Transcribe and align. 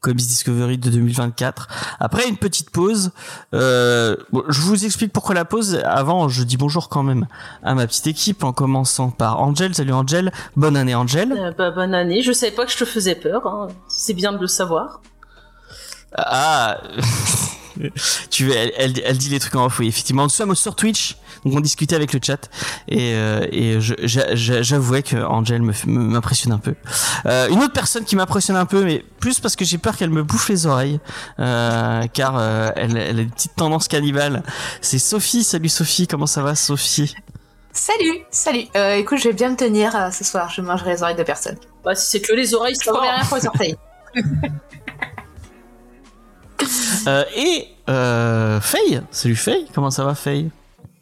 Comics 0.00 0.26
Discovery 0.26 0.78
de 0.78 0.90
2024. 0.90 1.68
Après 2.00 2.28
une 2.28 2.36
petite 2.36 2.70
pause, 2.70 3.10
euh, 3.54 4.16
bon, 4.32 4.42
je 4.48 4.60
vous 4.60 4.84
explique 4.84 5.12
pourquoi 5.12 5.34
la 5.34 5.44
pause. 5.44 5.80
Avant, 5.84 6.28
je 6.28 6.42
dis 6.42 6.56
bonjour 6.56 6.88
quand 6.88 7.02
même 7.02 7.26
à 7.62 7.74
ma 7.74 7.86
petite 7.86 8.06
équipe, 8.06 8.44
en 8.44 8.52
commençant 8.52 9.10
par 9.10 9.40
Angel. 9.40 9.74
Salut 9.74 9.92
Angel, 9.92 10.32
bonne 10.56 10.76
année 10.76 10.94
Angel. 10.94 11.32
Euh, 11.32 11.52
bah, 11.56 11.70
bonne 11.70 11.94
année, 11.94 12.22
je 12.22 12.32
savais 12.32 12.52
pas 12.52 12.64
que 12.64 12.72
je 12.72 12.78
te 12.78 12.84
faisais 12.84 13.14
peur, 13.14 13.46
hein. 13.46 13.68
c'est 13.88 14.14
bien 14.14 14.32
de 14.32 14.38
le 14.38 14.46
savoir. 14.46 15.00
Ah, 16.16 16.80
tu 18.30 18.46
veux, 18.46 18.56
elle, 18.56 18.72
elle, 18.76 18.92
elle 19.04 19.18
dit 19.18 19.28
les 19.28 19.40
trucs 19.40 19.54
en 19.54 19.66
off. 19.66 19.78
Oui, 19.78 19.88
effectivement, 19.88 20.24
nous 20.24 20.28
sommes 20.28 20.54
sur 20.54 20.74
Twitch, 20.74 21.16
donc 21.44 21.54
on 21.54 21.60
discutait 21.60 21.96
avec 21.96 22.12
le 22.12 22.20
chat 22.22 22.48
et, 22.88 23.14
euh, 23.14 23.46
et 23.50 23.78
j'avouais 23.80 25.02
que 25.02 25.16
Angel 25.16 25.62
m'impressionne 25.86 26.52
un 26.52 26.58
peu. 26.58 26.74
Euh, 27.26 27.48
une 27.48 27.62
autre 27.62 27.72
personne 27.72 28.04
qui 28.04 28.16
m'impressionne 28.16 28.56
un 28.56 28.66
peu, 28.66 28.84
mais 28.84 29.04
plus 29.20 29.40
parce 29.40 29.56
que 29.56 29.64
j'ai 29.64 29.78
peur 29.78 29.96
qu'elle 29.96 30.10
me 30.10 30.22
bouffe 30.22 30.48
les 30.48 30.66
oreilles, 30.66 31.00
euh, 31.38 32.06
car 32.12 32.36
euh, 32.38 32.70
elle, 32.76 32.96
elle 32.96 33.18
a 33.18 33.22
une 33.22 33.30
petite 33.30 33.56
tendance 33.56 33.88
cannibale. 33.88 34.42
C'est 34.80 34.98
Sophie. 34.98 35.44
Salut 35.44 35.68
Sophie, 35.68 36.06
comment 36.06 36.26
ça 36.26 36.42
va 36.42 36.54
Sophie? 36.54 37.14
Salut, 37.72 38.24
salut. 38.30 38.64
Euh, 38.76 38.94
écoute, 38.96 39.18
je 39.18 39.28
vais 39.28 39.34
bien 39.34 39.50
me 39.50 39.56
tenir 39.56 39.94
euh, 39.94 40.10
ce 40.10 40.24
soir. 40.24 40.50
Je 40.50 40.60
mangerai 40.60 40.94
les 40.94 41.02
oreilles 41.02 41.16
de 41.16 41.22
personne. 41.22 41.56
Bah, 41.84 41.94
si 41.94 42.10
c'est 42.10 42.20
que 42.20 42.32
les 42.32 42.52
oreilles, 42.52 42.74
ça 42.74 42.92
va. 42.92 43.00
rien 43.00 43.24
pour 43.24 43.36
les 43.36 43.46
orteils. 43.46 43.76
euh, 47.06 47.24
Et 47.36 47.66
euh, 47.88 48.60
Faye. 48.60 49.02
Salut 49.10 49.36
Faye, 49.36 49.66
comment 49.74 49.90
ça 49.90 50.04
va 50.04 50.14
Faye? 50.14 50.50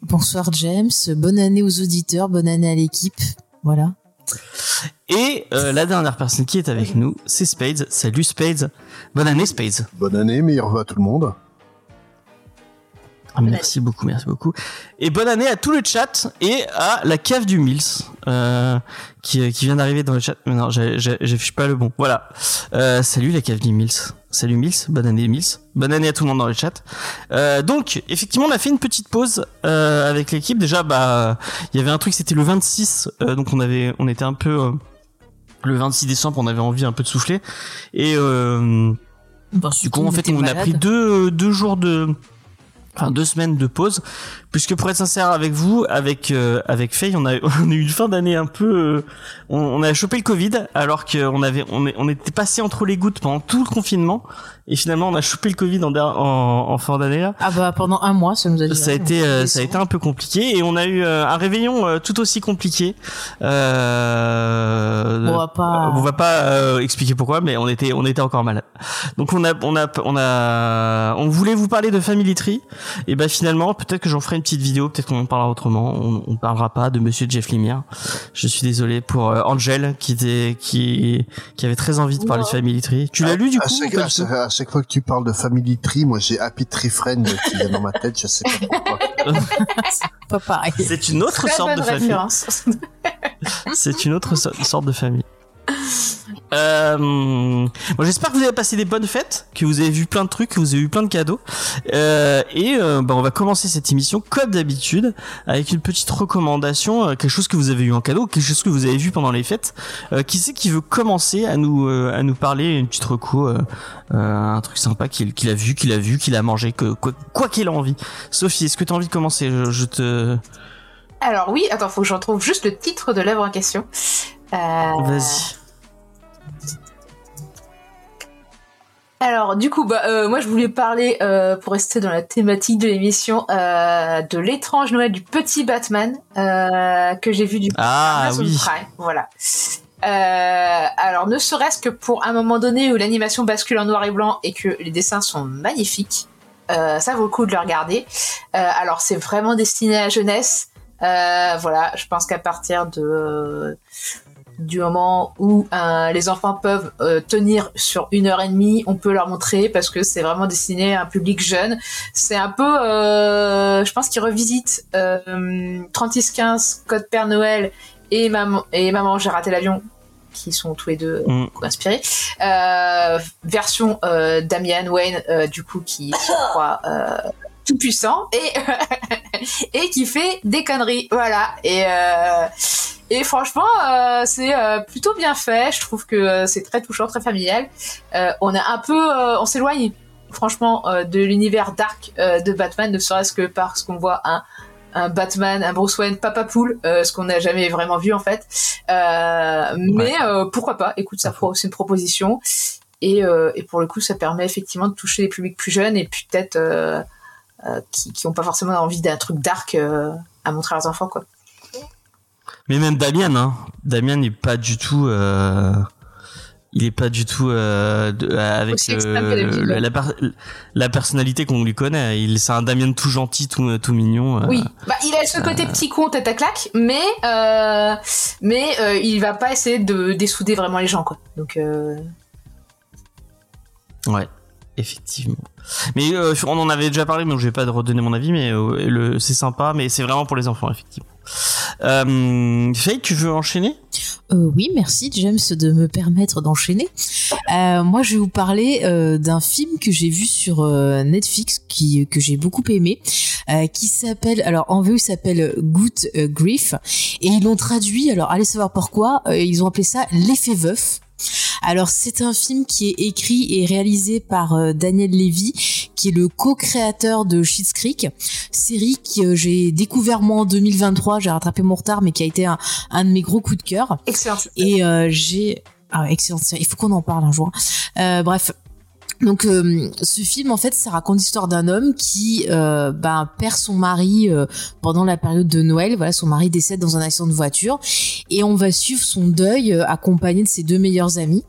Bonsoir 0.01 0.51
James, 0.53 0.89
bonne 1.17 1.39
année 1.39 1.61
aux 1.61 1.81
auditeurs, 1.81 2.29
bonne 2.29 2.47
année 2.47 2.71
à 2.71 2.75
l'équipe. 2.75 3.19
Voilà. 3.63 3.93
Et 5.09 5.45
euh, 5.53 5.71
la 5.71 5.85
dernière 5.85 6.15
personne 6.15 6.45
qui 6.45 6.57
est 6.57 6.69
avec 6.69 6.95
nous, 6.95 7.15
c'est 7.25 7.45
Spades. 7.45 7.85
Salut 7.89 8.23
Spades. 8.23 8.71
Bonne 9.15 9.27
année 9.27 9.45
Spades. 9.45 9.87
Bonne 9.97 10.15
année, 10.15 10.41
meilleurs 10.41 10.69
vœux 10.69 10.81
à 10.81 10.85
tout 10.85 10.95
le 10.95 11.01
monde. 11.01 11.33
Ah, 13.35 13.41
merci 13.41 13.79
beaucoup, 13.79 14.05
merci 14.05 14.25
beaucoup. 14.25 14.53
Et 14.99 15.09
bonne 15.09 15.27
année 15.27 15.47
à 15.47 15.55
tout 15.55 15.71
le 15.71 15.81
chat 15.83 16.33
et 16.41 16.63
à 16.73 17.01
la 17.03 17.17
cave 17.17 17.45
du 17.45 17.59
Mills 17.59 18.03
euh, 18.27 18.79
qui, 19.21 19.51
qui 19.51 19.65
vient 19.65 19.75
d'arriver 19.75 20.03
dans 20.03 20.13
le 20.13 20.19
chat. 20.19 20.35
Mais 20.45 20.53
non, 20.55 20.69
j'affiche 20.69 21.53
pas 21.53 21.67
le 21.67 21.75
bon. 21.75 21.91
Voilà. 21.97 22.29
Euh, 22.73 23.03
salut 23.03 23.31
la 23.31 23.41
cave 23.41 23.59
du 23.59 23.71
Mills. 23.71 23.91
Salut 24.31 24.55
Mills. 24.57 24.73
Bonne 24.89 25.07
année 25.07 25.27
Mills. 25.27 25.59
Bonne 25.75 25.93
année 25.93 26.07
à 26.07 26.13
tout 26.13 26.23
le 26.23 26.29
monde 26.29 26.39
dans 26.39 26.47
le 26.47 26.53
chat. 26.53 26.83
Euh, 27.31 27.61
donc 27.61 28.03
effectivement, 28.09 28.47
on 28.47 28.51
a 28.51 28.57
fait 28.57 28.69
une 28.69 28.79
petite 28.79 29.09
pause 29.09 29.45
avec 29.63 30.31
l'équipe. 30.31 30.57
Déjà, 30.57 30.83
bah, 30.83 31.37
il 31.73 31.77
y 31.77 31.81
avait 31.81 31.91
un 31.91 31.97
truc, 31.97 32.13
c'était 32.13 32.35
le 32.35 32.43
26. 32.43 33.09
euh, 33.21 33.35
donc 33.35 33.53
on 33.53 33.59
avait, 33.59 33.93
on 33.99 34.07
était 34.07 34.25
un 34.25 34.33
peu 34.33 34.73
le 35.63 35.77
26 35.77 36.05
décembre, 36.07 36.39
on 36.39 36.47
avait 36.47 36.59
envie 36.59 36.85
un 36.85 36.91
peu 36.91 37.03
de 37.03 37.07
souffler. 37.07 37.41
Et 37.93 38.13
euh, 38.15 38.93
du 39.81 39.89
coup, 39.89 40.05
en 40.05 40.11
fait, 40.11 40.29
on 40.29 40.43
a 40.43 40.55
pris 40.55 40.73
deux, 40.73 41.31
deux 41.31 41.51
jours 41.51 41.77
de, 41.77 42.15
enfin 42.99 43.11
deux 43.11 43.25
semaines 43.25 43.55
de 43.57 43.67
pause, 43.67 44.01
puisque 44.51 44.75
pour 44.75 44.89
être 44.89 44.97
sincère 44.97 45.31
avec 45.31 45.51
vous, 45.53 45.85
avec 45.89 46.31
euh, 46.31 46.61
avec 46.67 46.93
Faye, 46.93 47.15
on 47.15 47.25
a 47.25 47.35
eu 47.37 47.41
une 47.81 47.89
fin 47.89 48.09
d'année 48.09 48.35
un 48.35 48.45
peu, 48.45 48.65
euh, 48.65 49.05
on, 49.49 49.59
on 49.59 49.83
a 49.83 49.93
chopé 49.93 50.17
le 50.17 50.23
Covid 50.23 50.51
alors 50.73 51.05
qu'on 51.05 51.41
avait 51.43 51.63
on, 51.71 51.87
est- 51.87 51.95
on 51.97 52.09
était 52.09 52.31
passé 52.31 52.61
entre 52.61 52.85
les 52.85 52.97
gouttes 52.97 53.19
pendant 53.19 53.39
tout 53.39 53.63
le 53.63 53.69
confinement, 53.69 54.23
et 54.69 54.75
finalement 54.75 55.09
on 55.09 55.15
a 55.15 55.21
chopé 55.21 55.49
le 55.49 55.55
Covid 55.55 55.83
en, 55.83 55.93
en, 55.95 56.71
en 56.71 56.77
fin 56.77 56.97
d'année 56.97 57.19
là. 57.21 57.33
Ah 57.39 57.51
bah 57.51 57.71
pendant 57.75 57.99
un 58.01 58.13
mois, 58.13 58.35
ça 58.35 58.49
nous 58.49 58.61
a 58.61 58.67
dit. 58.67 58.75
Ça 58.75 58.91
a 58.91 58.93
été 58.93 59.21
euh, 59.25 59.45
ça 59.45 59.59
a 59.59 59.63
été 59.63 59.75
un 59.75 59.85
peu 59.85 59.99
compliqué 59.99 60.57
et 60.57 60.63
on 60.63 60.75
a 60.75 60.85
eu 60.85 61.03
euh, 61.03 61.25
un 61.25 61.37
réveillon 61.37 61.85
euh, 61.87 61.99
tout 61.99 62.19
aussi 62.19 62.39
compliqué. 62.39 62.95
Euh, 63.99 65.27
On 65.27 65.37
va 65.37 65.47
pas. 65.47 65.91
on 65.95 66.01
va 66.01 66.11
pas 66.13 66.33
euh, 66.43 66.79
expliquer 66.79 67.15
pourquoi, 67.15 67.41
mais 67.41 67.57
on 67.57 67.67
était 67.67 67.93
on 67.93 68.05
était 68.05 68.21
encore 68.21 68.43
malade. 68.43 68.63
Donc 69.17 69.33
on 69.33 69.43
a 69.43 69.53
on 69.63 69.75
a 69.75 69.87
on 70.03 70.15
a 70.17 71.15
on 71.17 71.27
voulait 71.29 71.55
vous 71.55 71.67
parler 71.67 71.91
de 71.91 71.99
Family 71.99 72.35
Tree 72.35 72.61
et 73.07 73.15
ben 73.15 73.27
finalement 73.29 73.73
peut-être 73.73 74.01
que 74.01 74.09
j'en 74.09 74.19
ferai 74.19 74.35
une 74.37 74.41
petite 74.41 74.61
vidéo, 74.61 74.89
peut-être 74.89 75.07
qu'on 75.07 75.19
en 75.19 75.25
parlera 75.25 75.49
autrement. 75.49 75.93
On, 75.95 76.23
on 76.27 76.35
parlera 76.37 76.69
pas 76.73 76.89
de 76.89 76.99
Monsieur 76.99 77.25
Jeff 77.29 77.49
Lemire. 77.51 77.83
Je 78.33 78.47
suis 78.47 78.61
désolé 78.61 79.01
pour 79.01 79.29
euh, 79.29 79.41
Angel 79.45 79.95
qui 79.99 80.13
était 80.13 80.57
qui 80.59 81.25
qui 81.55 81.65
avait 81.65 81.75
très 81.75 81.99
envie 81.99 82.19
de 82.19 82.25
parler 82.25 82.43
de 82.43 82.47
Family 82.49 82.81
Tree. 82.81 83.09
Tu 83.11 83.23
l'as 83.23 83.35
lu 83.35 83.49
du 83.49 83.57
à 83.57 83.61
coup 83.61 83.69
chaque, 84.59 84.71
fois 84.71 84.81
que 84.81 84.87
tu 84.87 85.01
parles 85.01 85.25
de 85.25 85.31
Family 85.31 85.77
Tree, 85.77 86.05
moi 86.05 86.19
j'ai 86.19 86.39
Happy 86.39 86.65
Tree 86.65 86.89
Friend 86.89 87.25
qui 87.47 87.55
vient 87.55 87.69
dans 87.69 87.81
ma 87.81 87.91
tête, 87.91 88.19
je 88.19 88.27
sais 88.27 88.43
pas 88.43 88.67
pourquoi. 88.67 88.99
Pas 90.29 90.39
pareil. 90.39 90.73
C'est 90.77 91.09
une 91.09 91.23
autre 91.23 91.45
Très 91.47 91.51
sorte 91.55 91.69
bonne 91.75 91.79
de 91.79 91.83
famille. 91.83 92.15
C'est 93.73 94.05
une 94.05 94.13
autre 94.13 94.35
so- 94.35 94.53
sorte 94.63 94.85
de 94.85 94.91
famille. 94.91 95.23
Euh, 96.53 96.97
bon, 96.97 98.03
j'espère 98.03 98.31
que 98.31 98.37
vous 98.37 98.43
avez 98.43 98.53
passé 98.53 98.75
des 98.75 98.85
bonnes 98.85 99.05
fêtes, 99.05 99.47
que 99.53 99.65
vous 99.65 99.79
avez 99.79 99.89
vu 99.89 100.05
plein 100.05 100.23
de 100.23 100.29
trucs, 100.29 100.49
que 100.49 100.59
vous 100.59 100.73
avez 100.73 100.83
eu 100.83 100.89
plein 100.89 101.03
de 101.03 101.07
cadeaux. 101.07 101.39
Euh, 101.93 102.43
et 102.53 102.75
euh, 102.79 103.01
bah, 103.01 103.15
on 103.15 103.21
va 103.21 103.31
commencer 103.31 103.67
cette 103.67 103.91
émission 103.91 104.21
comme 104.27 104.51
d'habitude 104.51 105.13
avec 105.47 105.71
une 105.71 105.81
petite 105.81 106.09
recommandation, 106.09 107.09
euh, 107.09 107.15
quelque 107.15 107.29
chose 107.29 107.47
que 107.47 107.55
vous 107.55 107.69
avez 107.69 107.83
eu 107.83 107.93
en 107.93 108.01
cadeau, 108.01 108.25
quelque 108.27 108.43
chose 108.43 108.63
que 108.63 108.69
vous 108.69 108.85
avez 108.85 108.97
vu 108.97 109.11
pendant 109.11 109.31
les 109.31 109.43
fêtes. 109.43 109.73
Euh, 110.11 110.23
qui 110.23 110.37
c'est 110.37 110.53
qui 110.53 110.69
veut 110.69 110.81
commencer 110.81 111.45
à 111.45 111.57
nous 111.57 111.87
euh, 111.87 112.11
à 112.13 112.23
nous 112.23 112.35
parler 112.35 112.77
une 112.77 112.87
petite 112.87 113.05
reco, 113.05 113.53
un 114.11 114.61
truc 114.61 114.77
sympa 114.77 115.07
qu'il 115.07 115.49
a 115.49 115.53
vu, 115.53 115.75
qu'il 115.75 115.91
a 115.91 115.97
vu, 115.97 116.17
qu'il 116.17 116.35
a 116.35 116.41
mangé, 116.41 116.71
que 116.71 116.93
quoi 116.93 117.49
qu'il 117.49 117.67
a 117.67 117.71
envie. 117.71 117.95
Sophie, 118.31 118.65
est-ce 118.65 118.77
que 118.77 118.83
tu 118.83 118.93
as 118.93 118.95
envie 118.95 119.07
de 119.07 119.11
commencer? 119.11 119.49
Je, 119.49 119.71
je 119.71 119.85
te 119.85 120.37
Alors 121.21 121.49
oui, 121.49 121.65
attends, 121.71 121.89
faut 121.89 122.01
que 122.01 122.07
je 122.07 122.13
retrouve 122.13 122.41
juste 122.41 122.65
le 122.65 122.75
titre 122.75 123.13
de 123.13 123.21
l'œuvre 123.21 123.43
en 123.43 123.51
question. 123.51 123.85
Euh, 124.53 124.57
vas-y. 125.03 125.55
Alors 129.21 129.57
du 129.57 129.69
coup, 129.69 129.85
bah, 129.85 130.03
euh, 130.05 130.29
moi 130.29 130.39
je 130.39 130.47
voulais 130.47 130.69
parler, 130.69 131.17
euh, 131.21 131.57
pour 131.57 131.73
rester 131.73 131.99
dans 131.99 132.09
la 132.09 132.21
thématique 132.21 132.79
de 132.79 132.87
l'émission, 132.87 133.45
euh, 133.49 134.21
de 134.21 134.39
l'étrange 134.39 134.93
Noël 134.93 135.11
du 135.11 135.21
petit 135.21 135.65
Batman 135.65 136.17
euh, 136.37 137.15
que 137.15 137.33
j'ai 137.33 137.45
vu 137.45 137.59
du 137.59 137.69
Ah 137.77 138.23
Amazon 138.23 138.43
oui. 138.43 138.55
Prime, 138.57 138.87
voilà. 138.97 139.27
Euh, 140.05 140.85
alors, 140.97 141.27
ne 141.27 141.37
serait-ce 141.37 141.79
que 141.79 141.89
pour 141.89 142.25
un 142.25 142.31
moment 142.31 142.59
donné 142.59 142.93
où 142.93 142.95
l'animation 142.95 143.43
bascule 143.43 143.79
en 143.79 143.85
noir 143.85 144.03
et 144.05 144.11
blanc 144.11 144.39
et 144.43 144.53
que 144.53 144.69
les 144.79 144.91
dessins 144.91 145.21
sont 145.21 145.43
magnifiques, 145.43 146.27
euh, 146.71 146.99
ça 146.99 147.15
vaut 147.15 147.23
le 147.23 147.29
coup 147.29 147.45
de 147.45 147.51
le 147.51 147.59
regarder. 147.59 148.05
Euh, 148.55 148.69
alors, 148.79 149.01
c'est 149.01 149.17
vraiment 149.17 149.55
destiné 149.55 149.97
à 149.97 150.03
la 150.03 150.09
jeunesse. 150.09 150.69
Euh, 151.01 151.57
voilà, 151.59 151.91
je 151.95 152.05
pense 152.07 152.25
qu'à 152.25 152.39
partir 152.39 152.85
de 152.85 153.77
du 154.59 154.79
moment 154.79 155.33
où 155.39 155.67
euh, 155.73 156.11
les 156.11 156.29
enfants 156.29 156.53
peuvent 156.53 156.91
euh, 157.01 157.21
tenir 157.21 157.71
sur 157.75 158.07
une 158.11 158.27
heure 158.27 158.41
et 158.41 158.49
demie, 158.49 158.83
on 158.87 158.95
peut 158.95 159.11
leur 159.11 159.27
montrer 159.27 159.69
parce 159.69 159.89
que 159.89 160.03
c'est 160.03 160.21
vraiment 160.21 160.47
destiné 160.47 160.95
à 160.95 161.03
un 161.03 161.05
public 161.05 161.41
jeune. 161.41 161.79
C'est 162.13 162.35
un 162.35 162.49
peu, 162.49 162.79
euh, 162.81 163.85
je 163.85 163.93
pense 163.93 164.09
qu'ils 164.09 164.21
revisitent 164.21 164.85
euh, 164.95 165.79
3615 165.93 166.83
Code 166.87 167.07
Père 167.09 167.27
Noël 167.27 167.71
et 168.11 168.29
Maman 168.29 168.65
et 168.73 168.91
Maman 168.91 169.17
j'ai 169.19 169.29
raté 169.29 169.51
l'avion 169.51 169.81
qui 170.33 170.51
sont 170.51 170.73
tous 170.73 170.89
les 170.89 170.97
deux 170.97 171.23
Mm. 171.25 171.45
beaucoup 171.45 171.65
inspirés. 171.65 172.01
Euh, 172.41 173.19
version 173.43 173.99
euh, 174.03 174.41
Damian 174.41 174.87
Wayne 174.87 175.21
euh, 175.29 175.47
du 175.47 175.63
coup 175.63 175.81
qui 175.81 176.11
se 176.11 176.31
croit 176.51 176.81
euh, 176.85 177.17
tout 177.69 177.77
puissant 177.77 178.27
et 178.33 179.45
et 179.73 179.89
qui 179.91 180.05
fait 180.05 180.39
des 180.43 180.63
conneries. 180.63 181.07
Voilà. 181.11 181.51
Et 181.63 181.83
euh, 181.85 182.47
et 183.09 183.23
franchement 183.23 183.67
euh, 183.87 184.23
c'est 184.25 184.53
euh, 184.53 184.79
plutôt 184.79 185.13
bien 185.15 185.35
fait. 185.35 185.71
Je 185.71 185.81
trouve 185.81 186.05
que 186.05 186.15
euh, 186.15 186.45
c'est 186.45 186.63
très 186.63 186.81
touchant 186.81 187.07
très 187.07 187.21
familial. 187.21 187.67
On 188.41 188.55
a 188.55 188.73
un 188.73 188.79
peu 188.79 188.99
on 189.39 189.45
s'éloigne 189.45 189.91
franchement 190.31 190.83
de 191.07 191.19
l'univers 191.19 191.73
dark 191.73 192.11
de 192.17 192.53
Batman 192.53 192.91
ne 192.91 192.99
serait-ce 192.99 193.33
que 193.33 193.47
parce 193.47 193.83
qu'on 193.83 193.97
voit 193.97 194.21
un 194.25 194.43
un 194.95 195.07
Batman, 195.07 195.63
un 195.63 195.71
Bruce 195.71 195.99
Wayne, 195.99 196.17
Papa 196.17 196.43
Poule, 196.45 196.79
ce 196.83 197.13
qu'on 197.13 197.25
n'a 197.25 197.39
jamais 197.39 197.69
vraiment 197.69 197.97
vu 197.97 198.11
en 198.11 198.19
fait. 198.19 198.47
Mais 198.87 200.13
pourquoi 200.51 200.77
pas? 200.77 200.93
Écoute, 200.97 201.19
ça 201.19 201.33
c'est 201.53 201.67
une 201.67 201.71
proposition. 201.71 202.39
Et, 203.01 203.21
et 203.55 203.63
pour 203.63 203.79
le 203.79 203.87
coup, 203.87 204.01
ça 204.01 204.15
permet 204.15 204.45
effectivement 204.45 204.87
de 204.87 204.93
toucher 204.93 205.23
les 205.23 205.29
publics 205.29 205.57
plus 205.57 205.71
jeunes 205.71 205.95
et 205.95 206.07
puis 206.07 206.27
peut-être 206.29 206.57
qui 207.91 208.11
qui 208.13 208.27
ont 208.27 208.33
pas 208.33 208.43
forcément 208.43 208.73
envie 208.79 209.01
d'un 209.01 209.17
truc 209.17 209.37
dark 209.39 209.75
euh, 209.75 210.11
à 210.45 210.51
montrer 210.51 210.75
à 210.75 210.77
leurs 210.77 210.87
enfants 210.87 211.07
quoi. 211.07 211.23
Mais 212.67 212.77
même 212.79 212.97
Damien, 212.97 213.35
hein. 213.35 213.53
Damien 213.83 214.15
n'est 214.17 214.31
pas 214.31 214.55
du 214.57 214.77
tout. 214.77 215.07
Euh... 215.07 215.73
il 216.71 216.83
est 216.83 216.91
pas 216.91 217.09
du 217.09 217.25
tout 217.25 217.49
euh, 217.49 218.11
de- 218.11 218.29
avec 218.37 218.77
euh, 218.89 219.49
le- 219.49 219.79
la, 219.79 219.89
la 220.75 220.89
personnalité 220.89 221.45
qu'on 221.47 221.63
lui 221.63 221.73
connaît. 221.73 222.21
Il 222.21 222.39
c'est 222.39 222.51
un 222.51 222.61
Damien 222.61 222.93
tout 222.93 223.09
gentil, 223.09 223.47
tout 223.47 223.77
tout 223.79 223.93
mignon. 223.93 224.41
euh. 224.43 224.45
Oui, 224.47 224.63
bah, 224.87 224.93
il 225.03 225.15
a 225.15 225.25
ce 225.25 225.41
côté 225.41 225.65
petit 225.65 225.89
con 225.89 226.09
tête 226.09 226.27
à 226.27 226.33
claque, 226.35 226.69
mais 226.75 227.01
euh, 227.25 227.95
mais 228.41 228.79
euh, 228.79 228.93
il 228.97 229.19
va 229.19 229.33
pas 229.33 229.51
essayer 229.51 229.79
de 229.79 230.13
dessouder 230.13 230.53
vraiment 230.55 230.77
les 230.77 230.87
gens 230.87 231.03
quoi. 231.03 231.17
Donc 231.37 231.57
euh, 231.57 231.97
Ouais, 234.07 234.27
effectivement. 234.79 235.35
Mais 235.95 236.13
euh, 236.13 236.33
on 236.47 236.57
en 236.57 236.69
avait 236.69 236.87
déjà 236.87 237.05
parlé, 237.05 237.25
donc 237.25 237.39
je 237.39 237.45
vais 237.45 237.51
pas 237.51 237.65
redonner 237.65 238.01
mon 238.01 238.13
avis, 238.13 238.31
mais 238.31 238.51
euh, 238.51 239.19
c'est 239.19 239.33
sympa, 239.33 239.73
mais 239.75 239.89
c'est 239.89 240.03
vraiment 240.03 240.25
pour 240.25 240.37
les 240.37 240.47
enfants, 240.47 240.71
effectivement. 240.71 241.09
Euh, 241.83 242.73
Faye, 242.73 242.99
tu 243.01 243.13
veux 243.13 243.31
enchaîner? 243.31 243.75
Euh, 244.31 244.51
oui, 244.55 244.69
merci 244.73 245.11
James 245.13 245.37
de 245.51 245.71
me 245.71 245.87
permettre 245.87 246.41
d'enchaîner. 246.41 246.87
Moi, 247.49 248.03
je 248.03 248.13
vais 248.13 248.19
vous 248.19 248.27
parler 248.27 248.81
d'un 249.19 249.39
film 249.39 249.77
que 249.79 249.91
j'ai 249.91 250.09
vu 250.09 250.25
sur 250.25 250.65
Netflix 251.03 251.61
qui 251.67 252.07
que 252.07 252.19
j'ai 252.19 252.37
beaucoup 252.37 252.63
aimé, 252.69 253.01
qui 253.73 253.87
s'appelle 253.87 254.41
alors 254.43 254.65
en 254.69 254.81
VO 254.81 254.95
il 254.95 254.99
s'appelle 254.99 255.55
Good 255.57 256.11
Grief 256.15 256.73
et 257.21 257.27
ils 257.27 257.43
l'ont 257.43 257.55
traduit. 257.55 258.11
Alors 258.11 258.31
allez 258.31 258.45
savoir 258.45 258.71
pourquoi 258.71 259.23
ils 259.29 259.63
ont 259.63 259.67
appelé 259.67 259.83
ça 259.83 260.05
l'effet 260.11 260.55
veuf. 260.55 261.01
Alors 261.61 261.89
c'est 261.89 262.21
un 262.21 262.33
film 262.33 262.65
qui 262.65 262.89
est 262.89 262.95
écrit 262.99 263.59
et 263.59 263.65
réalisé 263.65 264.19
par 264.19 264.53
euh, 264.53 264.73
Daniel 264.73 265.11
Levy, 265.11 265.53
qui 265.95 266.09
est 266.09 266.11
le 266.11 266.27
co-créateur 266.27 267.25
de 267.25 267.43
Schitt's 267.43 267.73
Creek, 267.73 268.07
série 268.51 268.97
que 268.97 269.21
euh, 269.21 269.35
j'ai 269.35 269.71
découvert 269.71 270.21
moi 270.21 270.41
en 270.41 270.45
2023. 270.45 271.19
J'ai 271.19 271.29
rattrapé 271.29 271.61
mon 271.61 271.75
retard, 271.75 272.01
mais 272.01 272.11
qui 272.11 272.23
a 272.23 272.25
été 272.25 272.45
un, 272.45 272.57
un 272.89 273.05
de 273.05 273.09
mes 273.09 273.21
gros 273.21 273.41
coups 273.41 273.57
de 273.57 273.63
cœur. 273.63 273.97
excellent. 274.05 274.37
Et 274.55 274.83
euh, 274.83 275.07
j'ai 275.09 275.63
ah 275.91 276.09
excellente 276.09 276.43
série. 276.43 276.61
Il 276.61 276.67
faut 276.67 276.77
qu'on 276.77 276.91
en 276.91 277.01
parle 277.01 277.23
un 277.23 277.31
jour. 277.31 277.51
Euh, 277.97 278.23
bref. 278.23 278.51
Donc 279.21 279.45
euh, 279.45 279.89
ce 280.01 280.21
film 280.21 280.51
en 280.51 280.57
fait 280.57 280.73
ça 280.73 280.91
raconte 280.91 281.17
l'histoire 281.17 281.47
d'un 281.49 281.67
homme 281.67 281.93
qui 281.93 282.45
euh, 282.49 282.91
ben, 282.91 283.29
perd 283.37 283.55
son 283.55 283.73
mari 283.73 284.29
euh, 284.29 284.45
pendant 284.81 285.03
la 285.03 285.17
période 285.17 285.47
de 285.47 285.61
Noël. 285.61 285.95
Voilà 285.97 286.13
son 286.13 286.27
mari 286.27 286.49
décède 286.49 286.79
dans 286.79 286.95
un 286.95 287.01
accident 287.01 287.27
de 287.27 287.33
voiture. 287.33 287.79
Et 288.29 288.43
on 288.43 288.55
va 288.55 288.71
suivre 288.71 289.01
son 289.01 289.27
deuil 289.27 289.73
euh, 289.73 289.85
accompagné 289.85 290.43
de 290.43 290.47
ses 290.47 290.63
deux 290.63 290.79
meilleurs 290.79 291.17
amis 291.17 291.43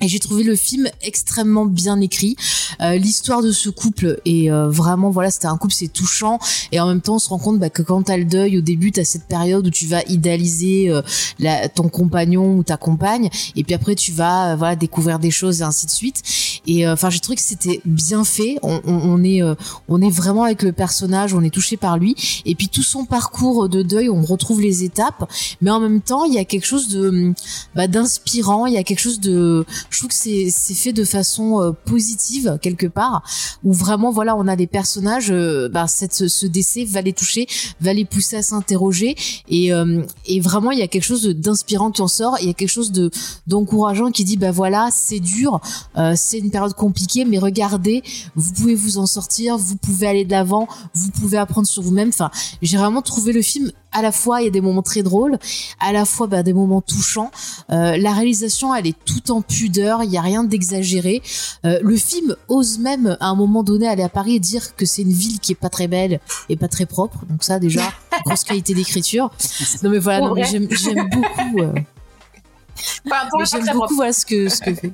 et 0.00 0.08
j'ai 0.08 0.18
trouvé 0.18 0.42
le 0.42 0.56
film 0.56 0.88
extrêmement 1.02 1.66
bien 1.66 2.00
écrit. 2.00 2.36
Euh, 2.80 2.96
L'histoire 2.96 3.42
de 3.42 3.52
ce 3.52 3.70
couple 3.70 4.20
est 4.24 4.50
euh, 4.50 4.68
vraiment, 4.68 5.10
voilà, 5.10 5.30
c'était 5.30 5.46
un 5.46 5.56
couple, 5.56 5.72
c'est 5.72 5.92
touchant. 5.92 6.38
Et 6.72 6.80
en 6.80 6.88
même 6.88 7.00
temps, 7.00 7.14
on 7.14 7.18
se 7.20 7.28
rend 7.28 7.38
compte 7.38 7.60
bah, 7.60 7.70
que 7.70 7.82
quand 7.82 8.02
t'as 8.02 8.16
le 8.16 8.24
deuil, 8.24 8.58
au 8.58 8.60
début, 8.60 8.90
t'as 8.90 9.04
cette 9.04 9.26
période 9.26 9.66
où 9.66 9.70
tu 9.70 9.86
vas 9.86 10.02
idéaliser 10.08 10.90
euh, 10.90 11.00
la, 11.38 11.68
ton 11.68 11.88
compagnon 11.88 12.56
ou 12.56 12.64
ta 12.64 12.76
compagne. 12.76 13.30
Et 13.54 13.62
puis 13.62 13.74
après, 13.74 13.94
tu 13.94 14.10
vas 14.10 14.52
euh, 14.52 14.56
voilà 14.56 14.74
découvrir 14.74 15.20
des 15.20 15.30
choses 15.30 15.60
et 15.60 15.64
ainsi 15.64 15.86
de 15.86 15.90
suite. 15.92 16.22
Et 16.66 16.86
euh, 16.86 16.94
enfin, 16.94 17.10
j'ai 17.10 17.20
trouvé 17.20 17.36
que 17.36 17.42
c'était 17.42 17.80
bien 17.84 18.24
fait. 18.24 18.58
On, 18.62 18.80
on, 18.84 18.94
on 18.94 19.22
est, 19.22 19.42
euh, 19.42 19.54
on 19.88 20.00
est 20.00 20.10
vraiment 20.10 20.44
avec 20.44 20.62
le 20.62 20.72
personnage, 20.72 21.34
on 21.34 21.42
est 21.42 21.50
touché 21.50 21.76
par 21.76 21.98
lui. 21.98 22.16
Et 22.46 22.54
puis 22.54 22.68
tout 22.68 22.82
son 22.82 23.04
parcours 23.04 23.68
de 23.68 23.82
deuil, 23.82 24.08
on 24.08 24.22
retrouve 24.22 24.60
les 24.60 24.82
étapes. 24.84 25.30
Mais 25.60 25.70
en 25.70 25.80
même 25.80 26.00
temps, 26.00 26.24
il 26.24 26.34
y 26.34 26.38
a 26.38 26.44
quelque 26.44 26.66
chose 26.66 26.88
de 26.88 27.32
bah, 27.74 27.86
d'inspirant. 27.86 28.66
Il 28.66 28.74
y 28.74 28.78
a 28.78 28.82
quelque 28.82 29.00
chose 29.00 29.20
de 29.20 29.64
je 29.94 30.00
trouve 30.00 30.10
que 30.10 30.50
c'est 30.50 30.74
fait 30.74 30.92
de 30.92 31.04
façon 31.04 31.62
euh, 31.62 31.70
positive 31.70 32.58
quelque 32.60 32.86
part 32.86 33.22
où 33.62 33.72
vraiment 33.72 34.10
voilà 34.10 34.36
on 34.36 34.48
a 34.48 34.56
des 34.56 34.66
personnages 34.66 35.30
euh, 35.30 35.68
bah, 35.68 35.86
ce, 35.86 36.46
décès 36.46 36.84
va 36.84 37.00
les 37.00 37.12
toucher 37.12 37.46
va 37.80 37.92
les 37.92 38.04
pousser 38.04 38.36
à 38.36 38.42
s'interroger 38.42 39.14
et 39.48 39.72
euh, 39.72 40.02
et 40.26 40.40
vraiment 40.40 40.72
il 40.72 40.80
y 40.80 40.82
a 40.82 40.88
quelque 40.88 41.04
chose 41.04 41.28
d'inspirant 41.28 41.92
qui 41.92 42.02
en 42.02 42.08
sort 42.08 42.38
il 42.40 42.48
y 42.48 42.50
a 42.50 42.54
quelque 42.54 42.68
chose 42.68 42.90
de 42.90 43.10
d'encourageant 43.46 44.10
qui 44.10 44.24
dit 44.24 44.36
bah 44.36 44.50
voilà 44.50 44.88
c'est 44.90 45.20
dur 45.20 45.60
c'est 46.16 46.38
une 46.38 46.50
période 46.50 46.74
compliquée 46.74 47.24
mais 47.24 47.38
regardez 47.38 48.02
vous 48.34 48.52
pouvez 48.52 48.74
vous 48.74 48.98
en 48.98 49.06
sortir 49.06 49.56
vous 49.56 49.76
pouvez 49.76 50.08
aller 50.08 50.24
de 50.24 50.32
l'avant 50.32 50.66
vous 50.94 51.10
pouvez 51.10 51.38
apprendre 51.38 51.66
sur 51.66 51.82
vous-même. 51.82 52.08
Enfin 52.08 52.30
j'ai 52.62 52.76
vraiment 52.76 53.02
trouvé 53.02 53.32
le 53.32 53.42
film 53.42 53.70
à 53.92 54.02
la 54.02 54.10
fois 54.10 54.40
il 54.40 54.44
y 54.44 54.48
a 54.48 54.50
des 54.50 54.60
moments 54.60 54.82
très 54.82 55.02
drôles 55.02 55.38
à 55.78 55.92
la 55.92 56.04
fois 56.04 56.26
bah, 56.26 56.42
des 56.42 56.52
moments 56.52 56.80
touchants. 56.80 57.30
La 57.68 58.12
réalisation, 58.12 58.74
elle 58.74 58.86
est 58.86 58.96
tout 59.04 59.30
en 59.30 59.42
pudeur, 59.74 60.02
il 60.04 60.10
y 60.10 60.16
a 60.18 60.20
rien 60.22 60.44
d'exagéré. 60.44 61.22
Euh, 61.64 61.78
le 61.82 61.96
film 61.96 62.36
ose 62.48 62.78
même 62.78 63.16
à 63.20 63.26
un 63.28 63.34
moment 63.34 63.62
donné 63.62 63.88
aller 63.88 64.02
à 64.02 64.08
Paris 64.08 64.36
et 64.36 64.40
dire 64.40 64.74
que 64.76 64.86
c'est 64.86 65.02
une 65.02 65.12
ville 65.12 65.40
qui 65.40 65.52
est 65.52 65.56
pas 65.56 65.68
très 65.68 65.88
belle 65.88 66.20
et 66.48 66.56
pas 66.56 66.68
très 66.68 66.86
propre. 66.86 67.18
Donc 67.28 67.42
ça 67.44 67.58
déjà, 67.58 67.82
grosse 68.24 68.44
qualité 68.44 68.74
d'écriture. 68.74 69.30
Non 69.82 69.90
mais 69.90 69.98
voilà, 69.98 70.20
non 70.20 70.34
mais 70.34 70.42
Ouais. 70.42 70.48
j'aime 70.50 70.68
j'aime 70.70 71.08
beaucoup. 71.10 71.58
euh, 71.60 71.72
Enfin, 73.06 73.28
pour 73.30 73.38
mais 73.38 73.44
le 73.44 73.50
j'aime 73.50 73.64
beaucoup 73.66 73.78
propre. 73.78 73.94
voilà 73.94 74.12
ce 74.12 74.26
que 74.26 74.48
ce 74.48 74.60
que 74.60 74.74
fait. 74.74 74.92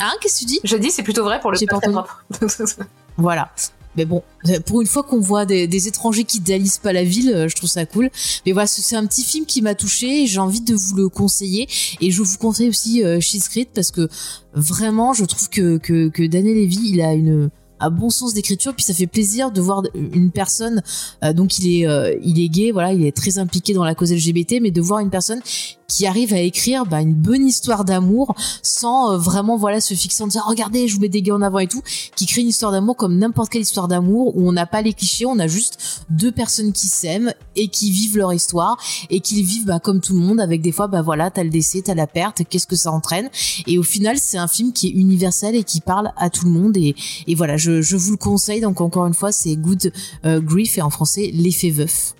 Hein, 0.00 0.12
qu'est-ce 0.20 0.34
que 0.34 0.38
tu 0.40 0.44
dis? 0.46 0.60
Je 0.64 0.76
dis 0.76 0.90
c'est 0.90 1.02
plutôt 1.04 1.22
vrai 1.24 1.40
pour 1.40 1.50
le 1.52 1.58
J'ai 1.58 1.66
pas 1.66 1.76
pas 1.80 1.82
très 1.82 1.92
propre. 1.92 2.24
Voilà. 3.16 3.50
Mais 3.96 4.04
bon, 4.04 4.22
euh, 4.48 4.60
pour 4.60 4.80
une 4.80 4.86
fois 4.86 5.02
qu'on 5.02 5.20
voit 5.20 5.46
des, 5.46 5.88
étrangers 5.88 6.24
qui 6.24 6.38
idéalisent 6.38 6.78
pas 6.78 6.92
la 6.92 7.04
ville, 7.04 7.30
euh, 7.32 7.48
je 7.48 7.56
trouve 7.56 7.68
ça 7.70 7.86
cool. 7.86 8.10
Mais 8.46 8.52
voilà, 8.52 8.66
ce- 8.66 8.82
c'est 8.82 8.96
un 8.96 9.06
petit 9.06 9.22
film 9.24 9.46
qui 9.46 9.62
m'a 9.62 9.74
touché 9.74 10.22
et 10.22 10.26
j'ai 10.26 10.40
envie 10.40 10.60
de 10.60 10.74
vous 10.74 10.96
le 10.96 11.08
conseiller. 11.08 11.68
Et 12.00 12.10
je 12.10 12.22
vous 12.22 12.38
conseille 12.38 12.68
aussi 12.68 13.04
euh, 13.04 13.20
Creek 13.50 13.70
parce 13.74 13.90
que 13.90 14.08
vraiment, 14.54 15.12
je 15.12 15.24
trouve 15.24 15.48
que, 15.48 15.78
que, 15.78 16.08
que 16.08 16.26
Daniel 16.26 16.56
Levy, 16.56 16.80
il 16.92 17.00
a 17.00 17.12
une 17.14 17.50
un 17.84 17.90
bon 17.90 18.10
sens 18.10 18.34
d'écriture 18.34 18.74
puis 18.74 18.84
ça 18.84 18.94
fait 18.94 19.06
plaisir 19.06 19.50
de 19.50 19.60
voir 19.60 19.82
une 19.94 20.30
personne 20.30 20.82
euh, 21.22 21.32
donc 21.32 21.58
il 21.58 21.80
est 21.80 21.86
euh, 21.86 22.14
il 22.22 22.40
est 22.40 22.48
gay 22.48 22.70
voilà 22.70 22.92
il 22.92 23.04
est 23.04 23.16
très 23.16 23.38
impliqué 23.38 23.74
dans 23.74 23.84
la 23.84 23.94
cause 23.94 24.12
LGBT 24.12 24.60
mais 24.60 24.70
de 24.70 24.80
voir 24.80 25.00
une 25.00 25.10
personne 25.10 25.40
qui 25.88 26.06
arrive 26.06 26.32
à 26.32 26.40
écrire 26.40 26.86
bah, 26.86 27.00
une 27.00 27.14
bonne 27.14 27.46
histoire 27.46 27.84
d'amour 27.84 28.34
sans 28.62 29.12
euh, 29.12 29.18
vraiment 29.18 29.56
voilà 29.56 29.80
se 29.80 29.94
fixer 29.94 30.22
en 30.22 30.26
disant 30.26 30.42
regardez 30.46 30.88
je 30.88 30.94
vous 30.94 31.00
mets 31.00 31.08
des 31.08 31.22
gays 31.22 31.32
en 31.32 31.42
avant 31.42 31.58
et 31.58 31.66
tout 31.66 31.82
qui 32.16 32.26
crée 32.26 32.40
une 32.40 32.48
histoire 32.48 32.72
d'amour 32.72 32.96
comme 32.96 33.16
n'importe 33.16 33.50
quelle 33.50 33.62
histoire 33.62 33.88
d'amour 33.88 34.36
où 34.36 34.48
on 34.48 34.52
n'a 34.52 34.66
pas 34.66 34.82
les 34.82 34.92
clichés, 34.92 35.26
on 35.26 35.38
a 35.38 35.46
juste 35.46 36.04
deux 36.10 36.32
personnes 36.32 36.72
qui 36.72 36.86
s'aiment 36.86 37.32
et 37.56 37.68
qui 37.68 37.90
vivent 37.90 38.16
leur 38.16 38.32
histoire 38.32 38.76
et 39.10 39.20
qui 39.20 39.42
vivent 39.42 39.66
bah, 39.66 39.78
comme 39.78 40.00
tout 40.00 40.14
le 40.14 40.20
monde 40.20 40.40
avec 40.40 40.62
des 40.62 40.72
fois 40.72 40.88
bah 40.88 41.02
voilà 41.02 41.30
t'as 41.30 41.44
le 41.44 41.50
décès, 41.50 41.82
t'as 41.82 41.94
la 41.94 42.06
perte, 42.06 42.42
qu'est-ce 42.48 42.66
que 42.66 42.76
ça 42.76 42.90
entraîne? 42.90 43.28
Et 43.66 43.78
au 43.78 43.82
final 43.82 44.18
c'est 44.18 44.38
un 44.38 44.48
film 44.48 44.72
qui 44.72 44.88
est 44.88 44.92
universel 44.92 45.54
et 45.54 45.64
qui 45.64 45.80
parle 45.80 46.12
à 46.16 46.30
tout 46.30 46.46
le 46.46 46.50
monde 46.50 46.76
et, 46.76 46.94
et 47.26 47.34
voilà 47.34 47.56
je, 47.56 47.73
je 47.82 47.96
vous 47.96 48.12
le 48.12 48.16
conseille 48.16 48.60
donc 48.60 48.80
encore 48.80 49.06
une 49.06 49.14
fois 49.14 49.32
c'est 49.32 49.56
Good 49.56 49.92
euh, 50.24 50.40
Grief 50.40 50.78
et 50.78 50.82
en 50.82 50.90
français 50.90 51.30
l'effet 51.32 51.70
veuf. 51.70 52.14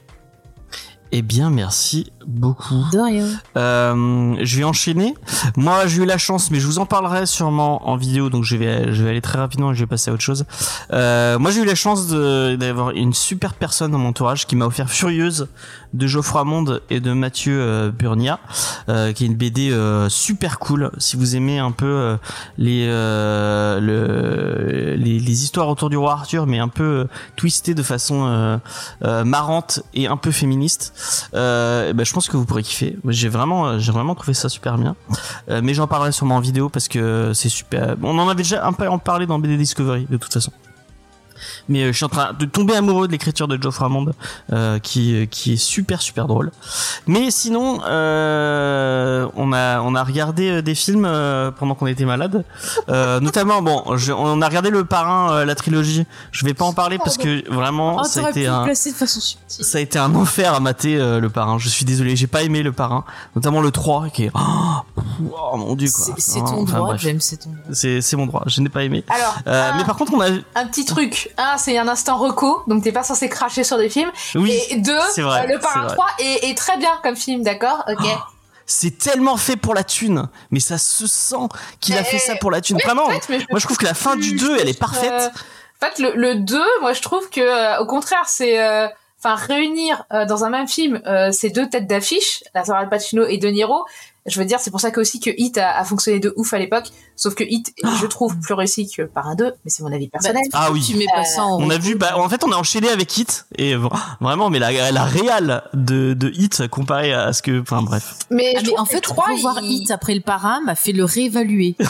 Eh 1.16 1.22
bien, 1.22 1.48
merci 1.48 2.10
beaucoup. 2.26 2.84
De 2.92 2.98
rien. 2.98 3.26
Euh, 3.56 4.36
je 4.42 4.56
vais 4.56 4.64
enchaîner. 4.64 5.14
Moi, 5.56 5.86
j'ai 5.86 6.02
eu 6.02 6.06
la 6.06 6.18
chance, 6.18 6.50
mais 6.50 6.60
je 6.60 6.66
vous 6.66 6.78
en 6.78 6.86
parlerai 6.86 7.26
sûrement 7.26 7.88
en 7.88 7.96
vidéo, 7.96 8.30
donc 8.30 8.44
je 8.44 8.56
vais, 8.56 8.92
je 8.92 9.02
vais 9.02 9.10
aller 9.10 9.20
très 9.20 9.38
rapidement 9.38 9.72
et 9.72 9.74
je 9.74 9.80
vais 9.80 9.86
passer 9.86 10.10
à 10.10 10.14
autre 10.14 10.22
chose. 10.22 10.44
Euh, 10.92 11.38
moi, 11.38 11.50
j'ai 11.50 11.60
eu 11.60 11.64
la 11.64 11.74
chance 11.74 12.08
d'avoir 12.08 12.90
une 12.90 13.12
super 13.12 13.54
personne 13.54 13.92
dans 13.92 13.98
mon 13.98 14.08
entourage 14.08 14.46
qui 14.46 14.56
m'a 14.56 14.66
offert 14.66 14.90
Furieuse 14.90 15.48
de 15.92 16.06
Geoffroy 16.06 16.44
Monde 16.44 16.82
et 16.90 17.00
de 17.00 17.12
Mathieu 17.12 17.56
euh, 17.60 17.90
Burnia, 17.90 18.40
euh, 18.88 19.12
qui 19.12 19.24
est 19.24 19.26
une 19.28 19.36
BD 19.36 19.70
euh, 19.70 20.08
super 20.08 20.58
cool. 20.58 20.90
Si 20.98 21.16
vous 21.16 21.36
aimez 21.36 21.58
un 21.58 21.70
peu 21.70 21.86
euh, 21.86 22.16
les, 22.58 22.86
euh, 22.88 23.78
le, 23.80 24.96
les, 24.96 25.20
les 25.20 25.42
histoires 25.44 25.68
autour 25.68 25.90
du 25.90 25.96
roi 25.96 26.12
Arthur, 26.12 26.46
mais 26.46 26.58
un 26.58 26.68
peu 26.68 27.06
twistées 27.36 27.74
de 27.74 27.82
façon 27.82 28.60
marrante 29.02 29.80
et 29.94 30.06
un 30.06 30.16
peu 30.16 30.30
féministe, 30.30 30.92
euh, 31.34 31.92
ben, 31.92 32.04
je 32.04 32.12
pense 32.14 32.28
que 32.28 32.36
vous 32.36 32.46
pourrez 32.46 32.62
kiffer. 32.62 32.96
J'ai 33.08 33.28
vraiment, 33.28 33.78
j'ai 33.78 33.92
vraiment 33.92 34.14
trouvé 34.14 34.34
ça 34.34 34.48
super 34.48 34.78
bien. 34.78 34.96
Euh, 35.50 35.60
mais 35.62 35.74
j'en 35.74 35.86
parlerai 35.86 36.12
sûrement 36.12 36.36
en 36.36 36.40
vidéo 36.40 36.70
parce 36.70 36.88
que 36.88 37.32
c'est 37.34 37.50
super. 37.50 37.96
On 38.02 38.18
en 38.18 38.28
avait 38.28 38.42
déjà 38.42 38.66
un 38.66 38.72
peu 38.72 38.86
parlé 39.04 39.26
dans 39.26 39.38
BD 39.38 39.58
Discovery 39.58 40.06
de 40.08 40.16
toute 40.16 40.32
façon. 40.32 40.52
Mais 41.68 41.82
euh, 41.84 41.86
je 41.88 41.92
suis 41.96 42.04
en 42.04 42.08
train 42.08 42.32
de 42.38 42.44
tomber 42.44 42.74
amoureux 42.76 43.06
de 43.06 43.12
l'écriture 43.12 43.48
de 43.48 43.60
Geoffrey 43.60 43.84
Hammond, 43.86 44.10
euh, 44.52 44.78
qui 44.78 45.26
qui 45.30 45.54
est 45.54 45.56
super 45.56 46.00
super 46.02 46.26
drôle. 46.26 46.50
Mais 47.06 47.30
sinon, 47.30 47.80
euh, 48.34 49.26
on 49.36 49.52
a 49.52 49.80
on 49.80 49.94
a 49.94 50.02
regardé 50.04 50.48
euh, 50.50 50.62
des 50.62 50.74
films 50.74 51.04
euh, 51.06 51.50
pendant 51.50 51.74
qu'on 51.74 51.86
était 51.86 52.04
malade, 52.04 52.44
euh, 52.88 53.20
notamment 53.20 53.62
bon, 53.62 53.96
je- 53.96 54.12
on 54.12 54.40
a 54.42 54.48
regardé 54.48 54.70
le 54.70 54.84
Parrain, 54.84 55.32
euh, 55.32 55.44
la 55.44 55.54
trilogie. 55.54 56.04
Je 56.32 56.44
vais 56.44 56.54
pas 56.54 56.64
en 56.64 56.72
parler 56.72 56.98
parce 56.98 57.16
que 57.16 57.48
vraiment 57.52 57.96
Oh, 58.00 58.04
ça 58.04 58.20
a 58.26 58.30
été 58.30 58.46
un 58.46 58.64
ça 59.48 59.78
a 59.78 59.80
été 59.80 59.98
un 59.98 60.14
enfer 60.14 60.52
à 60.54 60.60
mater 60.60 60.96
euh, 60.96 61.20
le 61.20 61.30
parrain. 61.30 61.58
Je 61.58 61.68
suis 61.68 61.84
désolé, 61.84 62.16
j'ai 62.16 62.26
pas 62.26 62.42
aimé 62.42 62.62
le 62.62 62.72
parrain, 62.72 63.04
notamment 63.36 63.60
le 63.60 63.70
3 63.70 64.08
qui 64.10 64.24
est 64.24 64.30
oh, 64.34 64.40
oh, 65.52 65.56
mon 65.56 65.74
dieu 65.74 65.88
quoi. 65.94 66.14
C'est 66.18 66.40
Enfin, 66.40 66.54
ton 66.54 66.62
droit. 66.64 66.96
James, 66.96 67.20
c'est 67.20 67.36
ton 67.38 67.50
droit. 67.50 67.62
C'est 67.72 68.00
c'est 68.00 68.16
mon 68.16 68.26
droit, 68.26 68.42
je 68.46 68.60
n'ai 68.60 68.68
pas 68.68 68.84
aimé. 68.84 69.04
Alors, 69.08 69.36
Euh, 69.46 69.70
un, 69.72 69.76
mais 69.78 69.84
par 69.84 69.96
contre, 69.96 70.12
on 70.14 70.20
a 70.20 70.28
un 70.28 70.66
petit 70.66 70.84
truc. 70.84 71.30
Un, 71.38 71.53
c'est 71.58 71.76
un 71.78 71.88
instant 71.88 72.16
reco, 72.18 72.62
donc 72.66 72.82
t'es 72.82 72.92
pas 72.92 73.02
censé 73.02 73.28
cracher 73.28 73.64
sur 73.64 73.78
des 73.78 73.88
films. 73.88 74.10
oui, 74.34 74.58
Et 74.70 74.76
deux, 74.76 74.98
vrai, 75.22 75.42
euh, 75.44 75.54
le 75.54 75.58
Parrain 75.58 75.84
vrai. 75.86 75.94
3 75.94 76.06
est, 76.18 76.50
est 76.50 76.56
très 76.56 76.76
bien 76.76 76.92
comme 77.02 77.16
film, 77.16 77.42
d'accord 77.42 77.84
Ok. 77.88 78.06
c'est 78.66 78.98
tellement 78.98 79.36
fait 79.36 79.56
pour 79.56 79.74
la 79.74 79.84
thune, 79.84 80.28
mais 80.50 80.60
ça 80.60 80.78
se 80.78 81.06
sent 81.06 81.48
qu'il 81.80 81.96
a 81.96 82.04
fait 82.04 82.18
ça 82.18 82.36
pour 82.36 82.50
la 82.50 82.60
thune. 82.60 82.76
Oui, 82.76 82.82
Vraiment. 82.84 83.10
je 83.10 83.34
Moi, 83.50 83.58
je 83.58 83.64
trouve 83.64 83.76
que 83.76 83.84
la 83.84 83.94
fin 83.94 84.16
du 84.16 84.34
2, 84.34 84.56
elle 84.58 84.68
est 84.68 84.78
parfaite. 84.78 85.12
Euh, 85.12 85.28
en 85.82 85.86
fait, 85.86 85.98
le, 85.98 86.12
le 86.14 86.36
2, 86.36 86.62
moi, 86.80 86.92
je 86.92 87.02
trouve 87.02 87.28
que, 87.30 87.40
euh, 87.40 87.78
au 87.80 87.86
contraire, 87.86 88.24
c'est. 88.26 88.62
euh, 88.62 88.86
réunir 89.36 90.04
dans 90.28 90.44
un 90.44 90.50
même 90.50 90.68
film 90.68 91.00
ces 91.32 91.48
deux 91.48 91.66
têtes 91.70 91.86
d'affiche, 91.86 92.44
la 92.54 92.60
Al 92.76 92.90
Pacino 92.90 93.24
et 93.24 93.38
De 93.38 93.48
Niro. 93.48 93.86
Je 94.26 94.38
veux 94.40 94.46
dire, 94.46 94.58
c'est 94.58 94.70
pour 94.70 94.80
ça 94.80 94.90
que 94.90 95.00
aussi 95.00 95.20
que 95.20 95.28
Hit 95.36 95.58
a, 95.58 95.76
a 95.78 95.84
fonctionné 95.84 96.18
de 96.18 96.32
ouf 96.36 96.54
à 96.54 96.58
l'époque. 96.58 96.86
Sauf 97.14 97.34
que 97.34 97.44
Hit, 97.44 97.74
Ah. 97.84 97.88
je 98.00 98.06
trouve 98.06 98.38
plus 98.38 98.54
réussi 98.54 98.90
que 98.90 99.02
par 99.02 99.28
un 99.28 99.34
2, 99.34 99.44
mais 99.64 99.70
c'est 99.70 99.82
mon 99.82 99.92
avis 99.92 100.08
personnel. 100.08 100.42
Ah 100.54 100.70
oui. 100.72 100.80
Tu 100.82 100.96
mets 100.96 101.04
pas 101.14 101.24
ça 101.24 101.42
en 101.44 101.60
On 101.62 101.68
a 101.68 101.76
vu, 101.76 101.94
bah, 101.94 102.16
en 102.18 102.28
fait, 102.30 102.42
on 102.42 102.50
a 102.50 102.56
enchaîné 102.56 102.88
avec 102.88 103.14
Hit 103.18 103.44
et 103.58 103.74
vra- 103.76 103.98
vraiment, 104.22 104.48
mais 104.48 104.58
la, 104.58 104.90
la 104.90 105.04
réal 105.04 105.62
de, 105.74 106.14
de 106.14 106.30
Hit 106.30 106.68
comparé 106.68 107.12
à 107.12 107.34
ce 107.34 107.42
que, 107.42 107.60
enfin 107.60 107.82
bref. 107.82 108.14
mais, 108.30 108.54
Ah, 108.56 108.60
mais 108.64 108.78
en 108.78 108.86
fait, 108.86 109.00
trois, 109.02 109.26
revoir 109.34 109.58
il- 109.62 109.82
Hit 109.82 109.90
après 109.90 110.14
le 110.14 110.22
parrain 110.22 110.60
m'a 110.64 110.74
fait 110.74 110.92
le 110.92 111.04
réévaluer. 111.04 111.76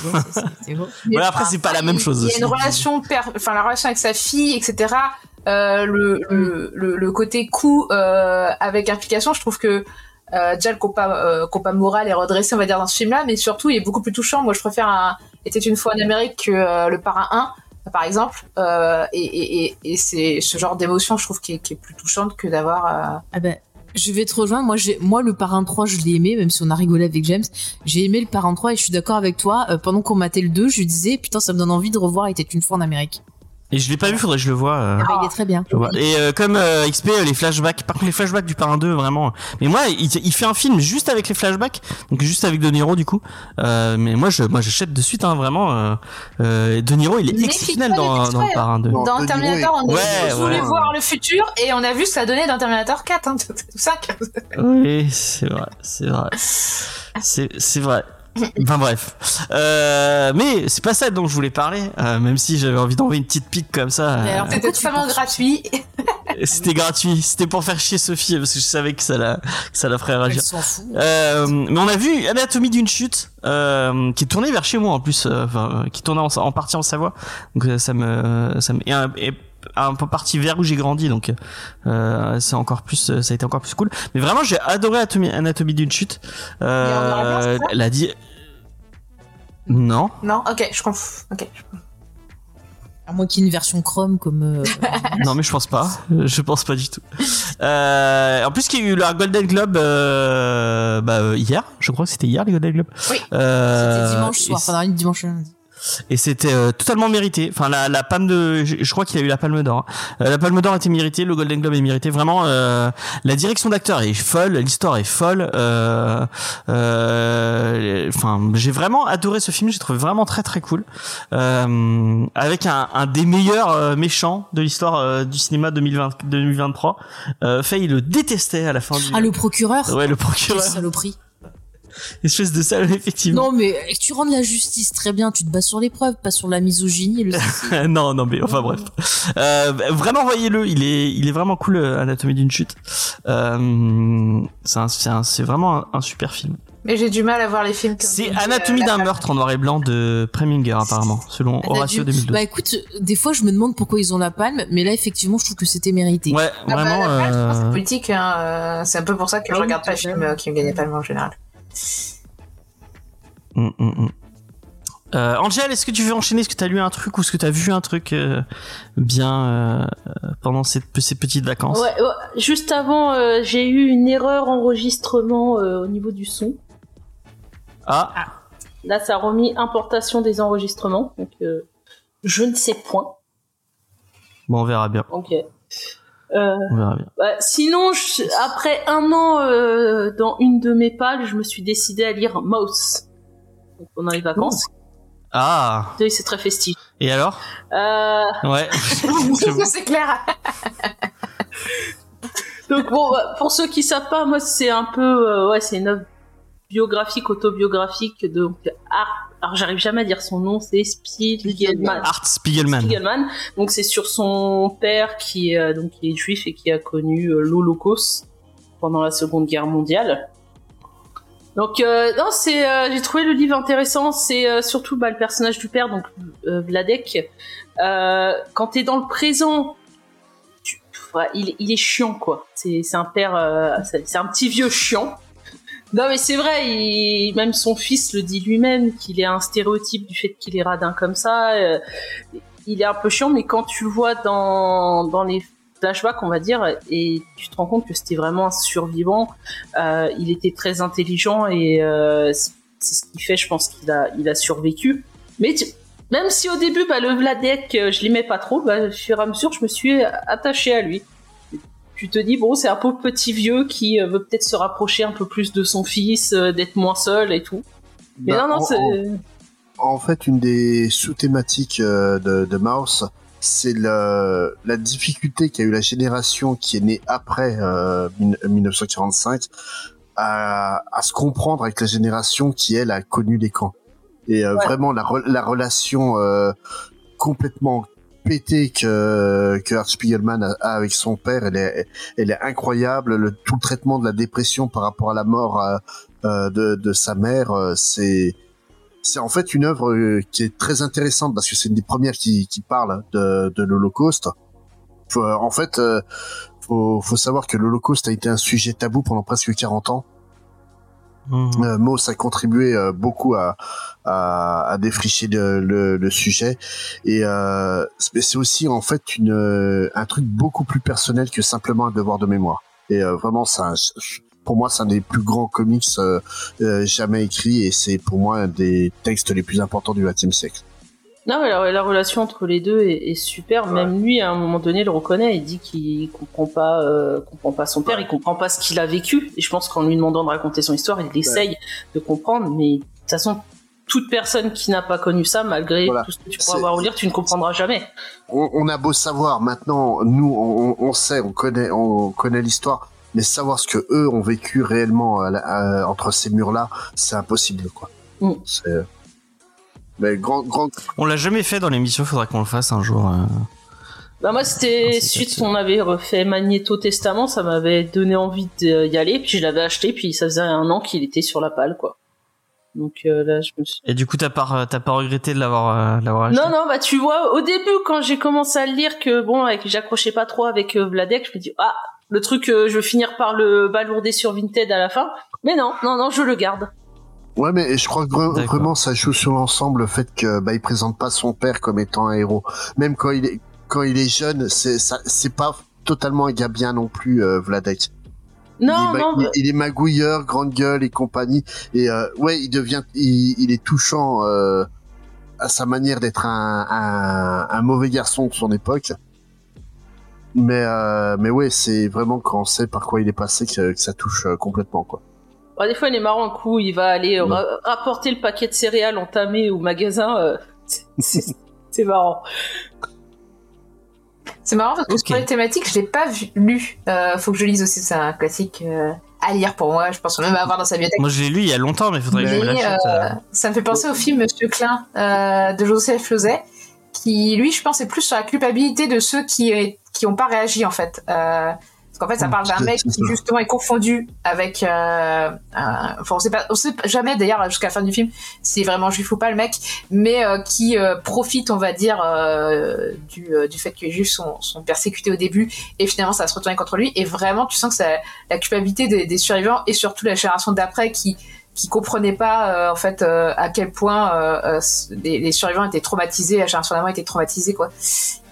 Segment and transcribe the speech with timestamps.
[0.69, 3.00] Ouais, après, c'est pas la même chose Il y a une relation,
[3.37, 4.95] enfin la relation avec sa fille, etc.
[5.47, 9.85] Euh, le, le, le, le côté coup euh, avec implication, je trouve que
[10.35, 13.37] euh, déjà le compas, euh, moral est redressé, on va dire, dans ce film-là, mais
[13.37, 14.43] surtout il est beaucoup plus touchant.
[14.43, 17.53] Moi, je préfère un Était une fois en Amérique que euh, le Parrain
[17.85, 18.47] 1, par exemple.
[18.59, 23.23] Euh, et c'est ce genre d'émotion, je trouve, qui est, plus touchante que d'avoir.
[23.33, 23.57] Ah ben,
[23.95, 24.64] je vais te rejoindre.
[24.64, 27.45] Moi, moi, le parrain 3, je l'ai aimé, même si on a rigolé avec James.
[27.85, 29.67] J'ai aimé le parrain 3 et je suis d'accord avec toi.
[29.83, 32.29] Pendant qu'on matait le 2, je lui disais, putain, ça me donne envie de revoir
[32.29, 33.23] était une fois en Amérique.
[33.75, 34.75] Et je l'ai pas vu, faudrait que je le vois.
[34.76, 34.99] euh.
[35.00, 35.64] Ah bah, il est très bien.
[35.97, 38.93] Et euh, comme euh, XP, euh, les flashbacks, par contre les flashbacks du parrain 2,
[38.93, 39.33] vraiment.
[39.61, 42.71] Mais moi, il, il fait un film juste avec les flashbacks, donc juste avec De
[42.71, 43.21] Niro du coup.
[43.59, 45.97] Euh, mais moi, je, moi, j'achète de suite, hein, vraiment.
[46.40, 48.54] Euh, De Niro, il est Mais exceptionnel dans, dans le extraits.
[48.54, 48.90] parrain 2.
[48.90, 50.00] Non, Dans Niro Terminator, on Ouais,
[50.40, 50.61] ouais.
[50.61, 53.37] voir le futur et on a vu ce que ça donnait dans Terminator 4, hein,
[53.75, 54.16] 5.
[54.59, 56.31] Oui, c'est vrai, c'est vrai.
[56.37, 58.04] C'est, c'est vrai.
[58.62, 59.17] Enfin bref.
[59.53, 63.21] Euh, mais c'est pas ça dont je voulais parler, euh, même si j'avais envie d'envoyer
[63.21, 64.19] une petite pique comme ça.
[64.25, 65.62] Mais alors, euh, C'était tu totalement gratuit.
[66.45, 69.79] c'était gratuit, c'était pour faire chier Sophie parce que je savais que ça la, que
[69.79, 70.43] ça la ferait Elle réagir.
[70.43, 70.85] s'en fout.
[70.97, 74.93] Euh, mais on a vu Anatomie d'une chute euh, qui est tournée vers chez moi
[74.95, 77.14] en plus, euh, enfin, euh, qui tournait en, en partie en Savoie.
[77.55, 79.33] Donc euh, ça me, ça me, et, un- et
[79.76, 81.33] un peu partie vers où j'ai grandi, donc
[81.87, 83.88] euh, c'est encore plus, euh, ça a été encore plus cool.
[84.14, 86.21] Mais vraiment, j'ai adoré Anatomie, Anatomie d'une chute.
[86.61, 87.81] Euh, Et en
[89.66, 90.11] Non.
[90.23, 91.25] Non, ok, je confonds.
[91.33, 91.49] Ok.
[93.06, 94.42] À moins qu'il y ait une version Chrome comme.
[94.42, 94.64] euh,
[95.26, 95.90] non mais je pense pas.
[96.11, 97.02] Je pense pas du tout.
[97.61, 102.06] Euh, en plus qu'il y a eu la Golden Globe euh, bah, hier, je crois
[102.06, 102.87] que c'était hier les Golden Globe.
[103.11, 103.18] Oui.
[103.35, 105.54] Euh, C'était dimanche soir, enfin, dimanche lundi.
[106.11, 107.50] Et c'était euh, totalement mérité.
[107.55, 109.85] Enfin, la, la palme de, je, je crois qu'il a eu la palme d'or.
[109.88, 109.93] hein.
[110.23, 112.11] Euh, la palme d'or a été méritée, le Golden Globe est mérité.
[112.11, 112.91] Vraiment, euh,
[113.25, 115.50] la direction d'acteur est folle, l'histoire est folle.
[115.55, 116.26] euh,
[116.69, 119.71] euh, Enfin, j'ai vraiment adoré ce film.
[119.71, 120.85] J'ai trouvé vraiment très très cool.
[121.33, 126.97] Euh, avec un, un des meilleurs méchants de l'histoire du cinéma 2020, 2023.
[127.43, 129.05] Euh, Faye le détestait à la fin du.
[129.14, 130.62] Ah, le procureur Ouais, le procureur.
[130.62, 131.17] saloperie.
[132.23, 133.51] Espèce de sale, effectivement.
[133.51, 136.31] Non, mais tu rends la justice très bien, tu te bases sur les preuves, pas
[136.31, 138.81] sur la misogynie le non, non, mais enfin bref.
[139.37, 142.75] Euh, vraiment, voyez-le, il est, il est vraiment cool, euh, Anatomie d'une chute.
[143.29, 146.57] Euh, c'est un- c'est un- c'est vraiment un, un super film.
[146.87, 147.97] Mais j'ai du mal à voir les films.
[147.97, 151.63] comme C'est dit, Anatomie euh, d'un meurtre en noir et blanc de Preminger, apparemment, selon
[151.67, 152.27] Horatio dû- 2012.
[152.33, 155.39] Bah écoute, des fois je me demande pourquoi ils ont la palme, mais là effectivement
[155.39, 156.33] je trouve que c'était mérité.
[156.33, 156.99] ouais, Ah bah, vraiment.
[157.01, 159.41] la Palme, je pense que euh, C'est politique, hein, euh, c'est un peu pour ça
[159.41, 161.31] que je regarde pas les films euh, qui me gagnent pas en général.
[163.57, 164.11] Hum, hum, hum.
[165.14, 166.40] Euh, Angel, est-ce que tu veux enchaîner?
[166.40, 168.12] Est-ce que tu as lu un truc ou est-ce que tu as vu un truc
[168.12, 168.43] euh,
[168.97, 169.87] bien euh,
[170.40, 171.78] pendant ces, ces petites vacances?
[171.81, 176.54] Ouais, ouais, juste avant, euh, j'ai eu une erreur enregistrement euh, au niveau du son.
[177.87, 178.40] Ah,
[178.83, 181.61] Là, ça a remis importation des enregistrements, donc euh,
[182.25, 183.14] je ne sais point.
[184.49, 185.04] bon, on verra bien.
[185.11, 185.33] Ok.
[186.35, 187.07] Euh, On verra bien.
[187.17, 191.62] bah, sinon, je- après un an euh, dans une de mes pales, je me suis
[191.62, 193.03] décidé à lire Mouse
[193.79, 194.67] donc, pendant les vacances.
[195.33, 196.76] Ah, Oui, c'est très festif.
[197.00, 197.38] et alors?
[197.73, 198.69] Euh, Ouais.
[199.64, 200.25] C'est clair.
[202.71, 205.76] Donc bon, bah, pour ceux qui savent pas, moi c'est un peu, euh, ouais, c'est
[205.79, 206.03] une œuvre
[206.75, 208.59] biographique, autobiographique de donc,
[208.90, 209.31] Art.
[209.40, 212.00] Alors j'arrive jamais à dire son nom, c'est Spiegelman.
[212.02, 212.81] Art Spiegelman.
[212.81, 213.28] Spiegelman.
[213.57, 216.78] Donc c'est sur son père qui est euh, donc qui est juif et qui a
[216.78, 218.26] connu euh, l'Holocauste
[218.81, 220.28] pendant la Seconde Guerre mondiale.
[221.54, 224.11] Donc euh, non, c'est euh, j'ai trouvé le livre intéressant.
[224.11, 226.04] C'est euh, surtout bah, le personnage du père, donc
[226.69, 227.31] Vladek.
[227.78, 229.76] Quand t'es dans le présent,
[230.64, 230.83] tu-
[231.35, 232.47] il, il est chiant quoi.
[232.57, 233.35] C'est c'est un père,
[233.85, 235.14] c'est un petit vieux chiant.
[235.97, 240.07] Non mais c'est vrai, il- même son fils le dit lui-même qu'il est un stéréotype
[240.07, 241.53] du fait qu'il est radin comme ça.
[241.55, 241.79] euh,
[242.67, 245.43] il est un peu chiant, mais quand tu le vois dans, dans les
[245.79, 249.29] flashbacks, on va dire, et tu te rends compte que c'était vraiment un survivant,
[249.79, 254.09] euh, il était très intelligent et euh, c'est ce qui fait, je pense, qu'il a,
[254.19, 255.05] il a survécu.
[255.39, 255.67] Mais tu-
[256.11, 259.19] même si au début, bah, le Vladek, euh, je l'aimais pas trop, bah, au fur
[259.21, 261.03] et à mesure, je me suis attaché à lui.
[261.97, 265.05] Tu te dis, bon, c'est un pauvre petit vieux qui euh, veut peut-être se rapprocher
[265.05, 267.63] un peu plus de son fils, euh, d'être moins seul et tout.
[268.21, 268.77] Mais Bah, non, non, en- c'est...
[269.79, 273.09] en- fait, une des sous-thématiques euh, de, de Mouse,
[273.41, 278.09] c'est le la difficulté qu'a eu la génération qui est née après euh,
[278.49, 279.43] 1945
[280.17, 283.75] à, à se comprendre avec la génération qui elle a connu les camps.
[284.29, 284.65] Et euh, Ouais.
[284.65, 286.53] vraiment la, re- la relation euh,
[287.19, 287.85] complètement
[288.25, 293.16] pétée que que Art Spiegelman a, avec son père, elle est elle est incroyable.
[293.16, 295.78] Le, tout le traitement de la dépression par rapport à la mort euh,
[296.25, 298.35] euh, de, de sa mère, euh, c'est
[299.02, 302.14] c'est en fait une œuvre qui est très intéressante parce que c'est une des premières
[302.14, 304.31] qui, qui parle de, de l'Holocauste.
[305.14, 305.78] En fait,
[306.62, 310.07] faut, faut savoir que l'Holocauste a été un sujet tabou pendant presque 40 ans.
[311.28, 311.50] Mhm.
[311.64, 313.57] Euh, Moss a contribué euh, beaucoup à,
[314.04, 316.59] à, à défricher le, le, le sujet
[317.04, 321.87] et euh, c'est aussi en fait une, euh, un truc beaucoup plus personnel que simplement
[321.87, 322.62] un devoir de mémoire.
[322.90, 323.75] Et euh, vraiment, un-
[324.45, 326.21] pour moi, c'est un des plus grands comics euh,
[326.85, 330.61] jamais écrits et c'est pour moi un des textes les plus importants du XXe siècle.
[331.26, 333.66] Non, mais la, la relation entre les deux est, est super.
[333.66, 335.37] Même lui, à un moment donné, le reconnaît.
[335.37, 338.78] Il dit qu'il comprend pas, euh, comprend pas son père, il comprend pas ce qu'il
[338.78, 339.33] a vécu.
[339.37, 341.57] Et je pense qu'en lui demandant de raconter son histoire, il essaye
[341.95, 342.50] de comprendre.
[342.50, 343.38] Mais de toute façon,
[343.87, 346.04] toute personne qui n'a pas connu ça, malgré Voilà.
[346.04, 347.83] tout ce que tu pourras avoir ou lire, tu ne comprendras jamais.
[348.28, 352.90] on, on a beau savoir maintenant, nous on, on sait, on connaît, on connaît l'histoire,
[353.14, 355.40] mais savoir ce que eux ont vécu réellement à la-
[355.83, 357.90] à- entre ces murs-là, c'est impossible quoi.
[358.21, 358.33] Mm.
[358.47, 358.85] C'est-
[359.99, 363.09] Mais grand, grand, On l'a jamais fait dans l'émission, faudra qu'on le fasse un jour.
[363.09, 363.25] euh.
[364.21, 368.97] Bah moi, c'était Ah, suite on avait refait Magneto Testament, ça m'avait donné envie d'y
[368.97, 369.19] aller.
[369.19, 371.99] Puis je l'avais acheté, puis ça faisait un an qu'il était sur la palle, quoi.
[372.75, 375.39] Donc euh, là, je me suis Et du coup, t'as pas, t'as pas regretté de
[375.39, 376.43] l'avoir, euh, de l'avoir acheté?
[376.43, 379.45] Non, non, bah tu vois, au début, quand j'ai commencé à le lire, que bon,
[379.45, 381.75] avec, j'accrochais pas trop avec euh, Vladek, je me dis, ah,
[382.09, 385.11] le truc, euh, je vais finir par le balourder sur Vinted à la fin.
[385.45, 386.69] Mais non, non, non, je le garde.
[387.37, 390.61] Ouais, mais je crois que vraiment ça joue sur l'ensemble le fait que bah il
[390.61, 392.45] présente pas son père comme étant un héros.
[392.76, 396.73] Même quand il est quand il est jeune, c'est c'est pas totalement un gars bien
[396.73, 397.91] non plus euh, Vladek.
[398.61, 401.45] Non, il, est, non, il, est magouilleur, grande gueule et compagnie.
[401.75, 404.64] Et euh, ouais, il devient, il, il est touchant euh,
[405.41, 408.93] à sa manière d'être un, un, un mauvais garçon de son époque.
[410.35, 413.73] Mais euh, mais ouais, c'est vraiment quand on sait par quoi il est passé que,
[413.73, 415.00] que ça touche euh, complètement quoi.
[415.57, 418.21] Bah, des fois, il est marrant, un coup, il va aller euh, ra- rapporter le
[418.21, 420.37] paquet de céréales entamé au magasin, euh,
[420.99, 422.23] c'est- marrant.
[424.43, 425.07] C'est marrant parce que Ok.
[425.07, 426.79] sur les thématiques, je l'ai pas vu, lu.
[426.88, 428.93] Euh, faut que je lise aussi, c'est un classique euh,
[429.27, 429.90] à lire pour moi.
[429.90, 431.01] Je pense même à avoir dans sa bibliothèque.
[431.01, 432.81] Moi, je l'ai lu il y a longtemps, mais faudrait que je me Mais, l'achète.
[432.87, 433.09] euh.
[433.33, 436.43] Ça me fait penser au film Monsieur Klein euh, de Joseph Lozet,
[436.93, 440.27] qui lui, je pense, est plus sur la culpabilité de ceux qui qui ont pas
[440.27, 441.03] réagi en fait.
[441.09, 441.53] Euh,
[441.94, 443.02] parce qu'en fait, ça Mm, parle d'un mec qui ça.
[443.09, 444.62] justement est confondu avec.
[444.64, 448.09] Euh, un- enfin, on sait pas, on sait jamais d'ailleurs jusqu'à la fin du film
[448.57, 449.52] est vraiment juif ou pas le mec,
[449.90, 453.92] mais euh, qui euh, profite, on va dire, euh, du, euh, du fait que les
[453.92, 456.92] juifs sont, sont persécutés au début et finalement ça va se retourner contre lui.
[456.96, 460.50] Et vraiment, tu sens que c'est la culpabilité des, des survivants et surtout la génération
[460.52, 461.16] d'après qui
[461.55, 464.61] qui comprenaient pas euh, en fait euh, à quel point euh, euh,
[465.05, 467.71] les, les survivants étaient traumatisés, la génération d'avant était traumatisée quoi.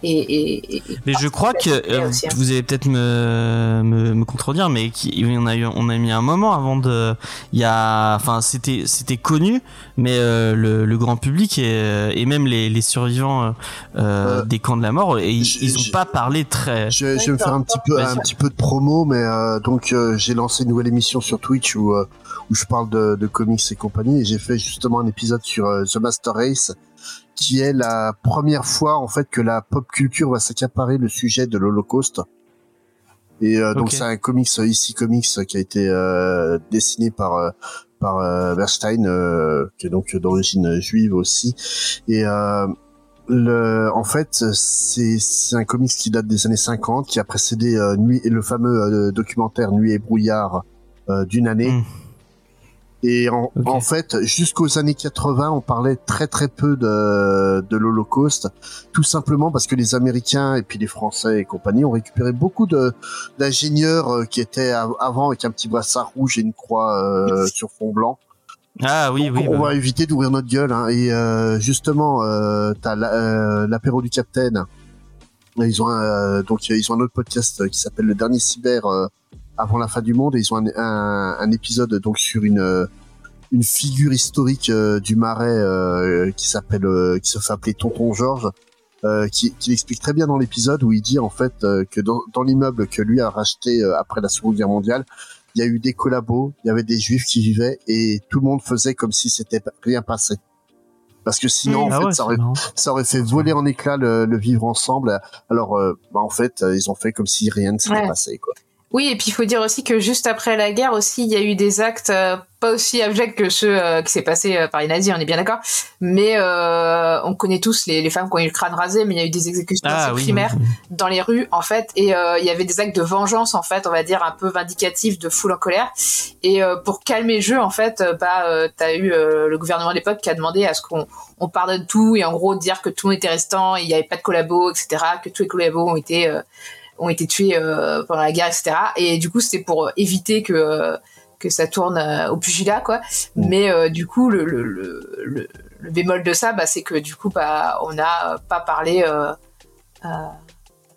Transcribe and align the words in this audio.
Et, 0.05 0.19
et, 0.19 0.77
et- 0.79 0.83
Mais 1.07 1.13
je 1.21 1.29
crois 1.29 1.53
que 1.55 1.71
euh, 1.71 2.09
aussi, 2.09 2.27
hein. 2.27 2.31
vous 2.35 2.51
allez 2.51 2.65
peut-être 2.65 2.87
me, 2.87 3.83
me, 3.85 4.15
me 4.15 4.25
contredire, 4.25 4.69
mais 4.69 4.91
qui, 4.91 5.25
on 5.29 5.47
a 5.47 5.55
eu, 5.55 5.65
on 5.65 5.89
a 5.89 5.97
mis 5.97 6.11
un 6.11 6.23
moment 6.23 6.53
avant 6.55 6.75
de, 6.77 7.15
il 7.53 7.61
y 7.61 7.65
a, 7.65 8.17
enfin 8.17 8.41
c'était 8.41 8.83
c'était 8.87 9.17
connu, 9.17 9.63
mais 9.97 10.17
euh, 10.19 10.57
le, 10.57 10.85
le 10.87 10.99
grand 10.99 11.17
public 11.17 11.57
et, 11.61 12.21
et 12.21 12.27
même 12.27 12.47
les, 12.49 12.69
les 12.69 12.83
survivants 12.83 13.45
euh, 13.45 13.51
Euh, 13.95 14.45
des 14.45 14.59
camps 14.59 14.77
de 14.77 14.83
la 14.83 14.91
mort, 14.91 15.21
et 15.21 15.31
ils, 15.31 15.45
je- 15.45 15.59
ils 15.63 15.77
ont 15.77 15.83
je- 15.83 15.93
pas 15.93 16.05
parlé 16.07 16.45
très. 16.45 16.91
Je, 16.91 17.19
je 17.19 17.27
vais 17.27 17.33
me 17.33 17.39
faire 17.39 17.55
un 17.55 17.61
petit 17.63 17.79
peu 17.87 18.01
un 18.03 18.17
petit 18.17 18.35
peu 18.35 18.49
de 18.49 18.55
promo, 18.55 19.05
mais 19.05 19.19
euh, 19.23 19.61
donc 19.61 19.93
euh, 19.93 20.17
j'ai 20.17 20.35
lancé 20.35 20.65
une 20.65 20.71
nouvelle 20.71 20.89
émission 20.89 21.21
sur 21.21 21.39
Twitch 21.39 21.77
où 21.77 21.93
euh, 21.93 22.09
où 22.51 22.55
je 22.55 22.65
parle 22.67 22.89
de, 22.91 23.17
de 23.17 23.27
comics 23.27 23.63
et 23.71 23.77
compagnie, 23.77 24.21
et 24.21 24.25
j'ai 24.25 24.39
fait 24.39 24.59
justement 24.59 25.01
un 25.01 25.07
épisode 25.07 25.43
sur 25.43 25.67
euh, 25.67 25.85
The 25.85 25.97
Master 25.97 26.35
Race, 26.35 26.73
qui 27.35 27.61
est 27.61 27.73
la 27.73 28.13
première 28.23 28.65
fois 28.65 28.97
en 28.97 29.09
fait 29.09 29.29
que 29.29 29.41
la 29.41 29.63
pop 29.63 29.87
culture 29.91 30.31
va 30.31 30.39
s'accaparer 30.39 30.99
le 30.99 31.09
sujet 31.09 31.47
de 31.47 31.59
l'Holocauste. 31.59 32.21
Et 33.41 33.59
euh, 33.59 33.75
donc 33.75 33.91
c'est 33.91 34.03
un 34.03 34.17
comics 34.17 34.49
ici 34.59 34.95
comics 34.95 35.27
euh, 35.37 35.45
qui 35.45 35.57
a 35.57 35.61
été 35.61 35.89
euh, 35.89 36.59
dessiné 36.71 37.11
par 37.11 37.53
par 37.99 38.19
euh, 38.19 38.55
Bernstein, 38.55 39.05
qui 39.79 39.87
est 39.87 39.91
donc 39.91 40.15
d'origine 40.17 40.81
juive 40.81 41.15
aussi. 41.15 41.55
Et 42.09 42.25
le, 43.29 43.91
en 43.95 44.05
fait, 44.05 44.45
c'est 44.53 45.19
un 45.53 45.65
comics 45.65 45.93
qui 45.93 46.11
date 46.11 46.27
des 46.27 46.47
années 46.47 46.57
50, 46.57 47.07
qui 47.07 47.21
a 47.21 47.25
précédé 47.25 47.79
Nuit 47.99 48.21
et 48.25 48.31
le 48.31 48.43
fameux 48.43 49.13
documentaire 49.13 49.71
Nuit 49.71 49.93
et 49.93 49.99
brouillard 49.99 50.65
d'une 51.27 51.47
année. 51.47 51.71
Mm. 51.71 51.85
Et 53.05 53.29
en, 53.29 53.81
fait, 53.81 54.17
jusqu'aux 54.23 54.79
années 54.79 54.95
80, 54.95 55.51
on 55.51 55.61
parlait 55.61 55.97
très 55.97 56.29
très 56.29 56.47
peu 56.47 56.77
de, 56.77 57.61
de 57.69 57.77
l'Holocauste, 57.77 58.49
tout 58.93 59.03
simplement 59.03 59.51
parce 59.51 59.67
que 59.67 59.75
les 59.75 59.97
Américains 59.97 60.55
et 60.55 60.63
puis 60.63 60.79
les 60.79 60.87
Français 60.87 61.41
et 61.41 61.45
compagnie 61.45 61.85
ont 61.85 61.91
récupéré 61.91 62.31
beaucoup 62.31 62.67
de 62.67 62.93
d'ingénieurs 63.41 64.09
euh, 64.09 64.25
qui 64.25 64.41
étaient 64.41 64.71
av- 64.71 64.95
avant 65.01 65.29
avec 65.31 65.45
un 65.45 65.51
petit 65.51 65.67
brassard 65.67 66.13
rouge 66.15 66.39
et 66.39 66.43
une 66.43 66.53
croix 66.53 67.03
euh, 67.03 67.47
sur 67.49 67.73
fond 67.73 67.93
blanc. 67.93 68.19
Ah 68.85 69.13
oui, 69.13 69.31
oui. 69.35 69.47
on 69.49 69.59
bah. 69.59 69.69
va 69.71 69.75
éviter 69.75 70.07
d'ouvrir 70.07 70.31
notre 70.31 70.49
gueule. 70.49 70.73
Hein. 70.73 70.87
Et 70.87 71.13
euh, 71.13 71.59
justement, 71.59 72.23
euh, 72.23 72.73
t'as 72.81 72.95
la- 72.95 73.67
l'apéro 73.67 74.01
du 74.01 74.11
Capitaine. 74.11 74.65
Ils 75.57 75.83
ont 75.83 75.89
un, 75.89 76.43
donc 76.43 76.69
ils 76.69 76.93
ont 76.93 76.95
un 76.95 77.01
autre 77.01 77.13
podcast 77.13 77.69
qui 77.69 77.79
s'appelle 77.81 78.07
le 78.07 78.15
dernier 78.15 78.39
cyber 78.39 78.85
avant 79.59 79.79
la 79.79 79.89
fin 79.89 80.03
du 80.03 80.15
monde. 80.15 80.37
Et 80.37 80.41
ils 80.41 80.53
ont 80.53 80.57
un, 80.57 80.67
un, 80.77 81.37
un 81.41 81.51
épisode 81.53 81.95
donc 81.95 82.19
sur 82.19 82.45
une 82.45 82.61
euh, 82.61 82.87
une 83.51 83.63
figure 83.63 84.13
historique 84.13 84.71
euh, 84.71 84.99
du 85.01 85.15
Marais 85.15 85.51
euh, 85.51 86.31
qui 86.37 86.49
s'appelle 86.49 86.87
euh, 86.87 87.19
qui 87.19 87.31
se 87.31 87.39
fait 87.39 87.53
appeler 87.53 87.75
Tonton 87.75 88.13
Georges. 88.15 88.51
Euh, 89.05 89.27
qui, 89.27 89.53
qui 89.59 89.71
l'explique 89.71 89.99
très 90.01 90.13
bien 90.13 90.29
dans 90.29 90.39
l'épisode 90.39 90.85
où 90.85 90.93
il 90.93 91.03
dit 91.03 91.19
en 91.19 91.29
fait 91.29 91.53
euh, 91.65 91.85
que 91.91 92.01
dans, 92.01 92.21
dans 92.33 92.45
l'immeuble 92.45 92.87
que 92.87 93.03
lui 93.03 93.21
a 93.21 93.31
racheté 93.31 93.83
euh, 93.83 93.99
après 93.99 94.21
la 94.21 94.29
Seconde 94.29 94.55
Guerre 94.55 94.69
mondiale, 94.69 95.05
il 95.57 95.59
y 95.59 95.63
a 95.63 95.67
eu 95.67 95.81
des 95.81 95.93
collabos, 95.93 96.53
il 96.63 96.69
y 96.69 96.71
avait 96.71 96.85
des 96.85 97.01
juifs 97.01 97.25
qui 97.25 97.41
vivaient 97.41 97.81
et 97.89 98.21
tout 98.31 98.39
le 98.39 98.45
monde 98.47 98.63
faisait 98.63 98.95
comme 98.95 99.11
si 99.11 99.29
c'était 99.29 99.61
rien 99.83 100.03
passé. 100.03 100.37
Parce 101.25 101.41
que 101.41 101.49
sinon, 101.49 101.89
Mm. 101.89 101.93
en 101.93 101.97
Ah 101.97 101.99
fait, 101.99 102.05
ouais, 102.07 102.13
ça 102.13 102.25
aurait, 102.25 102.37
ça 102.77 102.93
aurait 102.93 103.05
fait 103.05 103.23
voler 103.23 103.53
en 103.53 103.67
éclats 103.67 103.97
le, 103.97 104.25
le 104.25 104.39
vivre 104.39 104.63
ensemble. 104.63 105.21
Alors, 105.51 105.77
euh, 105.79 105.99
bah, 106.15 106.21
en 106.21 106.31
fait, 106.31 106.65
ils 106.73 106.89
ont 106.89 106.95
fait 106.95 107.11
comme 107.13 107.27
si 107.27 107.51
rien 107.51 107.73
ne 107.73 107.79
s'était 107.79 107.97
Ouais. 107.97 108.07
passé, 108.07 108.39
quoi. 108.39 108.55
Oui, 108.93 109.09
et 109.11 109.17
puis 109.17 109.27
il 109.29 109.33
faut 109.33 109.45
dire 109.45 109.61
aussi 109.61 109.85
que 109.85 109.99
juste 109.99 110.27
après 110.27 110.57
la 110.57 110.73
guerre 110.73 110.93
aussi, 110.93 111.25
il 111.25 111.31
y 111.31 111.37
a 111.37 111.41
eu 111.41 111.55
des 111.55 111.81
actes 111.81 112.11
euh, 112.11 112.37
pas 112.61 112.73
aussi 112.73 113.03
abjects 113.03 113.35
que 113.35 113.49
ceux 113.49 113.77
euh, 113.77 114.03
qui 114.03 114.13
s'est 114.13 114.23
passé 114.23 114.57
euh, 114.57 114.69
par 114.69 114.83
les 114.83 114.87
nazis, 114.87 115.13
on 115.17 115.19
est 115.19 115.25
bien 115.25 115.37
d'accord. 115.37 115.59
Mais 116.01 116.35
euh, 116.37 117.21
on 117.25 117.35
connaît 117.35 117.59
tous 117.59 117.87
les, 117.87 118.03
les 118.03 118.11
femmes 118.11 118.29
qui 118.29 118.37
ont 118.37 118.39
eu 118.39 118.45
le 118.47 118.51
crâne 118.53 118.75
rasé, 118.75 119.05
mais 119.05 119.15
il 119.15 119.19
y 119.19 119.23
a 119.23 119.27
eu 119.27 119.31
des 119.31 119.49
exécutions 119.49 119.89
Ah 119.91 120.13
oui. 120.15 120.23
primaires 120.23 120.55
oui. 120.59 120.67
dans 120.91 121.09
les 121.09 121.23
rues 121.23 121.49
en 121.51 121.63
fait, 121.63 121.91
et 121.97 122.15
euh, 122.15 122.39
il 122.39 122.45
y 122.45 122.51
avait 122.51 122.65
des 122.65 122.79
actes 122.81 122.95
de 122.95 123.03
vengeance 123.03 123.55
en 123.55 123.63
fait, 123.63 123.87
on 123.87 123.91
va 123.91 124.03
dire 124.03 124.23
un 124.23 124.31
peu 124.33 124.49
vindicatifs 124.49 125.19
de 125.19 125.29
foule 125.29 125.53
en 125.53 125.57
colère. 125.57 125.91
Et 126.43 126.63
euh, 126.63 126.77
pour 126.77 127.01
calmer 127.01 127.37
le 127.37 127.41
jeu 127.41 127.59
en 127.61 127.71
fait, 127.71 128.03
bah 128.21 128.45
euh, 128.47 128.69
t'as 128.77 128.95
eu 128.95 129.13
euh, 129.13 129.49
le 129.49 129.59
gouvernement 129.59 129.91
de 129.91 129.95
l'époque 129.97 130.19
qui 130.23 130.31
a 130.31 130.35
demandé 130.35 130.67
à 130.67 130.75
ce 130.75 130.83
qu'on 130.83 131.07
on 131.41 131.49
pardonne 131.49 131.87
tout 131.87 132.15
et 132.15 132.25
en 132.25 132.33
gros 132.33 132.55
dire 132.57 132.83
que 132.83 132.91
tout 132.91 133.11
était 133.11 133.29
restant, 133.29 133.75
il 133.77 133.87
n'y 133.89 133.95
avait 133.95 134.03
pas 134.05 134.17
de 134.17 134.23
collabos, 134.23 134.71
etc. 134.71 135.03
Que 135.25 135.31
tous 135.31 135.43
les 135.43 135.49
collabos 135.49 135.89
ont 135.89 135.97
été 135.97 136.29
euh, 136.29 136.43
ont 136.99 137.09
été 137.09 137.27
tués 137.27 137.57
euh, 137.57 138.03
pendant 138.05 138.23
la 138.23 138.33
guerre, 138.33 138.47
etc. 138.49 138.73
Et 138.97 139.19
du 139.19 139.31
coup, 139.31 139.41
c'était 139.41 139.65
pour 139.65 139.87
euh, 139.87 139.91
éviter 139.97 140.43
que 140.43 140.53
euh, 140.53 140.97
que 141.39 141.51
ça 141.51 141.67
tourne 141.67 141.99
au 142.31 142.37
pugilat, 142.37 142.81
quoi. 142.81 142.99
Mm. 143.35 143.49
Mais 143.49 143.71
euh, 143.71 143.89
du 143.89 144.07
coup, 144.07 144.31
le, 144.31 144.45
le, 144.45 144.63
le, 144.63 145.49
le, 145.81 145.91
bémol 145.91 146.23
de 146.23 146.33
ça, 146.33 146.53
bah, 146.53 146.67
c'est 146.67 146.83
que 146.83 146.95
du 146.95 147.17
coup, 147.17 147.31
bah, 147.31 147.79
on 147.83 147.93
n'a 147.95 148.37
pas 148.49 148.61
parlé 148.61 149.03
euh, 149.05 149.33
euh, 150.05 150.09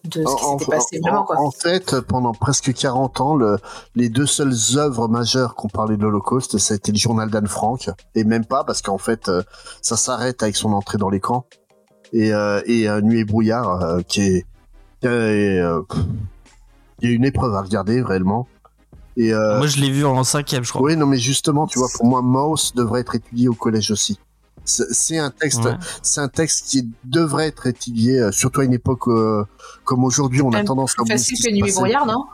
de 0.03 0.23
ce 0.23 0.35
qui 0.35 0.43
En- 0.45 0.59
s'était 0.59 0.71
passé 0.71 0.99
en- 0.99 1.07
vraiment, 1.07 1.23
quoi. 1.23 1.39
En 1.39 1.49
fait, 1.49 1.99
pendant 2.01 2.31
presque 2.33 2.71
40 2.75 3.21
ans, 3.21 3.35
le- 3.35 3.57
les 3.95 4.09
deux 4.09 4.27
seules 4.27 4.53
œuvres 4.77 5.07
majeures 5.07 5.55
qu'on 5.55 5.67
parlait 5.67 5.97
de 5.97 6.03
l'Holocauste, 6.03 6.59
ça 6.59 6.75
a 6.75 6.77
été 6.77 6.91
le 6.91 6.97
journal 6.99 7.31
d'Anne 7.31 7.47
Frank, 7.47 7.89
et 8.13 8.23
même 8.23 8.45
pas 8.45 8.63
parce 8.63 8.83
qu'en 8.83 8.99
fait, 8.99 9.29
euh, 9.29 9.41
ça 9.81 9.97
s'arrête 9.97 10.43
avec 10.43 10.55
son 10.55 10.73
entrée 10.73 10.99
dans 10.99 11.09
l'écran 11.09 11.47
et, 12.13 12.31
euh, 12.35 12.61
et 12.67 12.87
euh, 12.87 13.01
Nuit 13.01 13.21
et 13.21 13.25
brouillard, 13.25 13.81
euh, 13.81 14.01
qui 14.07 14.21
est, 14.21 14.45
est, 15.07 15.59
euh, 15.59 15.81
pff, 15.81 15.99
qui 16.99 17.07
est 17.07 17.11
une 17.11 17.25
épreuve 17.25 17.53
à 17.55 17.61
regarder 17.61 18.01
réellement. 18.01 18.47
Et 19.17 19.33
euh, 19.33 19.57
Moi, 19.57 19.67
je 19.67 19.79
l'ai 19.79 19.89
vu 19.89 20.05
en 20.05 20.23
cinquième, 20.25 20.63
je 20.65 20.71
crois. 20.71 20.81
oui, 20.81 20.97
non, 20.97 21.05
mais 21.05 21.17
justement, 21.17 21.67
tu 21.67 21.79
vois, 21.79 21.87
pour 21.93 22.05
moi, 22.05 22.21
Mouse 22.21 22.73
devrait 22.75 23.01
être 23.01 23.15
étudié 23.15 23.47
au 23.47 23.53
collège 23.53 23.91
aussi. 23.91 24.19
C'est 24.67 24.91
c'est 24.91 25.17
un 25.19 25.29
texte, 25.29 25.63
Ouais. 25.63 25.75
c'est 26.01 26.21
un 26.21 26.27
texte 26.27 26.65
qui 26.67 26.89
devrait 27.03 27.47
être 27.47 27.67
étudié, 27.67 28.19
euh, 28.19 28.31
surtout 28.31 28.61
à 28.61 28.63
une 28.65 28.73
époque 28.73 29.07
euh, 29.07 29.45
comme 29.83 30.03
aujourd'hui, 30.03 30.41
on 30.41 30.51
a 30.53 30.63
tendance 30.63 30.95
à 30.97 31.01
oublier 31.03 31.17
facile 31.17 31.37
que 31.43 31.51
Nuit 31.51 31.71
brouillard, 31.71 32.05
non? 32.07 32.25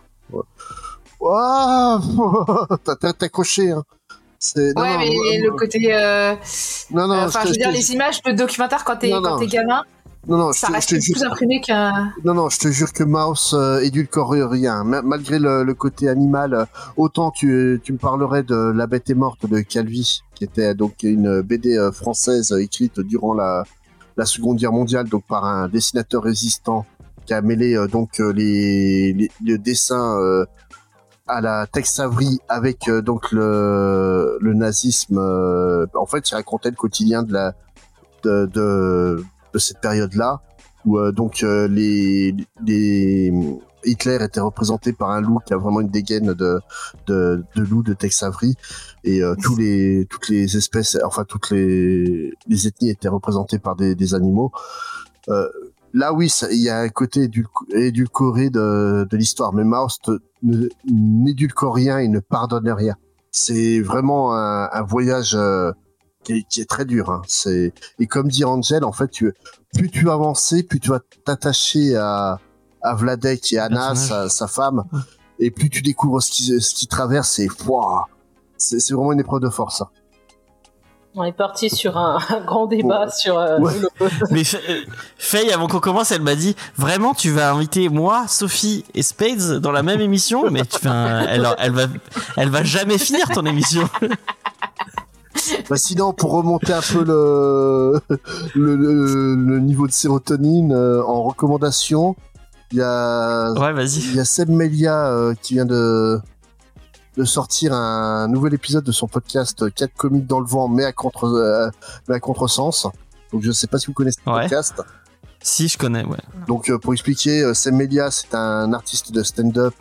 Ouah, 1.19 1.99
t'as- 2.83 3.13
t'as 3.13 3.29
coché, 3.29 3.71
hein. 3.71 3.83
C'est- 4.39 4.73
non, 4.75 4.81
Ouais, 4.81 4.93
non, 4.93 4.99
mais 4.99 5.37
le 5.39 5.51
côté. 5.51 5.93
euh, 5.93 6.33
non, 6.91 7.07
non, 7.07 7.25
Enfin, 7.25 7.41
je 7.41 7.47
je 7.47 7.51
veux 7.51 7.57
dire, 7.57 7.71
les 7.71 7.91
images 7.91 8.23
de 8.23 8.31
documentaire 8.31 8.83
quand 8.83 8.95
t'es 8.97 9.09
gamin, 9.47 9.83
non, 10.27 10.37
non, 10.37 10.51
je 10.51 10.59
ça 10.59 10.67
te- 10.67 10.71
je 10.71 10.75
reste 10.75 10.89
te 10.89 10.99
jure, 10.99 11.15
plus 11.15 11.23
imprimé 11.25 11.61
qu'un. 11.61 12.13
non, 12.23 12.33
non, 12.33 12.49
je 12.49 12.59
te 12.59 12.67
jure 12.69 12.93
que 12.93 13.03
Mouse 13.03 13.53
euh, 13.57 13.79
édulcore 13.81 14.31
rien. 14.31 14.83
Ma- 14.83 15.01
malgré 15.01 15.39
le, 15.39 15.63
le 15.63 15.73
côté 15.73 16.07
animal, 16.09 16.53
euh, 16.53 16.65
autant 16.97 17.31
tu, 17.31 17.81
tu 17.83 17.93
me 17.93 17.97
parlerais 17.97 18.43
de 18.43 18.55
La 18.55 18.87
Bête 18.87 19.09
est 19.09 19.15
morte 19.15 19.45
de 19.49 19.59
Calvi, 19.61 20.21
qui 20.35 20.43
était 20.43 20.75
donc 20.75 21.03
une 21.03 21.41
BD 21.41 21.75
euh, 21.77 21.91
française 21.91 22.51
euh, 22.51 22.61
écrite 22.61 22.99
durant 22.99 23.33
la, 23.33 23.63
la 24.17 24.25
Seconde 24.25 24.57
Guerre 24.57 24.71
mondiale, 24.73 25.09
donc 25.09 25.23
par 25.25 25.43
un 25.45 25.67
dessinateur 25.67 26.21
résistant 26.23 26.85
qui 27.25 27.33
a 27.33 27.41
mêlé 27.41 27.75
euh, 27.75 27.87
donc 27.87 28.19
euh, 28.19 28.31
les, 28.31 29.13
les, 29.13 29.31
le 29.45 29.57
dessin 29.57 30.17
euh, 30.19 30.45
à 31.27 31.39
la 31.41 31.65
Tex 31.67 31.99
Avery 31.99 32.39
avec 32.49 32.87
euh, 32.89 33.01
donc 33.01 33.31
le, 33.31 34.37
le 34.39 34.53
nazisme. 34.53 35.17
euh, 35.17 35.85
en 35.95 36.05
fait, 36.05 36.29
il 36.29 36.35
racontait 36.35 36.69
le 36.69 36.75
quotidien 36.75 37.23
de 37.23 37.33
la 37.33 37.53
de, 38.23 38.45
de, 38.53 39.23
de 39.53 39.59
cette 39.59 39.79
période-là 39.81 40.41
où 40.85 40.97
euh, 40.97 41.11
donc 41.11 41.43
euh, 41.43 41.67
les, 41.67 42.35
les 42.65 43.33
Hitler 43.83 44.17
était 44.21 44.39
représenté 44.39 44.93
par 44.93 45.11
un 45.11 45.21
loup 45.21 45.39
qui 45.45 45.53
a 45.53 45.57
vraiment 45.57 45.81
une 45.81 45.89
dégaine 45.89 46.33
de 46.33 46.59
de, 47.07 47.43
de 47.55 47.61
loup 47.63 47.83
de 47.83 47.93
Tex 47.93 48.23
Avery 48.23 48.55
et 49.03 49.23
euh, 49.23 49.35
tous 49.41 49.55
les 49.55 50.05
toutes 50.09 50.29
les 50.29 50.57
espèces 50.57 50.97
enfin 51.03 51.23
toutes 51.23 51.51
les 51.51 52.31
les 52.47 52.67
ethnies 52.67 52.89
étaient 52.89 53.09
représentées 53.09 53.59
par 53.59 53.75
des, 53.75 54.13
animaux. 54.13 54.51
Là 55.93 56.13
oui 56.13 56.31
il 56.51 56.61
y 56.61 56.69
a 56.69 56.79
un 56.79 56.89
côté 56.89 57.27
édulc- 57.27 57.73
édulcoré 57.73 58.49
de, 58.49 59.05
de 59.09 59.17
l'histoire 59.17 59.53
mais 59.53 59.63
Maust 59.63 60.11
ne- 60.41 60.69
n'édulcore 60.85 61.75
rien 61.75 61.97
et 61.99 62.07
ne 62.07 62.19
pardonne 62.19 62.69
rien. 62.71 62.95
C'est 63.31 63.79
vraiment 63.81 64.33
un, 64.35 64.81
voyage 64.83 65.37
qui, 66.23 66.33
est, 66.33 66.43
qui 66.43 66.61
est 66.61 66.69
très 66.69 66.85
dur 66.85 67.09
hein. 67.09 67.21
c'est 67.27 67.73
et 67.99 68.07
comme 68.07 68.27
dit 68.27 68.43
Angel 68.45 68.83
en 68.83 68.91
fait 68.91 69.09
tu 69.09 69.33
plus 69.73 69.89
tu 69.89 70.05
vas 70.05 70.13
avancer 70.13 70.63
plus 70.63 70.79
tu 70.79 70.89
vas 70.89 70.99
t'attacher 71.25 71.95
à 71.95 72.39
à 72.83 72.95
Vladek 72.95 73.53
et 73.53 73.59
Anna 73.59 73.95
sa, 73.95 74.29
sa 74.29 74.47
femme 74.47 74.83
et 75.39 75.51
plus 75.51 75.69
tu 75.69 75.81
découvres 75.81 76.21
ce 76.21 76.31
qui 76.31 76.61
ce 76.61 76.73
qui 76.75 76.87
traverse 76.87 77.39
et 77.39 77.47
pouah, 77.47 78.05
c'est 78.57 78.79
c'est 78.79 78.93
vraiment 78.93 79.11
une 79.13 79.19
épreuve 79.19 79.41
de 79.41 79.49
force 79.49 79.77
ça. 79.79 79.89
On 81.13 81.25
est 81.25 81.33
parti 81.33 81.69
sur 81.69 81.97
un, 81.97 82.19
un 82.29 82.39
grand 82.45 82.67
débat 82.67 83.01
Ouais. 83.05 83.11
sur 83.11 83.37
euh, 83.37 83.59
Ouais. 83.59 83.73
le- 83.79 84.07
Mais 84.31 84.43
Fa- 84.45 84.59
euh, 84.69 84.81
Faye, 85.17 85.51
avant 85.51 85.67
qu'on 85.67 85.81
commence, 85.81 86.11
elle 86.11 86.21
m'a 86.21 86.35
dit 86.35 86.55
vraiment, 86.77 87.13
tu 87.13 87.31
vas 87.31 87.51
inviter 87.51 87.89
moi, 87.89 88.27
Sophie 88.29 88.85
et 88.93 89.03
Spades 89.03 89.59
dans 89.59 89.71
la 89.73 89.83
même 89.83 89.99
émission, 89.99 90.49
mais 90.49 90.61
tu, 90.63 90.87
elle, 90.87 91.45
elle 91.57 91.71
va, 91.73 91.87
elle 92.37 92.49
va 92.49 92.63
jamais 92.63 92.97
finir 92.97 93.27
ton 93.27 93.45
émission. 93.45 93.89
Bah 95.69 95.77
sinon, 95.77 96.13
pour 96.13 96.31
remonter 96.31 96.73
un 96.73 96.81
peu 96.81 97.03
le, 97.03 97.99
le, 98.55 98.75
le, 98.75 99.35
le 99.35 99.59
niveau 99.59 99.87
de 99.87 99.91
sérotonine 99.91 100.71
euh, 100.73 101.01
en 101.03 101.23
recommandation, 101.23 102.15
il 102.71 102.77
y 102.79 102.81
a, 102.81 103.51
Ouais, 103.53 103.73
vas-y. 103.73 103.99
il 103.99 104.15
y 104.15 104.19
a 104.19 104.25
Seb 104.25 104.49
Melia 104.49 105.07
euh, 105.07 105.33
qui 105.41 105.53
vient 105.55 105.65
de, 105.65 106.19
de 107.17 107.23
sortir 107.23 107.73
un 107.73 108.27
nouvel 108.27 108.53
épisode 108.53 108.83
de 108.83 108.91
son 108.91 109.07
podcast 109.07 109.73
4 109.73 109.93
comiques 109.95 110.27
dans 110.27 110.39
le 110.39 110.45
vent, 110.47 110.67
mais 110.67 110.85
à 110.85 110.91
contre, 110.91 111.25
euh, 111.25 111.69
mais 112.07 112.15
à 112.15 112.19
contresens. 112.19 112.87
Donc 113.31 113.41
je 113.43 113.51
sais 113.51 113.67
pas 113.67 113.77
si 113.79 113.87
vous 113.87 113.93
connaissez 113.93 114.19
ce 114.25 114.29
Ouais. 114.29 114.41
podcast. 114.41 114.81
Si, 115.43 115.67
je 115.69 115.77
connais, 115.77 116.03
ouais. 116.05 116.17
Donc 116.47 116.69
euh, 116.69 116.77
pour 116.77 116.93
expliquer, 116.93 117.41
euh, 117.41 117.53
Sam 117.53 117.75
Melia, 117.75 118.11
c'est 118.11 118.35
un 118.35 118.73
artiste 118.73 119.11
de 119.11 119.23
stand-up 119.23 119.73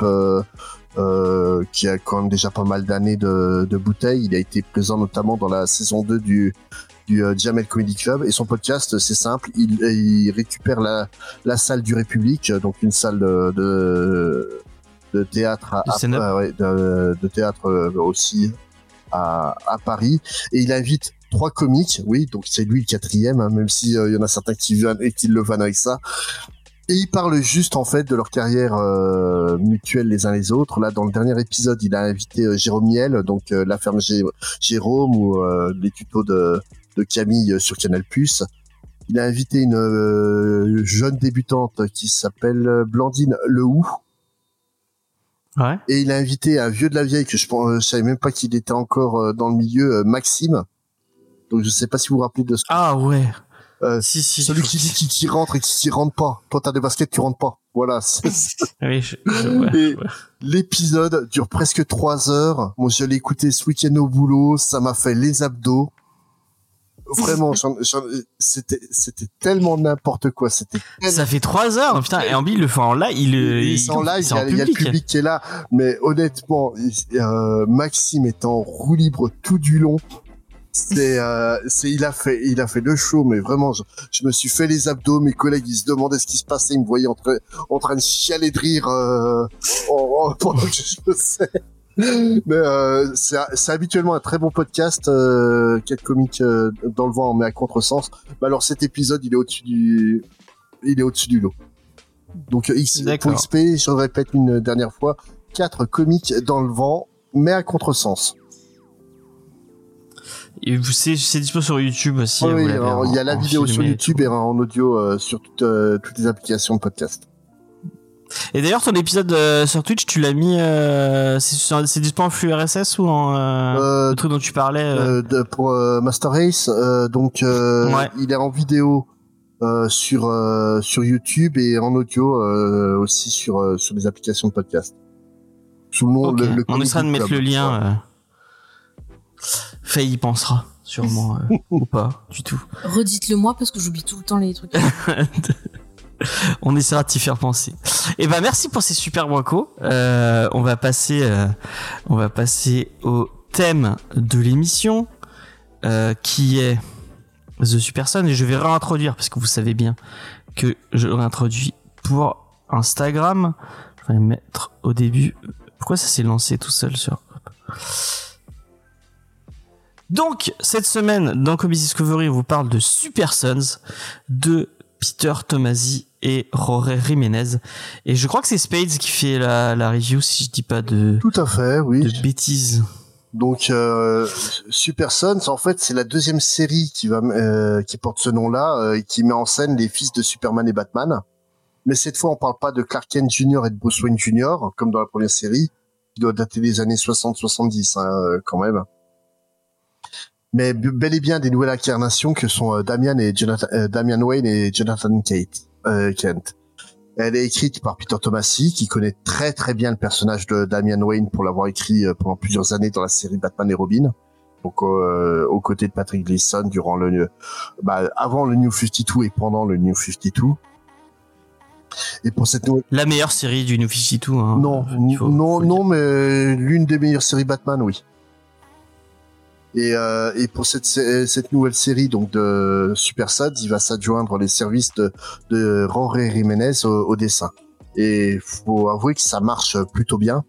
euh, 0.98 1.64
qui 1.72 1.88
a 1.88 1.98
quand 1.98 2.20
même 2.22 2.28
déjà 2.28 2.50
pas 2.50 2.64
mal 2.64 2.84
d'années 2.84 3.16
de, 3.16 3.66
de 3.68 3.76
bouteille. 3.76 4.24
Il 4.24 4.34
a 4.34 4.38
été 4.38 4.62
présent 4.62 4.98
notamment 4.98 5.36
dans 5.36 5.48
la 5.48 5.66
saison 5.66 6.02
2 6.02 6.18
du, 6.18 6.54
du 7.06 7.24
euh, 7.24 7.34
Jamel 7.36 7.66
Comedy 7.66 7.94
Club. 7.94 8.24
Et 8.24 8.30
son 8.32 8.44
podcast, 8.44 8.98
c'est 8.98 9.14
simple, 9.14 9.50
il, 9.56 9.78
il 9.82 10.30
récupère 10.32 10.80
la, 10.80 11.08
la 11.44 11.56
salle 11.56 11.82
du 11.82 11.94
République, 11.94 12.52
donc 12.52 12.82
une 12.82 12.90
salle 12.90 13.18
de, 13.18 13.52
de, 13.56 14.58
de 15.14 15.22
théâtre 15.24 15.74
à, 15.74 15.82
à- 16.16 16.36
ouais, 16.36 16.52
de, 16.52 17.16
de 17.20 17.28
théâtre 17.28 17.66
euh, 17.66 17.90
aussi 17.96 18.52
à, 19.12 19.56
à 19.66 19.78
Paris. 19.78 20.20
Et 20.52 20.60
il 20.60 20.72
invite 20.72 21.12
trois 21.30 21.50
comiques, 21.50 22.02
oui, 22.06 22.26
donc 22.26 22.44
c'est 22.48 22.64
lui 22.64 22.80
le 22.80 22.86
quatrième, 22.86 23.40
hein, 23.40 23.50
même 23.50 23.68
si 23.68 23.96
euh, 23.96 24.08
il 24.08 24.14
y 24.14 24.16
en 24.16 24.22
a 24.22 24.28
certains 24.28 24.54
qui, 24.54 24.74
viennent 24.74 24.98
et 25.00 25.12
qui 25.12 25.28
le 25.28 25.40
vannent 25.42 25.62
avec 25.62 25.76
ça. 25.76 25.98
Et 26.90 26.94
ils 26.94 27.06
parlent 27.06 27.40
juste 27.40 27.76
en 27.76 27.84
fait 27.84 28.02
de 28.02 28.16
leur 28.16 28.30
carrière 28.30 28.74
euh, 28.74 29.56
mutuelle 29.58 30.08
les 30.08 30.26
uns 30.26 30.32
les 30.32 30.50
autres. 30.50 30.80
Là, 30.80 30.90
dans 30.90 31.04
le 31.04 31.12
dernier 31.12 31.40
épisode, 31.40 31.80
il 31.84 31.94
a 31.94 32.02
invité 32.02 32.42
euh, 32.42 32.56
Jérôme 32.56 32.86
Niel, 32.86 33.22
donc 33.22 33.52
euh, 33.52 33.64
la 33.64 33.78
ferme 33.78 34.00
Jérôme 34.60 35.14
ou 35.14 35.40
euh, 35.40 35.72
les 35.80 35.92
tutos 35.92 36.24
de, 36.24 36.60
de 36.96 37.02
Camille 37.04 37.60
sur 37.60 37.76
Canal+. 37.76 38.02
Il 39.08 39.20
a 39.20 39.24
invité 39.24 39.60
une 39.60 39.76
euh, 39.76 40.84
jeune 40.84 41.16
débutante 41.16 41.86
qui 41.94 42.08
s'appelle 42.08 42.84
Blandine 42.88 43.36
Lehou. 43.46 43.86
Ouais. 45.56 45.78
Et 45.88 46.00
il 46.00 46.10
a 46.10 46.16
invité 46.16 46.58
un 46.58 46.70
vieux 46.70 46.90
de 46.90 46.96
la 46.96 47.04
vieille 47.04 47.24
que 47.24 47.36
je, 47.36 47.46
je 47.46 47.86
savais 47.86 48.02
même 48.02 48.18
pas 48.18 48.32
qu'il 48.32 48.54
était 48.56 48.72
encore 48.72 49.20
euh, 49.20 49.32
dans 49.32 49.48
le 49.48 49.56
milieu, 49.56 49.96
euh, 49.96 50.04
Maxime. 50.04 50.64
Donc 51.50 51.62
je 51.62 51.68
sais 51.68 51.86
pas 51.86 51.98
si 51.98 52.08
vous 52.08 52.16
vous 52.16 52.22
rappelez 52.22 52.44
de 52.44 52.56
ce 52.56 52.64
Ah 52.68 52.96
ouais. 52.96 53.24
Euh, 53.82 54.00
si, 54.02 54.22
si. 54.22 54.42
celui 54.42 54.62
qui 54.62 54.76
dit 54.76 54.92
qui, 54.92 55.08
qui 55.08 55.26
rentre 55.26 55.56
et 55.56 55.60
qui 55.60 55.72
s'y 55.72 55.88
rentre 55.90 56.14
pas. 56.14 56.42
Toi 56.50 56.60
t'as 56.62 56.72
des 56.72 56.80
baskets, 56.80 57.10
tu 57.10 57.20
rentres 57.20 57.38
pas. 57.38 57.58
Voilà. 57.74 58.00
c'est- 58.02 58.28
c'est- 58.30 58.56
Oui, 58.82 59.00
je- 59.00 59.16
je- 59.26 59.48
ouais, 59.48 59.78
Et- 59.78 59.94
ouais. 59.96 60.04
L'épisode 60.42 61.28
dure 61.30 61.48
presque 61.48 61.86
trois 61.86 62.30
heures. 62.30 62.74
Moi, 62.78 62.88
je 62.90 63.04
l'ai 63.04 63.16
écouté 63.16 63.50
ce 63.50 63.64
week-end 63.66 63.94
au 63.96 64.06
boulot. 64.08 64.56
Ça 64.58 64.80
m'a 64.80 64.94
fait 64.94 65.14
les 65.14 65.42
abdos. 65.42 65.90
Vraiment, 67.18 67.52
j'en- 67.54 67.76
j'en- 67.80 68.02
c'était, 68.38 68.78
c'était 68.92 69.26
tellement 69.40 69.76
n'importe 69.76 70.30
quoi. 70.30 70.48
C'était 70.48 70.78
tellement- 71.00 71.16
Ça 71.16 71.26
fait 71.26 71.40
trois 71.40 71.76
heures, 71.76 72.00
putain. 72.02 72.20
Et 72.20 72.34
Ambi, 72.34 72.52
il 72.52 72.60
le 72.60 72.68
fait 72.68 72.80
en 72.80 72.94
live, 72.94 73.16
il, 73.18 73.34
il, 73.34 73.78
c'est 73.80 73.90
en 73.90 74.02
live, 74.02 74.14
il 74.18 74.24
c'est 74.24 74.30
y, 74.30 74.38
en 74.38 74.42
a, 74.42 74.48
il 74.48 74.56
y 74.56 74.60
a 74.60 74.64
le 74.64 74.72
public. 74.72 75.06
qui 75.06 75.16
est 75.16 75.22
là. 75.22 75.42
Mais 75.72 75.98
honnêtement, 76.02 76.72
il- 76.76 77.18
euh, 77.18 77.66
Maxime 77.66 78.26
est 78.26 78.44
en 78.44 78.60
roue 78.60 78.94
libre 78.94 79.28
tout 79.42 79.58
du 79.58 79.78
long. 79.80 79.96
C'est, 80.72 81.18
euh, 81.18 81.58
c'est, 81.66 81.90
il 81.90 82.04
a 82.04 82.12
fait, 82.12 82.40
il 82.44 82.60
a 82.60 82.66
fait 82.68 82.80
le 82.80 82.94
show, 82.94 83.24
mais 83.24 83.40
vraiment, 83.40 83.72
je, 83.72 83.82
je 84.12 84.24
me 84.24 84.30
suis 84.30 84.48
fait 84.48 84.66
les 84.68 84.86
abdos. 84.88 85.20
Mes 85.20 85.32
collègues, 85.32 85.66
ils 85.66 85.74
se 85.74 85.84
demandaient 85.84 86.18
ce 86.18 86.26
qui 86.26 86.36
se 86.36 86.44
passait, 86.44 86.74
ils 86.74 86.80
me 86.80 86.86
voyaient 86.86 87.08
en 87.08 87.14
train, 87.14 87.38
en 87.68 87.78
train 87.80 87.96
de 87.96 88.00
chialer 88.00 88.50
de 88.52 88.58
rire 88.58 88.86
euh, 88.88 89.46
en- 89.90 90.28
en- 90.30 90.34
pendant 90.38 90.60
que 90.62 90.68
je 90.72 90.96
bossais. 91.04 91.50
Mais 91.96 92.54
euh, 92.54 93.10
c'est 93.14 93.36
c'est 93.54 93.72
habituellement 93.72 94.14
un 94.14 94.20
très 94.20 94.38
bon 94.38 94.50
podcast. 94.50 95.08
Euh, 95.08 95.80
Quel 95.84 96.00
comique 96.00 96.40
euh, 96.40 96.70
dans 96.84 97.06
le 97.08 97.12
vent, 97.12 97.34
mais 97.34 97.44
à 97.46 97.52
contresens. 97.52 98.10
Mais 98.40 98.46
alors 98.46 98.62
cet 98.62 98.82
épisode, 98.82 99.22
il 99.24 99.32
est 99.32 99.36
au-dessus 99.36 99.64
du, 99.64 100.22
il 100.84 100.98
est 100.98 101.02
au-dessus 101.02 101.28
du 101.28 101.40
lot. 101.40 101.52
Donc 102.48 102.70
euh, 102.70 102.76
X, 102.78 103.02
pour 103.18 103.32
XP, 103.34 103.56
je 103.76 103.90
répète 103.90 104.28
une 104.34 104.60
dernière 104.60 104.92
fois, 104.94 105.16
quatre 105.52 105.84
comiques 105.84 106.32
dans 106.44 106.62
le 106.62 106.72
vent, 106.72 107.08
mais 107.34 107.52
à 107.52 107.62
contresens. 107.64 108.34
C'est 110.92 111.16
c'est 111.16 111.40
dispo 111.40 111.60
sur 111.60 111.80
YouTube 111.80 112.18
aussi. 112.18 112.44
Oui, 112.44 112.70
alors, 112.70 113.06
il 113.06 113.12
y 113.14 113.18
a 113.18 113.24
la 113.24 113.36
vidéo 113.36 113.66
sur 113.66 113.82
YouTube 113.82 114.20
et 114.20 114.26
en 114.26 114.56
audio 114.58 114.98
euh, 114.98 115.18
sur 115.18 115.40
toutes, 115.40 115.62
euh, 115.62 115.98
toutes 116.02 116.18
les 116.18 116.26
applications 116.26 116.74
de 116.76 116.80
podcast. 116.80 117.28
Et 118.54 118.62
d'ailleurs, 118.62 118.82
ton 118.82 118.92
épisode 118.92 119.32
euh, 119.32 119.66
sur 119.66 119.82
Twitch, 119.82 120.06
tu 120.06 120.20
l'as 120.20 120.32
mis. 120.34 120.56
Euh, 120.60 121.40
c'est 121.40 122.00
dispo 122.00 122.22
en 122.22 122.30
flux 122.30 122.52
RSS 122.52 122.98
ou 122.98 123.08
en 123.08 123.34
euh, 123.34 123.38
Euh, 123.80 124.10
le 124.10 124.16
truc 124.16 124.30
dont 124.30 124.38
tu 124.38 124.52
parlais 124.52 124.94
de- 125.22 125.42
pour 125.42 125.70
euh, 125.70 126.00
Master 126.00 126.30
Race, 126.30 126.68
euh, 126.68 127.08
donc 127.08 127.42
euh, 127.42 127.92
Ouais. 127.92 128.08
il 128.20 128.30
est 128.30 128.36
en 128.36 128.50
vidéo 128.50 129.06
euh, 129.62 129.88
sur 129.88 130.26
euh, 130.26 130.80
sur 130.80 131.02
YouTube 131.04 131.56
et 131.58 131.78
en 131.78 131.92
audio 131.94 132.40
euh, 132.42 132.96
aussi 132.98 133.30
sur 133.30 133.58
euh, 133.60 133.76
sur 133.78 133.94
les 133.96 134.06
applications 134.06 134.48
de 134.48 134.52
podcast. 134.52 134.94
Sous 135.90 136.06
le 136.06 136.12
nom 136.12 136.28
ok. 136.28 136.40
le, 136.40 136.46
le 136.54 136.64
On 136.68 136.80
essaiera 136.80 137.02
de 137.02 137.08
mettre 137.08 137.30
le 137.32 137.40
lien. 137.40 137.82
Euh... 137.82 137.90
Faye 139.90 140.12
y 140.12 140.16
pensera 140.18 140.66
sûrement 140.84 141.36
euh, 141.36 141.56
ou 141.70 141.84
pas 141.84 142.24
du 142.30 142.44
tout. 142.44 142.62
Redites-le 142.84 143.34
moi 143.34 143.56
parce 143.56 143.72
que 143.72 143.80
j'oublie 143.80 144.04
tout 144.04 144.18
le 144.18 144.22
temps 144.22 144.38
les 144.38 144.54
trucs. 144.54 144.72
On 146.62 146.76
essaiera 146.76 147.02
de 147.02 147.08
t'y 147.08 147.18
faire 147.18 147.36
penser. 147.36 147.74
Et 148.18 148.28
ben 148.28 148.40
merci 148.40 148.68
pour 148.68 148.84
ces 148.84 148.94
super 148.94 149.26
brocos. 149.26 149.74
Euh, 149.82 150.48
on 150.52 150.62
va 150.62 150.76
passer, 150.76 151.22
euh, 151.22 151.48
on 152.08 152.14
va 152.14 152.28
passer 152.28 152.92
au 153.02 153.28
thème 153.52 153.96
de 154.14 154.38
l'émission 154.38 155.08
euh, 155.84 156.14
qui 156.22 156.60
est 156.60 156.78
The 157.58 157.78
Super 157.78 158.06
Son 158.06 158.26
et 158.26 158.34
je 158.34 158.44
vais 158.44 158.56
réintroduire 158.56 159.16
parce 159.16 159.28
que 159.28 159.40
vous 159.40 159.46
savez 159.46 159.74
bien 159.74 159.96
que 160.54 160.76
je 160.92 161.08
réintroduis 161.08 161.74
pour 162.04 162.46
Instagram. 162.68 163.54
Je 164.06 164.12
vais 164.12 164.20
mettre 164.20 164.70
au 164.84 164.92
début. 164.92 165.34
Pourquoi 165.78 165.96
ça 165.96 166.06
s'est 166.06 166.22
lancé 166.22 166.58
tout 166.58 166.70
seul 166.70 166.96
sur 166.96 167.18
donc, 170.10 170.52
cette 170.60 170.86
semaine, 170.86 171.42
dans 171.42 171.56
Comics 171.56 171.78
Discovery, 171.78 172.28
on 172.28 172.32
vous 172.32 172.42
parle 172.42 172.68
de 172.68 172.78
Super 172.78 173.32
Sons, 173.32 173.78
de 174.28 174.68
Peter 175.00 175.32
Tomasi 175.46 176.08
et 176.22 176.48
Jorge 176.52 176.98
Jiménez. 177.06 177.58
Et 178.04 178.14
je 178.14 178.26
crois 178.28 178.42
que 178.42 178.48
c'est 178.48 178.58
Spades 178.58 178.88
qui 178.88 179.08
fait 179.08 179.38
la, 179.38 179.74
la 179.74 179.90
review, 179.90 180.20
si 180.20 180.44
je 180.44 180.50
dis 180.50 180.62
pas 180.62 180.82
de, 180.82 181.18
Tout 181.20 181.32
à 181.36 181.46
fait, 181.46 181.80
oui. 181.80 182.00
de 182.00 182.22
bêtises. 182.22 182.84
Donc 183.32 183.70
euh, 183.70 184.26
Super 184.70 185.12
Sons, 185.12 185.48
en 185.48 185.56
fait, 185.56 185.78
c'est 185.78 185.94
la 185.94 186.04
deuxième 186.04 186.40
série 186.40 186.90
qui 186.92 187.06
va 187.06 187.18
euh, 187.18 187.82
qui 187.82 187.96
porte 187.96 188.18
ce 188.18 188.28
nom-là 188.28 188.76
euh, 188.78 188.94
et 188.94 189.04
qui 189.04 189.22
met 189.22 189.32
en 189.32 189.44
scène 189.44 189.76
les 189.76 189.88
fils 189.88 190.12
de 190.12 190.22
Superman 190.22 190.66
et 190.68 190.72
Batman. 190.72 191.20
Mais 191.86 191.94
cette 191.94 192.16
fois, 192.16 192.30
on 192.30 192.36
parle 192.36 192.58
pas 192.60 192.72
de 192.72 192.82
Clark 192.82 193.06
Kent 193.08 193.30
Jr. 193.30 193.66
et 193.66 193.70
de 193.70 193.76
Bruce 193.76 194.02
Wayne 194.02 194.18
Jr. 194.18 194.56
comme 194.76 194.90
dans 194.90 194.98
la 194.98 195.06
première 195.06 195.30
série, 195.30 195.70
qui 196.14 196.20
doit 196.20 196.32
dater 196.32 196.60
des 196.60 196.80
années 196.80 196.96
60-70 196.96 197.98
hein, 197.98 198.04
euh, 198.04 198.40
quand 198.44 198.58
même. 198.58 198.82
Mais 200.52 200.74
bel 200.74 201.14
et 201.14 201.20
bien 201.20 201.38
des 201.38 201.50
nouvelles 201.50 201.70
incarnations 201.70 202.32
que 202.34 202.48
sont 202.48 202.74
euh, 202.74 202.82
Damian 202.82 203.18
et 203.18 203.32
Jonathan, 203.34 203.68
euh, 203.72 203.88
Damian 203.88 204.20
Wayne 204.20 204.46
et 204.46 204.72
Jonathan 204.72 205.20
Kate, 205.20 205.68
euh, 205.86 206.12
Kent. 206.12 206.56
Elle 207.16 207.36
est 207.36 207.44
écrite 207.44 207.80
par 207.80 207.96
Peter 207.96 208.16
Tomasi, 208.20 208.72
qui 208.72 208.88
connaît 208.88 209.14
très 209.24 209.52
très 209.52 209.74
bien 209.74 209.90
le 209.90 209.96
personnage 209.96 210.46
de 210.46 210.64
Damian 210.64 211.00
Wayne 211.02 211.30
pour 211.30 211.44
l'avoir 211.44 211.66
écrit 211.66 212.04
pendant 212.18 212.36
plusieurs 212.36 212.72
années 212.72 212.90
dans 212.90 213.02
la 213.02 213.08
série 213.08 213.36
Batman 213.36 213.70
et 213.70 213.74
Robin. 213.74 214.12
Donc 214.64 214.82
euh, 214.82 215.46
aux 215.46 215.60
côtés 215.60 215.88
de 215.88 215.92
Patrick 215.92 216.24
Gleason 216.24 216.62
durant 216.68 216.96
le 216.96 217.28
bah, 217.82 218.10
avant 218.16 218.44
le 218.44 218.56
New 218.56 218.70
52 218.70 219.24
et 219.24 219.30
pendant 219.30 219.64
le 219.64 219.76
New 219.76 219.94
52. 219.94 220.48
Et 222.24 222.30
pour 222.30 222.46
cette 222.46 222.66
nouvelle 222.66 222.84
La 222.90 223.06
meilleure 223.06 223.32
série 223.32 223.64
du 223.64 223.78
New 223.78 223.88
52. 223.88 224.32
Hein. 224.32 224.58
non, 224.58 224.84
non, 225.28 225.60
non, 225.60 225.84
mais 225.84 226.54
l'une 226.56 226.84
des 226.84 226.98
meilleures 226.98 227.22
séries 227.22 227.44
Batman, 227.44 227.82
oui. 227.82 228.04
Et, 229.76 229.94
euh, 229.94 230.32
et 230.34 230.48
pour 230.48 230.66
cette, 230.66 230.84
cette 230.84 231.52
nouvelle 231.52 231.74
série 231.74 232.08
donc 232.08 232.30
de 232.30 232.92
Super 232.96 233.30
Sons, 233.30 233.52
il 233.62 233.68
va 233.68 233.78
s'adjoindre 233.78 234.36
les 234.36 234.48
services 234.48 234.92
de, 234.94 235.12
de 235.50 235.86
Jorge 235.86 236.30
Jiménez 236.32 236.84
au, 236.84 237.06
au 237.06 237.16
dessin. 237.16 237.50
Et 237.96 238.38
faut 238.44 238.88
avouer 238.88 239.14
que 239.14 239.20
ça 239.20 239.40
marche 239.40 239.76
plutôt 239.92 240.18
bien 240.18 240.44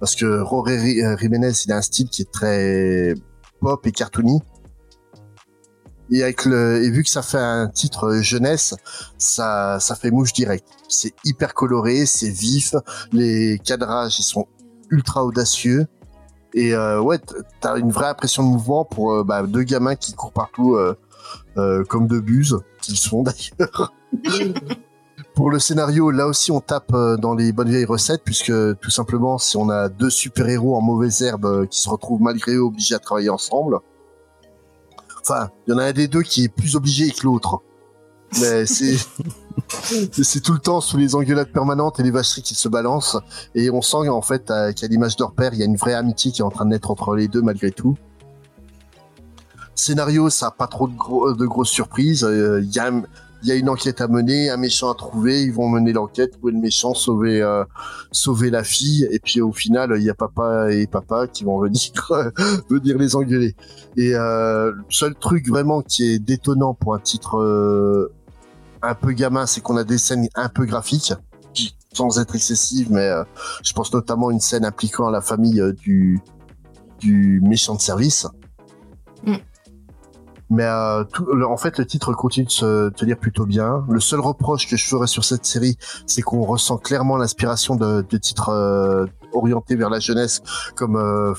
parce 0.00 0.14
que 0.14 0.42
Ri- 0.42 1.02
euh, 1.02 1.16
Jiménez, 1.18 1.52
il 1.66 1.72
a 1.72 1.76
un 1.76 1.82
style 1.82 2.08
qui 2.08 2.22
est 2.22 2.30
très 2.30 3.14
pop 3.60 3.86
et 3.86 3.92
cartoony. 3.92 4.40
Et 6.10 6.22
avec 6.22 6.44
le, 6.44 6.84
et 6.84 6.90
vu 6.90 7.02
que 7.02 7.10
ça 7.10 7.20
fait 7.22 7.36
un 7.38 7.68
titre 7.68 8.18
jeunesse, 8.22 8.74
ça, 9.18 9.78
ça 9.80 9.96
fait 9.96 10.10
mouche 10.10 10.32
direct. 10.32 10.66
C'est 10.88 11.12
hyper 11.24 11.52
coloré, 11.52 12.06
c'est 12.06 12.30
vif, 12.30 12.74
les 13.12 13.58
cadrages 13.58 14.18
ils 14.20 14.22
sont 14.22 14.46
ultra 14.90 15.24
audacieux 15.24 15.86
et 16.54 16.74
euh, 16.74 17.00
ouais 17.00 17.18
t'as 17.60 17.78
une 17.78 17.90
vraie 17.90 18.08
impression 18.08 18.42
de 18.42 18.48
mouvement 18.48 18.84
pour 18.84 19.12
euh, 19.12 19.24
bah, 19.24 19.42
deux 19.42 19.62
gamins 19.62 19.96
qui 19.96 20.14
courent 20.14 20.32
partout 20.32 20.76
euh, 20.76 21.84
comme 21.84 22.06
deux 22.06 22.20
buses 22.20 22.58
qu'ils 22.80 22.96
sont 22.96 23.22
d'ailleurs. 23.58 23.92
Pour 25.34 25.50
le 25.50 25.58
scénario 25.58 26.10
là 26.10 26.26
aussi 26.26 26.50
on 26.50 26.60
tape 26.60 26.92
dans 27.18 27.34
les 27.34 27.52
bonnes 27.52 27.68
vieilles 27.68 27.84
recettes 27.84 28.22
puisque 28.24 28.52
tout 28.78 28.90
simplement 28.90 29.38
si 29.38 29.56
on 29.56 29.68
a 29.68 29.88
deux 29.88 30.10
super 30.10 30.48
héros 30.48 30.76
en 30.76 30.80
mauvaise 30.80 31.22
herbe 31.22 31.66
qui 31.66 31.80
se 31.80 31.88
retrouvent 31.88 32.22
malgré 32.22 32.54
eux 32.54 32.62
obligés 32.62 32.94
à 32.94 32.98
travailler 32.98 33.30
ensemble 33.30 33.80
enfin 35.20 35.50
il 35.66 35.72
y 35.72 35.76
en 35.76 35.78
a 35.78 35.84
un 35.84 35.92
des 35.92 36.08
deux 36.08 36.22
qui 36.22 36.44
est 36.44 36.48
plus 36.48 36.76
obligé 36.76 37.10
que 37.10 37.24
l'autre 37.24 37.60
mais 38.40 38.66
c'est 38.66 38.96
c'est- 40.12 40.40
tout 40.40 40.52
le 40.52 40.58
temps 40.58 40.80
sous 40.80 40.96
les 40.96 41.14
engueulades 41.14 41.50
permanentes 41.50 41.98
et 42.00 42.02
les 42.02 42.10
vacheries 42.10 42.42
qui 42.42 42.54
se 42.54 42.68
balancent. 42.68 43.16
Et 43.54 43.70
on 43.70 43.82
sent 43.82 44.08
en 44.08 44.22
fait 44.22 44.46
qu'à 44.46 44.86
l'image 44.86 45.16
de 45.16 45.22
leur 45.22 45.32
père, 45.32 45.52
il 45.54 45.58
y 45.58 45.62
a 45.62 45.66
une 45.66 45.76
vraie 45.76 45.94
amitié 45.94 46.32
qui 46.32 46.40
est 46.42 46.44
en 46.44 46.50
train 46.50 46.64
de 46.64 46.70
naître 46.70 46.90
entre 46.90 47.14
les 47.14 47.28
deux 47.28 47.42
malgré 47.42 47.70
tout. 47.70 47.96
Scénario, 49.74 50.30
ça 50.30 50.46
a 50.46 50.50
pas 50.50 50.66
trop 50.66 50.88
de, 50.88 50.94
gros, 50.96 51.32
de 51.34 51.46
grosses 51.46 51.68
surprises. 51.70 52.24
Euh, 52.24 52.62
il 53.42 53.48
y 53.48 53.52
a 53.52 53.54
une 53.54 53.68
enquête 53.68 54.00
à 54.00 54.08
mener, 54.08 54.50
un 54.50 54.56
méchant 54.56 54.90
à 54.90 54.94
trouver. 54.94 55.42
Ils 55.42 55.52
vont 55.52 55.68
mener 55.68 55.92
l'enquête, 55.92 56.32
trouver 56.32 56.52
le 56.52 56.58
méchant, 56.58 56.94
sauver, 56.94 57.42
euh, 57.42 57.64
sauver 58.10 58.50
la 58.50 58.64
fille. 58.64 59.08
Et 59.10 59.18
puis 59.18 59.40
au 59.40 59.52
final, 59.52 59.94
il 59.96 60.02
y 60.02 60.10
a 60.10 60.14
papa 60.14 60.72
et 60.72 60.86
papa 60.86 61.26
qui 61.26 61.44
vont 61.44 61.60
venir, 61.60 61.92
venir 62.70 62.98
les 62.98 63.14
engueuler. 63.14 63.54
Et 63.96 64.14
euh, 64.14 64.72
le 64.72 64.84
seul 64.88 65.14
truc 65.14 65.48
vraiment 65.48 65.82
qui 65.82 66.04
est 66.04 66.18
détonnant 66.18 66.74
pour 66.74 66.94
un 66.94 66.98
titre 66.98 67.38
euh, 67.38 68.12
un 68.82 68.94
peu 68.94 69.12
gamin, 69.12 69.46
c'est 69.46 69.60
qu'on 69.60 69.76
a 69.76 69.84
des 69.84 69.98
scènes 69.98 70.28
un 70.34 70.48
peu 70.48 70.64
graphiques, 70.64 71.12
sans 71.92 72.18
être 72.18 72.34
excessives, 72.34 72.90
mais 72.90 73.08
euh, 73.08 73.24
je 73.62 73.72
pense 73.72 73.92
notamment 73.92 74.28
à 74.28 74.32
une 74.32 74.40
scène 74.40 74.64
impliquant 74.64 75.10
la 75.10 75.20
famille 75.20 75.60
euh, 75.60 75.72
du 75.72 76.20
du 77.00 77.40
méchant 77.42 77.74
de 77.74 77.80
service. 77.80 78.26
Mm. 79.24 79.34
Mais 80.48 80.64
euh, 80.64 81.04
tout, 81.04 81.26
en 81.42 81.56
fait, 81.56 81.78
le 81.78 81.86
titre 81.86 82.12
continue 82.12 82.46
de 82.46 82.50
se 82.50 82.88
tenir 82.90 83.18
plutôt 83.18 83.46
bien. 83.46 83.84
Le 83.88 84.00
seul 84.00 84.20
reproche 84.20 84.68
que 84.68 84.76
je 84.76 84.86
ferais 84.86 85.08
sur 85.08 85.24
cette 85.24 85.44
série, 85.44 85.76
c'est 86.06 86.22
qu'on 86.22 86.42
ressent 86.42 86.78
clairement 86.78 87.16
l'inspiration 87.16 87.74
de, 87.74 88.02
de 88.08 88.16
titres 88.16 88.50
euh, 88.50 89.06
orientés 89.32 89.74
vers 89.74 89.90
la 89.90 89.98
jeunesse, 89.98 90.42
comme 90.76 90.96
euh, 90.96 91.34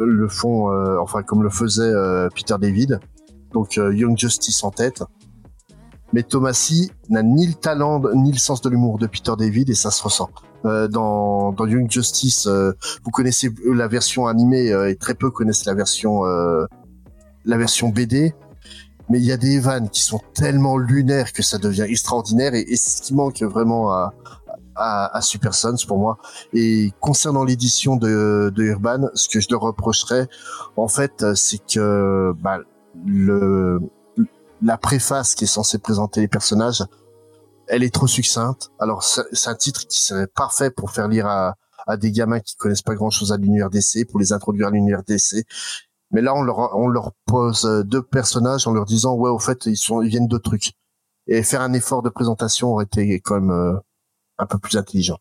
le 0.00 0.28
font, 0.28 0.70
euh, 0.70 0.98
enfin 1.00 1.22
comme 1.22 1.42
le 1.42 1.50
faisait 1.50 1.82
euh, 1.82 2.28
Peter 2.34 2.56
David. 2.60 3.00
Donc 3.52 3.78
euh, 3.78 3.94
Young 3.94 4.16
Justice 4.16 4.62
en 4.62 4.70
tête. 4.70 5.02
Mais 6.12 6.22
Tomasi 6.22 6.90
n'a 7.08 7.22
ni 7.22 7.46
le 7.46 7.54
talent 7.54 8.02
ni 8.14 8.32
le 8.32 8.38
sens 8.38 8.60
de 8.60 8.68
l'humour 8.68 8.98
de 8.98 9.06
Peter 9.06 9.32
David 9.38 9.70
et 9.70 9.74
ça 9.74 9.90
se 9.90 10.02
ressent. 10.02 10.30
Euh, 10.66 10.88
dans, 10.88 11.52
dans 11.52 11.66
Young 11.66 11.90
Justice, 11.90 12.46
euh, 12.46 12.72
vous 13.04 13.10
connaissez 13.10 13.48
la 13.64 13.88
version 13.88 14.26
animée 14.26 14.72
euh, 14.72 14.90
et 14.90 14.96
très 14.96 15.14
peu 15.14 15.30
connaissent 15.30 15.64
la 15.64 15.74
version 15.74 16.24
la 17.46 17.56
version 17.56 17.88
BD. 17.88 18.34
Mais 19.10 19.18
il 19.18 19.24
y 19.24 19.32
a 19.32 19.36
des 19.36 19.58
vannes 19.58 19.90
qui 19.90 20.00
sont 20.02 20.20
tellement 20.34 20.78
lunaires 20.78 21.32
que 21.32 21.42
ça 21.42 21.58
devient 21.58 21.86
extraordinaire 21.88 22.54
et, 22.54 22.76
ce 22.76 23.02
qui 23.02 23.14
manque 23.14 23.42
vraiment 23.42 23.90
à, 23.90 24.14
à, 24.76 25.16
à 25.16 25.20
Super 25.20 25.54
Sons 25.54 25.76
pour 25.86 25.98
moi. 25.98 26.18
Et 26.52 26.92
concernant 27.00 27.44
l'édition 27.44 27.96
de, 27.96 28.52
de 28.54 28.62
Urban, 28.62 29.08
ce 29.14 29.28
que 29.28 29.40
je 29.40 29.48
leur 29.50 29.60
reprocherais, 29.60 30.28
en 30.76 30.88
fait, 30.88 31.34
c'est 31.34 31.58
que 31.58 32.32
bah, 32.40 32.60
le 33.04 33.80
la 34.62 34.76
préface 34.76 35.34
qui 35.34 35.44
est 35.44 35.46
censée 35.46 35.78
présenter 35.78 36.20
les 36.20 36.28
personnages, 36.28 36.84
elle 37.66 37.82
est 37.82 37.94
trop 37.94 38.06
succincte. 38.06 38.70
Alors 38.78 39.02
c'est 39.02 39.48
un 39.48 39.54
titre 39.54 39.86
qui 39.86 40.00
serait 40.00 40.26
parfait 40.26 40.70
pour 40.70 40.90
faire 40.90 41.08
lire 41.08 41.26
à, 41.26 41.54
à 41.86 41.96
des 41.96 42.12
gamins 42.12 42.40
qui 42.40 42.56
connaissent 42.56 42.82
pas 42.82 42.94
grand 42.94 43.10
chose 43.10 43.32
à 43.32 43.36
l'univers 43.36 43.70
DC, 43.70 44.06
pour 44.08 44.20
les 44.20 44.32
introduire 44.32 44.68
à 44.68 44.70
l'univers 44.70 45.02
DC. 45.02 45.44
Mais 46.12 46.22
là, 46.22 46.34
on 46.34 46.42
leur, 46.42 46.76
on 46.76 46.88
leur 46.88 47.12
pose 47.26 47.64
euh, 47.66 47.84
deux 47.84 48.02
personnages 48.02 48.66
en 48.66 48.72
leur 48.72 48.84
disant, 48.84 49.14
ouais, 49.14 49.30
au 49.30 49.38
fait, 49.38 49.66
ils 49.66 49.76
sont, 49.76 50.02
ils 50.02 50.08
viennent 50.08 50.28
de 50.28 50.38
trucs. 50.38 50.72
Et 51.26 51.42
faire 51.42 51.60
un 51.60 51.72
effort 51.72 52.02
de 52.02 52.08
présentation 52.08 52.72
aurait 52.72 52.84
été 52.84 53.20
quand 53.20 53.34
même 53.34 53.50
euh, 53.50 53.76
un 54.40 54.46
peu 54.46 54.58
plus 54.58 54.76
intelligent. 54.76 55.18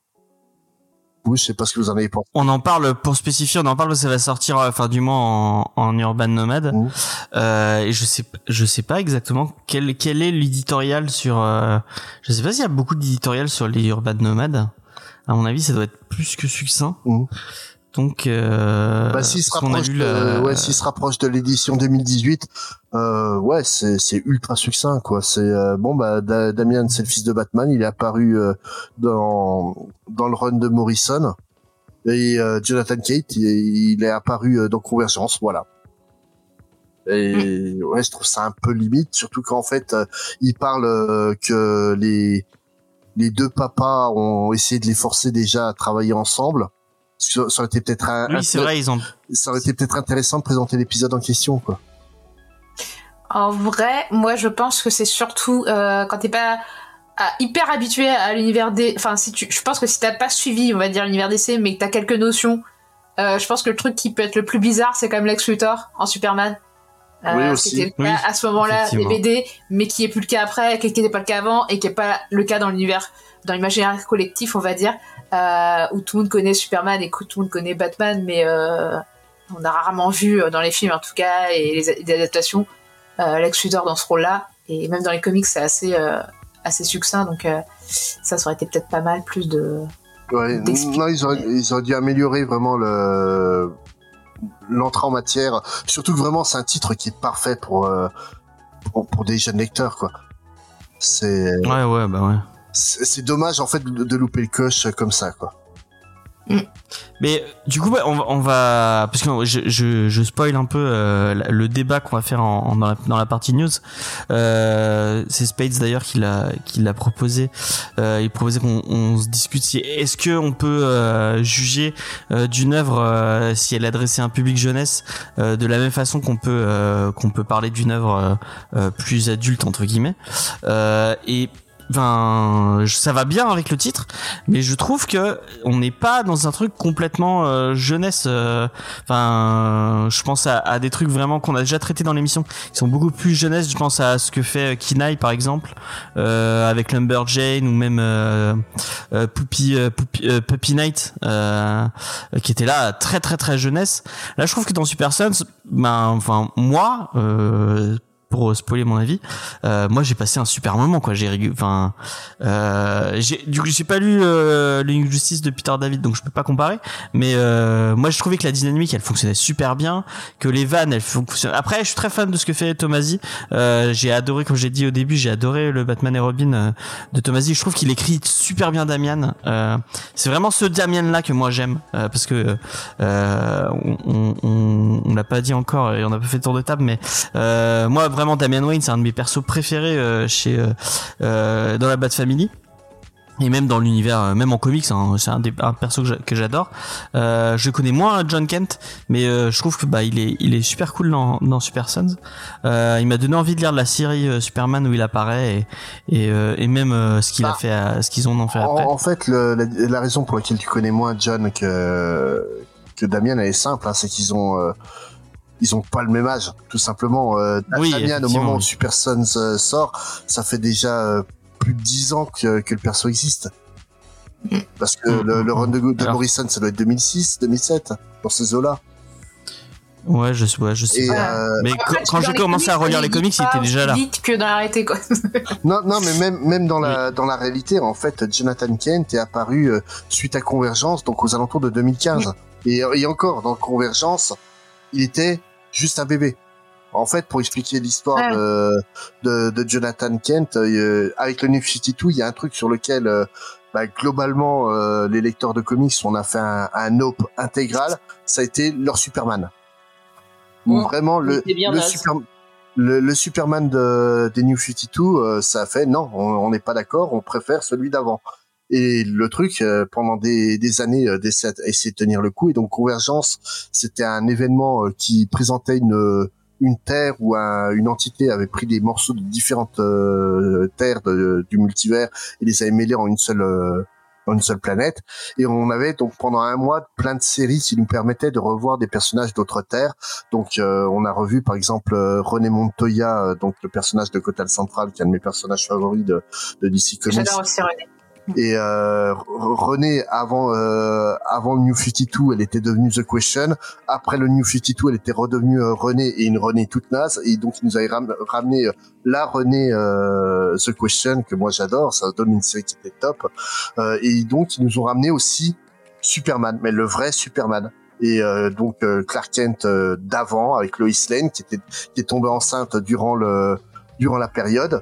coup, 1.23 1.35
je 1.35 1.43
sais 1.43 1.53
pas 1.53 1.65
ce 1.65 1.73
que 1.73 1.79
vous 1.79 1.89
en 1.89 1.97
avez 1.97 2.09
pensé. 2.09 2.27
On 2.33 2.47
en 2.47 2.59
parle 2.59 2.95
pour 2.95 3.15
spécifier, 3.15 3.59
on 3.63 3.65
en 3.67 3.75
parle 3.75 3.89
parce 3.89 3.99
que 3.99 4.03
ça 4.03 4.09
va 4.09 4.17
sortir, 4.19 4.57
euh, 4.57 4.69
enfin 4.69 4.87
du 4.87 5.01
moins 5.01 5.19
en, 5.19 5.71
en 5.75 5.99
Urban 5.99 6.27
Nomad. 6.27 6.73
Mhm. 6.73 6.89
Euh, 7.35 7.79
et 7.81 7.91
je 7.91 8.05
sais, 8.05 8.23
je 8.47 8.65
sais 8.65 8.81
pas 8.81 8.99
exactement 8.99 9.53
quel 9.67 9.95
quel 9.95 10.21
est 10.21 10.31
l'éditorial 10.31 11.09
sur. 11.09 11.37
Euh, 11.37 11.77
je 12.23 12.31
sais 12.31 12.41
pas 12.41 12.51
s'il 12.51 12.61
y 12.61 12.65
a 12.65 12.69
beaucoup 12.69 12.95
d'éditorial 12.95 13.49
sur 13.49 13.67
les 13.67 13.85
Urban 13.87 14.15
Nomad. 14.15 14.69
À 15.27 15.33
mon 15.35 15.45
avis, 15.45 15.61
ça 15.61 15.73
doit 15.73 15.83
être 15.83 15.99
plus 16.09 16.35
que 16.35 16.47
succinct. 16.47 16.97
Mhm. 17.05 17.27
Donc, 17.95 18.27
euh, 18.27 19.11
Bah, 19.11 19.23
s'il 19.23 19.41
se 19.43 19.49
rapproche, 19.51 19.89
de, 19.89 20.03
la- 20.03 20.41
ouais, 20.41 20.55
s'il 20.55 20.73
se 20.75 20.83
rapproche 20.83 21.17
de 21.17 21.27
l'édition 21.27 21.75
2018, 21.75 22.47
euh, 22.93 23.37
ouais, 23.39 23.63
c'est, 23.63 23.97
c'est 23.97 24.21
ultra 24.25 24.55
succinct, 24.55 24.99
quoi. 24.99 25.21
C'est 25.23 25.39
euh, 25.41 25.75
bon, 25.75 25.95
bah, 25.95 26.21
Da- 26.21 26.51
Damian, 26.51 26.87
c'est 26.87 27.01
le 27.01 27.07
fils 27.07 27.23
de 27.23 27.33
Batman. 27.33 27.69
Il 27.71 27.81
est 27.81 27.85
apparu 27.85 28.37
euh, 28.39 28.53
dans 28.99 29.87
dans 30.07 30.27
le 30.27 30.35
run 30.35 30.53
de 30.53 30.67
Morrison 30.67 31.33
et 32.05 32.39
euh, 32.39 32.59
Jonathan 32.63 32.95
Kate, 32.95 33.35
il, 33.35 33.43
il 33.93 34.03
est 34.03 34.09
apparu 34.09 34.59
euh, 34.59 34.69
dans 34.69 34.79
Convergence, 34.79 35.39
voilà. 35.41 35.65
Et 37.07 37.79
ouais, 37.83 38.03
je 38.03 38.11
trouve 38.11 38.25
ça 38.25 38.45
un 38.45 38.51
peu 38.61 38.71
limite, 38.71 39.15
surtout 39.15 39.41
qu'en 39.41 39.63
fait, 39.63 39.93
euh, 39.93 40.05
il 40.41 40.53
parle 40.53 40.85
euh, 40.85 41.33
que 41.41 41.95
les 41.97 42.45
les 43.15 43.31
deux 43.31 43.49
papas 43.49 44.09
ont 44.11 44.53
essayé 44.53 44.79
de 44.79 44.85
les 44.85 44.93
forcer 44.93 45.31
déjà 45.31 45.67
à 45.69 45.73
travailler 45.73 46.13
ensemble. 46.13 46.67
Ça 47.19 47.41
aurait 47.41 47.65
été 47.65 47.81
peut-être 47.81 48.09
un, 48.09 48.27
Oui, 48.29 48.43
c'est 48.43 48.59
vrai, 48.59 48.79
ils 48.79 48.89
ont. 48.89 48.99
ça 49.31 49.51
aurait 49.51 49.59
été 49.59 49.73
peut-être 49.73 49.97
intéressant 49.97 50.39
de 50.39 50.43
présenter 50.43 50.77
l'épisode 50.77 51.13
en 51.13 51.19
question, 51.19 51.59
quoi. 51.59 51.79
En 53.29 53.51
vrai, 53.51 54.07
moi 54.09 54.35
je 54.35 54.47
pense 54.47 54.81
que 54.81 54.89
c'est 54.89 55.05
surtout 55.05 55.63
euh, 55.67 56.05
quand 56.05 56.17
t'es 56.17 56.29
pas 56.29 56.55
euh, 57.19 57.23
hyper 57.39 57.69
habitué 57.69 58.09
à 58.09 58.33
l'univers 58.33 58.71
des, 58.71 58.93
enfin 58.95 59.15
si 59.17 59.31
tu, 59.31 59.47
je 59.51 59.61
pense 59.61 59.77
que 59.77 59.85
si 59.85 59.99
t'as 59.99 60.13
pas 60.13 60.29
suivi, 60.29 60.73
on 60.73 60.79
va 60.79 60.89
dire 60.89 61.05
l'univers 61.05 61.29
DC, 61.29 61.59
mais 61.59 61.75
que 61.75 61.79
t'as 61.79 61.89
quelques 61.89 62.13
notions, 62.13 62.63
euh, 63.19 63.37
je 63.37 63.45
pense 63.45 63.61
que 63.61 63.69
le 63.69 63.75
truc 63.75 63.93
qui 63.95 64.11
peut 64.11 64.23
être 64.23 64.35
le 64.35 64.45
plus 64.45 64.57
bizarre, 64.57 64.95
c'est 64.95 65.09
quand 65.09 65.17
même 65.17 65.27
Lex 65.27 65.47
Luthor 65.47 65.91
en 65.99 66.07
Superman. 66.07 66.57
Euh, 67.25 67.33
Oui, 67.35 67.49
aussi. 67.49 67.69
C'était 67.71 67.83
le 67.85 67.89
cas 67.89 67.95
Oui, 67.97 68.09
à 68.25 68.33
ce 68.33 68.47
moment-là 68.47 68.89
des. 68.89 69.05
BD, 69.05 69.45
mais 69.69 69.87
qui 69.87 70.05
est 70.05 70.07
plus 70.07 70.21
le 70.21 70.25
cas 70.25 70.43
après, 70.43 70.79
qui 70.79 70.87
n'était 70.87 71.09
pas 71.09 71.19
le 71.19 71.25
cas 71.25 71.37
avant, 71.39 71.67
et 71.67 71.79
qui 71.79 71.87
est 71.87 71.91
pas 71.91 72.19
le 72.31 72.43
cas 72.43 72.59
dans 72.59 72.69
l'univers, 72.69 73.11
dans 73.45 73.53
l'imaginaire 73.53 74.05
collectif, 74.07 74.55
on 74.55 74.59
va 74.59 74.73
dire, 74.73 74.93
euh, 75.33 75.85
où 75.91 76.01
tout 76.01 76.17
le 76.17 76.23
monde 76.23 76.29
connaît 76.31 76.53
Superman 76.53 77.01
et 77.01 77.09
que 77.09 77.23
tout 77.25 77.39
le 77.39 77.45
monde 77.45 77.51
connaît 77.51 77.73
Batman, 77.73 78.23
mais 78.25 78.45
euh, 78.45 78.97
on 79.57 79.63
a 79.63 79.71
rarement 79.71 80.09
vu 80.09 80.41
dans 80.51 80.61
les 80.61 80.71
films 80.71 80.91
en 80.93 80.99
tout 80.99 81.13
cas 81.15 81.49
et 81.51 81.75
les, 81.75 82.03
les 82.05 82.13
adaptations 82.13 82.65
euh, 83.19 83.39
Lex 83.39 83.63
Luthor 83.63 83.85
dans 83.85 83.95
ce 83.95 84.05
rôle-là 84.05 84.47
et 84.67 84.87
même 84.87 85.03
dans 85.03 85.11
les 85.11 85.21
comics 85.21 85.45
c'est 85.45 85.59
assez 85.59 85.93
euh, 85.93 86.21
assez 86.63 86.83
succinct 86.83 87.25
donc 87.25 87.45
euh, 87.45 87.59
ça 87.87 88.37
ça 88.37 88.47
aurait 88.49 88.55
été 88.55 88.65
peut-être 88.65 88.87
pas 88.87 89.01
mal 89.01 89.23
plus 89.23 89.47
de 89.47 89.81
Ouais, 90.31 90.59
non, 90.59 91.07
ils 91.07 91.25
auraient, 91.25 91.41
ils 91.41 91.73
auraient 91.73 91.81
dû 91.81 91.95
améliorer 91.95 92.43
vraiment 92.43 92.77
le 92.77 93.71
l'entrée 94.69 95.05
en 95.07 95.11
matière. 95.11 95.61
Surtout 95.87 96.13
que 96.13 96.19
vraiment, 96.19 96.43
c'est 96.43 96.57
un 96.57 96.63
titre 96.63 96.93
qui 96.93 97.09
est 97.09 97.19
parfait 97.19 97.55
pour 97.55 97.85
euh, 97.85 98.07
pour, 98.91 99.07
pour 99.07 99.25
des 99.25 99.37
jeunes 99.37 99.57
lecteurs, 99.57 99.95
quoi. 99.97 100.11
C'est 100.99 101.55
Ouais, 101.65 101.83
ouais, 101.83 102.07
bah 102.07 102.21
ouais. 102.27 102.35
c'est 102.73 103.05
c'est 103.05 103.21
dommage 103.21 103.59
en 103.59 103.67
fait 103.67 103.83
de, 103.83 104.03
de 104.03 104.15
louper 104.17 104.41
le 104.41 104.47
coche 104.47 104.87
comme 104.97 105.11
ça, 105.11 105.31
quoi. 105.31 105.53
Mais 107.21 107.43
du 107.67 107.79
coup, 107.79 107.93
on, 108.05 108.15
va- 108.15 108.25
on 108.27 108.39
va 108.39 109.09
parce 109.11 109.23
que 109.23 109.45
je, 109.45 109.59
je, 109.69 110.09
je 110.09 110.23
spoil 110.23 110.55
un 110.55 110.65
peu 110.65 110.79
euh, 110.79 111.35
le 111.49 111.67
débat 111.67 111.99
qu'on 111.99 112.15
va 112.15 112.21
faire 112.21 112.41
en, 112.41 112.71
en- 112.71 112.75
dans, 112.75 113.17
la, 113.17 113.25
partie 113.25 113.53
news. 113.53 113.69
Euh, 114.31 115.23
c'est 115.27 115.45
Spades 115.45 115.77
d'ailleurs 115.79 116.03
qui 116.03 116.17
l'a 116.19 116.49
qui 116.65 116.81
l'a 116.81 116.93
proposé. 116.93 117.51
Euh, 117.99 118.19
il 118.21 118.29
proposait 118.29 118.59
qu'on 118.59 118.81
on 118.87 119.17
se 119.17 119.27
discute 119.27 119.63
si 119.63 119.77
est-ce 119.79 120.17
que 120.17 120.35
on 120.37 120.53
peut 120.53 120.83
euh, 120.85 121.43
juger 121.43 121.93
euh, 122.31 122.47
d'une 122.47 122.73
œuvre 122.73 122.99
euh, 122.99 123.53
si 123.53 123.75
elle 123.75 123.85
à 123.85 124.23
un 124.23 124.29
public 124.29 124.57
jeunesse 124.57 125.03
de 125.37 125.65
la 125.67 125.77
même 125.77 125.91
façon 125.91 126.21
qu'on 126.21 126.37
peut 126.37 127.11
qu'on 127.15 127.29
peut 127.29 127.43
parler 127.43 127.69
d'une 127.69 127.91
œuvre 127.91 128.37
plus 128.97 129.29
adulte 129.29 129.65
entre 129.65 129.85
guillemets. 129.85 130.15
Et 131.27 131.49
Je- 131.91 132.95
ça 132.95 133.13
va 133.13 133.25
bien 133.25 133.47
avec 133.49 133.69
le 133.71 133.77
titre, 133.77 134.05
mais 134.47 134.61
je 134.61 134.75
trouve 134.75 135.05
que 135.07 135.39
on 135.65 135.77
n'est 135.77 135.91
pas 135.91 136.23
dans 136.23 136.47
un 136.47 136.51
truc 136.51 136.73
complètement 136.77 137.45
euh, 137.45 137.73
jeunesse. 137.75 138.25
euh, 138.27 138.67
Enfin, 139.03 140.07
je 140.09 140.21
pense 140.23 140.45
à, 140.47 140.59
à 140.59 140.79
des 140.79 140.89
trucs 140.89 141.09
vraiment 141.09 141.39
qu'on 141.39 141.55
a 141.55 141.61
déjà 141.61 141.79
traités 141.79 142.03
dans 142.03 142.13
l'émission, 142.13 142.43
qui 142.43 142.77
sont 142.77 142.87
beaucoup 142.87 143.09
plus 143.11 143.33
jeunesse. 143.33 143.69
Je 143.71 143.77
pense 143.77 143.99
à 143.99 144.17
ce 144.19 144.31
que 144.31 144.41
fait 144.43 144.73
euh, 144.73 144.75
Kinaï 144.75 145.17
par 145.17 145.31
exemple, 145.31 145.73
euh, 146.17 146.69
avec 146.69 146.91
Lumberjane 146.91 147.67
ou 147.67 147.71
même 147.71 147.97
euh, 147.99 148.53
euh, 149.13 149.25
Poopy, 149.27 149.75
euh, 149.75 149.89
Poopy- 149.89 150.27
euh, 150.29 150.41
Puppy 150.41 150.75
Night, 150.75 151.13
euh, 151.25 151.87
qui 152.43 152.51
était 152.51 152.65
là 152.65 152.93
très 152.93 153.19
très 153.19 153.37
très 153.37 153.57
jeunesse. 153.57 154.03
Là, 154.37 154.45
je 154.45 154.51
trouve 154.51 154.65
que 154.65 154.73
dans 154.73 154.85
Super 154.85 155.11
Sons, 155.13 155.43
ben, 155.69 156.07
enfin 156.07 156.49
moi. 156.55 157.09
Euh, 158.31 158.35
pour 158.35 158.55
spoiler 158.55 158.83
mon 158.83 158.97
avis, 158.97 159.19
euh, 159.65 159.89
moi 159.89 160.03
j'ai 160.03 160.13
passé 160.15 160.39
un 160.39 160.45
super 160.45 160.77
moment 160.77 160.99
quoi. 160.99 161.13
J'ai, 161.15 161.49
enfin, 161.51 161.93
euh, 162.41 163.15
j'ai, 163.19 163.41
du 163.47 163.59
coup 163.59 163.67
j'ai 163.67 163.83
pas 163.83 163.97
lu 163.97 164.19
euh, 164.21 164.83
l'injustice 164.83 165.41
de 165.41 165.49
Peter 165.49 165.73
David 165.79 166.01
donc 166.01 166.15
je 166.15 166.21
peux 166.21 166.29
pas 166.29 166.43
comparer. 166.43 166.77
Mais 167.13 167.33
euh, 167.35 167.95
moi 167.95 168.11
je 168.11 168.19
trouvais 168.19 168.37
que 168.37 168.43
la 168.43 168.51
dynamique 168.51 168.93
elle 168.93 169.01
fonctionnait 169.01 169.33
super 169.33 169.75
bien, 169.75 170.03
que 170.39 170.47
les 170.47 170.65
vannes 170.65 170.93
elles 170.93 171.01
fonctionnent. 171.01 171.53
Après 171.55 171.79
je 171.79 171.85
suis 171.85 171.95
très 171.95 172.09
fan 172.09 172.29
de 172.29 172.37
ce 172.37 172.45
que 172.45 172.53
fait 172.53 172.75
Tomasi. 172.75 173.19
Euh, 173.51 173.93
j'ai 173.93 174.11
adoré 174.11 174.45
comme 174.45 174.57
j'ai 174.57 174.69
dit 174.69 174.85
au 174.85 174.91
début 174.91 175.17
j'ai 175.17 175.31
adoré 175.31 175.71
le 175.71 175.83
Batman 175.83 176.15
et 176.15 176.19
Robin 176.19 176.53
euh, 176.53 176.71
de 177.13 177.19
Tomasi. 177.21 177.55
Je 177.55 177.61
trouve 177.61 177.73
qu'il 177.73 177.89
écrit 177.89 178.19
super 178.23 178.71
bien 178.71 178.85
Damian. 178.85 179.33
Euh, 179.47 179.77
c'est 180.13 180.29
vraiment 180.29 180.51
ce 180.51 180.65
Damian 180.65 181.03
là 181.03 181.23
que 181.23 181.33
moi 181.33 181.49
j'aime 181.49 181.79
euh, 181.95 182.07
parce 182.09 182.27
que 182.27 182.57
euh, 183.01 183.69
on, 183.71 183.97
on, 184.05 184.35
on, 184.43 185.01
on 185.05 185.15
l'a 185.15 185.23
pas 185.23 185.41
dit 185.41 185.53
encore 185.53 185.93
et 185.95 186.05
on 186.05 186.11
a 186.11 186.19
pas 186.19 186.27
fait 186.27 186.37
le 186.37 186.43
tour 186.43 186.53
de 186.53 186.61
table 186.61 186.83
mais 186.83 186.99
euh, 187.35 187.89
moi 187.89 188.07
vraiment 188.19 188.35
Damian 188.35 188.63
Wayne 188.63 188.81
c'est 188.81 188.91
un 188.91 188.97
de 188.97 189.03
mes 189.03 189.11
persos 189.11 189.41
préférés 189.45 189.97
euh, 189.97 190.27
chez 190.27 190.57
euh, 190.59 190.67
euh, 191.21 191.77
dans 191.77 191.87
la 191.87 191.97
Bat 191.97 192.09
Family. 192.09 192.49
Et 193.41 193.47
même 193.49 193.67
dans 193.67 193.79
l'univers 193.79 194.35
même 194.35 194.51
en 194.51 194.57
comics 194.57 194.83
hein, 194.91 195.15
c'est 195.17 195.31
un 195.31 195.39
des 195.39 195.53
un 195.61 195.71
perso 195.71 196.01
que 196.01 196.07
j'a- 196.09 196.17
que 196.17 196.35
j'adore. 196.35 196.69
Euh, 197.15 197.57
je 197.57 197.69
connais 197.69 197.93
moins 197.93 198.23
John 198.27 198.47
Kent 198.47 198.79
mais 199.07 199.23
euh, 199.27 199.49
je 199.49 199.57
trouve 199.59 199.77
que 199.77 199.85
bah 199.85 200.03
il 200.03 200.19
est 200.19 200.35
il 200.41 200.53
est 200.53 200.61
super 200.61 200.93
cool 200.93 201.09
dans, 201.11 201.37
dans 201.39 201.61
Super 201.61 201.87
Sons. 201.87 202.17
Euh, 202.65 202.97
il 202.99 203.07
m'a 203.07 203.15
donné 203.15 203.37
envie 203.37 203.55
de 203.55 203.61
lire 203.61 203.71
la 203.71 203.85
série 203.85 204.41
Superman 204.41 204.85
où 204.87 204.93
il 204.93 205.01
apparaît 205.01 205.65
et 206.11 206.25
et, 206.25 206.29
et 206.57 206.67
même 206.67 206.91
ce 207.21 207.31
qu'il 207.31 207.45
a 207.45 207.51
Bah, 207.51 207.57
fait 207.57 207.71
à- 207.71 208.01
ce 208.01 208.11
qu'ils 208.11 208.27
ont 208.27 208.37
en 208.41 208.49
fait 208.49 208.59
après. 208.59 208.83
En, 208.83 208.91
en 208.91 208.97
fait, 208.97 209.25
le- 209.29 209.55
la, 209.55 209.63
la 209.87 209.99
raison 210.01 210.25
pour 210.25 210.35
laquelle 210.35 210.57
tu 210.57 210.67
connais 210.67 210.91
moins 210.91 211.15
John 211.17 211.49
que 211.53 212.45
que 212.97 213.05
Damien, 213.05 213.37
elle 213.39 213.47
est 213.47 213.53
simple, 213.53 213.87
hein, 213.87 213.93
c'est 213.93 214.09
qu'ils 214.09 214.33
ont 214.33 214.73
ils 215.61 215.75
ont 215.75 215.81
pas 215.81 216.03
le 216.03 216.09
même 216.09 216.27
âge, 216.27 216.51
tout 216.69 216.77
simplement. 216.77 217.37
Euh, 217.37 217.61
Oui, 217.77 217.91
Damien, 217.91 218.23
au 218.23 218.29
moment 218.29 218.55
où. 218.55 218.61
Super 218.61 218.93
Sons 218.93 219.23
euh, 219.37 219.57
sort, 219.57 219.91
ça 220.27 220.43
fait 220.43 220.57
déjà 220.57 220.99
euh, 221.01 221.23
plus 221.59 221.73
de 221.73 221.81
10 221.81 222.13
ans 222.13 222.25
que, 222.25 222.61
que 222.61 222.73
le 222.75 222.79
perso 222.79 223.09
existe. 223.09 223.49
Parce 224.77 224.95
que 224.95 225.09
Mm, 225.09 225.21
le, 225.27 225.43
mm, 225.43 225.45
le 225.47 225.53
run 225.53 225.67
de, 225.67 225.79
de 225.79 226.01
Alors- 226.01 226.13
Morrison, 226.13 226.45
ça 226.47 226.59
doit 226.61 226.69
être 226.69 226.77
2006, 226.77 227.39
2007, 227.41 227.93
dans 228.23 228.29
ces 228.29 228.53
eaux-là. 228.53 228.79
ouais 230.07 230.33
je 230.33 230.45
sais 230.45 230.61
ouais, 230.61 230.75
je 230.75 230.85
sais 230.85 231.01
Et, 231.01 231.09
euh, 231.11 231.49
mais 231.63 231.71
quand, 231.85 231.95
quand 232.07 232.27
les 232.27 232.33
commencé 232.33 232.69
à 232.69 232.75
comics, 232.75 232.85
relire 232.85 233.01
les 233.01 233.09
comics 233.09 233.37
il 233.37 233.43
était 233.43 233.59
déjà 233.59 233.85
là 233.85 233.93
vite 233.95 234.21
que 234.21 234.31
dans 234.37 234.45
l'arrêté 234.45 234.85
quoi 234.85 234.95
Non, 235.65 235.81
non, 235.85 235.99
mais 235.99 236.13
même 236.17 236.39
même 236.39 236.67
dans 236.67 236.79
la 236.79 237.11
dans 237.11 237.25
la 237.25 237.35
réalité, 237.35 237.81
en 237.81 237.93
fait, 237.93 238.33
Jonathan 238.33 238.73
Kent 238.77 239.13
est 239.13 239.17
apparu 239.19 239.65
euh, 239.73 239.81
suite 240.07 240.37
à 240.37 240.41
Convergence, 240.41 241.03
donc 241.03 241.21
aux 241.21 241.35
alentours 241.35 241.59
de 241.59 241.69
2015. 241.69 242.31
Et, 242.65 242.81
et 242.95 243.05
encore, 243.05 243.41
dans 243.41 243.55
Convergence, 243.55 244.33
il 244.93 245.01
était 245.03 245.41
juste 245.71 245.99
un 245.99 246.05
bébé. 246.05 246.35
En 246.91 247.05
fait, 247.05 247.25
pour 247.27 247.39
expliquer 247.39 247.79
l'histoire 247.79 248.17
Ouais. 248.17 248.35
de, 248.35 248.81
de 249.23 249.49
de 249.51 249.69
Jonathan 249.69 250.17
Kent, 250.17 250.57
euh, 250.57 251.13
avec 251.17 251.41
le 251.43 251.49
New 251.49 251.61
52, 251.61 252.09
il 252.09 252.17
y 252.17 252.21
a 252.23 252.27
un 252.27 252.31
truc 252.31 252.55
sur 252.55 252.67
lequel 252.67 253.05
euh, 253.07 253.25
bah, 253.75 253.85
globalement 253.85 254.71
euh, 254.71 255.07
les 255.07 255.21
lecteurs 255.21 255.53
de 255.53 255.61
comics, 255.61 255.93
on 256.03 256.15
a 256.15 256.23
fait 256.23 256.39
un, 256.39 256.67
un 256.73 256.99
op 256.99 257.21
intégral. 257.37 257.97
Ça 258.25 258.41
a 258.41 258.43
été 258.43 258.71
leur 258.71 258.97
Superman. 258.97 259.51
Vraiment 260.65 261.19
le 261.19 261.41
le, 261.45 261.71
naze. 261.75 261.87
super, 261.89 262.13
le, 262.75 262.99
le 262.99 263.15
Superman 263.15 263.69
de, 263.69 264.31
des 264.35 264.43
New 264.43 264.57
52, 264.57 265.03
euh, 265.03 265.41
ça 265.41 265.61
a 265.61 265.65
fait 265.65 265.85
non, 265.85 266.09
on 266.13 266.23
on 266.37 266.49
n'est 266.49 266.59
pas 266.59 266.73
d'accord, 266.73 267.13
on 267.13 267.21
préfère 267.21 267.63
celui 267.63 267.89
d'avant. 267.89 268.21
Et 268.71 269.03
le 269.03 269.29
truc, 269.29 269.61
euh, 269.61 269.85
pendant 269.91 270.15
des, 270.17 270.57
des 270.57 270.81
années, 270.81 271.07
euh, 271.07 271.17
d'essayer 271.17 271.53
essayer 271.65 271.91
de 271.91 271.95
tenir 271.95 272.21
le 272.21 272.29
coup. 272.31 272.49
Et 272.49 272.53
donc 272.53 272.69
Convergence, 272.69 273.39
c'était 273.71 274.03
un 274.03 274.27
événement 274.27 274.85
euh, 274.85 274.91
qui 274.97 275.25
présentait 275.27 275.77
une 275.77 276.27
une 276.61 276.77
terre 276.77 277.13
où 277.19 277.35
un- 277.35 277.71
une 277.71 277.87
entité 277.87 278.29
avait 278.29 278.45
pris 278.45 278.67
des 278.67 278.81
morceaux 278.81 279.13
de 279.13 279.21
différentes 279.21 279.79
euh, 279.79 280.67
terres 280.75 280.99
de- 281.01 281.45
du 281.49 281.57
multivers 281.57 282.09
et 282.41 282.45
les 282.45 282.61
avait 282.61 282.71
mêlés 282.71 282.95
en 282.95 283.07
une 283.07 283.15
seule 283.17 283.41
euh, 283.41 283.83
en 284.27 284.33
une 284.33 284.41
seule 284.41 284.59
planète. 284.59 284.97
Et 285.37 285.45
on 285.47 285.69
avait 285.71 285.93
donc 285.93 286.13
pendant 286.19 286.41
un 286.41 286.57
mois 286.57 286.89
plein 286.97 287.15
de 287.15 287.21
séries 287.21 287.59
qui 287.59 287.77
nous 287.77 287.85
permettaient 287.85 288.29
de 288.29 288.39
revoir 288.39 288.77
des 288.77 288.87
personnages 288.87 289.33
d'autres 289.33 289.61
terres. 289.63 289.93
Donc 290.33 290.59
euh, 290.59 290.85
on 290.91 291.05
a 291.05 291.11
revu 291.13 291.41
par 291.41 291.55
exemple 291.55 291.95
René 291.95 292.49
Montoya, 292.49 293.33
donc 293.39 293.55
le 293.63 293.69
personnage 293.69 294.11
de 294.11 294.19
Kotal 294.19 294.49
Central, 294.49 294.91
qui 294.91 295.01
est 295.01 295.05
un 295.05 295.07
de 295.07 295.13
mes 295.13 295.19
personnages 295.19 295.65
favoris 295.65 296.03
de, 296.05 296.21
de 296.61 296.67
DC 296.67 296.99
Comics. 297.01 297.15
j'adore 297.25 297.39
aussi 297.39 297.61
René 297.61 297.87
Et 298.35 298.55
euh, 298.55 299.13
René, 299.15 300.03
avant 300.09 300.53
euh, 300.55 301.15
avant 301.25 301.55
le 301.55 301.61
New 301.61 301.75
52, 301.75 302.33
elle 302.33 302.41
était 302.41 302.61
devenue 302.61 302.89
The 302.91 303.03
Question. 303.05 303.55
Après 303.87 304.17
le 304.17 304.27
New 304.27 304.43
52, 304.43 304.89
elle 304.89 304.95
était 304.95 305.11
redevenue 305.11 305.59
euh, 305.61 305.73
René 305.73 306.07
et 306.07 306.25
une 306.25 306.37
René 306.37 306.67
toute 306.67 306.91
naze. 306.91 307.19
Et 307.25 307.37
donc, 307.37 307.59
ils 307.61 307.65
nous 307.65 307.77
avaient 307.77 307.87
ram- 307.87 308.13
ramené 308.27 308.67
euh, 308.67 308.71
la 309.05 309.25
René 309.25 309.71
euh, 309.73 310.55
The 310.57 310.73
Question, 310.73 311.23
que 311.23 311.35
moi 311.35 311.51
j'adore. 311.51 311.93
Ça 311.93 312.07
donne 312.15 312.31
une 312.33 312.41
série 312.41 312.63
qui 312.63 312.75
était 312.83 312.93
top. 312.99 313.27
Euh, 313.77 313.97
et 314.01 314.23
donc, 314.23 314.57
ils 314.57 314.63
nous 314.63 314.79
ont 314.79 314.83
ramené 314.83 315.11
aussi 315.11 315.55
Superman, 316.01 316.59
mais 316.61 316.71
le 316.71 316.85
vrai 316.85 317.11
Superman. 317.11 317.71
Et 318.01 318.21
euh, 318.21 318.49
donc 318.49 318.77
euh, 318.83 319.03
Clark 319.03 319.29
Kent 319.33 319.67
d'avant 319.99 320.55
avec 320.55 320.79
Lois 320.79 320.87
Lane 321.09 321.31
qui 321.31 321.41
était 321.41 321.59
qui 321.93 321.99
est 321.99 322.05
tombée 322.05 322.29
enceinte 322.29 322.77
durant 322.77 323.13
le 323.15 323.57
durant 323.99 324.17
la 324.17 324.29
période. 324.29 324.81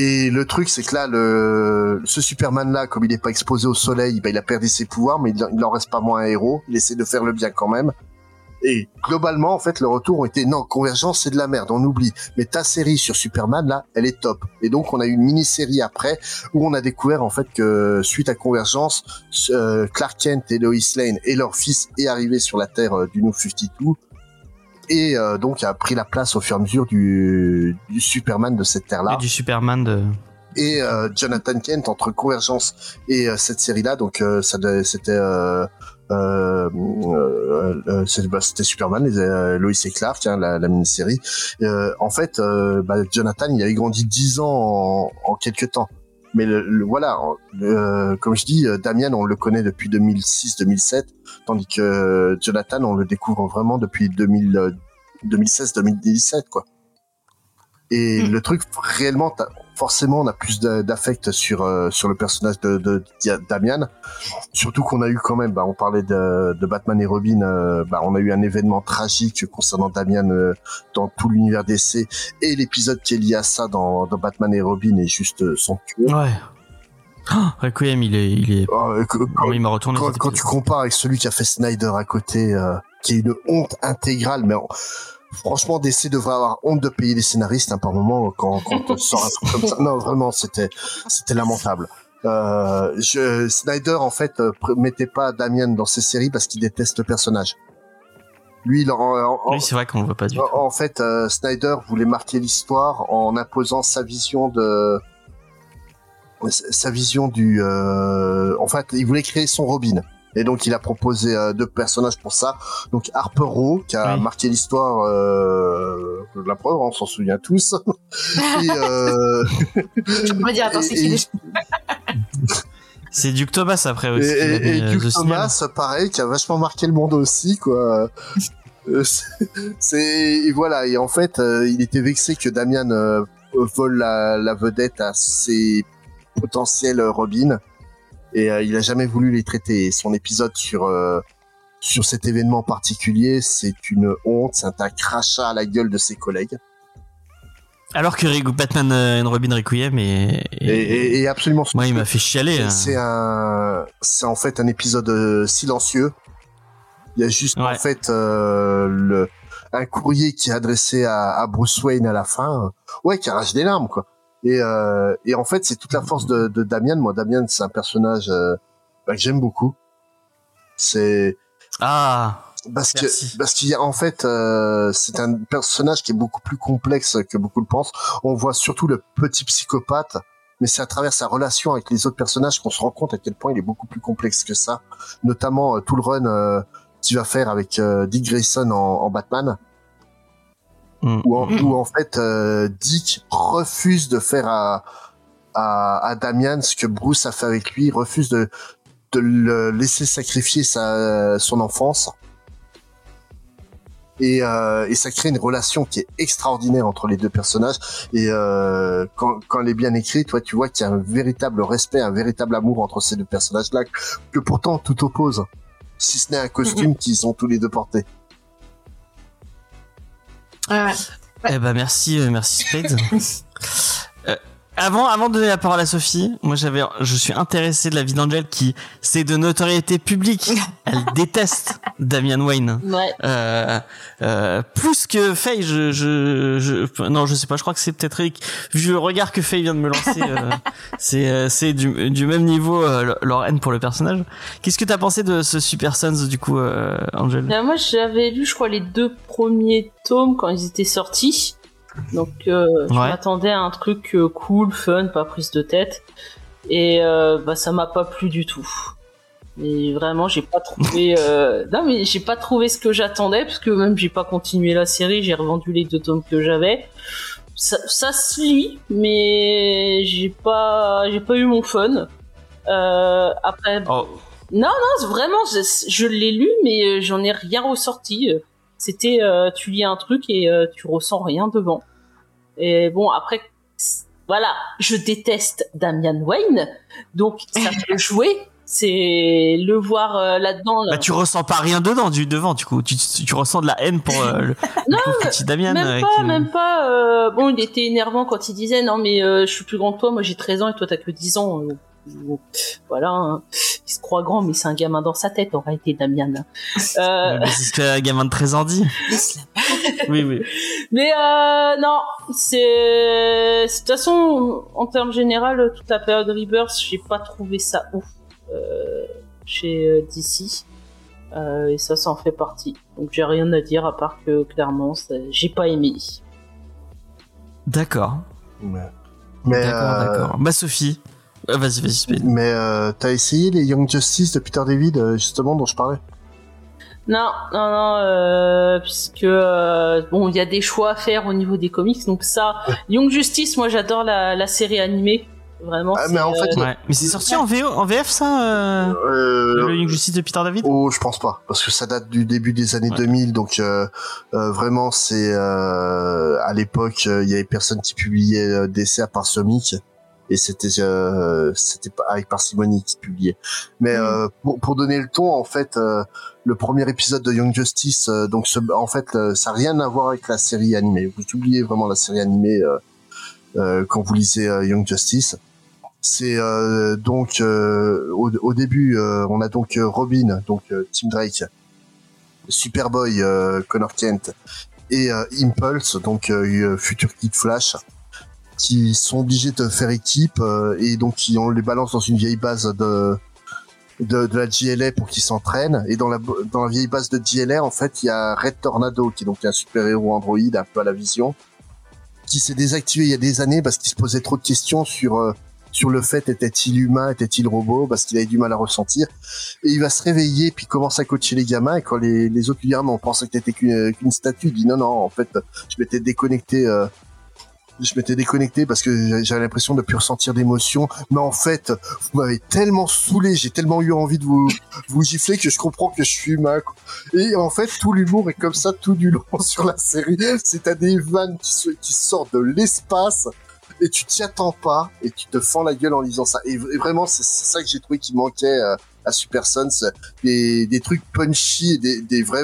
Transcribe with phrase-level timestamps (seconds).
[0.00, 3.74] Et le truc, c'est que là, le, ce Superman-là, comme il n'est pas exposé au
[3.74, 6.62] soleil, ben, il a perdu ses pouvoirs, mais il, en reste pas moins un héros.
[6.68, 7.90] Il essaie de faire le bien quand même.
[8.62, 11.82] Et globalement, en fait, le retour ont été non, Convergence, c'est de la merde, on
[11.82, 12.12] oublie.
[12.36, 14.44] Mais ta série sur Superman, là, elle est top.
[14.62, 16.20] Et donc, on a eu une mini-série après
[16.54, 19.02] où on a découvert en fait que suite à Convergence,
[19.50, 23.08] euh, Clark Kent et Lois Lane et leur fils est arrivé sur la Terre euh,
[23.12, 23.68] du New 52
[24.88, 28.56] et euh, donc a pris la place au fur et à mesure du, du Superman
[28.56, 30.02] de cette Terre-là Et du Superman de.
[30.56, 33.96] et euh, Jonathan Kent entre Convergence et euh, cette série-là.
[33.96, 35.66] Donc euh, ça c'était euh,
[36.10, 37.74] euh,
[38.30, 41.18] bah, c'était Superman, les, Lois et Clark, hein, la, la mini-série.
[41.62, 45.88] Euh, en fait, euh, bah, Jonathan, il avait grandi 10 ans en, en quelques temps.
[46.34, 47.18] Mais le, le- voilà,
[48.20, 51.04] comme je dis, euh, Damian, on le connaît depuis 2006-2007,
[51.46, 54.70] tandis que euh, Jonathan, on le découvre vraiment depuis 2000, euh,
[55.24, 56.64] 2016-2017, quoi.
[57.90, 58.30] Et Mm.
[58.32, 59.48] le truc, réellement, t'as-
[59.78, 63.02] forcément, on a plus d'a- d'affect sur euh, sur le personnage de,
[63.48, 63.86] Damian.
[64.52, 67.84] Surtout qu'on a eu quand même, bah, on parlait de, de Batman et Robin, euh,
[67.88, 70.52] bah, on a eu un événement tragique concernant Damian euh,
[70.94, 72.06] dans tout l'univers DC
[72.42, 75.78] et l'épisode qui est lié à ça dans, dans Batman et Robin est juste son
[75.86, 76.12] cul.
[76.12, 76.30] Ouais.
[77.30, 78.66] Oh, Requiem, il est, il est.
[78.66, 81.92] Que- Comment il m'a retourné quand, quand tu compares avec celui qui a fait Snyder
[81.94, 82.56] à côté,
[83.02, 84.66] qui est une honte intégrale, mais on-
[85.32, 88.96] franchement, DC devrait avoir honte de payer les scénaristes hein, par moment quand, quand on
[88.96, 89.76] sort un truc comme ça.
[89.80, 90.68] Non, vraiment, c'était
[91.08, 91.88] c'était lamentable.
[92.24, 96.98] Euh, je, Snyder, en fait, euh, mettait pas Damian dans ses séries parce qu'il déteste
[96.98, 97.54] le personnage.
[98.64, 100.42] Lui, il en, en- Oui, c'est vrai qu'on le voit pas du tout.
[100.52, 105.00] en, en fait, euh, Snyder voulait marquer l'histoire en imposant sa vision de
[106.48, 107.62] sa vision du.
[107.62, 110.02] euh, En fait, il voulait créer son Robin.
[110.36, 112.56] Et donc, il a proposé euh, deux personnages pour ça.
[112.92, 114.20] Donc, Harper Row, qui a Oui.
[114.22, 117.74] marqué l'histoire, euh, la preuve, on s'en souvient tous.
[118.62, 119.44] Et, euh,
[120.06, 121.28] Je peux dire, attends, c'est et- qui
[123.10, 124.28] C'est Duke Thomas après aussi.
[124.28, 125.10] et, euh, Duke.
[125.12, 128.10] Thomas, pareil, qui a vachement marqué le monde aussi, quoi.
[129.78, 133.22] C'est- voilà et en fait euh, il était vexé que Damian euh,
[133.52, 135.84] vole la, la vedette à ses
[136.40, 137.58] potentiels Robin
[138.34, 141.20] et euh, il a jamais voulu les traiter et son épisode sur euh,
[141.80, 146.16] sur cet événement particulier c'est une honte c'est un crachat à la gueule de ses
[146.16, 146.58] collègues
[147.94, 152.04] Alors que Batman euh, and Robin Requiem et, et, et- et absolument moi il m'a
[152.04, 152.60] fait chialer.
[152.60, 152.70] hein.
[152.70, 156.12] C'est un, c'est en fait un épisode euh, silencieux.
[157.16, 159.28] Il y a juste en fait euh, le,
[159.72, 162.72] un courrier qui est adressé à, à Bruce Wayne à la fin.
[163.04, 164.06] Ouais, qui arrache des larmes quoi.
[164.44, 166.96] Et, euh, et en fait, c'est toute la force de, de Damian.
[166.96, 168.54] Moi, Damian, c'est un personnage euh,
[169.06, 169.74] bah, que j'aime beaucoup.
[170.76, 171.36] C'est
[171.80, 173.36] Ah, parce que Merci.
[173.36, 177.16] parce qu'il y a en fait euh, c'est un personnage qui est beaucoup plus complexe
[177.28, 177.92] que beaucoup le pensent.
[178.22, 180.16] On voit surtout le petit psychopathe,
[180.60, 183.18] mais c'est à travers sa relation avec les autres personnages qu'on se rend compte à
[183.18, 184.82] quel point il est beaucoup plus complexe que ça.
[185.24, 186.62] Notamment euh, tout le run euh,
[187.00, 189.58] qu'il va faire avec euh, Dick Grayson en, en Batman,
[191.02, 191.20] Mm.
[191.24, 194.84] où en, où en fait euh, Dick refuse de faire à,
[195.54, 198.48] à à Damian ce que Bruce a fait avec lui, il refuse de
[199.12, 202.10] de le laisser sacrifier sa son enfance.
[204.20, 207.76] Et, euh, et ça crée une relation qui est extraordinaire entre les deux personnages.
[208.12, 210.96] Et euh, quand, quand elle est bien écrite toi tu vois qu'il y a un
[210.96, 213.82] véritable respect un véritable amour entre ces deux personnages là
[214.32, 215.44] que pourtant tout oppose
[215.98, 218.04] si ce n'est un costume qu'ils ont tous les deux porté
[220.70, 220.92] Ouais.
[221.48, 222.96] eh ben merci, euh, merci Spade.
[224.78, 228.04] Avant, avant de donner la parole à Sophie, moi j'avais, je suis intéressé de la
[228.04, 230.52] vie d'Angel qui, c'est de notoriété publique.
[230.84, 232.80] Elle déteste Damian Wayne.
[232.84, 233.12] Ouais.
[233.24, 233.80] Euh,
[234.22, 237.92] euh, plus que Faye, je, je, je, non, je sais pas, je crois que c'est
[237.92, 238.22] peut-être.
[238.74, 240.50] Vu le regard que Faye vient de me lancer, euh,
[240.98, 242.84] c'est, euh, c'est du, du même niveau,
[243.22, 244.22] leur haine pour le personnage.
[244.62, 247.46] Qu'est-ce que t'as pensé de ce Super Sons, du coup, euh, Angel?
[247.46, 251.56] Là, moi, j'avais lu, je crois, les deux premiers tomes quand ils étaient sortis.
[252.12, 253.08] Donc, euh, je Ouais.
[253.08, 256.02] m'attendais à un truc euh, cool, fun, pas prise de tête.
[256.70, 258.68] Et euh, bah, ça m'a pas plu du tout.
[259.56, 261.14] Mais vraiment, j'ai pas trouvé.
[261.18, 264.74] euh, Non, mais j'ai pas trouvé ce que j'attendais, parce que même j'ai pas continué
[264.74, 266.86] la série, j'ai revendu les deux tomes que j'avais.
[267.56, 272.06] ça, ça se lit, mais j'ai pas, j'ai pas eu mon fun.
[272.68, 274.06] Euh, après, Oh,
[274.52, 274.68] non,
[275.08, 278.30] vraiment, je, je l'ai lu, mais j'en ai rien ressorti.
[278.78, 281.82] C'était, euh, tu lis un truc et euh, tu ressens rien devant.
[282.56, 283.40] Et bon, après,
[284.28, 284.48] voilà,
[284.78, 286.68] je déteste Damian Wayne,
[287.14, 288.28] donc ça peut jouer.
[288.70, 290.82] C'est le voir euh, là-dedans.
[290.82, 290.92] là.
[290.92, 292.82] bah tu ressens pas rien dedans du devant du coup.
[292.82, 294.54] Tu, tu ressens de la haine pour euh, le, le
[294.90, 295.72] Non, pauvre petit Damien.
[295.72, 296.90] Même pas, qui- même pas.
[296.90, 299.94] euh, bon, il était énervant quand il disait non, mais euh, je suis plus grand
[299.94, 301.62] que toi, moi j'ai 13 ans et toi t'as que 10 ans.
[302.88, 303.42] Voilà, hein.
[303.52, 306.32] il se croit grand, mais c'est un gamin dans sa tête en réalité, Damian.
[306.98, 308.84] Euh, C'est ce que un gamin de 13 ans dit.
[310.08, 310.42] Oui, oui.
[310.90, 312.00] mais euh, non,
[312.32, 317.84] c'est de toute façon en termes général toute la période Rebirth, j'ai pas trouvé ça
[317.92, 318.04] ouf
[318.52, 319.04] euh,
[319.44, 320.64] chez euh, DC.
[321.36, 322.74] Euh, et ça, ça en fait partie.
[322.96, 324.94] Donc j'ai rien à dire à part que clairement,
[325.30, 325.94] j'ai pas aimé.
[327.66, 328.18] D'accord.
[328.62, 328.80] Mais,
[329.44, 330.38] mais, D'accord, euh, d'accord.
[330.38, 331.00] Bah Sophie,
[331.50, 335.54] Euh, vas-y, vas-y, mais euh, t'as essayé les Young Justice de Peter David, euh, justement,
[335.54, 335.98] dont je parlais?
[337.06, 341.32] Non, non, non, euh, puisque euh, bon, il y a des choix à faire au
[341.32, 342.56] niveau des comics, donc ça,
[342.90, 345.26] Young Justice, moi j'adore la, la série animée,
[345.64, 345.94] vraiment.
[345.98, 346.76] Ah, mais en fait, euh, Ouais.
[346.86, 350.40] Mais c'est sorti en VO, en VF ça, euh, euh, le Young Justice de Peter
[350.44, 350.64] David?
[350.68, 352.96] Oh, je pense pas, parce que ça date du début des années Ouais.
[352.98, 353.86] 2000, donc euh,
[354.34, 359.00] euh, vraiment c'est euh, à l'époque euh, il y avait personne qui publiait euh, d'essais
[359.00, 359.76] à part Somic
[360.30, 363.36] et c'était euh, c'était pas avec parcimonie qui publiait.
[363.80, 364.00] Mais Mm.
[364.02, 366.04] euh, pour, pour donner le ton, en fait, euh,
[366.44, 369.78] le premier épisode de Young Justice, euh, donc ce- en fait euh, ça a rien
[369.80, 371.06] à voir avec la série animée.
[371.16, 372.78] Vous oubliez vraiment la série animée euh,
[373.56, 375.36] euh, quand vous lisez Young Justice.
[376.00, 381.08] C'est euh, donc euh, au, au début, euh, on a donc Robin, donc euh, Tim
[381.08, 381.42] Drake,
[382.48, 384.32] Superboy, euh, Connor Kent
[384.90, 387.76] et euh, Impulse, donc euh, futur Kid Flash,
[388.58, 392.16] qui sont obligés de faire équipe euh, et donc qui on les balance dans une
[392.16, 393.16] vieille base de
[394.00, 396.18] de, de la JLA pour qu'ils s'entraînent et dans la
[396.52, 399.26] dans la vieille base de JLA en fait il y a Red Tornado qui est
[399.26, 401.34] donc un super héros Android un peu à la vision
[402.26, 404.84] qui s'est désactivé il y a des années parce qu'il se posait trop de questions
[404.84, 405.32] sur euh,
[405.70, 409.06] sur le fait était-il humain, était-il robot, parce qu'il avait du mal à ressentir.
[409.62, 411.76] Et il va se réveiller, puis commence à coacher les gamins.
[411.76, 414.48] Et quand les, les autres lui disent, Ah, on pensait que t'étais qu'une qu'une statue,
[414.48, 415.28] il dit non, non, en fait,
[415.68, 416.66] je m'étais déconnecté.
[416.66, 416.86] euh,
[417.80, 420.88] je m'étais déconnecté parce que j'avais l'impression de plus ressentir d'émotion.
[421.10, 421.72] Mais en fait,
[422.12, 424.48] vous m'avez tellement saoulé, j'ai tellement eu envie de vous,
[424.88, 426.60] vous gifler que je comprends que je suis humain.
[427.14, 430.18] Et en fait, tout l'humour est comme ça tout du long sur la série.
[430.44, 433.28] C'est à des vannes qui, sortent de l'espace
[433.80, 436.40] et tu t'y attends pas et tu te fends la gueule en lisant ça.
[436.44, 439.68] Et, vraiment, c'est ça que j'ai trouvé qui manquait euh, à Super Sons,
[440.24, 442.42] des, des trucs punchy, des vrais,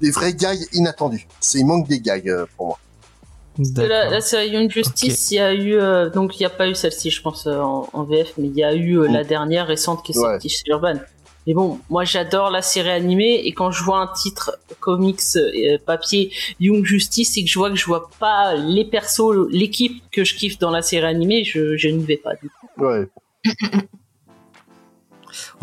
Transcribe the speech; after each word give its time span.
des 0.00 0.10
vrais 0.10 0.34
gags 0.34 0.66
inattendus. 0.72 1.26
C'est 1.40 1.58
il 1.58 1.66
manque 1.66 1.88
des 1.88 2.00
gags 2.00 2.28
euh, 2.28 2.46
pour 2.56 2.66
moi. 2.66 2.78
De 3.58 3.82
la, 3.82 4.10
la 4.10 4.20
série 4.20 4.48
Young 4.50 4.70
Justice, 4.70 5.30
il 5.30 5.34
y 5.36 5.38
a 5.38 5.52
eu, 5.54 5.74
euh, 5.76 6.10
donc 6.10 6.36
il 6.38 6.42
n'y 6.42 6.46
a 6.46 6.50
pas 6.50 6.68
eu 6.68 6.74
celle-ci, 6.74 7.10
je 7.10 7.22
pense, 7.22 7.46
euh, 7.46 7.58
en, 7.60 7.88
en 7.92 8.02
VF, 8.04 8.32
mais 8.38 8.48
il 8.48 8.56
y 8.56 8.64
a 8.64 8.74
eu 8.74 8.98
euh, 8.98 9.06
la 9.08 9.22
dernière 9.24 9.66
récente 9.66 10.04
qui 10.04 10.12
est 10.12 10.16
Ouais. 10.18 10.22
sortie 10.32 10.48
chez 10.48 10.62
Urban. 10.68 10.94
Mais 11.46 11.52
bon, 11.52 11.78
moi 11.90 12.04
j'adore 12.04 12.50
la 12.50 12.62
série 12.62 12.88
animée 12.90 13.42
et 13.46 13.52
quand 13.52 13.70
je 13.70 13.84
vois 13.84 13.98
un 13.98 14.06
titre 14.06 14.56
comics 14.80 15.20
euh, 15.36 15.76
papier 15.84 16.32
Young 16.58 16.84
Justice 16.84 17.36
et 17.36 17.44
que 17.44 17.50
je 17.50 17.58
vois 17.58 17.68
que 17.70 17.76
je 17.76 17.84
vois 17.84 18.08
pas 18.18 18.54
les 18.54 18.84
persos, 18.86 19.46
l'équipe 19.50 20.02
que 20.10 20.24
je 20.24 20.34
kiffe 20.34 20.58
dans 20.58 20.70
la 20.70 20.80
série 20.80 21.04
animée, 21.06 21.44
je, 21.44 21.76
je 21.76 21.88
n'y 21.88 22.02
vais 22.02 22.16
pas. 22.16 22.32
Du 22.36 22.48
coup. 22.48 22.84
Ouais. 22.84 23.06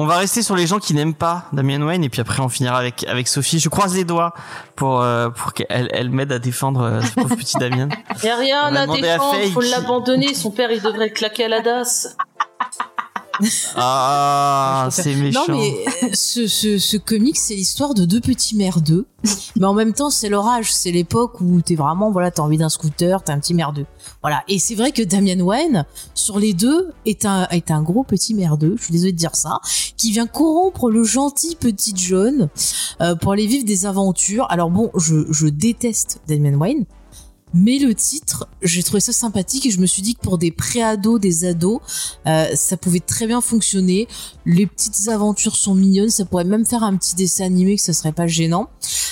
On 0.02 0.08
va 0.08 0.18
rester 0.18 0.42
sur 0.42 0.56
les 0.56 0.66
gens 0.66 0.80
qui 0.80 0.96
n'aiment 0.96 1.14
pas 1.14 1.44
Damien 1.54 1.80
Wayne 1.80 2.04
et 2.04 2.10
puis 2.10 2.22
après 2.22 2.42
on 2.42 2.50
finira 2.50 2.76
avec 2.76 3.04
avec 3.08 3.28
Sophie. 3.28 3.60
Je 3.60 3.70
croise 3.70 3.96
les 3.96 4.04
doigts 4.04 4.34
pour 4.76 5.00
euh, 5.00 5.30
pour 5.30 5.54
qu'elle 5.54 5.90
elle 5.94 6.10
m'aide 6.10 6.32
à 6.32 6.40
défendre 6.40 6.82
euh, 6.82 7.02
ce 7.02 7.12
pauvre 7.12 7.36
petit 7.36 7.56
Damien. 7.60 7.88
Il 8.24 8.26
y 8.26 8.30
a 8.32 8.36
On 8.36 8.40
rien 8.40 8.72
va 8.72 8.80
à 8.80 8.82
à 8.82 8.88
défendre, 8.88 9.36
Faye 9.36 9.52
faut 9.52 9.62
l'abandonner. 9.62 10.34
Son 10.34 10.50
père, 10.50 10.72
il 10.72 10.82
devrait 10.82 11.12
claquer 11.12 11.44
à 11.44 11.50
la 11.50 11.62
DAS. 11.62 12.18
Ah, 13.76 14.90
c'est 14.92 15.16
méchant. 15.16 15.46
Non 15.48 15.58
mais 15.58 15.86
euh, 16.04 16.08
ce, 16.14 16.48
ce, 16.48 16.78
ce 16.78 16.98
comic 16.98 17.38
c'est 17.38 17.56
l'histoire 17.56 17.94
de 17.94 18.06
deux 18.06 18.20
petits 18.22 18.56
merdeux, 18.56 19.08
mais 19.58 19.66
en 19.66 19.74
même 19.74 19.94
temps 19.94 20.10
c'est 20.10 20.30
l'orage, 20.30 20.74
c'est 20.74 20.92
l'époque 20.92 21.42
où 21.42 21.62
t'es 21.62 21.76
vraiment 21.76 22.12
voilà 22.12 22.32
t'as 22.32 22.44
envie 22.44 22.58
d'un 22.58 22.70
scooter, 22.70 23.24
t'es 23.24 23.32
un 23.32 23.40
petit 23.40 23.54
merdeux, 23.54 23.86
voilà. 24.22 24.44
Et 24.48 24.60
c'est 24.60 24.76
vrai 24.76 24.92
que 24.92 25.02
Damian 25.02 25.40
Wayne 25.40 25.86
sur 26.14 26.40
les 26.40 26.54
deux 26.54 26.92
est 27.06 27.26
un 27.26 27.48
est 27.50 27.72
un 27.72 27.82
gros 27.82 28.04
petit 28.04 28.34
merdeux, 28.34 28.76
je 28.78 28.84
suis 28.84 28.92
désolée 28.92 29.14
de 29.14 29.18
dire 29.18 29.36
ça, 29.36 29.60
qui 29.98 30.12
vient 30.12 30.28
corrompre 30.28 30.90
le 30.90 31.04
gentil 31.04 31.56
petit 31.56 31.94
John 31.96 32.50
euh, 33.02 33.16
pour 33.16 33.32
aller 33.34 33.48
vivre 33.48 33.66
des 33.66 33.86
aventures. 33.86 34.48
Alors 34.50 34.70
bon, 34.70 34.92
je 34.96 35.26
je 35.32 35.48
déteste 35.48 36.22
Damian 36.28 36.58
Wayne. 36.58 36.86
Mais 37.54 37.80
le 37.80 37.94
titre, 37.94 38.48
j'ai 38.62 38.82
trouvé 38.84 39.02
ça 39.02 39.12
sympathique 39.12 39.66
et 39.66 39.72
je 39.72 39.80
me 39.80 39.86
suis 39.86 40.02
dit 40.02 40.16
que 40.16 40.22
pour 40.22 40.38
des 40.38 40.52
pré-ados, 40.52 41.20
des 41.20 41.46
ados, 41.46 41.80
euh, 42.26 42.48
ça 42.56 42.78
pouvait 42.78 43.00
très 43.00 43.28
bien 43.28 43.42
fonctionner 43.42 44.08
les 44.46 44.66
petites 44.66 45.08
aventures 45.10 45.56
sont 45.56 45.76
mignonnes, 45.76 46.10
ça 46.10 46.26
pourrait 46.26 46.44
même 46.44 46.66
faire 46.66 46.84
un 46.84 46.96
petit 46.96 47.16
dessin 47.16 47.46
animé 47.46 47.76
que 47.76 47.82
ça 47.82 47.94
serait 47.94 48.12
pas 48.14 48.28
gênant. 48.28 48.70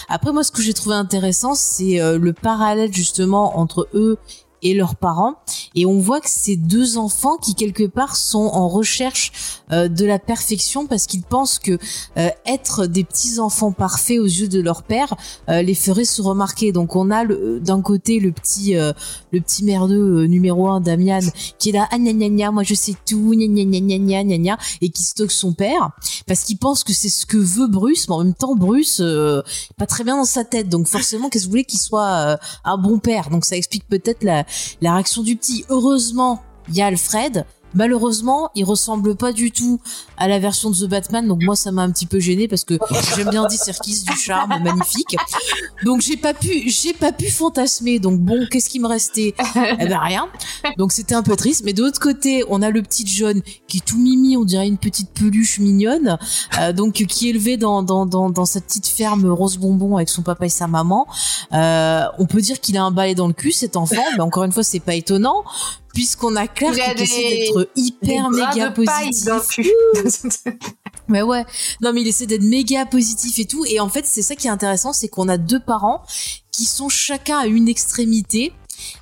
Après 0.07 0.31
moi 0.31 0.43
ce 0.43 0.51
que 0.51 0.61
j'ai 0.61 0.73
trouvé 0.73 0.95
intéressant 0.95 1.53
c'est 1.53 1.99
euh, 2.01 2.17
le 2.17 2.33
parallèle 2.33 2.93
justement 2.93 3.59
entre 3.59 3.87
eux 3.93 4.17
et 4.61 4.73
leurs 4.73 4.95
parents. 4.95 5.35
Et 5.75 5.85
on 5.85 5.99
voit 5.99 6.19
que 6.21 6.29
c'est 6.29 6.55
deux 6.55 6.97
enfants 6.97 7.37
qui 7.37 7.55
quelque 7.55 7.85
part 7.85 8.15
sont 8.15 8.49
en 8.53 8.67
recherche 8.67 9.31
euh, 9.71 9.87
de 9.87 10.05
la 10.05 10.19
perfection 10.19 10.87
parce 10.87 11.05
qu'ils 11.05 11.23
pensent 11.23 11.59
que 11.59 11.77
euh, 12.17 12.29
être 12.45 12.87
des 12.87 13.03
petits 13.03 13.39
enfants 13.39 13.71
parfaits 13.71 14.19
aux 14.19 14.25
yeux 14.25 14.47
de 14.47 14.59
leur 14.59 14.83
père 14.83 15.13
euh, 15.49 15.61
les 15.61 15.75
ferait 15.75 16.05
se 16.05 16.21
remarquer. 16.21 16.71
Donc 16.71 16.95
on 16.95 17.11
a 17.11 17.23
le- 17.23 17.59
d'un 17.59 17.81
côté 17.81 18.19
le 18.19 18.31
petit 18.31 18.75
euh, 18.75 18.93
le 19.31 19.41
petit 19.41 19.63
merdeux 19.63 20.23
euh, 20.23 20.27
numéro 20.27 20.67
un 20.67 20.81
Damian 20.81 21.19
qui 21.59 21.69
est 21.69 21.73
là 21.73 21.87
ah 21.91 21.97
gna 21.97 22.13
gna 22.13 22.29
gna 22.29 22.51
moi 22.51 22.63
je 22.63 22.73
sais 22.73 22.95
tout 23.07 23.31
gna 23.33 23.45
gna 23.47 23.63
gna 23.63 23.97
gna 23.97 24.23
gna 24.23 24.37
gna 24.37 24.57
et 24.81 24.89
qui 24.89 25.03
stocke 25.03 25.31
son 25.31 25.53
père 25.53 25.91
parce 26.27 26.43
qu'il 26.43 26.57
pense 26.57 26.83
que 26.83 26.93
c'est 26.93 27.09
ce 27.09 27.25
que 27.25 27.37
veut 27.37 27.67
Bruce 27.67 28.07
mais 28.09 28.15
en 28.15 28.23
même 28.23 28.33
temps 28.33 28.55
Bruce 28.55 28.99
euh, 29.01 29.41
pas 29.77 29.85
très 29.85 30.03
bien 30.03 30.17
dans 30.17 30.25
sa 30.25 30.43
tête. 30.43 30.69
Donc 30.69 30.87
forcément 30.87 31.29
qu'est-ce 31.29 31.43
que 31.43 31.47
vous 31.47 31.51
voulez 31.51 31.65
qu'il 31.65 31.79
soit 31.79 32.09
euh, 32.09 32.37
un 32.65 32.77
bon 32.77 32.99
père? 32.99 33.29
Donc 33.29 33.45
ça 33.45 33.55
explique 33.55 33.87
peut-être 33.87 34.23
la, 34.23 34.45
la 34.81 34.93
réaction 34.93 35.23
du 35.23 35.35
petit 35.35 35.65
heureusement 35.69 36.43
il 36.67 36.75
y 36.75 36.81
a 36.81 36.87
Alfred 36.87 37.45
Malheureusement, 37.73 38.49
il 38.55 38.65
ressemble 38.65 39.15
pas 39.15 39.31
du 39.31 39.51
tout 39.51 39.79
à 40.17 40.27
la 40.27 40.39
version 40.39 40.69
de 40.69 40.75
The 40.75 40.89
Batman, 40.89 41.27
donc 41.27 41.43
moi 41.43 41.55
ça 41.55 41.71
m'a 41.71 41.83
un 41.83 41.91
petit 41.91 42.05
peu 42.05 42.19
gêné 42.19 42.47
parce 42.47 42.63
que 42.63 42.77
j'aime 43.15 43.29
bien 43.29 43.43
Andy 43.43 43.57
Serkis, 43.57 44.03
du 44.03 44.17
charme, 44.17 44.61
magnifique. 44.61 45.15
Donc 45.83 46.01
j'ai 46.01 46.17
pas 46.17 46.33
pu, 46.33 46.69
j'ai 46.69 46.93
pas 46.93 47.11
pu 47.11 47.29
fantasmer. 47.29 47.99
Donc 47.99 48.19
bon, 48.19 48.47
qu'est-ce 48.49 48.69
qui 48.69 48.79
me 48.79 48.87
restait? 48.87 49.33
Eh 49.55 49.87
ben 49.87 49.99
rien. 49.99 50.27
Donc 50.77 50.91
c'était 50.91 51.15
un 51.15 51.23
peu 51.23 51.35
triste. 51.35 51.63
Mais 51.63 51.73
de 51.73 51.83
l'autre 51.83 51.99
côté, 51.99 52.43
on 52.49 52.61
a 52.61 52.69
le 52.69 52.81
petit 52.81 53.05
John 53.07 53.41
qui 53.67 53.77
est 53.77 53.85
tout 53.85 53.97
mimi, 53.97 54.35
on 54.35 54.45
dirait 54.45 54.67
une 54.67 54.77
petite 54.77 55.11
peluche 55.11 55.59
mignonne, 55.59 56.17
euh, 56.59 56.73
donc 56.73 56.93
qui 56.93 57.27
est 57.27 57.29
élevé 57.29 57.57
dans 57.57 57.83
dans 57.83 58.05
dans 58.05 58.29
dans 58.29 58.45
sa 58.45 58.61
petite 58.61 58.87
ferme 58.87 59.25
rose 59.27 59.57
bonbon 59.57 59.97
avec 59.97 60.09
son 60.09 60.21
papa 60.21 60.45
et 60.45 60.49
sa 60.49 60.67
maman. 60.67 61.07
Euh, 61.53 62.05
on 62.17 62.25
peut 62.25 62.41
dire 62.41 62.59
qu'il 62.59 62.77
a 62.77 62.83
un 62.83 62.91
balai 62.91 63.15
dans 63.15 63.27
le 63.27 63.33
cul 63.33 63.51
cet 63.51 63.77
enfant, 63.77 64.03
mais 64.15 64.21
encore 64.21 64.43
une 64.43 64.51
fois 64.51 64.63
c'est 64.63 64.79
pas 64.79 64.95
étonnant 64.95 65.43
puisqu'on 65.93 66.35
a 66.35 66.47
Claire 66.47 66.73
qui 66.95 67.03
essaie 67.03 67.21
des- 67.21 67.45
d'être 67.53 67.69
hyper 67.75 68.29
méga 68.55 68.71
positif. 68.71 69.25
Mais 71.07 71.23
ouais, 71.23 71.43
non 71.81 71.91
mais 71.91 72.01
il 72.01 72.07
essaie 72.07 72.27
d'être 72.27 72.43
méga 72.43 72.85
positif 72.85 73.39
et 73.39 73.45
tout. 73.45 73.65
Et 73.65 73.79
en 73.79 73.89
fait, 73.89 74.05
c'est 74.05 74.21
ça 74.21 74.35
qui 74.35 74.45
est 74.47 74.51
intéressant, 74.51 74.93
c'est 74.93 75.07
qu'on 75.07 75.27
a 75.27 75.37
deux 75.37 75.59
parents 75.59 76.03
qui 76.51 76.65
sont 76.65 76.87
chacun 76.89 77.39
à 77.39 77.47
une 77.47 77.67
extrémité 77.67 78.53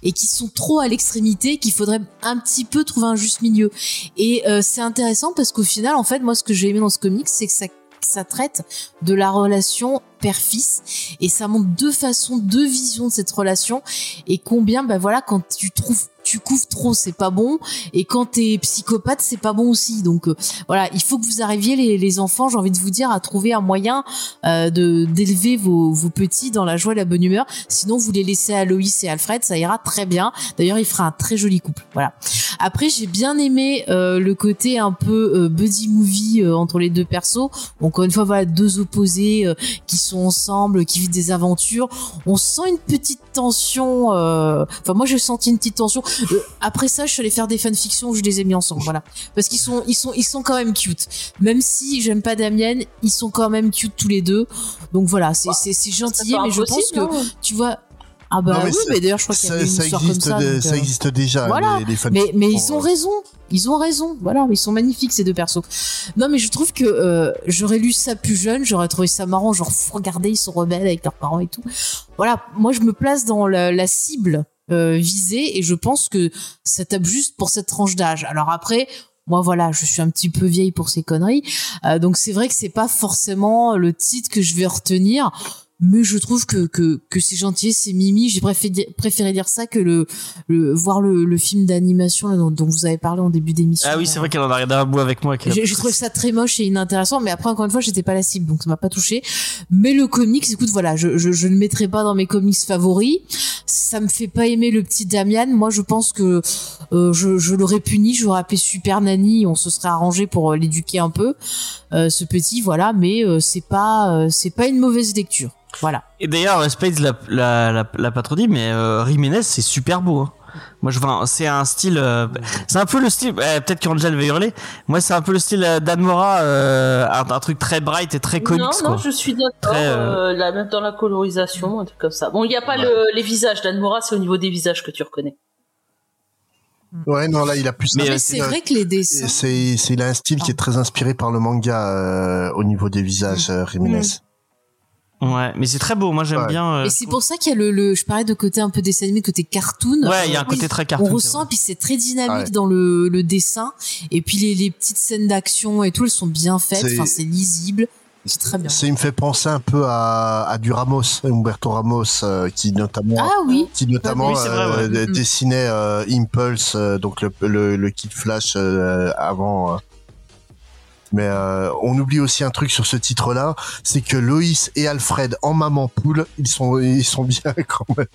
et 0.03 0.13
qui 0.13 0.25
sont 0.25 0.47
trop 0.47 0.79
à 0.79 0.87
l'extrémité, 0.87 1.57
qu'il 1.57 1.73
faudrait 1.73 1.99
un 2.23 2.37
petit 2.37 2.63
peu 2.63 2.83
trouver 2.85 3.07
un 3.07 3.15
juste 3.17 3.41
milieu. 3.41 3.71
Et 4.15 4.47
euh, 4.47 4.61
c'est 4.63 4.79
intéressant 4.81 5.33
parce 5.33 5.51
qu'au 5.51 5.63
final, 5.63 5.95
en 5.95 6.03
fait, 6.03 6.19
moi, 6.19 6.33
ce 6.33 6.43
que 6.43 6.53
j'ai 6.53 6.69
aimé 6.69 6.79
dans 6.79 6.89
ce 6.89 6.97
comic, 6.97 7.27
c'est 7.27 7.47
que 7.47 7.53
ça 7.53 7.65
ça 7.99 8.23
traite 8.23 8.61
de 9.01 9.13
la 9.13 9.29
relation 9.31 10.01
père-fils 10.17 11.15
et 11.19 11.29
ça 11.29 11.47
montre 11.47 11.67
deux 11.67 11.91
façons, 11.91 12.37
deux 12.37 12.65
visions 12.65 13.07
de 13.07 13.11
cette 13.11 13.31
relation 13.31 13.81
et 14.27 14.37
combien, 14.37 14.83
ben 14.83 14.97
voilà, 14.97 15.21
quand 15.21 15.41
tu 15.55 15.71
trouves, 15.71 16.07
tu 16.27 16.39
couvres 16.39 16.67
trop, 16.67 16.93
c'est 16.93 17.13
pas 17.13 17.29
bon 17.29 17.57
et 17.93 18.03
quand 18.03 18.25
t'es 18.25 18.57
psychopathe, 18.61 19.21
c'est 19.21 19.39
pas 19.39 19.53
bon 19.53 19.69
aussi. 19.69 20.03
Donc 20.03 20.27
euh, 20.27 20.35
voilà, 20.67 20.89
il 20.93 21.01
faut 21.01 21.17
que 21.17 21.25
vous 21.25 21.41
arriviez 21.41 21.97
les, 21.97 22.19
enfants, 22.19 22.49
j'ai 22.49 22.57
envie 22.57 22.71
de 22.71 22.77
vous 22.77 22.89
dire, 22.89 23.11
à 23.11 23.19
trouver 23.19 23.53
un 23.53 23.61
moyen 23.61 24.03
euh, 24.45 24.69
d'élever 24.69 25.55
vos, 25.55 25.91
vos 25.91 26.09
petits 26.09 26.51
dans 26.51 26.65
la 26.65 26.77
joie 26.77 26.93
et 26.93 26.95
la 26.95 27.05
bonne 27.05 27.23
humeur. 27.23 27.45
Sinon, 27.69 27.97
vous 27.97 28.11
les 28.11 28.23
laissez 28.23 28.53
à 28.53 28.65
Loïs 28.65 29.03
et 29.03 29.09
Alfred, 29.09 29.43
ça 29.43 29.57
ira 29.57 29.77
très 29.77 30.05
bien. 30.05 30.31
D'ailleurs, 30.57 30.79
il 30.79 30.85
fera 30.85 31.05
un 31.05 31.11
très 31.11 31.37
joli 31.37 31.61
couple. 31.61 31.85
Voilà. 31.93 32.13
Après, 32.59 32.89
j'ai 32.89 33.07
bien 33.07 33.37
aimé 33.37 33.85
euh, 33.87 34.19
le 34.19 34.33
côté 34.35 34.79
un 34.79 34.91
peu 34.91 35.47
buddy 35.47 35.87
movie 35.89 36.45
entre 36.45 36.79
les 36.79 36.89
deux 36.89 37.05
persos. 37.05 37.49
Encore 37.81 38.03
une 38.03 38.11
fois, 38.11 38.23
voilà, 38.23 38.45
deux 38.45 38.79
opposés 38.79 39.45
qui 39.85 39.97
sont 39.97 40.06
ensemble, 40.15 40.85
qui 40.85 40.99
vivent 40.99 41.09
des 41.09 41.31
aventures. 41.31 41.89
On 42.25 42.37
sent 42.37 42.69
une 42.69 42.77
petite 42.77 43.19
tension. 43.33 44.13
euh, 44.13 44.65
Enfin, 44.81 44.93
moi, 44.93 45.05
j'ai 45.05 45.19
senti 45.19 45.49
une 45.49 45.57
petite 45.57 45.75
tension. 45.75 46.01
Euh, 46.31 46.39
après 46.61 46.87
ça, 46.87 47.05
je 47.05 47.13
suis 47.13 47.21
allée 47.21 47.29
faire 47.29 47.47
des 47.47 47.57
fanfictions 47.57 48.09
où 48.09 48.15
je 48.15 48.21
les 48.21 48.39
ai 48.39 48.43
mis 48.43 48.55
ensemble. 48.55 48.81
Voilà, 48.83 49.03
parce 49.35 49.47
qu'ils 49.47 49.59
sont, 49.59 49.83
ils 49.87 49.95
sont, 49.95 50.13
ils 50.13 50.23
sont 50.23 50.43
quand 50.43 50.55
même 50.55 50.73
cute. 50.73 51.07
Même 51.41 51.61
si 51.61 52.01
j'aime 52.01 52.21
pas 52.21 52.35
Damien, 52.35 52.79
ils 53.03 53.11
sont 53.11 53.29
quand 53.29 53.49
même 53.49 53.71
cute 53.71 53.93
tous 53.97 54.07
les 54.07 54.21
deux. 54.21 54.47
Donc 54.93 55.07
voilà, 55.07 55.33
c'est 55.33 55.49
c'est 55.53 55.73
c'est 55.73 55.91
gentil, 55.91 56.35
mais 56.43 56.51
je 56.51 56.61
pense 56.61 56.91
que 56.91 56.99
hein. 56.99 57.09
tu 57.41 57.53
vois. 57.55 57.77
Ah 58.29 58.41
bah 58.41 58.53
Non, 58.53 58.59
mais 58.59 58.65
oui, 58.65 58.73
ça- 58.73 58.79
mais 58.93 58.99
d'ailleurs, 58.99 59.17
je 59.19 59.23
crois 59.23 59.35
qu'il 59.35 59.45
y 59.45 59.47
ça, 59.47 59.53
avait 59.55 59.63
une 59.63 59.69
ça 59.69 59.83
histoire 59.85 60.01
comme 60.01 60.09
existe, 60.11 60.27
ça. 60.27 60.37
de- 60.39 60.53
donc, 60.53 60.63
ça 60.63 60.69
euh, 60.73 60.77
existe 60.77 61.07
déjà. 61.07 61.47
voilà. 61.47 61.77
les, 61.79 61.85
les 61.85 61.95
fans 61.95 62.09
mais, 62.11 62.31
mais 62.33 62.49
ils 62.51 62.71
ont 62.73 62.77
euh, 62.77 62.79
raison. 62.79 63.11
Ils 63.51 63.69
ont 63.69 63.77
raison. 63.77 64.17
Voilà, 64.21 64.45
ils 64.51 64.57
sont 64.57 64.71
magnifiques 64.73 65.13
ces 65.13 65.23
deux 65.23 65.33
persos. 65.33 65.61
Non, 66.17 66.27
mais 66.29 66.37
je 66.37 66.49
trouve 66.49 66.73
que 66.73 66.83
euh, 66.83 67.31
j'aurais 67.45 67.77
lu 67.79 67.93
ça 67.93 68.15
plus 68.17 68.35
jeune, 68.35 68.65
j'aurais 68.65 68.89
trouvé 68.89 69.07
ça 69.07 69.25
marrant. 69.25 69.53
Genre, 69.53 69.71
regardez, 69.93 70.29
ils 70.31 70.35
sont 70.37 70.51
rebelles 70.51 70.81
avec 70.81 71.03
leurs 71.05 71.13
parents 71.13 71.39
et 71.39 71.47
tout. 71.47 71.63
Voilà, 72.17 72.43
moi 72.57 72.73
je 72.73 72.81
me 72.81 72.91
place 72.93 73.23
dans 73.25 73.47
la, 73.47 73.71
la 73.71 73.87
cible 73.87 74.43
euh, 74.71 74.97
visée 74.97 75.57
et 75.57 75.63
je 75.63 75.75
pense 75.75 76.09
que 76.09 76.29
ça 76.65 76.83
tape 76.83 77.05
juste 77.05 77.37
pour 77.37 77.49
cette 77.49 77.67
tranche 77.67 77.95
d'âge. 77.95 78.25
Alors 78.29 78.49
après. 78.49 78.87
Moi 79.29 79.41
voilà, 79.41 79.73
je 79.73 79.85
suis 79.85 80.01
un 80.01 80.09
petit 80.09 80.29
peu 80.29 80.45
vieille 80.45 80.71
pour 80.71 80.87
ces 80.87 81.03
conneries, 81.03 81.43
Euh, 81.83 81.99
donc 81.99 82.15
c'est 82.15 82.31
vrai 82.31 82.47
que 82.47 82.53
c'est 82.53 82.69
pas 82.69 82.87
forcément 82.87 83.75
le 83.75 83.91
titre 83.93 84.29
que 84.29 84.41
je 84.41 84.55
vais 84.55 84.65
retenir, 84.65 85.31
mais 85.79 86.03
je 86.03 86.17
trouve 86.17 86.45
que 86.45 86.65
que, 86.65 87.01
que 87.09 87.19
c'est 87.19 87.35
gentil, 87.35 87.73
c'est 87.73 87.93
mimi. 87.93 88.29
J'ai 88.29 88.41
préféré, 88.41 88.87
préféré 88.97 89.31
dire 89.33 89.47
ça 89.47 89.67
que 89.67 89.79
le, 89.79 90.07
le 90.47 90.73
voir 90.73 91.01
le, 91.01 91.23
le 91.25 91.37
film 91.37 91.65
d'animation 91.65 92.35
dont, 92.35 92.49
dont 92.51 92.65
vous 92.65 92.85
avez 92.85 92.97
parlé 92.97 93.21
en 93.21 93.29
début 93.29 93.53
d'émission. 93.53 93.87
Ah 93.91 93.97
oui, 93.97 94.07
c'est 94.07 94.19
vrai 94.19 94.29
qu'elle 94.29 94.41
en 94.41 94.49
a 94.49 94.55
regardé 94.55 94.75
un 94.75 94.85
bout 94.85 94.99
avec 94.99 95.23
moi. 95.23 95.35
a- 95.35 95.49
J'ai 95.51 95.65
j'ai 95.65 95.75
trouvé 95.75 95.93
ça 95.93 96.09
très 96.09 96.31
moche 96.31 96.59
et 96.59 96.65
inintéressant, 96.65 97.19
mais 97.21 97.31
après 97.31 97.49
encore 97.49 97.65
une 97.65 97.71
fois, 97.71 97.81
j'étais 97.81 98.03
pas 98.03 98.13
la 98.13 98.23
cible, 98.23 98.45
donc 98.47 98.63
ça 98.63 98.69
m'a 98.69 98.77
pas 98.77 98.89
touché. 98.89 99.21
Mais 99.69 99.93
le 99.93 100.07
comics, 100.07 100.49
écoute, 100.49 100.69
voilà, 100.69 100.95
je, 100.95 101.17
je, 101.17 101.31
je 101.31 101.47
ne 101.47 101.55
mettrai 101.55 101.87
pas 101.87 102.03
dans 102.03 102.15
mes 102.15 102.25
comics 102.25 102.57
favoris. 102.57 103.17
Ça 103.65 103.99
me 103.99 104.07
fait 104.07 104.27
pas 104.27 104.47
aimer 104.47 104.71
le 104.71 104.81
petit 104.81 105.05
Damian. 105.05 105.47
Moi, 105.47 105.69
je 105.69 105.81
pense 105.81 106.11
que 106.13 106.41
euh, 106.93 107.13
je, 107.13 107.37
je 107.37 107.53
l'aurais 107.53 107.79
puni, 107.81 108.13
j'aurais 108.15 108.39
appelé 108.39 108.57
Super 108.57 109.01
Nanny, 109.01 109.45
on 109.45 109.55
se 109.55 109.69
serait 109.69 109.89
arrangé 109.89 110.25
pour 110.25 110.51
euh, 110.53 110.57
l'éduquer 110.57 110.99
un 110.99 111.09
peu, 111.09 111.35
euh, 111.93 112.09
ce 112.09 112.23
petit, 112.23 112.61
voilà. 112.61 112.93
Mais 112.93 113.23
euh, 113.25 113.39
c'est 113.39 113.61
pas, 113.67 114.15
euh, 114.17 114.27
c'est 114.31 114.49
pas 114.51 114.67
une 114.67 114.79
mauvaise 114.79 115.13
lecture, 115.15 115.51
voilà. 115.81 116.03
Et 116.19 116.27
d'ailleurs, 116.27 116.69
Spades 116.69 116.99
l'a, 116.99 117.13
l'a, 117.29 117.71
l'a, 117.71 117.87
l'a 117.97 118.11
pas 118.11 118.21
trop 118.21 118.35
dit, 118.35 118.47
mais 118.47 118.71
euh, 118.71 119.05
Jiménez, 119.05 119.43
c'est 119.43 119.61
super 119.61 120.01
beau. 120.01 120.19
Hein. 120.21 120.33
Moi, 120.81 120.91
je 120.91 120.97
enfin, 120.97 121.25
c'est 121.27 121.45
un 121.45 121.65
style. 121.65 121.99
euh, 121.99 122.27
c'est 122.67 122.79
un 122.79 122.85
peu 122.85 122.99
le 122.99 123.09
style. 123.11 123.33
euh, 123.39 123.59
peut-être 123.59 123.79
qu'Angel 123.79 124.15
va 124.15 124.23
hurler. 124.23 124.53
Moi, 124.87 125.01
c'est 125.01 125.13
un 125.13 125.21
peu 125.21 125.31
le 125.31 125.37
style 125.39 125.63
euh, 125.63 125.79
d'Anne 125.79 125.99
Mora, 126.01 126.39
euh, 126.39 127.05
un, 127.07 127.29
un 127.29 127.39
truc 127.39 127.59
très 127.59 127.79
bright 127.79 128.15
et 128.15 128.19
très 128.19 128.41
comics. 128.41 128.61
non, 128.63 128.69
quoi. 128.71 128.89
non, 128.91 128.97
je 128.97 129.09
suis 129.11 129.33
d'accord. 129.33 129.51
Très, 129.61 129.85
euh, 129.85 130.29
euh, 130.31 130.33
là, 130.33 130.51
même 130.51 130.67
dans 130.69 130.81
la 130.81 130.93
colorisation, 130.93 131.79
un 131.79 131.85
truc 131.85 131.99
comme 131.99 132.11
ça. 132.11 132.31
Bon, 132.31 132.43
il 132.43 132.47
n'y 132.49 132.55
a 132.55 132.61
pas 132.63 132.75
le- 132.77 133.15
les 133.15 133.21
visages 133.21 133.61
d'Anmora, 133.61 134.01
c'est 134.01 134.15
au 134.15 134.19
niveau 134.19 134.37
des 134.37 134.49
visages 134.49 134.83
que 134.83 134.89
tu 134.89 135.03
reconnais. 135.03 135.37
Ouais, 137.05 137.27
non, 137.27 137.45
là, 137.45 137.55
il 137.55 137.67
a 137.67 137.73
plus. 137.73 137.95
Mais, 137.95 138.05
Mais 138.09 138.17
c'est 138.17 138.39
vrai 138.39 138.61
que 138.61 138.73
les 138.73 138.85
dessins. 138.85 139.27
C'est, 139.27 139.75
c'est, 139.77 139.93
il 139.93 140.01
a 140.01 140.07
un 140.07 140.13
style 140.13 140.41
qui 140.41 140.51
est 140.51 140.57
très 140.57 140.77
inspiré 140.77 141.13
par 141.13 141.31
le 141.31 141.39
manga 141.39 141.89
euh, 141.89 142.51
au 142.53 142.63
niveau 142.63 142.89
des 142.89 143.03
visages, 143.03 143.49
euh, 143.49 143.65
Jiménez. 143.67 144.01
Ouais, 145.19 145.51
mais 145.57 145.65
c'est 145.65 145.79
très 145.79 145.95
beau. 145.95 146.11
Moi, 146.11 146.23
j'aime 146.23 146.41
Ouais. 146.41 146.47
bien. 146.47 146.73
euh, 146.75 146.85
Et 146.85 146.89
c'est 146.91 147.07
pour 147.07 147.23
ça 147.23 147.37
qu'il 147.37 147.51
y 147.51 147.55
a 147.55 147.57
le, 147.57 147.71
le, 147.71 147.95
je 147.95 148.05
parlais 148.05 148.23
de 148.23 148.33
côté 148.35 148.61
un 148.61 148.69
peu 148.69 148.81
dessin 148.83 149.05
animé, 149.05 149.21
côté 149.23 149.43
cartoon. 149.43 150.07
Ouais, 150.07 150.27
il 150.27 150.33
y 150.33 150.35
a 150.35 150.41
un 150.41 150.45
Oui, 150.47 150.55
côté 150.57 150.69
très 150.69 150.85
cartoon. 150.85 151.07
on 151.09 151.13
ressent, 151.13 151.45
puis 151.47 151.57
c'est 151.57 151.73
très 151.75 151.97
dynamique 151.97 152.45
Ouais. 152.45 152.51
dans 152.51 152.65
le, 152.67 153.09
le 153.09 153.23
dessin. 153.23 153.73
Et 154.11 154.21
puis 154.21 154.37
les, 154.37 154.53
les 154.53 154.69
petites 154.69 154.97
scènes 154.97 155.27
d'action 155.27 155.83
et 155.83 155.91
tout, 155.91 156.03
elles 156.03 156.11
sont 156.11 156.27
bien 156.27 156.59
faites. 156.59 156.81
C'est- 156.85 156.93
Enfin, 156.99 157.07
c'est 157.07 157.23
lisible. 157.23 157.87
C'est 158.25 158.39
très 158.41 158.57
bien. 158.57 158.67
C'est, 158.69 158.87
il 158.87 158.91
me 158.91 158.97
fait 158.97 159.13
penser 159.13 159.47
un 159.47 159.61
peu 159.61 159.85
à, 159.85 160.45
à 160.49 160.57
du 160.57 160.73
Ramos, 160.73 161.01
Humberto 161.23 161.69
Ramos, 161.69 162.03
euh, 162.23 162.49
qui 162.49 162.73
notamment, 162.73 163.15
Ah 163.19 163.29
oui. 163.47 163.67
qui 163.73 163.87
notamment 163.87 164.27
Oui, 164.27 164.33
vrai, 164.33 164.49
euh, 164.83 165.05
dessinait 165.07 165.67
euh, 165.69 166.03
Impulse, 166.11 166.73
euh, 166.75 166.97
donc 166.97 167.21
le, 167.21 167.31
le, 167.41 167.77
le 167.77 167.89
Kid 167.89 168.11
Flash 168.11 168.53
euh, 168.57 169.11
avant. 169.17 169.79
Mais 171.13 171.23
euh, 171.25 171.71
on 171.81 171.97
oublie 171.97 172.19
aussi 172.19 172.43
un 172.43 172.49
truc 172.49 172.71
sur 172.71 172.85
ce 172.85 172.97
titre-là, 172.97 173.55
c'est 173.83 174.01
que 174.01 174.17
Loïs 174.17 174.71
et 174.75 174.87
Alfred 174.87 175.37
en 175.41 175.53
maman 175.53 175.87
poule, 175.87 176.25
ils 176.37 176.47
sont 176.47 176.79
ils 176.79 177.05
sont 177.05 177.23
bien 177.23 177.53
quand 177.67 177.85
même. 177.97 178.07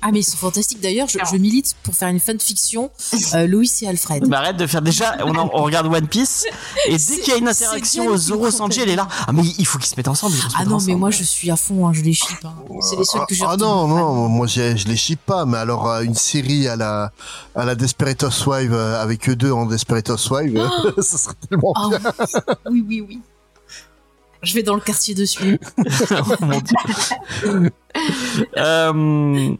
Ah 0.00 0.10
mais 0.12 0.20
ils 0.20 0.24
sont 0.24 0.36
fantastiques. 0.36 0.80
D'ailleurs, 0.80 1.08
je, 1.08 1.18
je 1.30 1.36
milite 1.36 1.74
pour 1.82 1.92
faire 1.94 2.08
une 2.08 2.20
fanfiction 2.20 2.90
euh, 3.34 3.46
Loïs 3.48 3.82
et 3.82 3.88
Alfred. 3.88 4.26
Bah 4.28 4.38
arrête 4.38 4.56
de 4.56 4.66
faire 4.66 4.80
déjà, 4.80 5.16
on, 5.24 5.34
en- 5.34 5.50
on 5.52 5.62
regarde 5.64 5.86
One 5.92 6.06
Piece 6.06 6.44
et 6.86 6.92
dès 6.96 7.18
qu'il 7.20 7.28
y 7.28 7.32
a 7.32 7.36
une 7.36 7.48
interaction 7.48 8.16
Zoro 8.16 8.50
Sanji, 8.52 8.80
elle 8.80 8.90
est 8.90 8.96
là. 8.96 9.08
Ah 9.26 9.32
mais 9.32 9.42
il 9.58 9.66
faut 9.66 9.78
qu'ils 9.78 9.88
se 9.88 9.96
mettent 9.96 10.06
ensemble. 10.08 10.34
se 10.36 10.46
Ah 10.56 10.64
non, 10.64 10.78
mais 10.86 10.94
moi 10.94 11.10
je 11.10 11.24
suis 11.24 11.50
à 11.50 11.56
fond, 11.56 11.88
hein, 11.88 11.92
je 11.92 12.02
les 12.02 12.12
chip. 12.12 12.44
Hein. 12.44 12.54
C'est 12.80 12.96
les 12.96 13.04
seuls 13.04 13.26
que 13.28 13.34
j'ai 13.34 13.44
Ah 13.44 13.50
retenus. 13.52 13.66
non 13.68 13.88
non, 13.88 14.28
moi 14.28 14.46
je 14.46 14.86
les 14.86 14.96
chip 14.96 15.20
pas, 15.26 15.44
mais 15.46 15.58
alors 15.58 15.88
euh, 15.90 16.02
une 16.02 16.14
série 16.14 16.68
à 16.68 16.76
la 16.76 17.10
à 17.56 17.64
la 17.64 17.74
Desperate 17.74 18.22
Housewives 18.22 18.72
euh, 18.72 19.02
avec 19.02 19.28
eux 19.28 19.34
deux 19.36 19.50
en 19.50 19.66
Desperate 19.66 20.08
Housewives, 20.10 20.62
ça 21.00 21.18
serait 21.18 21.34
tellement 21.48 21.72
Ah 21.74 21.88
oui, 22.70 22.84
oui, 22.86 23.04
oui. 23.08 23.20
Je 24.40 24.54
vais 24.54 24.62
dans 24.62 24.76
le 24.76 24.80
quartier 24.80 25.14
dessus. 25.16 25.58
Oh, 26.12 26.34
mon 26.44 26.60
Dieu. 26.60 27.72
Euh, 28.56 29.56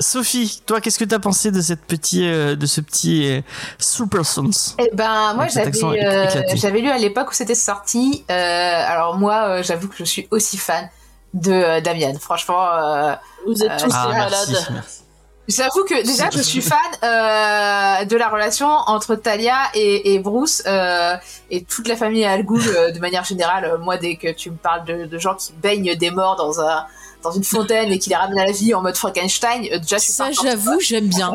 Sophie, 0.00 0.60
toi, 0.66 0.80
qu'est-ce 0.80 0.98
que 0.98 1.04
t'as 1.04 1.18
pensé 1.18 1.50
de 1.50 1.60
cette 1.60 1.82
petit, 1.82 2.26
euh, 2.26 2.56
de 2.56 2.66
ce 2.66 2.80
petit 2.80 3.30
euh, 3.30 3.40
Super 3.78 4.26
Sons? 4.26 4.50
Eh 4.78 4.90
ben 4.92 5.34
moi 5.34 5.46
j'avais 5.48 5.70
euh, 5.84 6.26
j'avais 6.54 6.80
lu 6.80 6.90
à 6.90 6.98
l'époque 6.98 7.30
où 7.30 7.34
c'était 7.34 7.54
sorti. 7.54 8.24
Euh, 8.30 8.34
alors 8.34 9.16
moi 9.16 9.34
euh, 9.58 9.62
j'avoue 9.62 9.88
que 9.88 9.94
je 9.96 10.04
suis 10.04 10.26
aussi 10.30 10.56
fan 10.56 10.88
de 11.32 11.52
euh, 11.52 11.80
Damien. 11.80 12.12
Franchement, 12.20 12.66
euh, 12.74 13.14
Vous 13.46 13.62
êtes 13.62 13.70
Euh, 13.70 13.76
tous 13.78 13.90
Ah, 13.94 14.06
des 14.08 14.14
merci, 14.14 14.30
malades. 14.52 14.66
merci. 14.72 15.00
j'avoue 15.48 15.84
que 15.84 16.04
déjà 16.04 16.28
je 16.30 16.40
suis 16.42 16.60
fan 16.60 16.78
euh, 17.02 18.04
de 18.04 18.16
la 18.16 18.28
relation 18.28 18.68
entre 18.68 19.14
Talia 19.14 19.56
et, 19.74 20.14
et 20.14 20.18
Bruce 20.18 20.62
euh, 20.66 21.16
et 21.50 21.62
toute 21.64 21.86
la 21.86 21.96
famille 21.96 22.24
Al 22.24 22.44
Ghul 22.44 22.62
euh, 22.66 22.90
de 22.90 22.98
manière 22.98 23.24
générale. 23.24 23.78
Moi 23.80 23.96
dès 23.96 24.16
que 24.16 24.32
tu 24.32 24.50
me 24.50 24.56
parles 24.56 24.84
de, 24.84 25.06
de 25.06 25.18
gens 25.18 25.34
qui 25.34 25.52
baignent 25.52 25.94
des 25.96 26.10
morts 26.10 26.36
dans 26.36 26.60
un 26.60 26.84
dans 27.24 27.32
une 27.32 27.42
fontaine 27.44 27.90
et 27.90 27.98
qui 27.98 28.10
les 28.10 28.16
ramènent 28.16 28.38
à 28.38 28.46
la 28.46 28.52
vie 28.52 28.72
en 28.74 28.82
mode 28.82 28.96
Frankenstein, 28.96 29.66
euh, 29.72 29.78
déjà 29.78 29.96
je 29.96 30.02
suis 30.04 30.12
Ça, 30.12 30.30
j'avoue, 30.30 30.78
j'aime 30.80 31.08
bien. 31.08 31.32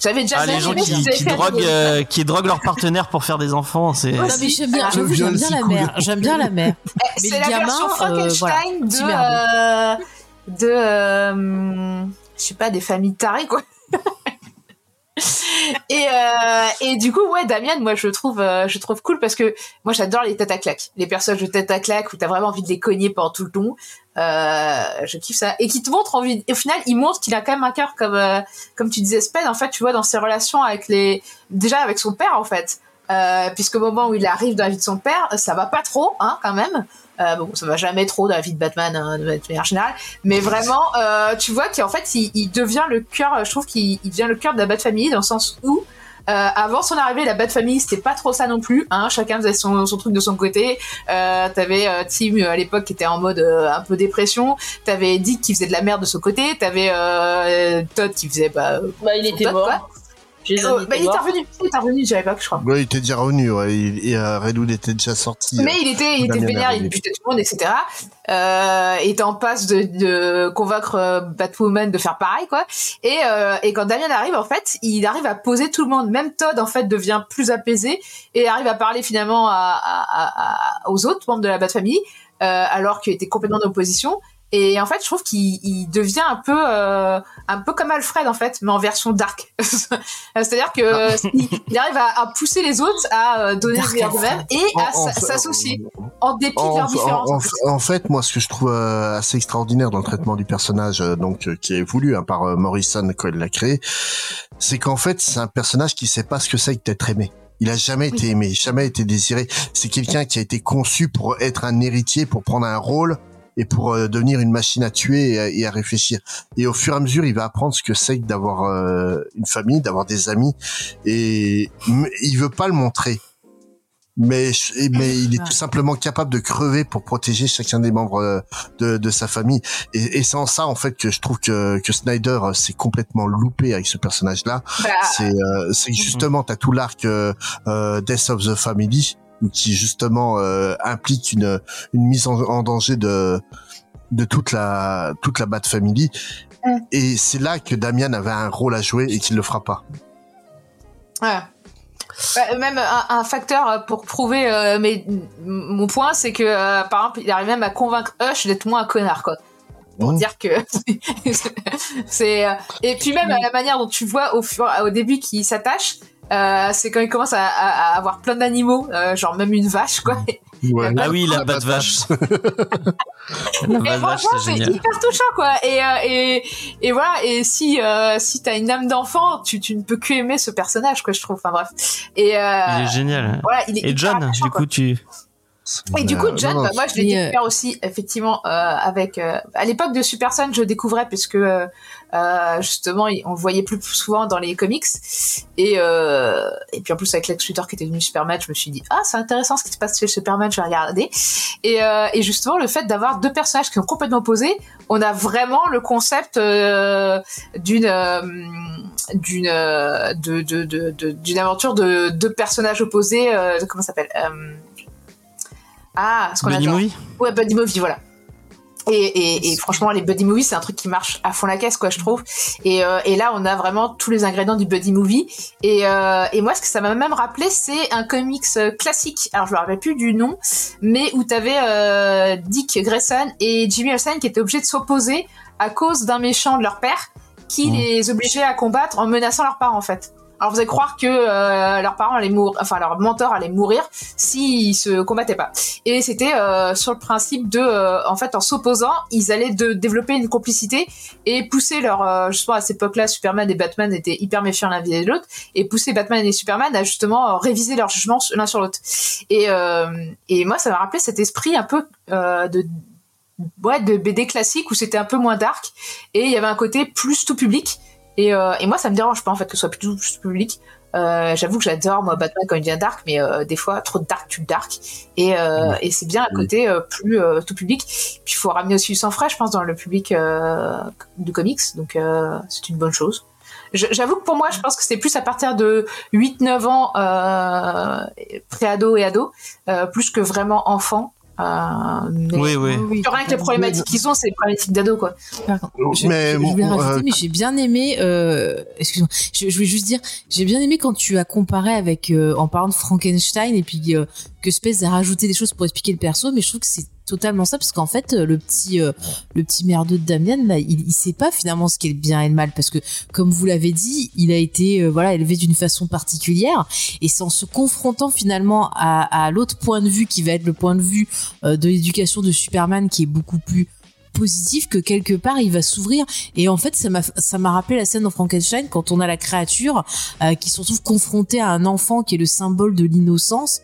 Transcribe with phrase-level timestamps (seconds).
[0.00, 3.38] J'avais déjà Ah, les gens aimé qui, droguent, euh, qui droguent leurs partenaires pour faire
[3.38, 4.10] des enfants, c'est.
[4.12, 5.68] Non, mais j'aime bien, Ah, j'aime bien la cool.
[5.68, 5.94] mère.
[5.98, 6.74] J'aime bien la mère.
[6.86, 6.90] Eh,
[7.22, 10.04] Mais c'est le la gamin, version euh, Frankenstein voilà, de, euh,
[10.48, 12.04] de, euh,
[12.36, 13.62] je sais pas, des familles tarées quoi.
[15.88, 19.34] et euh, et du coup ouais Damien moi je trouve euh, je trouve cool parce
[19.34, 19.54] que
[19.84, 20.90] moi j'adore les têtes à claques.
[20.96, 23.44] Les personnages de tête à claques où t'as vraiment envie de les cogner pendant tout
[23.44, 23.76] le long.
[24.18, 25.54] Euh, je kiffe ça.
[25.58, 27.94] Et qui te montre envie au final il montre qu'il a quand même un cœur
[27.96, 28.18] comme
[28.76, 31.98] comme tu disais Sped en fait tu vois dans ses relations avec les déjà avec
[31.98, 32.80] son père en fait.
[33.54, 36.14] Puisqu'au moment où il arrive dans la vie de son père ça va pas trop
[36.20, 36.86] hein quand même
[37.20, 39.94] euh, bon, ça va jamais trop dans la vie de Batman hein, de manière générale,
[40.24, 43.44] mais vraiment, euh, tu vois qu'en fait, il, il devient le cœur.
[43.44, 45.84] Je trouve qu'il il devient le cœur de la Bat Family dans le sens où.
[46.28, 48.84] Euh, avant son arrivée, la Bat Family, c'était pas trop ça non plus.
[48.90, 50.76] Hein, chacun faisait son, son truc de son côté.
[51.08, 54.56] Euh, T'avais euh, Tim à l'époque qui était en mode un peu dépression.
[54.84, 56.42] T'avais Dick qui faisait de la merde de son côté.
[56.58, 56.88] T'avais
[57.94, 59.66] Todd qui faisait bah, Bah, il était Todd, mort.
[59.68, 59.88] quoi.
[60.64, 61.24] Oh, bah, il était mort.
[61.24, 61.46] revenu.
[61.60, 62.62] Il était revenu, j'avais pas que je crois.
[62.64, 63.74] Ouais, il était déjà revenu, ouais.
[63.74, 65.60] Il- Et euh, Redwood était déjà sorti.
[65.62, 67.70] Mais il était, il était vénère, il butait tout le monde, etc.
[68.28, 72.64] Euh, il était en passe de, de convaincre euh, Batwoman de faire pareil, quoi.
[73.02, 76.10] Et, euh, et quand Damien arrive, en fait, il arrive à poser tout le monde.
[76.10, 78.00] Même Todd, en fait, devient plus apaisé
[78.34, 82.00] et arrive à parler finalement à, à- à- à- aux autres membres de la Bat-Famille,
[82.42, 84.20] euh, alors qu'il était complètement en opposition.
[84.52, 88.28] Et en fait, je trouve qu'il il devient un peu, euh, un peu comme Alfred
[88.28, 89.52] en fait, mais en version dark.
[89.60, 93.94] C'est-à-dire que il, il arrive à, à pousser les autres à euh, donner Dark le
[93.94, 95.82] meilleur d'eux-mêmes et à En- en- s- s'associer
[96.20, 97.30] en dépit de leurs différences.
[97.30, 97.48] en- fait.
[97.68, 101.00] en fait, moi, ce que je trouve euh, assez extraordinaire dans le traitement du personnage,
[101.00, 103.80] euh, donc euh, qui est voulu hein, par euh, Morrison quand il l'a créé,
[104.58, 107.32] c'est qu'en fait, c'est un personnage qui sait pas ce que c'est que d'être aimé.
[107.58, 109.48] Il a jamais été aimé, jamais été désiré.
[109.72, 113.16] C'est quelqu'un qui a été conçu pour être un héritier, pour prendre un rôle
[113.56, 116.20] et pour euh, devenir une machine à tuer et à, et à réfléchir.
[116.56, 119.22] Et au fur et à mesure, il va apprendre ce que c'est que d'avoir euh,
[119.34, 120.54] une famille, d'avoir des amis.
[121.04, 123.20] Et il veut pas le montrer.
[124.18, 124.50] Mais,
[124.92, 128.40] mais il est tout simplement capable de crever pour protéger chacun des membres euh,
[128.78, 129.60] de, de sa famille.
[129.92, 132.72] Et, et c'est en ça, en fait, que je trouve que, que Snyder euh, s'est
[132.72, 134.62] complètement loupé avec ce personnage-là.
[134.82, 137.34] Bah, C'est euh, c'est que justement, t'as tout l'arc euh,
[137.66, 139.18] euh, Death of the Family,
[139.52, 141.60] qui justement euh, implique une,
[141.92, 143.40] une mise en, en danger de,
[144.10, 146.10] de toute la, toute la Bat Family.
[146.64, 146.78] Mm.
[146.92, 149.84] Et c'est là que Damian avait un rôle à jouer et qu'il le fera pas.
[151.22, 151.38] ouais.
[152.34, 155.04] Bah, même un, un facteur pour prouver euh, mes-
[155.44, 158.82] mon point, c'est que euh, par exemple, il arrive même à convaincre Hush d'être moins
[158.82, 159.36] un connard, quoi.
[160.00, 160.16] Pour Mmh.
[160.18, 160.48] dire que
[162.06, 164.42] c'est euh, et puis même à la manière dont tu vois au
[164.82, 165.96] au début qu'il s'attache,
[166.32, 169.68] euh, c'est quand il commence à, à- à avoir plein d'animaux, euh, genre même une
[169.68, 170.16] vache, quoi.
[170.26, 170.92] Ouais.
[170.98, 171.98] Ah oui, la batte vache.
[173.28, 175.54] C'est hyper touchant, quoi.
[175.62, 176.42] Et, euh, et,
[176.82, 177.22] et voilà.
[177.24, 180.50] Et si, euh, si t'as une âme d'enfant, tu, tu ne peux que aimer ce
[180.50, 181.36] personnage, quoi, je trouve.
[181.36, 181.68] Enfin, bref.
[182.16, 183.40] Et, euh, Il est génial.
[183.42, 184.50] voilà, il est Et John, du quoi.
[184.50, 184.96] coup, tu.
[185.98, 188.48] Et du coup, John, non, non, bah, moi, je l'ai euh, découvert aussi, effectivement, euh,
[188.48, 189.18] avec.
[189.18, 191.36] euh, à l'époque de Super Son, je le découvrais puisque
[192.14, 194.84] euh, justement, on le voyait plus souvent dans les comics.
[195.56, 198.54] Et euh, et puis en plus avec Lex Luthor qui était devenu Superman, je me
[198.54, 201.10] suis dit ah c'est intéressant ce qui se passe chez Superman, je vais regarder.
[201.62, 204.56] Et euh, et justement le fait d'avoir deux personnages qui sont complètement opposés,
[204.88, 207.22] on a vraiment le concept d'une
[209.14, 213.30] d'une de de de d'une aventure de deux personnages opposés.
[213.68, 214.08] comment ça s'appelle
[215.96, 216.74] Ah, ce qu'on Buddy adore.
[216.78, 216.92] Movie?
[217.18, 217.98] Ouais, buddy movie, voilà.
[218.88, 221.56] Et, et, et franchement, les buddy movies, c'est un truc qui marche à fond la
[221.56, 222.22] caisse, quoi, je trouve.
[222.64, 225.26] Et, euh, et là, on a vraiment tous les ingrédients du buddy movie.
[225.62, 229.28] Et, euh, et moi, ce que ça m'a même rappelé, c'est un comics euh, classique.
[229.32, 230.38] Alors, je me rappelle plus du nom,
[230.82, 235.26] mais où t'avais euh, Dick Grayson et Jimmy Olsen qui étaient obligés de s'opposer
[235.58, 237.08] à cause d'un méchant de leur père
[237.48, 237.76] qui Mhm.
[237.76, 240.12] les obligeait à combattre en menaçant leurs parents, en fait.
[240.38, 244.74] Alors allez croire que euh, leurs parents allaient mourir, enfin leur mentor allait mourir s'ils
[244.74, 245.50] se combattaient pas.
[245.86, 249.72] Et c'était euh, sur le principe de, euh, en fait, en s'opposant, ils allaient de
[249.72, 250.86] développer une complicité
[251.24, 254.80] et pousser leur, euh, justement à cette époque-là, Superman et Batman étaient hyper méfiants l'un
[254.80, 258.46] vis-à-vis de l'autre, et pousser Batman et Superman à justement euh, réviser leur jugement l'un
[258.46, 258.78] sur l'autre.
[259.30, 259.86] Et, euh,
[260.28, 262.64] et moi, ça m'a rappelé cet esprit un peu euh, de
[263.62, 265.72] ouais, de BD classique où c'était un peu moins dark
[266.14, 267.78] et il y avait un côté plus tout public.
[268.16, 270.20] Et, euh, et moi, ça me dérange pas en fait que ce soit plus tout
[270.20, 270.60] public.
[270.94, 273.98] Euh, J'avoue que j'adore moi Batman quand il devient dark, mais euh, des fois trop
[273.98, 274.78] dark le dark.
[275.16, 277.82] Et, euh, et c'est bien à côté euh, plus euh, tout public.
[278.24, 280.78] Puis il faut ramener aussi du sang frais, je pense, dans le public euh,
[281.18, 281.60] de comics.
[281.76, 283.26] Donc euh, c'est une bonne chose.
[283.72, 288.06] J'avoue que pour moi, je pense que c'est plus à partir de 8-9 ans, euh,
[288.48, 289.32] pré-ado et ado,
[289.68, 291.12] euh, plus que vraiment enfant.
[291.38, 292.76] Euh, mais Oui, oui.
[292.76, 295.14] Oui, rien que les problématiques qu'ils ont, c'est les problématiques d'ado, quoi.
[295.46, 297.96] Je, Mais je bon, rajouter, euh, mais j'ai bien aimé.
[298.00, 302.10] Euh, excuse-moi, je, je voulais juste dire, j'ai bien aimé quand tu as comparé avec,
[302.10, 304.06] euh, en parlant de Frankenstein et puis euh,
[304.42, 306.86] que Space a rajouté des choses pour expliquer le perso, mais je trouve que c'est
[307.06, 308.92] totalement ça parce qu'en fait le petit euh,
[309.34, 312.20] le petit merdeux de Damien là, il, il sait pas finalement ce qu'est le bien
[312.20, 312.78] et le mal parce que
[313.12, 316.68] comme vous l'avez dit il a été euh, voilà élevé d'une façon particulière
[317.00, 320.44] et c'est en se confrontant finalement à, à l'autre point de vue qui va être
[320.44, 321.08] le point de vue
[321.44, 323.68] euh, de l'éducation de Superman qui est beaucoup plus
[324.16, 326.04] positif que quelque part il va s'ouvrir.
[326.36, 329.06] Et en fait ça m'a ça m'a rappelé la scène dans Frankenstein quand on a
[329.06, 329.84] la créature
[330.22, 333.60] euh, qui se retrouve confrontée à un enfant qui est le symbole de l'innocence.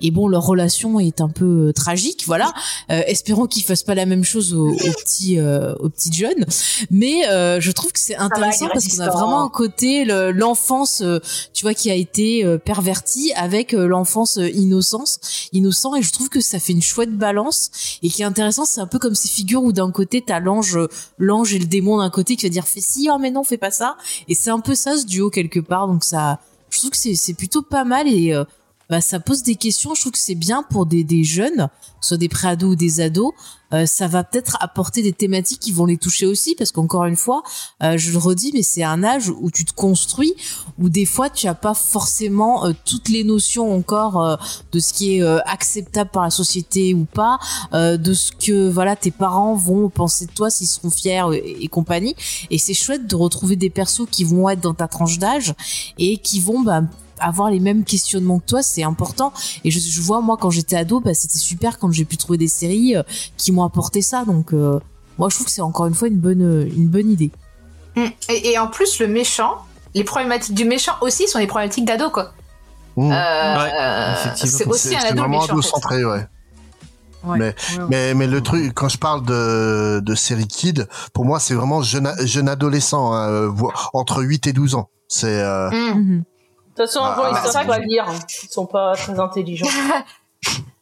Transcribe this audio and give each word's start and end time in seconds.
Et 0.00 0.10
bon 0.10 0.28
leur 0.28 0.44
relation 0.46 1.00
est 1.00 1.20
un 1.20 1.28
peu 1.28 1.68
euh, 1.68 1.72
tragique 1.72 2.24
voilà. 2.26 2.52
Euh, 2.90 3.02
espérons 3.06 3.46
qu'ils 3.46 3.64
fassent 3.64 3.82
pas 3.82 3.94
la 3.94 4.06
même 4.06 4.24
chose 4.24 4.54
aux, 4.54 4.70
aux 4.70 4.92
petits 5.02 5.38
euh, 5.38 5.74
aux 5.80 5.88
petits 5.88 6.12
jeunes 6.12 6.44
mais 6.90 7.28
euh, 7.28 7.60
je 7.60 7.70
trouve 7.72 7.92
que 7.92 7.98
c'est 8.00 8.16
intéressant 8.16 8.68
parce 8.72 8.86
qu'on 8.88 9.00
a 9.02 9.10
vraiment 9.10 9.42
un 9.44 9.48
côté 9.48 10.04
le- 10.04 10.30
l'enfance 10.32 11.00
euh, 11.02 11.18
tu 11.52 11.64
vois 11.64 11.74
qui 11.74 11.90
a 11.90 11.94
été 11.94 12.44
pervertie 12.64 13.32
avec 13.34 13.72
l'enfance 13.72 14.38
innocence 14.54 15.18
innocent. 15.52 15.94
Et 15.96 16.02
je 16.02 16.12
trouve 16.12 16.28
que 16.28 16.40
ça 16.40 16.58
fait 16.58 16.72
une 16.72 16.82
chouette 16.82 17.16
balance. 17.16 17.70
Et 18.02 18.08
qui 18.10 18.22
est 18.22 18.24
intéressant 18.24 18.64
c'est 18.64 18.80
un 18.80 18.86
peu 18.86 18.98
comme 18.98 19.14
ces 19.14 19.28
figures 19.28 19.62
où 19.62 19.72
d'un 19.72 19.87
côté 19.90 20.22
t'as 20.22 20.40
l'ange 20.40 20.76
euh, 20.76 20.88
l'ange 21.18 21.54
et 21.54 21.58
le 21.58 21.66
démon 21.66 21.98
d'un 21.98 22.10
côté 22.10 22.36
qui 22.36 22.46
va 22.46 22.50
dire 22.50 22.66
fais 22.66 22.80
ci 22.80 23.08
oh 23.12 23.18
mais 23.18 23.30
non 23.30 23.44
fais 23.44 23.58
pas 23.58 23.70
ça. 23.70 23.96
Et 24.28 24.34
c'est 24.34 24.50
un 24.50 24.60
peu 24.60 24.74
ça 24.74 24.96
ce 24.96 25.06
duo 25.06 25.30
quelque 25.30 25.60
part. 25.60 25.86
Donc 25.86 26.04
ça 26.04 26.40
je 26.70 26.78
trouve 26.78 26.90
que 26.90 26.96
c'est 26.96 27.14
c'est 27.14 27.34
plutôt 27.34 27.62
pas 27.62 27.84
mal. 27.84 28.08
Et 28.08 28.34
euh, 28.34 28.44
bah, 28.88 29.00
ça 29.00 29.20
pose 29.20 29.42
des 29.42 29.56
questions. 29.56 29.94
Je 29.94 30.00
trouve 30.00 30.12
que 30.12 30.18
c'est 30.18 30.34
bien 30.34 30.62
pour 30.62 30.86
des, 30.86 31.04
des 31.04 31.24
jeunes 31.24 31.68
que 31.98 32.04
ce 32.04 32.08
soit 32.08 32.16
des 32.16 32.28
préados 32.28 32.68
ou 32.68 32.76
des 32.76 33.00
ados. 33.00 33.32
Euh, 33.74 33.84
ça 33.84 34.06
va 34.06 34.24
peut-être 34.24 34.56
apporter 34.60 35.02
des 35.02 35.12
thématiques 35.12 35.60
qui 35.60 35.72
vont 35.72 35.84
les 35.84 35.98
toucher 35.98 36.24
aussi 36.24 36.54
parce 36.54 36.72
qu'encore 36.72 37.04
une 37.04 37.16
fois 37.16 37.42
euh, 37.82 37.98
je 37.98 38.12
le 38.12 38.16
redis 38.16 38.50
mais 38.54 38.62
c'est 38.62 38.82
un 38.82 39.04
âge 39.04 39.28
où 39.28 39.50
tu 39.50 39.66
te 39.66 39.74
construis 39.74 40.32
où 40.78 40.88
des 40.88 41.04
fois 41.04 41.28
tu 41.28 41.48
as 41.48 41.54
pas 41.54 41.74
forcément 41.74 42.64
euh, 42.64 42.72
toutes 42.86 43.10
les 43.10 43.24
notions 43.24 43.70
encore 43.74 44.22
euh, 44.22 44.36
de 44.72 44.78
ce 44.78 44.94
qui 44.94 45.16
est 45.16 45.22
euh, 45.22 45.40
acceptable 45.44 46.08
par 46.10 46.22
la 46.22 46.30
société 46.30 46.94
ou 46.94 47.04
pas 47.04 47.38
euh, 47.74 47.98
de 47.98 48.14
ce 48.14 48.32
que 48.32 48.70
voilà 48.70 48.96
tes 48.96 49.10
parents 49.10 49.54
vont 49.54 49.90
penser 49.90 50.24
de 50.24 50.32
toi 50.32 50.48
s'ils 50.48 50.66
seront 50.66 50.90
fiers 50.90 51.26
et, 51.34 51.64
et 51.64 51.68
compagnie. 51.68 52.16
Et 52.50 52.56
c'est 52.56 52.72
chouette 52.72 53.06
de 53.06 53.16
retrouver 53.16 53.56
des 53.56 53.68
persos 53.68 54.06
qui 54.10 54.24
vont 54.24 54.48
être 54.48 54.60
dans 54.60 54.72
ta 54.72 54.88
tranche 54.88 55.18
d'âge 55.18 55.54
et 55.98 56.16
qui 56.16 56.40
vont 56.40 56.60
bah, 56.60 56.82
avoir 57.20 57.50
les 57.50 57.60
mêmes 57.60 57.84
questionnements 57.84 58.38
que 58.38 58.46
toi 58.46 58.62
c'est 58.62 58.82
important 58.82 59.32
et 59.64 59.70
je, 59.70 59.78
je 59.80 60.00
vois 60.00 60.20
moi 60.20 60.36
quand 60.40 60.50
j'étais 60.50 60.76
ado 60.76 61.00
bah, 61.00 61.14
c'était 61.14 61.38
super 61.38 61.78
quand 61.78 61.90
j'ai 61.92 62.04
pu 62.04 62.16
trouver 62.16 62.38
des 62.38 62.48
séries 62.48 62.96
euh, 62.96 63.02
qui 63.36 63.52
m'ont 63.52 63.64
apporté 63.64 64.02
ça 64.02 64.24
donc 64.24 64.52
euh, 64.52 64.78
moi 65.18 65.28
je 65.28 65.34
trouve 65.34 65.46
que 65.46 65.52
c'est 65.52 65.60
encore 65.62 65.86
une 65.86 65.94
fois 65.94 66.08
une 66.08 66.18
bonne 66.18 66.70
une 66.76 66.88
bonne 66.88 67.10
idée 67.10 67.30
Mm. 67.96 68.02
Et, 68.28 68.50
et 68.52 68.58
en 68.58 68.68
plus, 68.68 69.00
le 69.00 69.08
méchant, 69.08 69.56
les 69.94 70.04
problématiques 70.04 70.54
du 70.54 70.64
méchant 70.64 70.92
aussi 71.00 71.26
sont 71.26 71.40
des 71.40 71.48
problématiques 71.48 71.84
d'ado, 71.86 72.10
quoi. 72.10 72.32
Mmh. 72.96 73.10
Euh, 73.10 73.56
Ouais, 73.56 74.32
c'est 74.36 74.66
aussi 74.66 74.94
un 74.94 75.00
ado 75.00 75.16
vraiment 75.22 75.40
méchant. 75.40 75.42
en 75.42 75.46
fait. 75.46 75.52
ado-centré, 75.52 76.04
ouais. 76.04 76.26
Ouais. 77.24 77.38
Mais, 77.38 77.54
mais, 77.90 78.14
mais 78.14 78.26
le 78.28 78.40
truc, 78.40 78.72
quand 78.74 78.88
je 78.88 78.98
parle 78.98 79.24
de, 79.24 80.00
de 80.00 80.14
série 80.14 80.46
kid, 80.46 80.86
pour 81.12 81.24
moi, 81.24 81.40
c'est 81.40 81.54
vraiment 81.54 81.82
jeune, 81.82 82.08
jeune 82.24 82.48
adolescent, 82.48 83.12
hein, 83.12 83.28
euh, 83.28 83.50
entre 83.94 84.22
8 84.22 84.46
et 84.46 84.52
12 84.52 84.76
ans. 84.76 84.90
C'est, 85.08 85.40
euh, 85.40 85.70
Mm. 85.70 85.98
Mhm. 85.98 86.24
De 86.78 86.84
toute 86.84 86.92
façon, 86.92 87.00
Ah, 87.04 87.12
avant, 87.12 87.22
bah, 87.32 87.40
ils 87.42 87.46
c'est 87.46 87.52
savent 87.52 87.66
pas 87.66 87.78
lire. 87.80 88.04
hein. 88.08 88.18
Ils 88.44 88.48
sont 88.50 88.66
pas 88.66 88.94
très 88.94 89.18
intelligents. 89.18 89.66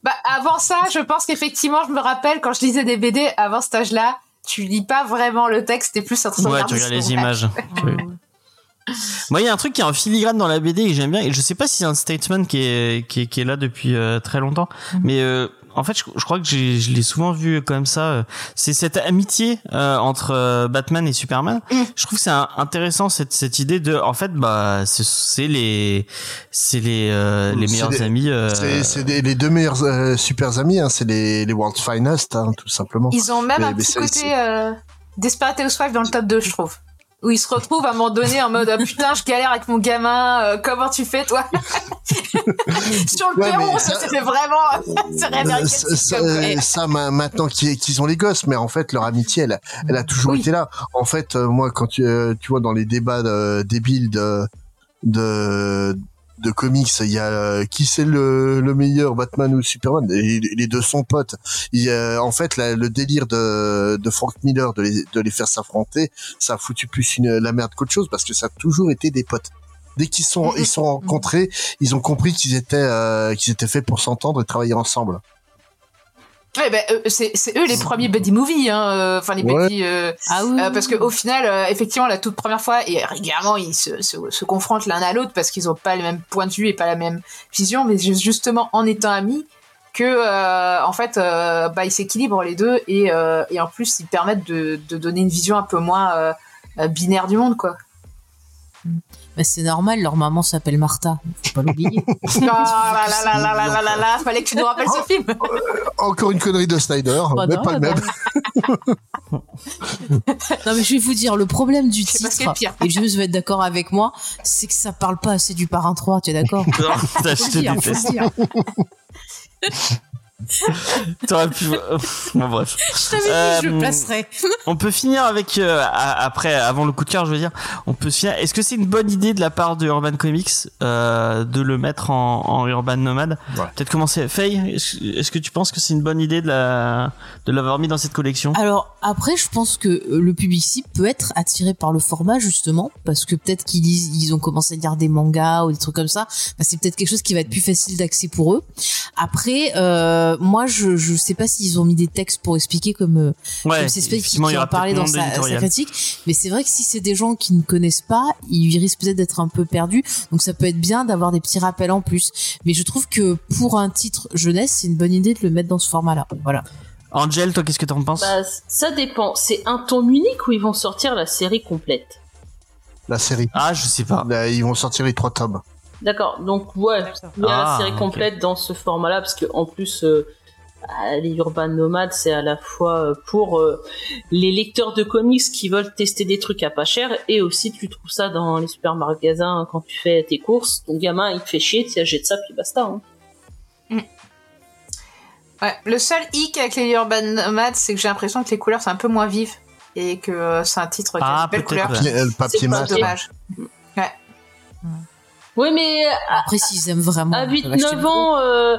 Bah, 0.02 0.12
avant 0.24 0.60
ça, 0.60 0.76
je 0.92 1.00
pense 1.00 1.26
qu'effectivement, 1.26 1.80
je 1.88 1.92
me 1.92 1.98
rappelle 1.98 2.40
quand 2.40 2.52
je 2.52 2.60
lisais 2.64 2.84
des 2.84 2.96
BD 2.96 3.28
avant 3.36 3.60
cet 3.60 3.74
âge-là, 3.74 4.18
tu 4.46 4.62
lis 4.62 4.84
pas 4.84 5.02
vraiment 5.02 5.48
le 5.48 5.64
texte, 5.64 5.94
t'es 5.94 6.02
plus 6.02 6.24
en 6.26 6.30
train 6.30 6.42
de 6.44 6.46
Ouais, 6.46 6.52
regarder 6.62 6.74
tu 6.76 6.84
regardes 6.84 6.92
les 6.94 7.12
images. 7.12 7.48
Moi, 9.30 9.40
il 9.40 9.46
y 9.46 9.48
a 9.48 9.52
un 9.52 9.56
truc 9.56 9.72
qui 9.72 9.80
est 9.80 9.84
en 9.84 9.92
filigrane 9.92 10.38
dans 10.38 10.46
la 10.46 10.60
BD 10.60 10.82
et 10.82 10.88
que 10.88 10.94
j'aime 10.94 11.10
bien. 11.10 11.20
Et 11.22 11.32
je 11.32 11.40
sais 11.40 11.56
pas 11.56 11.66
si 11.66 11.78
c'est 11.78 11.84
un 11.86 11.94
statement 11.96 12.44
qui 12.44 12.58
est, 12.62 13.08
qui 13.08 13.22
est, 13.22 13.26
qui 13.26 13.40
est 13.40 13.44
là 13.44 13.56
depuis 13.56 13.96
euh, 13.96 14.20
très 14.20 14.38
longtemps. 14.38 14.68
Mhm. 14.94 15.00
Mais 15.02 15.20
euh, 15.20 15.48
en 15.76 15.84
fait, 15.84 15.96
je, 15.96 16.04
je 16.16 16.24
crois 16.24 16.38
que 16.38 16.44
j'ai, 16.44 16.80
je 16.80 16.90
l'ai 16.92 17.02
souvent 17.02 17.32
vu 17.32 17.62
comme 17.62 17.86
ça. 17.86 18.00
euh, 18.00 18.22
C'est 18.54 18.72
cette 18.72 18.96
amitié 18.96 19.58
euh, 19.72 19.96
entre 19.98 20.32
euh, 20.32 20.68
Batman 20.68 21.06
et 21.06 21.12
Superman. 21.12 21.60
Mm. 21.70 21.82
Je 21.94 22.06
trouve 22.06 22.18
que 22.18 22.22
c'est 22.22 22.30
intéressant 22.56 23.08
cette, 23.08 23.32
cette 23.32 23.58
idée 23.58 23.78
de, 23.78 23.94
en 23.96 24.12
fait, 24.14 24.32
bah, 24.32 24.82
c'est, 24.86 25.04
c'est 25.04 25.46
les, 25.48 26.06
c'est 26.50 26.80
les, 26.80 27.10
euh, 27.12 27.54
les 27.54 27.68
C'est 27.68 27.72
meilleurs 27.74 27.90
les- 27.90 28.02
amis. 28.02 28.28
euh, 28.30 28.52
c'est, 28.54 28.82
c'est 28.82 29.04
des- 29.04 29.22
les 29.22 29.34
deux 29.34 29.50
meilleurs 29.50 29.82
euh, 29.84 30.16
super 30.16 30.58
amis, 30.58 30.80
hein, 30.80 30.88
c'est 30.88 31.04
les, 31.06 31.44
les 31.46 31.52
World's 31.52 31.80
Finest, 31.80 32.34
hein, 32.36 32.52
tout 32.56 32.68
simplement. 32.68 33.10
Ils 33.12 33.30
ont 33.30 33.42
même 33.42 33.56
Mais- 33.60 33.64
un 33.66 33.70
mais 33.72 33.76
petit 33.76 33.94
côté 33.94 34.34
euh, 34.34 34.72
Desperate 35.18 35.60
Housewives 35.60 35.92
dans 35.92 36.02
le 36.02 36.08
top 36.08 36.26
2, 36.26 36.40
je 36.40 36.50
trouve. 36.50 36.76
Où 37.26 37.30
ils 37.30 37.38
se 37.38 37.48
retrouvent 37.48 37.84
à 37.84 37.90
un 37.90 37.92
moment 37.94 38.10
donné 38.10 38.40
en 38.40 38.48
mode 38.50 38.68
ah, 38.68 38.78
putain, 38.78 39.12
je 39.14 39.24
galère 39.24 39.50
avec 39.50 39.66
mon 39.66 39.78
gamin, 39.78 40.42
euh, 40.44 40.58
comment 40.62 40.88
tu 40.88 41.04
fais 41.04 41.24
toi? 41.24 41.44
Sur 42.04 43.30
le 43.36 43.42
Ouais, 43.42 43.50
perron, 43.50 43.78
ça, 43.78 43.94
ça- 43.94 43.98
c'était 44.00 44.20
vraiment. 44.20 44.56
Euh, 44.76 45.66
ça, 45.66 45.96
ça, 45.96 46.16
euh, 46.18 46.60
ça, 46.60 46.86
ma- 46.86 47.10
maintenant 47.10 47.48
qu'ils 47.48 48.00
ont 48.00 48.06
les 48.06 48.16
gosses, 48.16 48.46
mais 48.46 48.54
en 48.54 48.68
fait 48.68 48.92
leur 48.92 49.02
amitié, 49.02 49.42
elle, 49.42 49.58
elle 49.88 49.96
a 49.96 50.04
toujours 50.04 50.32
Oui. 50.32 50.40
été 50.40 50.52
là. 50.52 50.70
En 50.94 51.04
fait, 51.04 51.34
euh, 51.34 51.48
moi, 51.48 51.72
quand 51.72 51.88
tu, 51.88 52.06
euh, 52.06 52.34
tu 52.38 52.48
vois 52.48 52.60
dans 52.60 52.72
les 52.72 52.84
débats 52.84 53.22
de- 53.24 53.62
débiles 53.62 54.08
de, 54.08 54.46
de 55.02 55.98
de 56.38 56.50
comics, 56.50 56.92
il 57.00 57.06
y 57.10 57.18
a 57.18 57.26
euh, 57.26 57.64
qui 57.64 57.86
c'est 57.86 58.04
le, 58.04 58.60
le 58.60 58.74
meilleur 58.74 59.14
Batman 59.14 59.54
ou 59.54 59.62
Superman? 59.62 60.10
Et 60.12 60.40
Les 60.40 60.66
deux 60.66 60.82
sont 60.82 61.02
potes. 61.02 61.34
Il 61.72 61.82
y 61.82 61.90
a- 61.90 62.22
en 62.22 62.30
fait, 62.32 62.56
la- 62.56 62.76
le 62.76 62.90
délire 62.90 63.26
de, 63.26 63.96
de 63.96 64.10
Frank 64.10 64.34
Miller 64.44 64.72
de 64.74 64.82
les, 64.82 65.04
de 65.12 65.20
les 65.20 65.30
faire 65.30 65.48
s'affronter, 65.48 66.10
ça 66.38 66.54
a 66.54 66.58
foutu 66.58 66.86
plus 66.88 67.16
une, 67.16 67.38
la 67.38 67.52
merde 67.52 67.72
qu'autre 67.74 67.92
chose 67.92 68.08
parce 68.10 68.24
que 68.24 68.34
ça 68.34 68.46
a 68.46 68.48
toujours 68.58 68.90
été 68.90 69.10
des 69.10 69.24
potes. 69.24 69.50
Dès 69.96 70.08
qu'ils 70.08 70.26
sont 70.26 70.52
ils 70.58 70.66
sont 70.66 70.82
rencontrés, 70.84 71.48
ils 71.80 71.94
ont 71.94 72.00
compris 72.00 72.34
qu'ils 72.34 72.54
étaient 72.54 72.76
euh, 72.76 73.34
qu'ils 73.34 73.54
étaient 73.54 73.66
faits 73.66 73.86
pour 73.86 74.00
s'entendre 74.00 74.42
et 74.42 74.44
travailler 74.44 74.74
ensemble. 74.74 75.20
Ouais, 76.58 76.70
ben, 76.70 76.82
euh, 76.90 77.00
c'est 77.06 77.30
c'est 77.34 77.56
eux 77.58 77.66
les 77.66 77.76
premiers 77.76 78.08
buddy 78.08 78.32
movies, 78.32 78.70
hein, 78.70 78.90
euh, 78.92 79.18
enfin 79.18 79.34
les 79.34 79.42
Ouais. 79.42 79.64
buddy. 79.68 79.82
euh, 79.84 80.12
ah 80.28 80.44
oui 80.44 80.60
euh, 80.60 80.70
parce 80.70 80.86
que 80.86 80.94
au 80.94 81.10
final, 81.10 81.44
euh, 81.46 81.66
effectivement, 81.68 82.06
la 82.08 82.18
toute 82.18 82.34
première 82.36 82.60
fois, 82.60 82.80
et 82.88 83.04
régulièrement, 83.04 83.56
ils 83.56 83.74
se, 83.74 84.00
se, 84.02 84.16
se 84.30 84.44
confrontent 84.44 84.86
l'un 84.86 85.02
à 85.02 85.12
l'autre 85.12 85.32
parce 85.34 85.50
qu'ils 85.50 85.68
ont 85.68 85.74
pas 85.74 85.96
le 85.96 86.02
même 86.02 86.20
point 86.30 86.46
de 86.46 86.52
vue 86.52 86.68
et 86.68 86.72
pas 86.72 86.86
la 86.86 86.96
même 86.96 87.20
vision, 87.54 87.84
mais 87.84 87.98
ju- 87.98 88.14
justement 88.16 88.70
en 88.72 88.86
étant 88.86 89.10
amis 89.10 89.46
que 89.92 90.04
euh, 90.04 90.84
en 90.84 90.92
fait, 90.92 91.16
euh, 91.18 91.68
bah, 91.68 91.84
ils 91.84 91.90
s'équilibrent 91.90 92.42
les 92.42 92.54
deux 92.54 92.80
et, 92.88 93.10
euh, 93.12 93.44
et 93.50 93.60
en 93.60 93.66
plus 93.66 93.98
ils 94.00 94.06
permettent 94.06 94.46
de, 94.46 94.78
de 94.88 94.96
donner 94.98 95.20
une 95.22 95.28
vision 95.28 95.56
un 95.56 95.62
peu 95.62 95.78
moins 95.78 96.34
binaire 96.90 97.26
du 97.26 97.36
monde, 97.38 97.56
quoi. 97.56 97.76
Mais 99.36 99.44
c'est 99.44 99.62
normal, 99.62 100.00
leur 100.00 100.16
maman 100.16 100.42
s'appelle 100.42 100.78
Martha. 100.78 101.18
Faut 101.44 101.52
pas 101.54 101.62
l'oublier. 101.62 102.04
oh 102.08 102.40
là 102.40 103.06
là 103.24 103.38
là 103.38 103.54
là 103.54 103.54
là 103.54 103.82
là 103.82 103.96
là, 103.96 104.18
fallait 104.22 104.42
que 104.42 104.48
tu 104.48 104.56
nous 104.56 104.64
rappelles 104.64 104.88
ce 104.88 105.00
oh, 105.00 105.04
film. 105.06 105.24
Euh, 105.28 105.34
encore 105.98 106.30
une 106.30 106.38
connerie 106.38 106.66
de 106.66 106.78
Snyder, 106.78 107.22
bah 107.34 107.46
mais 107.48 107.56
pas 107.56 107.78
bah 107.78 107.78
le 107.78 107.80
même. 107.80 108.00
non 109.32 110.74
mais 110.74 110.82
je 110.82 110.94
vais 110.94 111.00
vous 111.00 111.14
dire, 111.14 111.36
le 111.36 111.46
problème 111.46 111.90
du 111.90 112.04
titre, 112.04 112.28
et 112.82 112.90
je 112.90 113.00
vais 113.18 113.24
être 113.24 113.30
d'accord 113.30 113.62
avec 113.62 113.92
moi, 113.92 114.12
c'est 114.42 114.66
que 114.66 114.74
ça 114.74 114.92
parle 114.92 115.18
pas 115.18 115.32
assez 115.32 115.54
du 115.54 115.66
parrain 115.66 115.94
3, 115.94 116.20
tu 116.22 116.30
es 116.30 116.32
d'accord? 116.32 116.64
Non, 116.80 116.94
je 117.24 117.50
te 117.50 117.58
déteste. 117.58 118.12
T'aurais 121.26 121.48
pu. 121.48 121.64
Bon, 122.34 122.48
bref. 122.48 122.76
je 122.78 123.10
t'avais 123.10 123.60
dit 123.60 123.68
je 123.68 124.12
Euh, 124.12 124.22
On 124.66 124.76
peut 124.76 124.90
finir 124.90 125.24
avec 125.24 125.56
euh, 125.56 125.80
a- 125.82 126.24
après 126.24 126.54
avant 126.54 126.84
le 126.84 126.92
coup 126.92 127.04
de 127.04 127.10
cœur, 127.10 127.24
je 127.24 127.32
veux 127.32 127.38
dire. 127.38 127.50
On 127.86 127.94
peut 127.94 128.10
finir. 128.10 128.34
Est-ce 128.34 128.52
que 128.52 128.60
c'est 128.60 128.74
une 128.74 128.84
bonne 128.86 129.10
idée 129.10 129.32
de 129.32 129.40
la 129.40 129.48
part 129.50 129.76
de 129.76 129.86
Urban 129.86 130.12
Comics 130.16 130.50
euh, 130.82 131.44
de 131.44 131.60
le 131.62 131.78
mettre 131.78 132.10
en, 132.10 132.42
en 132.46 132.66
Urban 132.66 132.98
Nomade? 132.98 133.38
Ouais. 133.56 133.64
Peut-être 133.74 133.88
commencer. 133.90 134.28
Faye, 134.28 134.74
est-ce 134.74 135.30
que 135.30 135.38
tu 135.38 135.50
penses 135.50 135.72
que 135.72 135.80
c'est 135.80 135.94
une 135.94 136.02
bonne 136.02 136.20
idée 136.20 136.42
de 136.42 136.48
la 136.48 137.12
de 137.46 137.52
l'avoir 137.52 137.78
mis 137.78 137.88
dans 137.88 137.98
cette 137.98 138.12
collection? 138.12 138.52
Alors 138.54 138.94
après, 139.00 139.36
je 139.38 139.48
pense 139.48 139.78
que 139.78 140.02
le 140.10 140.34
public 140.34 140.62
cible 140.62 140.88
peut 140.94 141.06
être 141.06 141.32
attiré 141.34 141.72
par 141.72 141.92
le 141.92 141.98
format 141.98 142.38
justement 142.40 142.90
parce 143.04 143.24
que 143.24 143.36
peut-être 143.36 143.64
qu'ils 143.64 143.82
lisent, 143.82 144.10
ils 144.22 144.34
ont 144.34 144.38
commencé 144.38 144.74
à 144.74 144.76
lire 144.76 144.96
des 144.96 145.08
mangas 145.08 145.64
ou 145.64 145.72
des 145.72 145.78
trucs 145.78 145.94
comme 145.96 146.08
ça. 146.08 146.26
Bah, 146.58 146.64
c'est 146.68 146.78
peut-être 146.78 146.96
quelque 146.96 147.08
chose 147.08 147.22
qui 147.22 147.32
va 147.32 147.40
être 147.40 147.50
plus 147.50 147.60
facile 147.62 147.96
d'accès 147.96 148.28
pour 148.28 148.52
eux. 148.54 148.62
Après, 149.16 149.72
euh, 149.76 150.25
moi, 150.40 150.66
je 150.66 150.96
je 150.96 151.14
sais 151.14 151.34
pas 151.34 151.46
s'ils 151.46 151.78
ont 151.80 151.84
mis 151.84 151.94
des 151.94 152.06
textes 152.08 152.40
pour 152.42 152.56
expliquer 152.56 152.92
comme 152.92 153.16
euh, 153.16 153.32
Ouais. 153.64 153.88
c'est 153.88 154.00
qui, 154.00 154.20
qui 154.22 154.56
en 154.56 154.66
parlait 154.66 154.94
dans 154.94 155.06
sa, 155.06 155.30
sa 155.42 155.56
critique. 155.56 155.88
Mais 156.26 156.32
c'est 156.32 156.48
vrai 156.48 156.62
que 156.64 156.68
si 156.70 156.82
c'est 156.82 157.00
des 157.00 157.14
gens 157.14 157.34
qui 157.34 157.54
ne 157.54 157.62
connaissent 157.62 158.02
pas, 158.02 158.24
ils 158.50 158.76
risquent 158.78 159.00
peut-être 159.00 159.16
d'être 159.16 159.40
un 159.40 159.48
peu 159.48 159.64
perdus. 159.64 160.02
Donc 160.32 160.42
ça 160.42 160.54
peut 160.54 160.66
être 160.66 160.80
bien 160.80 161.04
d'avoir 161.04 161.32
des 161.32 161.40
petits 161.40 161.58
rappels 161.58 161.90
en 161.90 162.00
plus. 162.00 162.32
Mais 162.64 162.74
je 162.74 162.82
trouve 162.82 163.06
que 163.08 163.36
pour 163.58 163.78
un 163.78 163.90
titre 163.90 164.28
jeunesse, 164.34 164.72
c'est 164.72 164.86
une 164.88 164.96
bonne 164.96 165.12
idée 165.12 165.34
de 165.34 165.40
le 165.42 165.50
mettre 165.50 165.68
dans 165.68 165.78
ce 165.78 165.88
format-là. 165.88 166.26
Voilà. 166.42 166.64
Angel, 167.12 167.52
toi, 167.52 167.62
qu'est-ce 167.62 167.78
que 167.78 167.86
t'en 167.86 168.02
penses? 168.02 168.20
Bah, 168.20 168.42
ça 168.68 168.90
dépend. 168.90 169.34
C'est 169.36 169.62
un 169.66 169.78
tome 169.78 170.10
unique 170.10 170.46
ou 170.48 170.52
ils 170.52 170.60
vont 170.60 170.72
sortir 170.74 171.14
la 171.14 171.26
série 171.26 171.62
complète? 171.62 172.20
La 173.08 173.18
série. 173.18 173.48
Ah, 173.54 173.72
je 173.72 173.86
sais 173.86 174.04
pas. 174.04 174.24
Là, 174.28 174.48
ils 174.48 174.62
vont 174.64 174.74
sortir 174.74 175.04
les 175.04 175.14
trois 175.14 175.30
tomes. 175.30 175.60
D'accord, 176.02 176.40
donc 176.40 176.76
ouais, 176.76 177.00
il 177.00 177.42
y 177.42 177.46
a 177.46 177.48
la 177.48 177.74
Ah, 177.74 177.78
série 177.78 177.94
complète 177.96 178.38
dans 178.38 178.54
ce 178.56 178.72
format-là, 178.74 179.20
parce 179.20 179.34
que 179.34 179.46
en 179.54 179.64
plus, 179.64 180.04
euh, 180.04 180.26
ah, 180.88 181.16
les 181.16 181.30
Urban 181.34 181.68
Nomades, 181.68 182.12
c'est 182.12 182.32
à 182.32 182.42
la 182.42 182.56
fois 182.58 183.00
euh, 183.00 183.14
pour 183.26 183.58
euh, 183.58 183.82
les 184.30 184.52
lecteurs 184.52 184.92
de 184.92 185.02
comics 185.02 185.42
qui 185.52 185.68
veulent 185.70 185.94
tester 185.94 186.24
des 186.26 186.38
trucs 186.38 186.62
à 186.62 186.68
pas 186.70 186.84
cher, 186.84 187.16
et 187.28 187.40
aussi 187.40 187.72
tu 187.72 187.88
trouves 187.88 188.10
ça 188.10 188.28
dans 188.28 188.58
les 188.58 188.68
super 188.68 188.94
magasins 188.94 189.66
quand 189.72 189.80
tu 189.80 189.98
fais 189.98 190.22
tes 190.28 190.38
courses. 190.38 190.84
Ton 190.86 190.98
gamin, 190.98 191.30
il 191.30 191.40
te 191.40 191.48
fait 191.48 191.58
chier, 191.60 191.86
tu 191.86 191.98
achètes 191.98 192.26
ça, 192.26 192.36
puis 192.46 192.54
basta. 192.54 192.82
Hein. 192.82 193.00
Ouais, 195.62 195.74
le 195.86 195.98
seul 195.98 196.20
hic 196.34 196.58
avec 196.58 196.76
les 196.76 196.90
Urban 196.92 197.22
Nomades, 197.22 197.74
c'est 197.76 197.94
que 197.94 198.00
j'ai 198.00 198.08
l'impression 198.08 198.44
que 198.44 198.50
les 198.50 198.58
couleurs 198.58 198.82
sont 198.82 198.90
un 198.90 198.96
peu 198.96 199.08
moins 199.08 199.26
vives 199.26 199.54
et 199.94 200.18
que 200.18 200.30
euh, 200.30 200.62
c'est 200.64 200.80
un 200.80 200.86
titre 200.86 201.12
qui 201.18 201.24
a 201.24 201.44
Ah, 201.44 201.46
de 201.46 201.52
belles 201.52 201.64
peut-être, 201.64 201.86
couleurs. 201.88 202.02
ouais. 202.02 202.24
Le 202.26 202.30
papier 202.36 202.58
C'est 202.60 202.68
pas 202.68 202.80
mat. 202.80 202.86
C'est 202.86 202.94
dommage. 202.96 203.30
Oui, 205.56 205.70
mais 205.72 206.04
à, 206.28 206.40
Après, 206.40 206.58
s'ils 206.58 206.88
aiment 206.90 207.00
vraiment. 207.00 207.36
à 207.36 207.44
ils 207.44 207.62
peuvent 207.62 207.72
acheter 207.72 207.96
8-9 207.96 208.00
le 208.00 208.06
ans, 208.06 208.38
euh, 208.38 208.76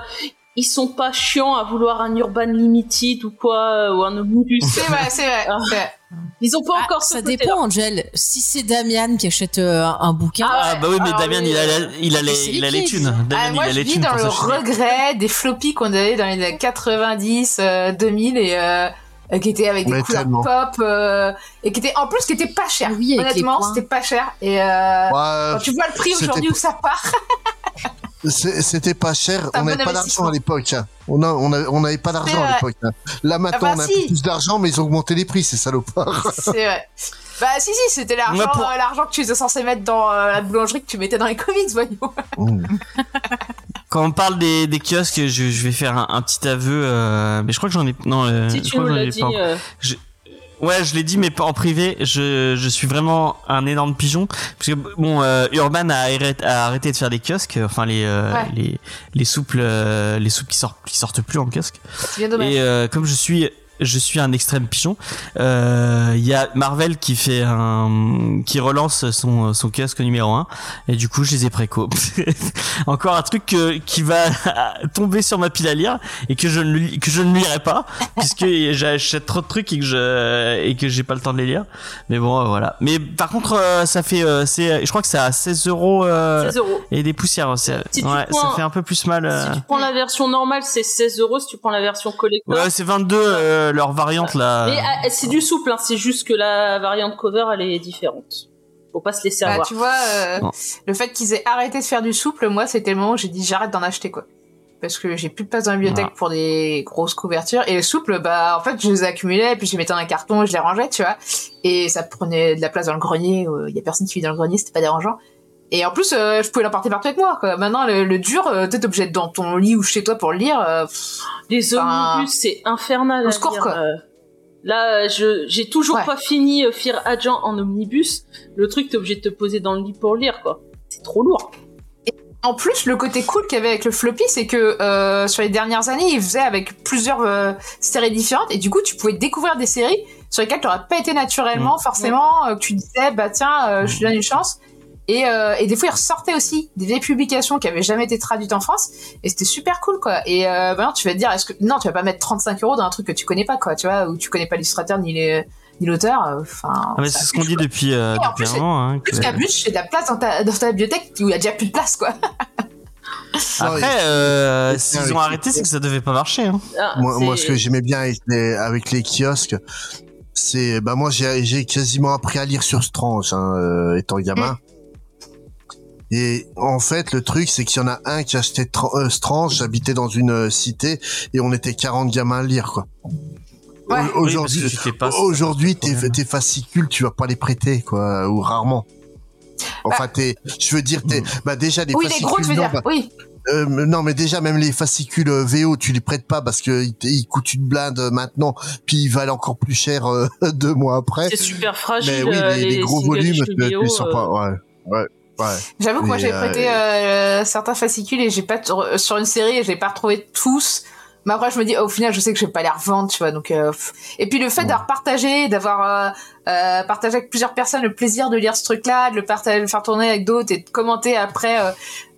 ils 0.56 0.64
sont 0.64 0.88
pas 0.88 1.12
chiants 1.12 1.56
à 1.56 1.64
vouloir 1.64 2.02
un 2.02 2.16
Urban 2.16 2.46
Limited 2.46 3.24
ou 3.26 3.32
quoi, 3.32 3.70
euh, 3.90 3.96
ou 3.96 4.04
un 4.04 4.18
omnibus. 4.18 4.64
C'est 4.68 4.82
vrai, 4.90 5.08
c'est 5.10 5.26
vrai. 5.26 5.46
Ah. 5.48 5.58
vrai. 5.70 5.94
Ils 6.40 6.56
ont 6.56 6.62
pas 6.64 6.76
Ah, 6.80 6.84
encore 6.86 7.04
ce 7.04 7.16
ça 7.16 7.22
dépend, 7.22 7.64
Angel. 7.64 8.10
Si 8.14 8.40
c'est 8.42 8.64
Damian 8.64 9.18
qui 9.18 9.28
achète 9.28 9.58
euh, 9.58 9.86
un, 9.86 10.14
bouquin, 10.14 10.48
Ah 10.50 10.72
Ah 10.72 10.76
bah 10.76 10.88
oui, 10.90 10.98
mais 11.04 11.10
Ah 11.14 11.18
Damien, 11.20 11.42
oui, 11.42 11.50
il 11.50 11.58
a, 11.58 11.62
euh, 11.62 11.90
il 12.02 12.16
a 12.18 12.22
les, 12.22 12.50
il 12.50 12.64
a 12.66 12.70
les 12.70 12.84
thunes. 12.86 13.14
Damien, 13.28 13.44
Ah, 13.48 13.52
moi, 13.52 13.64
il 13.66 13.70
a 13.70 13.72
je 13.74 13.78
les 13.78 13.84
vis 13.84 14.00
dans 14.00 14.16
le 14.16 14.28
regret 14.28 15.16
des 15.16 15.28
floppies 15.28 15.74
qu'on 15.74 15.88
avait 15.88 16.16
dans 16.16 16.26
les 16.26 16.34
années 16.34 16.58
90, 16.58 17.58
euh, 17.60 17.92
2000 17.92 18.38
et 18.38 18.56
euh, 19.34 19.40
qui 19.40 19.50
étaient 19.50 19.68
avec 19.70 19.86
des 19.86 19.92
Mais 19.92 20.02
couleurs 20.04 20.22
tellement. 20.24 20.42
pop 20.44 20.76
euh, 20.80 21.32
et 21.64 21.72
qui 21.72 21.80
étaient 21.80 21.96
en 21.98 22.08
plus 22.08 22.26
qui 22.26 22.34
étaient 22.34 22.48
pas 22.48 22.68
chères. 22.70 22.90
Ah 22.94 22.96
oui, 22.98 23.18
Honnêtement, 23.20 23.62
c'était 23.62 23.86
pas 23.88 24.02
cher 24.02 24.24
et 24.42 24.62
euh, 24.62 25.08
Ouais, 25.10 25.54
quand 25.54 25.60
tu 25.62 25.72
vois 25.74 25.86
le 25.88 25.94
prix 25.98 26.14
aujourd'hui 26.16 26.50
où 26.50 26.56
ça 26.56 26.78
part, 26.82 27.04
c'était 28.26 28.94
pas 28.94 29.14
cher. 29.14 29.46
Un 29.54 29.60
On 29.62 29.64
bon 29.64 29.66
n'avait 29.72 29.84
pas 29.84 29.94
d'argent 29.94 30.26
à 30.28 30.32
l'époque. 30.32 30.74
hein. 30.74 30.88
On 31.08 31.22
a, 31.24 31.28
on 31.34 31.54
on 31.54 31.80
n'avait 31.82 31.98
pas 31.98 32.12
d'argent 32.12 32.44
à 32.44 32.54
l'époque. 32.54 32.76
hein. 32.84 32.92
Là 33.24 33.38
maintenant, 33.40 33.70
bah 33.70 33.74
on 33.78 33.80
a 33.80 33.86
si. 33.88 34.08
plus 34.08 34.22
d'argent, 34.22 34.60
mais 34.60 34.70
ils 34.70 34.82
ont 34.82 34.86
augmenté 34.86 35.16
les 35.16 35.24
prix, 35.26 35.44
ces 35.44 35.56
salopards. 35.58 36.32
c'est 36.38 36.52
vrai. 36.52 36.88
Bah 37.40 37.48
si 37.60 37.70
si, 37.72 37.80
c'était 37.94 38.16
l'argent 38.16 38.48
pour- 38.52 38.68
euh, 38.68 38.76
l'argent 38.78 39.06
que 39.06 39.12
tu 39.12 39.22
étais 39.22 39.36
censé 39.36 39.62
mettre 39.62 39.84
dans 39.84 40.12
euh, 40.12 40.32
la 40.32 40.42
boulangerie 40.42 40.82
que 40.82 40.88
tu 40.88 40.98
mettais 40.98 41.20
dans 41.20 41.28
les 41.28 41.36
comics, 41.36 41.70
voyons. 41.72 41.98
Mmh. 42.38 42.66
Quand 43.90 44.04
on 44.04 44.12
parle 44.12 44.38
des, 44.38 44.68
des 44.68 44.80
kiosques, 44.80 45.16
je, 45.28 45.50
je 45.50 45.64
vais 45.64 45.72
faire 45.72 45.98
un, 45.98 46.08
un 46.10 46.22
petit 46.22 46.46
aveu, 46.48 46.82
euh, 46.84 47.42
mais 47.44 47.54
je 47.54 47.58
crois 47.58 47.70
que 47.70 47.74
j'en 47.74 47.88
ai, 47.88 47.96
non, 48.06 48.26
euh, 48.26 48.50
Si 48.50 48.58
je 48.58 48.64
tu 48.64 48.70
crois 48.72 48.82
nous 48.82 48.88
que 48.88 48.94
j'en 48.94 48.96
l'as 48.96 49.04
ai 49.04 49.10
dit, 49.10 49.22
euh, 49.24 49.56
Ouais, 50.60 50.84
je 50.84 50.96
l'ai 50.96 51.04
dit, 51.04 51.18
mais 51.20 51.30
en 51.40 51.54
privé. 51.54 51.96
Je, 52.00 52.56
je 52.58 52.70
suis 52.70 52.88
vraiment 52.88 53.38
un 53.48 53.68
énorme 53.68 53.96
pigeon. 53.96 54.26
Parce 54.26 54.66
que 54.66 54.72
bon, 54.74 55.22
euh, 55.22 55.46
Urban 55.54 55.88
a 55.90 55.96
arrêté, 55.96 56.44
a 56.44 56.66
arrêté 56.66 56.92
de 56.92 56.98
faire 56.98 57.12
des 57.12 57.20
kiosques, 57.20 57.60
enfin 57.64 57.86
les 57.86 58.04
euh, 58.04 58.34
Ouais. 58.34 58.48
les 58.56 58.80
les 59.14 59.26
souples, 59.26 59.60
euh, 59.62 60.18
les 60.18 60.32
soupes 60.32 60.48
qui 60.48 60.58
sortent 60.58 60.80
qui 60.88 60.98
sortent 60.98 61.22
plus 61.22 61.38
en 61.38 61.46
kiosque. 61.46 61.76
C'est 62.00 62.18
bien 62.22 62.30
dommage. 62.30 62.52
Et 62.52 62.60
euh, 62.60 62.88
comme 62.88 63.06
je 63.06 63.14
suis 63.14 63.48
je 63.80 64.00
suis 64.00 64.20
un 64.20 64.32
extrême 64.32 64.68
pigeon, 64.68 64.98
euh, 65.40 66.14
il 66.16 66.26
y 66.26 66.34
a 66.34 66.50
Marvel 66.56 66.98
qui 66.98 67.16
fait 67.16 67.42
un 67.44 68.42
qui 68.46 68.60
relance 68.60 69.10
son 69.12 69.54
son 69.54 69.70
kiosque 69.70 70.00
numéro 70.00 70.32
1 70.34 70.48
et 70.88 70.96
du 70.96 71.10
coup 71.10 71.24
je 71.24 71.32
les 71.32 71.46
ai 71.46 71.50
préco. 71.50 71.90
Encore 72.88 73.16
un 73.16 73.22
truc 73.22 73.46
que- 73.46 73.78
qui 73.80 74.02
va 74.02 74.24
tomber 74.94 75.22
sur 75.22 75.38
ma 75.40 75.50
pile 75.50 75.68
à 75.68 75.74
lire 75.74 76.00
et 76.30 76.36
que 76.36 76.48
je 76.48 76.60
ne 76.60 76.98
que 76.98 77.12
je 77.12 77.22
ne 77.22 77.34
lirai 77.38 77.60
pas 77.60 77.86
puisque 78.18 78.46
j'achète 78.72 79.26
trop 79.26 79.42
de 79.42 79.48
trucs 79.48 79.72
et 79.74 79.80
que 79.80 79.86
je 79.86 80.62
et 80.64 80.76
que 80.76 80.88
j'ai 80.88 81.04
pas 81.04 81.16
le 81.16 81.22
temps 81.22 81.34
de 81.34 81.40
les 81.40 81.46
lire. 81.46 81.66
Mais 82.10 82.20
bon 82.20 82.40
euh, 82.42 82.46
voilà. 82.46 82.76
Mais 82.82 83.00
par 83.00 83.30
contre 83.30 83.54
euh, 83.54 83.86
ça 83.86 84.04
fait 84.04 84.24
euh, 84.24 84.46
c'est 84.46 84.86
je 84.86 84.90
crois 84.90 85.02
que 85.02 85.08
c'est 85.08 85.18
à 85.18 85.32
16 85.32 85.68
euros 85.68 86.06
euh, 86.06 86.46
16 86.46 86.58
euros. 86.58 86.82
et 86.92 87.04
des 87.04 87.14
poussières. 87.14 87.58
Si 87.58 87.72
ouais, 87.72 88.26
prends- 88.30 88.42
ça 88.52 88.56
fait 88.56 88.62
un 88.62 88.70
peu 88.70 88.82
plus 88.82 89.06
mal. 89.06 89.26
euh. 89.26 89.46
Si 89.54 89.60
tu 89.60 89.62
prends 89.66 89.78
la 89.78 89.92
version 89.92 90.28
normale, 90.28 90.64
c'est 90.64 90.84
16 90.84 91.20
euros. 91.20 91.40
Si 91.40 91.48
tu 91.48 91.58
prends 91.58 91.70
la 91.70 91.82
version 91.82 92.12
collector, 92.12 92.56
Ouais, 92.56 92.70
c'est 92.70 92.84
22 92.84 93.16
euh, 93.68 93.72
leur 93.72 93.92
variante 93.94 94.34
là. 94.34 94.66
mais 94.68 94.78
ah, 94.80 95.10
c'est 95.10 95.28
du 95.28 95.42
souple. 95.42 95.72
Hein. 95.72 95.78
C'est 95.80 95.98
juste 95.98 96.28
que 96.28 96.34
la 96.34 96.80
variante 96.80 97.16
cover, 97.18 97.46
elle 97.54 97.62
est 97.62 97.80
différente. 97.80 98.50
Faut 98.92 99.02
pas 99.02 99.14
se 99.14 99.24
laisser 99.24 99.46
Bah, 99.46 99.52
avoir. 99.52 99.68
tu 99.68 99.74
vois, 99.76 99.94
euh, 100.16 100.40
le 100.88 100.94
fait 100.94 101.10
qu'ils 101.14 101.34
aient 101.34 101.44
arrêté 101.46 101.80
de 101.80 101.84
faire 101.84 102.02
du 102.02 102.14
souple, 102.14 102.48
moi, 102.50 102.66
c'était 102.68 102.92
le 102.92 102.98
moment 102.98 103.12
où 103.14 103.18
j'ai 103.18 103.28
dit 103.28 103.44
j'arrête 103.44 103.72
d'en 103.72 103.84
acheter, 103.84 104.10
quoi. 104.12 104.24
Parce 104.80 105.00
que 105.00 105.16
j'ai 105.18 105.30
plus 105.30 105.44
de 105.44 105.50
place 105.50 105.64
dans 105.64 105.72
la 105.72 105.78
bibliothèque 105.78 106.06
Voilà. 106.06 106.16
pour 106.18 106.30
des 106.30 106.84
grosses 106.86 107.16
couvertures. 107.16 107.64
Et 107.68 107.74
le 107.76 107.82
souple, 107.82 108.20
bah, 108.20 108.58
en 108.60 108.64
fait, 108.64 108.80
je 108.82 108.88
les 108.90 109.04
accumulais, 109.04 109.56
puis 109.56 109.66
je 109.66 109.72
les 109.72 109.80
mettais 109.80 109.94
dans 109.94 110.00
un 110.00 110.06
carton, 110.06 110.46
je 110.46 110.54
les 110.54 110.60
rangeais, 110.60 110.88
tu 110.90 111.02
vois. 111.02 111.18
Et 111.64 111.90
ça 111.90 112.04
prenait 112.04 112.56
de 112.56 112.62
la 112.62 112.70
place 112.70 112.86
dans 112.86 112.94
le 112.94 113.00
grenier. 113.00 113.48
Il 113.70 113.76
y 113.76 113.80
a 113.80 113.82
personne 113.82 114.06
qui 114.08 114.16
vit 114.16 114.22
dans 114.22 114.30
le 114.30 114.36
grenier, 114.38 114.58
c'était 114.60 114.72
pas 114.74 114.82
dérangeant. 114.82 115.18
Et 115.72 115.86
en 115.86 115.92
plus, 115.92 116.14
euh, 116.14 116.42
je 116.42 116.50
pouvais 116.50 116.64
l'emporter 116.64 116.90
partout 116.90 117.08
avec 117.10 117.18
moi, 117.20 117.38
quoi. 117.40 117.58
Maintenant, 117.58 117.86
le, 117.86 118.06
le 118.06 118.20
dur, 118.20 118.48
euh, 118.48 118.68
t'es 118.68 118.86
obligé 118.86 119.04
d'être 119.06 119.14
dans 119.16 119.28
ton 119.28 119.58
lit 119.58 119.76
ou 119.76 119.84
chez 119.84 120.04
toi 120.04 120.16
pour 120.16 120.32
le 120.32 120.38
lire. 120.38 120.60
euh, 120.66 120.86
pff, 120.86 121.20
Les 121.50 121.74
omnibus, 121.74 122.32
c'est 122.32 122.62
infernal. 122.66 123.26
au 123.26 123.30
lire, 123.30 123.40
quoi. 123.62 123.78
euh. 123.78 123.96
Là, 124.64 125.04
euh, 125.04 125.10
je 125.10 125.46
j'ai 125.48 125.70
toujours 125.70 125.98
Ouais. 125.98 126.06
pas 126.06 126.18
fini 126.18 126.66
euh, 126.66 126.72
Fear 126.72 127.02
Agent 127.06 127.40
en 127.44 127.58
omnibus. 127.60 128.24
Le 128.56 128.68
truc, 128.70 128.90
t'es 128.90 128.98
obligé 128.98 129.16
de 129.16 129.22
te 129.22 129.30
poser 129.30 129.60
dans 129.60 129.74
le 129.74 129.82
lit 129.82 129.94
pour 129.94 130.16
le 130.16 130.22
lire, 130.22 130.40
quoi. 130.42 130.62
C'est 130.90 131.04
trop 131.04 131.22
lourd. 131.24 131.52
En 132.44 132.54
plus, 132.54 132.86
le 132.86 132.96
côté 132.96 133.24
cool 133.24 133.46
qu'il 133.48 133.58
y 133.58 133.60
avait 133.60 133.70
avec 133.70 133.84
le 133.84 133.92
floppy, 133.92 134.24
c'est 134.28 134.46
que 134.48 134.82
euh, 134.82 135.28
sur 135.28 135.42
les 135.42 135.50
dernières 135.50 135.90
années, 135.90 136.08
il 136.14 136.22
faisait 136.22 136.40
avec 136.40 136.82
plusieurs 136.84 137.22
euh, 137.22 137.52
séries 137.82 138.12
différentes, 138.12 138.52
et 138.52 138.58
du 138.58 138.70
coup, 138.70 138.80
tu 138.86 138.96
pouvais 138.96 139.14
découvrir 139.14 139.58
des 139.58 139.66
séries 139.66 139.98
sur 140.30 140.44
lesquelles 140.44 140.62
tu 140.62 140.68
n'aurais 140.68 140.86
pas 140.90 140.98
été 141.00 141.14
naturellement, 141.14 141.78
forcément, 141.80 142.46
euh, 142.48 142.54
que 142.56 142.60
tu 142.60 142.74
disais, 142.74 143.12
bah 143.12 143.30
tiens, 143.30 143.68
euh, 143.70 143.88
je 143.88 143.98
lui 143.98 144.06
donne 144.06 144.14
une 144.14 144.22
chance. 144.24 144.60
Et, 145.10 145.26
euh, 145.26 145.56
et 145.58 145.68
des 145.68 145.76
fois, 145.78 145.88
il 145.88 145.92
ressortait 145.92 146.34
aussi 146.36 146.70
des 146.76 146.86
vieilles 146.86 147.00
publications 147.00 147.60
qui 147.60 147.68
avaient 147.70 147.82
jamais 147.82 148.04
été 148.04 148.20
traduites 148.20 148.52
en 148.52 148.60
France, 148.60 148.90
et 149.24 149.30
c'était 149.30 149.46
super 149.46 149.80
cool, 149.80 150.00
quoi. 150.02 150.20
Et 150.28 150.46
euh, 150.48 150.76
maintenant, 150.76 150.92
tu 150.92 151.08
vas 151.08 151.14
te 151.14 151.20
dire, 151.20 151.32
est-ce 151.32 151.46
que 151.46 151.54
non, 151.62 151.80
tu 151.80 151.88
vas 151.88 151.94
pas 151.94 152.04
mettre 152.04 152.20
35 152.20 152.62
euros 152.64 152.76
dans 152.76 152.84
un 152.84 152.90
truc 152.90 153.08
que 153.08 153.14
tu 153.14 153.26
connais 153.26 153.46
pas, 153.46 153.56
quoi, 153.58 153.76
tu 153.76 153.88
vois, 153.88 154.08
où 154.10 154.18
tu 154.18 154.30
connais 154.30 154.48
pas 154.48 154.56
l'illustrateur 154.58 155.00
ni 155.00 155.14
les 155.14 155.46
ni 155.80 155.86
l'auteur. 155.88 156.26
euh, 156.28 156.42
Enfin, 156.42 156.74
Ah, 156.74 156.96
mais 156.98 157.10
c'est 157.10 157.24
ce 157.24 157.32
qu'on 157.32 157.42
dit 157.46 157.56
quoi. 157.56 157.64
depuis, 157.64 157.94
euh, 157.94 158.16
Et 158.16 158.20
en 158.20 158.32
depuis 158.32 158.44
plus, 158.46 158.50
un 158.56 158.60
moment. 158.60 158.82
Hein, 158.90 159.00
que- 159.00 159.12
Plus 159.12 159.20
qu'un 159.22 159.32
but, 159.34 159.50
j'ai 159.50 159.70
de 159.70 159.76
la 159.76 159.84
place 159.84 160.08
dans 160.08 160.18
ta, 160.18 160.44
dans 160.44 160.52
ta 160.52 160.72
bibliothèque 160.72 161.14
où 161.22 161.28
il 161.28 161.32
y 161.32 161.34
a 161.34 161.38
déjà 161.38 161.52
plus 161.52 161.68
de 161.68 161.72
place, 161.72 161.96
quoi. 161.96 162.10
Après, 163.60 164.02
euh, 164.02 164.76
s'ils 164.78 165.14
ont 165.14 165.20
arrêté, 165.20 165.52
c'est 165.52 165.62
que 165.62 165.68
ça 165.68 165.80
devait 165.80 166.02
pas 166.02 166.14
marcher. 166.14 166.48
Hein. 166.48 166.60
Ah, 166.80 166.96
Moi, 166.98 167.16
c'est- 167.18 167.24
moi, 167.26 167.38
ce 167.38 167.46
que 167.46 167.56
j'aimais 167.56 167.82
bien 167.82 168.00
avec 168.00 168.18
les, 168.28 168.54
avec 168.56 168.92
les 168.92 169.04
kiosques, 169.04 169.56
c'est, 170.34 170.82
bah, 170.82 170.96
moi, 170.96 171.10
j'ai, 171.12 171.44
j'ai 171.44 171.66
quasiment 171.66 172.14
appris 172.14 172.40
à 172.40 172.46
lire 172.46 172.64
sur 172.64 172.84
Strange, 172.84 173.34
hein, 173.34 173.54
euh, 173.56 173.98
étant 173.98 174.18
gamin. 174.20 174.58
Et 176.12 176.48
en 176.56 176.80
fait, 176.80 177.12
le 177.12 177.22
truc, 177.22 177.50
c'est 177.50 177.66
qu'il 177.66 177.82
y 177.82 177.86
en 177.86 177.88
a 177.88 178.00
un 178.06 178.24
qui 178.24 178.38
achetait 178.38 178.70
euh, 178.94 179.10
Strange, 179.10 179.56
j'habitais 179.56 179.94
dans 179.94 180.08
une 180.08 180.32
euh, 180.32 180.50
cité, 180.50 181.00
et 181.34 181.40
on 181.42 181.52
était 181.52 181.74
40 181.74 182.12
gamins 182.14 182.40
à 182.40 182.44
lire, 182.44 182.72
quoi. 182.74 182.88
Ouais. 183.90 184.00
Au- 184.16 184.20
Aujourd'hui, 184.22 184.64
Oui, 184.86 184.92
aujourd'hui, 185.22 185.76
tes, 185.76 186.10
tes 186.12 186.26
fascicules, 186.26 186.88
tu 186.88 187.04
vas 187.04 187.12
pas 187.12 187.28
les 187.28 187.36
prêter, 187.36 187.82
quoi, 187.82 188.30
ou 188.30 188.40
rarement. 188.42 188.86
Enfin, 189.84 190.08
t'es, 190.08 190.36
je 190.60 190.76
veux 190.76 190.82
dire, 190.82 191.02
t'es, 191.08 191.24
bah, 191.46 191.56
déjà, 191.56 191.84
les 191.86 191.94
oui, 191.96 192.04
les 192.06 192.10
fascicules, 192.10 192.28
gros, 192.28 192.38
tu 192.38 192.44
veux 192.44 192.56
non, 192.56 192.62
dire. 192.64 192.72
bah, 192.74 192.82
Oui. 192.86 193.10
euh, 193.50 193.66
non, 193.66 194.04
mais 194.04 194.14
déjà 194.14 194.42
même 194.42 194.58
les 194.58 194.72
fascicules 194.72 195.30
euh, 195.30 195.44
VO, 195.46 195.78
tu 195.78 195.94
les 195.94 196.02
prêtes 196.02 196.28
pas 196.28 196.42
parce 196.42 196.62
que 196.62 196.86
ils, 197.04 197.26
coûtent 197.28 197.54
une 197.54 197.68
blinde 197.68 198.00
euh, 198.00 198.12
maintenant, 198.12 198.56
puis 198.86 198.98
ils 198.98 199.08
valent 199.10 199.34
encore 199.34 199.58
plus 199.58 199.74
cher 199.74 200.06
euh, 200.06 200.28
deux 200.54 200.74
mois 200.74 200.98
après. 200.98 201.30
c'est 201.30 201.38
super 201.38 201.78
fragile. 201.78 202.12
Mais 202.12 202.24
oui, 202.24 202.36
les, 202.60 202.66
les 202.70 202.80
gros 202.80 203.02
volumes, 203.02 203.34
chez 203.36 203.56
tu, 203.56 203.64
euh, 203.64 204.12
pas. 204.12 204.30
Ouais, 204.30 204.56
ouais, 204.86 205.06
ouais. 205.40 205.46
J'avoue 205.80 206.02
que 206.02 206.06
moi 206.08 206.18
j'ai 206.18 206.32
euh, 206.34 206.40
prêté 206.40 206.68
euh, 206.70 207.46
certains 207.46 207.76
fascicules 207.76 208.22
et 208.22 208.30
j'ai 208.30 208.42
pas 208.44 208.58
t- 208.58 208.72
sur 208.98 209.18
une 209.18 209.26
série 209.26 209.58
et 209.58 209.64
j'ai 209.64 209.76
pas 209.76 209.90
retrouvé 209.90 210.28
tous. 210.34 210.84
Mais 211.26 211.34
après 211.34 211.52
je 211.52 211.60
me 211.60 211.66
dis 211.66 211.76
oh, 211.78 211.84
au 211.84 211.90
final 211.90 212.14
je 212.14 212.22
sais 212.22 212.32
que 212.32 212.40
je 212.40 212.46
vais 212.46 212.52
pas 212.54 212.64
les 212.64 212.70
revendre 212.70 213.12
tu 213.12 213.18
vois 213.18 213.32
donc 213.32 213.52
euh, 213.52 213.74
et 214.18 214.30
puis 214.30 214.40
le 214.40 214.50
fait 214.50 214.62
d'avoir 214.64 214.88
partagé 214.88 215.50
d'avoir 215.50 215.82
euh, 215.84 216.10
euh, 216.48 216.84
partagé 216.84 217.18
avec 217.18 217.30
plusieurs 217.30 217.54
personnes 217.54 217.82
le 217.82 217.94
plaisir 217.94 218.30
de 218.30 218.38
lire 218.38 218.56
ce 218.56 218.64
truc 218.64 218.86
là 218.88 219.10
de 219.12 219.18
le 219.18 219.26
partager 219.26 219.58
de 219.58 219.64
le 219.64 219.68
faire 219.68 219.84
tourner 219.84 220.08
avec 220.08 220.24
d'autres 220.24 220.54
et 220.54 220.60
de 220.60 220.70
commenter 220.70 221.18
après 221.18 221.60
euh, 221.60 221.72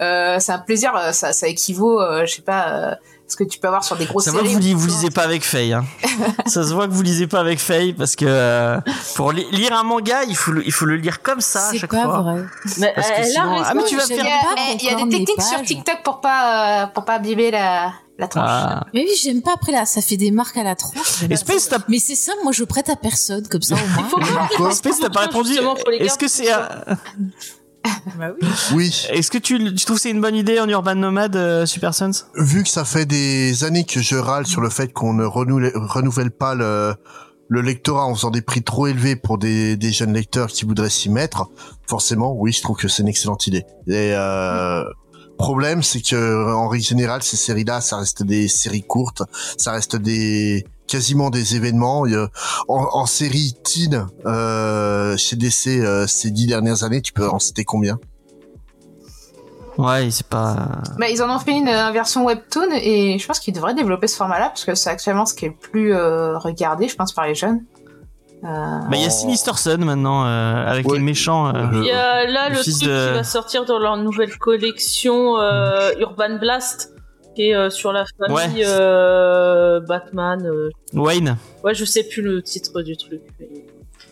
euh, 0.03 0.39
c'est 0.39 0.51
un 0.51 0.59
plaisir 0.59 0.95
euh, 0.95 1.11
ça 1.11 1.33
ça 1.33 1.47
équivaut 1.47 1.99
euh, 1.99 2.27
je 2.27 2.35
sais 2.35 2.41
pas 2.43 2.67
euh, 2.69 2.95
ce 3.29 3.35
que 3.37 3.43
tu 3.43 3.59
peux 3.59 3.67
avoir 3.67 3.83
sur 3.83 3.95
des 3.95 4.05
grosses 4.05 4.25
Ça 4.25 4.31
voit 4.31 4.41
séries 4.41 4.53
que 4.55 4.57
vous, 4.59 4.67
li- 4.67 4.73
vous 4.73 4.87
lisez 4.87 5.09
pas 5.11 5.21
avec 5.23 5.43
Faye. 5.45 5.73
Hein. 5.73 5.85
ça 6.45 6.63
se 6.63 6.73
voit 6.73 6.87
que 6.87 6.93
vous 6.93 7.01
lisez 7.03 7.27
pas 7.27 7.39
avec 7.39 7.59
Faye 7.59 7.93
parce 7.93 8.15
que 8.15 8.25
euh, 8.27 8.79
pour 9.15 9.31
li- 9.31 9.45
lire 9.51 9.73
un 9.73 9.83
manga, 9.83 10.23
il 10.27 10.35
faut 10.35 10.51
le, 10.51 10.65
il 10.65 10.71
faut 10.73 10.85
le 10.85 10.95
lire 10.97 11.21
comme 11.21 11.39
ça 11.41 11.67
à 11.67 11.71
c'est 11.71 11.77
chaque 11.77 11.91
pas 11.91 12.03
fois. 12.03 12.21
vrai. 12.21 12.43
Mais 12.77 12.91
Parce 12.95 13.07
que 13.09 13.13
elle 13.17 13.21
a 13.23 13.25
sinon- 13.25 13.51
raison. 13.53 13.65
Ah, 13.67 13.73
mais 13.75 13.83
tu 13.83 13.95
vas 13.95 14.05
faire- 14.07 14.17
il 14.17 14.25
y 14.25 14.27
a, 14.27 14.39
pas 14.55 14.61
eh, 14.71 14.77
il 14.79 14.83
y 14.85 14.89
a 14.89 14.95
des 15.05 15.09
techniques 15.25 15.41
sur. 15.41 15.61
TikTok 15.61 16.03
pour 16.03 16.21
pas 16.21 16.83
euh, 16.83 16.87
pour 16.87 17.05
pas 17.05 17.13
abîmer 17.15 17.51
la 17.51 17.93
la 18.17 18.27
tranche 18.27 18.43
Ah. 18.49 18.83
Mais 18.93 19.05
oui, 19.07 19.11
j'aime 19.21 19.41
pas 19.41 19.53
après 19.53 19.71
là, 19.71 19.85
ça 19.85 20.01
fait 20.01 20.17
des 20.17 20.31
marques 20.31 20.57
à 20.57 20.63
la 20.63 20.75
tronche. 20.75 20.97
ça. 21.05 21.25
t'as 21.69 21.77
Mais 21.87 21.99
c'est 21.99 22.15
ça, 22.15 22.33
moi 22.43 22.51
je 22.51 22.63
prête 22.65 22.89
à 22.89 22.95
personne 22.97 23.47
comme 23.47 23.61
ça 23.61 23.75
au 23.75 23.77
Il 23.77 24.05
faut 24.09 24.19
moins. 24.59 24.71
Space, 24.71 24.99
t'as 24.99 25.09
pas 25.09 25.21
répondu. 25.21 25.51
Est-ce 25.99 26.17
que 26.17 26.27
c'est, 26.27 26.49
euh, 28.21 28.33
Oui, 28.73 29.07
est-ce 29.11 29.31
que 29.31 29.37
tu, 29.37 29.57
tu 29.75 29.85
trouves 29.85 29.97
que 29.97 30.01
c'est 30.01 30.11
une 30.11 30.21
bonne 30.21 30.35
idée 30.35 30.59
en 30.59 30.67
Urban 30.67 30.95
Nomade, 30.95 31.35
euh, 31.35 31.65
Super 31.65 31.93
Sons? 31.93 32.11
Vu 32.35 32.63
que 32.63 32.69
ça 32.69 32.85
fait 32.85 33.05
des 33.05 33.63
années 33.63 33.85
que 33.85 34.01
je 34.01 34.15
râle 34.15 34.45
sur 34.45 34.61
le 34.61 34.69
fait 34.69 34.91
qu'on 34.91 35.13
ne 35.13 35.25
renouvelle, 35.25 35.71
renouvelle 35.75 36.31
pas 36.31 36.55
le 36.55 36.95
le 37.49 37.61
lectorat 37.61 38.05
en 38.05 38.13
faisant 38.13 38.29
des 38.29 38.43
prix 38.43 38.61
trop 38.61 38.87
élevés 38.87 39.15
pour 39.15 39.39
des, 39.39 39.75
des 39.75 39.91
jeunes 39.91 40.13
lecteurs 40.13 40.47
qui 40.47 40.65
voudraient 40.65 40.91
s'y 40.91 41.09
mettre, 41.09 41.49
forcément, 41.87 42.33
oui, 42.33 42.51
je 42.51 42.61
trouve 42.61 42.77
que 42.77 42.87
c'est 42.87 43.01
une 43.01 43.09
excellente 43.09 43.47
idée. 43.47 43.65
Et 43.87 44.13
euh, 44.13 44.83
problème, 45.37 45.81
c'est 45.81 46.01
que 46.01 46.53
en 46.53 46.67
règle 46.67 46.85
générale, 46.85 47.23
ces 47.23 47.37
séries-là, 47.37 47.81
ça 47.81 47.97
reste 47.97 48.21
des 48.23 48.47
séries 48.47 48.83
courtes, 48.83 49.23
ça 49.57 49.71
reste 49.71 49.95
des 49.95 50.65
quasiment 50.89 51.29
des 51.29 51.55
événements. 51.55 52.03
En, 52.67 52.87
en 52.91 53.05
série 53.05 53.53
teen, 53.63 54.07
euh, 54.25 55.15
chez 55.17 55.35
DC, 55.35 55.67
euh, 55.67 56.07
ces 56.07 56.31
dix 56.31 56.47
dernières 56.47 56.83
années, 56.83 57.01
tu 57.01 57.13
peux 57.13 57.27
en 57.29 57.39
citer 57.39 57.63
combien? 57.63 57.97
Ouais, 59.77 60.09
c'est 60.11 60.27
pas. 60.27 60.81
Bah, 60.97 61.07
ils 61.09 61.21
en 61.23 61.33
ont 61.33 61.39
fait 61.39 61.51
une 61.53 61.69
euh, 61.69 61.91
version 61.91 62.25
webtoon 62.25 62.69
et 62.73 63.17
je 63.17 63.25
pense 63.25 63.39
qu'ils 63.39 63.53
devraient 63.53 63.73
développer 63.73 64.07
ce 64.07 64.17
format-là 64.17 64.49
parce 64.49 64.65
que 64.65 64.75
c'est 64.75 64.89
actuellement 64.89 65.25
ce 65.25 65.33
qui 65.33 65.45
est 65.45 65.49
le 65.49 65.53
plus 65.55 65.93
euh, 65.93 66.37
regardé, 66.37 66.89
je 66.89 66.95
pense, 66.97 67.13
par 67.13 67.25
les 67.25 67.35
jeunes. 67.35 67.61
Euh, 68.43 68.47
Bah, 68.47 68.95
il 68.95 69.01
y 69.01 69.05
a 69.05 69.09
Sinister 69.09 69.53
Sun 69.55 69.83
maintenant 69.85 70.25
euh, 70.25 70.65
avec 70.67 70.85
Ouais. 70.87 70.97
les 70.97 71.03
méchants. 71.03 71.55
euh, 71.55 71.67
Il 71.75 71.85
y 71.85 71.91
a 71.91 72.25
là 72.25 72.49
Le 72.49 72.55
le, 72.55 72.61
truc 72.61 72.73
de- 72.73 73.07
qui 73.09 73.13
va 73.13 73.23
sortir 73.23 73.63
dans 73.65 73.79
leur 73.79 73.95
nouvelle 73.95 74.37
collection 74.37 75.37
euh, 75.39 75.91
Urban 75.99 76.37
Blast, 76.39 76.93
qui 77.39 77.49
est 77.51 77.55
euh, 77.55 77.69
sur 77.69 77.93
la 77.93 78.03
famille 78.17 78.35
Ouais. 78.35 78.63
euh, 78.67 79.79
Batman. 79.79 80.45
euh. 80.45 80.69
Wayne, 80.93 81.37
Ouais, 81.63 81.73
je 81.73 81.85
sais 81.85 82.03
plus 82.03 82.21
le 82.21 82.41
titre 82.41 82.81
du 82.81 82.97
truc. 82.97 83.21
mais- 83.39 83.47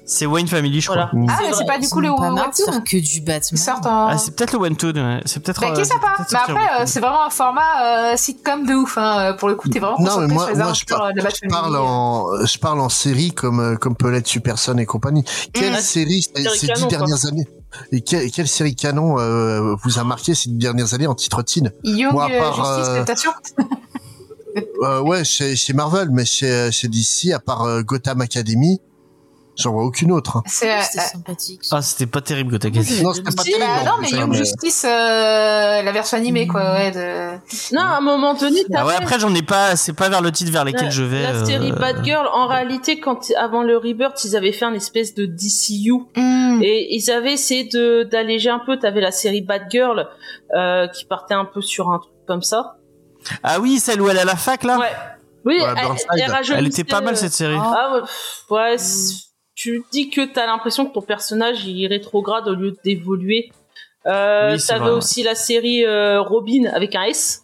c'est 0.05 0.25
Wayne 0.25 0.47
Family, 0.47 0.79
je 0.79 0.87
Voilà. 0.87 1.07
crois. 1.07 1.19
Ah, 1.27 1.39
mais 1.41 1.51
c'est 1.53 1.65
pas 1.65 1.77
du 1.77 1.89
coup 1.89 1.99
le 1.99 2.07
de 2.07 2.13
webtoon 2.13 2.79
que 2.81 2.95
du 2.97 3.19
Batman. 3.19 3.61
Ah, 3.85 4.17
c'est 4.17 4.33
peut-être 4.33 4.53
le 4.53 4.59
One 4.59 4.77
Toon, 4.77 4.93
ouais. 4.93 5.21
c'est 5.25 5.43
peut-être. 5.43 5.59
Bah, 5.59 5.71
qui 5.71 5.81
est 5.81 5.85
sympa. 5.85 6.07
Mais 6.31 6.37
après, 6.37 6.81
euh, 6.81 6.83
c'est 6.85 7.01
vraiment 7.01 7.25
un 7.25 7.29
format 7.29 8.13
euh, 8.13 8.15
sitcom 8.15 8.65
de 8.65 8.73
ouf. 8.73 8.97
Hein. 8.97 9.35
Pour 9.37 9.49
le 9.49 9.55
coup, 9.55 9.67
t'es 9.67 9.79
vraiment 9.79 9.97
Non, 9.99 10.19
mais 10.21 10.27
moi, 10.33 10.45
sur 10.45 10.55
les 10.55 10.63
moi, 10.63 10.73
je, 10.73 10.85
par- 10.85 11.13
de 11.13 11.49
parle 11.49 11.75
en, 11.75 12.45
je 12.45 12.57
parle 12.57 12.79
en 12.79 12.87
série 12.89 13.31
comme 13.33 13.77
comme 13.79 13.97
peut 13.97 14.09
l'être 14.09 14.27
Superson 14.27 14.77
et 14.77 14.85
compagnie. 14.85 15.25
Quelle 15.51 15.73
Mm. 15.73 15.79
série 15.79 16.21
ces 16.21 16.67
dix 16.67 16.87
dernières 16.87 17.25
années 17.25 17.47
et 17.91 18.01
quelle, 18.01 18.31
quelle 18.31 18.47
série 18.47 18.75
canon 18.75 19.19
euh, 19.19 19.75
vous 19.83 19.99
a 19.99 20.03
marqué 20.03 20.33
ces 20.35 20.49
dernières 20.49 20.93
années 20.93 21.07
en 21.07 21.15
titre 21.15 21.41
teen 21.43 21.71
Young 21.83 22.13
Moi, 22.13 22.25
à 22.25 22.31
euh, 22.31 22.39
part, 22.39 23.05
Justice, 23.05 23.25
euh, 24.57 24.61
euh, 24.83 25.01
Ouais, 25.01 25.23
chez, 25.23 25.55
chez 25.55 25.73
Marvel, 25.73 26.09
mais 26.11 26.25
chez 26.25 26.71
chez 26.71 26.87
DC, 26.87 27.31
à 27.33 27.39
part 27.39 27.83
Gotham 27.83 28.21
Academy, 28.21 28.79
j'en 29.57 29.71
vois 29.73 29.83
aucune 29.83 30.11
autre. 30.11 30.37
hein. 30.37 30.43
C'est 30.45 30.71
euh, 30.71 30.81
C'était 30.81 31.03
sympathique. 31.05 31.61
Ah, 31.71 31.81
c'était 31.81 32.05
pas 32.05 32.21
terrible, 32.21 32.51
Gotham 32.51 32.71
Academy. 32.71 33.01
Non, 33.01 33.13
c'était 33.13 33.35
pas 33.35 33.43
Si, 33.43 33.51
terrible. 33.51 33.67
bah, 33.83 33.83
non, 33.91 33.97
mais 34.01 34.13
hein, 34.13 34.17
Young 34.19 34.29
mais- 34.31 34.37
Justice, 34.37 34.85
euh, 34.85 35.81
la 35.81 35.91
version 35.91 36.17
animée, 36.17 36.47
quoi, 36.47 36.73
ouais. 36.73 36.91
De... 36.91 37.75
Non, 37.75 37.81
à 37.81 37.97
un 37.97 38.01
moment 38.01 38.33
donné, 38.33 38.61
Ah 38.75 38.85
ouais, 38.85 38.93
après, 38.95 39.19
j'en 39.19 39.33
ai 39.35 39.41
pas. 39.41 39.75
C'est 39.75 39.93
pas 39.93 40.09
vers 40.09 40.21
le 40.21 40.31
titre 40.31 40.51
vers 40.51 40.63
lequel 40.65 40.85
la, 40.85 40.89
je 40.89 41.03
vais. 41.03 41.23
la 41.23 41.45
série 41.45 41.71
euh, 41.71 41.75
Batgirl. 41.75 42.27
En 42.31 42.47
réalité, 42.47 42.99
quand 42.99 43.19
avant 43.37 43.63
le 43.63 43.77
Rebirth, 43.77 44.23
ils 44.25 44.35
avaient 44.35 44.51
fait 44.51 44.65
un 44.65 44.73
espèce 44.73 45.13
de 45.15 45.25
DCU 45.25 45.93
Mm. 46.15 46.61
et 46.63 46.95
ils 46.95 47.11
avaient 47.11 47.33
essayé 47.33 47.65
de 47.65 48.03
d'alléger 48.03 48.49
un 48.49 48.59
peu. 48.59 48.77
T'avais 48.79 49.01
la 49.01 49.11
série 49.11 49.41
Batgirl 49.41 50.07
euh, 50.55 50.87
qui 50.87 51.05
partait 51.05 51.33
un 51.33 51.45
peu 51.45 51.61
sur 51.61 51.89
un 51.91 51.99
truc 51.99 52.13
comme 52.27 52.41
ça. 52.41 52.77
Ah 53.43 53.59
oui, 53.59 53.79
celle 53.79 54.01
où 54.01 54.09
elle 54.09 54.17
est 54.17 54.21
à 54.21 54.25
la 54.25 54.35
fac 54.35 54.63
là? 54.63 54.77
Ouais. 54.77 54.85
Oui, 55.45 55.55
Ouais, 55.59 55.63
elle, 55.77 55.87
elle 56.13 56.21
Elle 56.25 56.31
rajeunissait, 56.31 56.81
était 56.81 56.83
pas 56.83 56.99
mal 57.01 57.13
euh, 57.13 57.17
cette 57.17 57.31
série. 57.33 57.57
Ah 57.57 57.91
ouais, 57.93 57.99
pff, 58.01 58.43
ouais. 58.49 58.77
c'est- 58.77 59.26
Tu 59.57 59.83
dis 59.91 60.11
que 60.11 60.21
t'as 60.23 60.45
l'impression 60.45 60.85
que 60.85 60.93
ton 60.93 61.01
personnage 61.01 61.65
il 61.65 61.87
rétrograde 61.87 62.47
au 62.47 62.53
lieu 62.53 62.77
d'évoluer. 62.85 63.51
Euh, 64.05 64.53
Oui, 64.53 64.63
t'avais 64.63 64.91
aussi 64.91 65.23
la 65.23 65.33
série 65.33 65.83
euh, 65.83 66.21
Robin 66.21 66.65
avec 66.71 66.93
un 66.93 67.01
S 67.05 67.43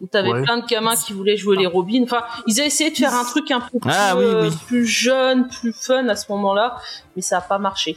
où 0.00 0.06
t'avais 0.08 0.30
Ouais. 0.32 0.42
plein 0.42 0.58
de 0.58 0.66
gamins 0.66 0.96
qui 0.96 1.12
voulaient 1.12 1.36
jouer 1.36 1.56
les 1.56 1.68
Robin. 1.68 2.02
Enfin, 2.02 2.24
ils 2.48 2.60
ont 2.60 2.64
essayé 2.64 2.90
de 2.90 2.96
faire 2.96 3.14
un 3.14 3.24
truc 3.24 3.48
un 3.52 3.60
peu 3.60 3.78
plus, 3.78 3.90
Ah 3.94 4.16
oui, 4.16 4.24
euh, 4.24 4.48
oui. 4.50 4.56
plus 4.66 4.86
jeune, 4.86 5.46
plus 5.46 5.72
fun 5.72 6.08
à 6.08 6.16
ce 6.16 6.30
moment-là, 6.32 6.78
mais 7.14 7.22
ça 7.22 7.38
a 7.38 7.40
pas 7.40 7.58
marché. 7.58 7.96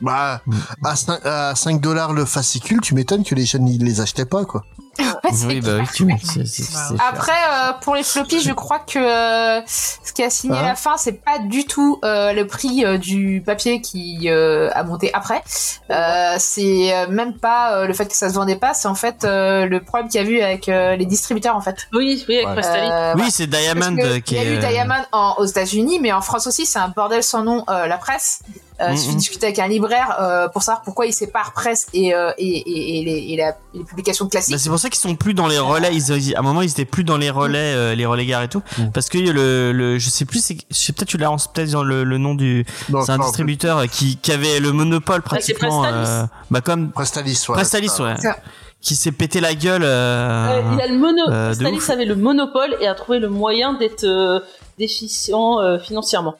Bah, 0.00 0.40
à 0.84 0.96
5, 0.96 1.20
à 1.24 1.54
5 1.54 1.80
dollars 1.82 2.14
le 2.14 2.24
fascicule, 2.24 2.80
tu 2.80 2.94
m'étonnes 2.94 3.24
que 3.24 3.34
les 3.34 3.44
jeunes 3.44 3.68
ils 3.68 3.84
les 3.84 4.00
achetaient 4.00 4.26
pas, 4.26 4.44
quoi. 4.46 4.64
Ouais, 5.24 5.30
Oui, 5.46 5.60
bah 5.60 5.72
oui, 6.00 6.14
c'est-. 6.44 6.62
Après, 7.08 7.32
euh, 7.32 7.72
pour 7.80 7.94
les 7.94 8.02
floppies, 8.02 8.40
je 8.40 8.52
crois 8.52 8.78
que 8.78 8.98
euh, 8.98 9.60
ce 9.66 10.12
qui 10.12 10.22
a 10.22 10.30
signé 10.30 10.56
Hein 10.58 10.62
la 10.62 10.74
fin, 10.74 10.96
c'est 10.96 11.12
pas 11.24 11.38
du 11.38 11.64
tout 11.64 11.98
euh, 12.04 12.32
le 12.32 12.46
prix 12.46 12.84
euh, 12.84 12.98
du 12.98 13.42
papier 13.44 13.80
qui 13.80 14.28
euh, 14.30 14.70
a 14.74 14.84
monté 14.84 15.12
après. 15.14 15.42
Euh, 15.90 16.34
c'est 16.38 16.92
même 17.08 17.34
pas 17.34 17.72
euh, 17.76 17.86
le 17.86 17.92
fait 17.94 18.06
que 18.06 18.14
ça 18.16 18.28
se 18.28 18.34
vendait 18.34 18.56
pas, 18.56 18.74
c'est 18.74 18.88
en 18.88 18.94
fait 18.94 19.24
euh, 19.24 19.66
le 19.66 19.80
problème 19.82 20.08
qu'il 20.08 20.22
y 20.22 20.24
a 20.24 20.28
eu 20.28 20.40
avec 20.40 20.68
euh, 20.68 20.96
les 20.96 21.06
distributeurs 21.06 21.56
en 21.56 21.60
fait. 21.60 21.88
Oui, 21.92 22.24
oui, 22.28 22.44
avec 22.44 22.64
Ouais. 22.64 22.64
Euh, 22.64 23.14
Oui, 23.16 23.30
c'est 23.30 23.46
Diamond 23.46 23.96
qui 24.24 24.34
il 24.34 24.42
y 24.42 24.46
a 24.46 24.52
eu 24.52 24.58
Diamond 24.58 25.02
en, 25.12 25.34
aux 25.38 25.44
États-Unis, 25.46 25.98
mais 26.00 26.12
en 26.12 26.20
France 26.20 26.46
aussi, 26.46 26.66
c'est 26.66 26.78
un 26.78 26.88
bordel 26.88 27.22
sans 27.22 27.42
nom. 27.42 27.64
euh, 27.68 27.86
la 27.86 27.98
presse. 27.98 28.40
Euh, 28.80 28.90
suffit 28.96 29.06
de 29.06 29.12
Mhm. 29.12 29.18
discuter 29.18 29.46
avec 29.46 29.58
un 29.60 29.68
libraire 29.68 30.16
euh, 30.20 30.48
pour 30.48 30.64
savoir 30.64 30.82
pourquoi 30.82 31.06
il 31.06 31.12
sépare 31.12 31.52
presse 31.52 31.86
et, 31.94 32.12
euh, 32.12 32.32
et, 32.38 32.48
et, 32.48 32.98
et 32.98 33.04
les, 33.04 33.32
et 33.32 33.36
la- 33.36 33.50
et 33.50 33.78
les 33.78 33.84
publications 33.84 34.28
classiques. 34.28 34.52
Bah, 34.52 34.58
c'est 34.58 34.68
pour 34.68 34.80
ça 34.80 34.90
qu'ils 34.90 34.98
sont 34.98 35.14
plus 35.14 35.32
dans 35.32 35.46
les 35.46 35.60
relais. 35.60 35.94
Ils, 35.94 36.10
ils- 36.10 36.34
à 36.34 36.40
un 36.40 36.42
moment, 36.42 36.60
ils 36.60 36.70
étaient 36.72 36.84
plus 36.84 37.04
dans 37.04 37.16
les 37.16 37.30
relais, 37.30 37.72
euh, 37.72 37.94
les 37.94 38.04
relais 38.04 38.26
gares 38.26 38.42
et 38.42 38.48
tout, 38.48 38.62
Mm. 38.78 38.90
parce 38.92 39.08
que 39.08 39.18
le, 39.18 39.70
le, 39.70 39.98
je 40.00 40.10
sais 40.10 40.24
plus, 40.24 40.42
c'est, 40.44 40.56
je 40.70 40.76
sais 40.76 40.92
peut-être 40.92 41.08
tu 41.08 41.18
l'as 41.18 41.30
peut-être 41.54 41.70
dans 41.70 41.84
le, 41.84 42.02
le 42.02 42.18
nom 42.18 42.34
du, 42.34 42.66
c'est 43.04 43.10
un 43.10 43.18
distributeur 43.18 43.84
qui, 43.88 44.16
qui 44.16 44.32
avait 44.32 44.58
le 44.58 44.72
monopole 44.72 45.22
pratiquement, 45.22 45.82
Prestalis. 45.82 46.08
euh, 46.08 46.24
bah 46.50 46.60
comme 46.60 46.90
Prestalis, 46.90 47.44
ouais. 47.48 47.54
Prestalis, 47.54 47.90
ouais, 48.00 48.16
Ça. 48.16 48.36
qui 48.80 48.96
s'est 48.96 49.12
pété 49.12 49.40
la 49.40 49.54
gueule. 49.54 49.84
euh, 49.84 50.60
Euh, 50.64 50.74
il 50.74 50.80
a 50.80 50.86
le 50.88 50.98
mono. 50.98 51.22
euh, 51.30 51.54
avait 51.92 52.04
le 52.06 52.16
monopole 52.16 52.76
et 52.80 52.88
a 52.88 52.94
trouvé 52.96 53.20
le 53.20 53.28
moyen 53.28 53.74
d'être 53.74 54.02
euh, 54.02 54.40
déficient 54.78 55.60
euh, 55.60 55.78
financièrement. 55.78 56.34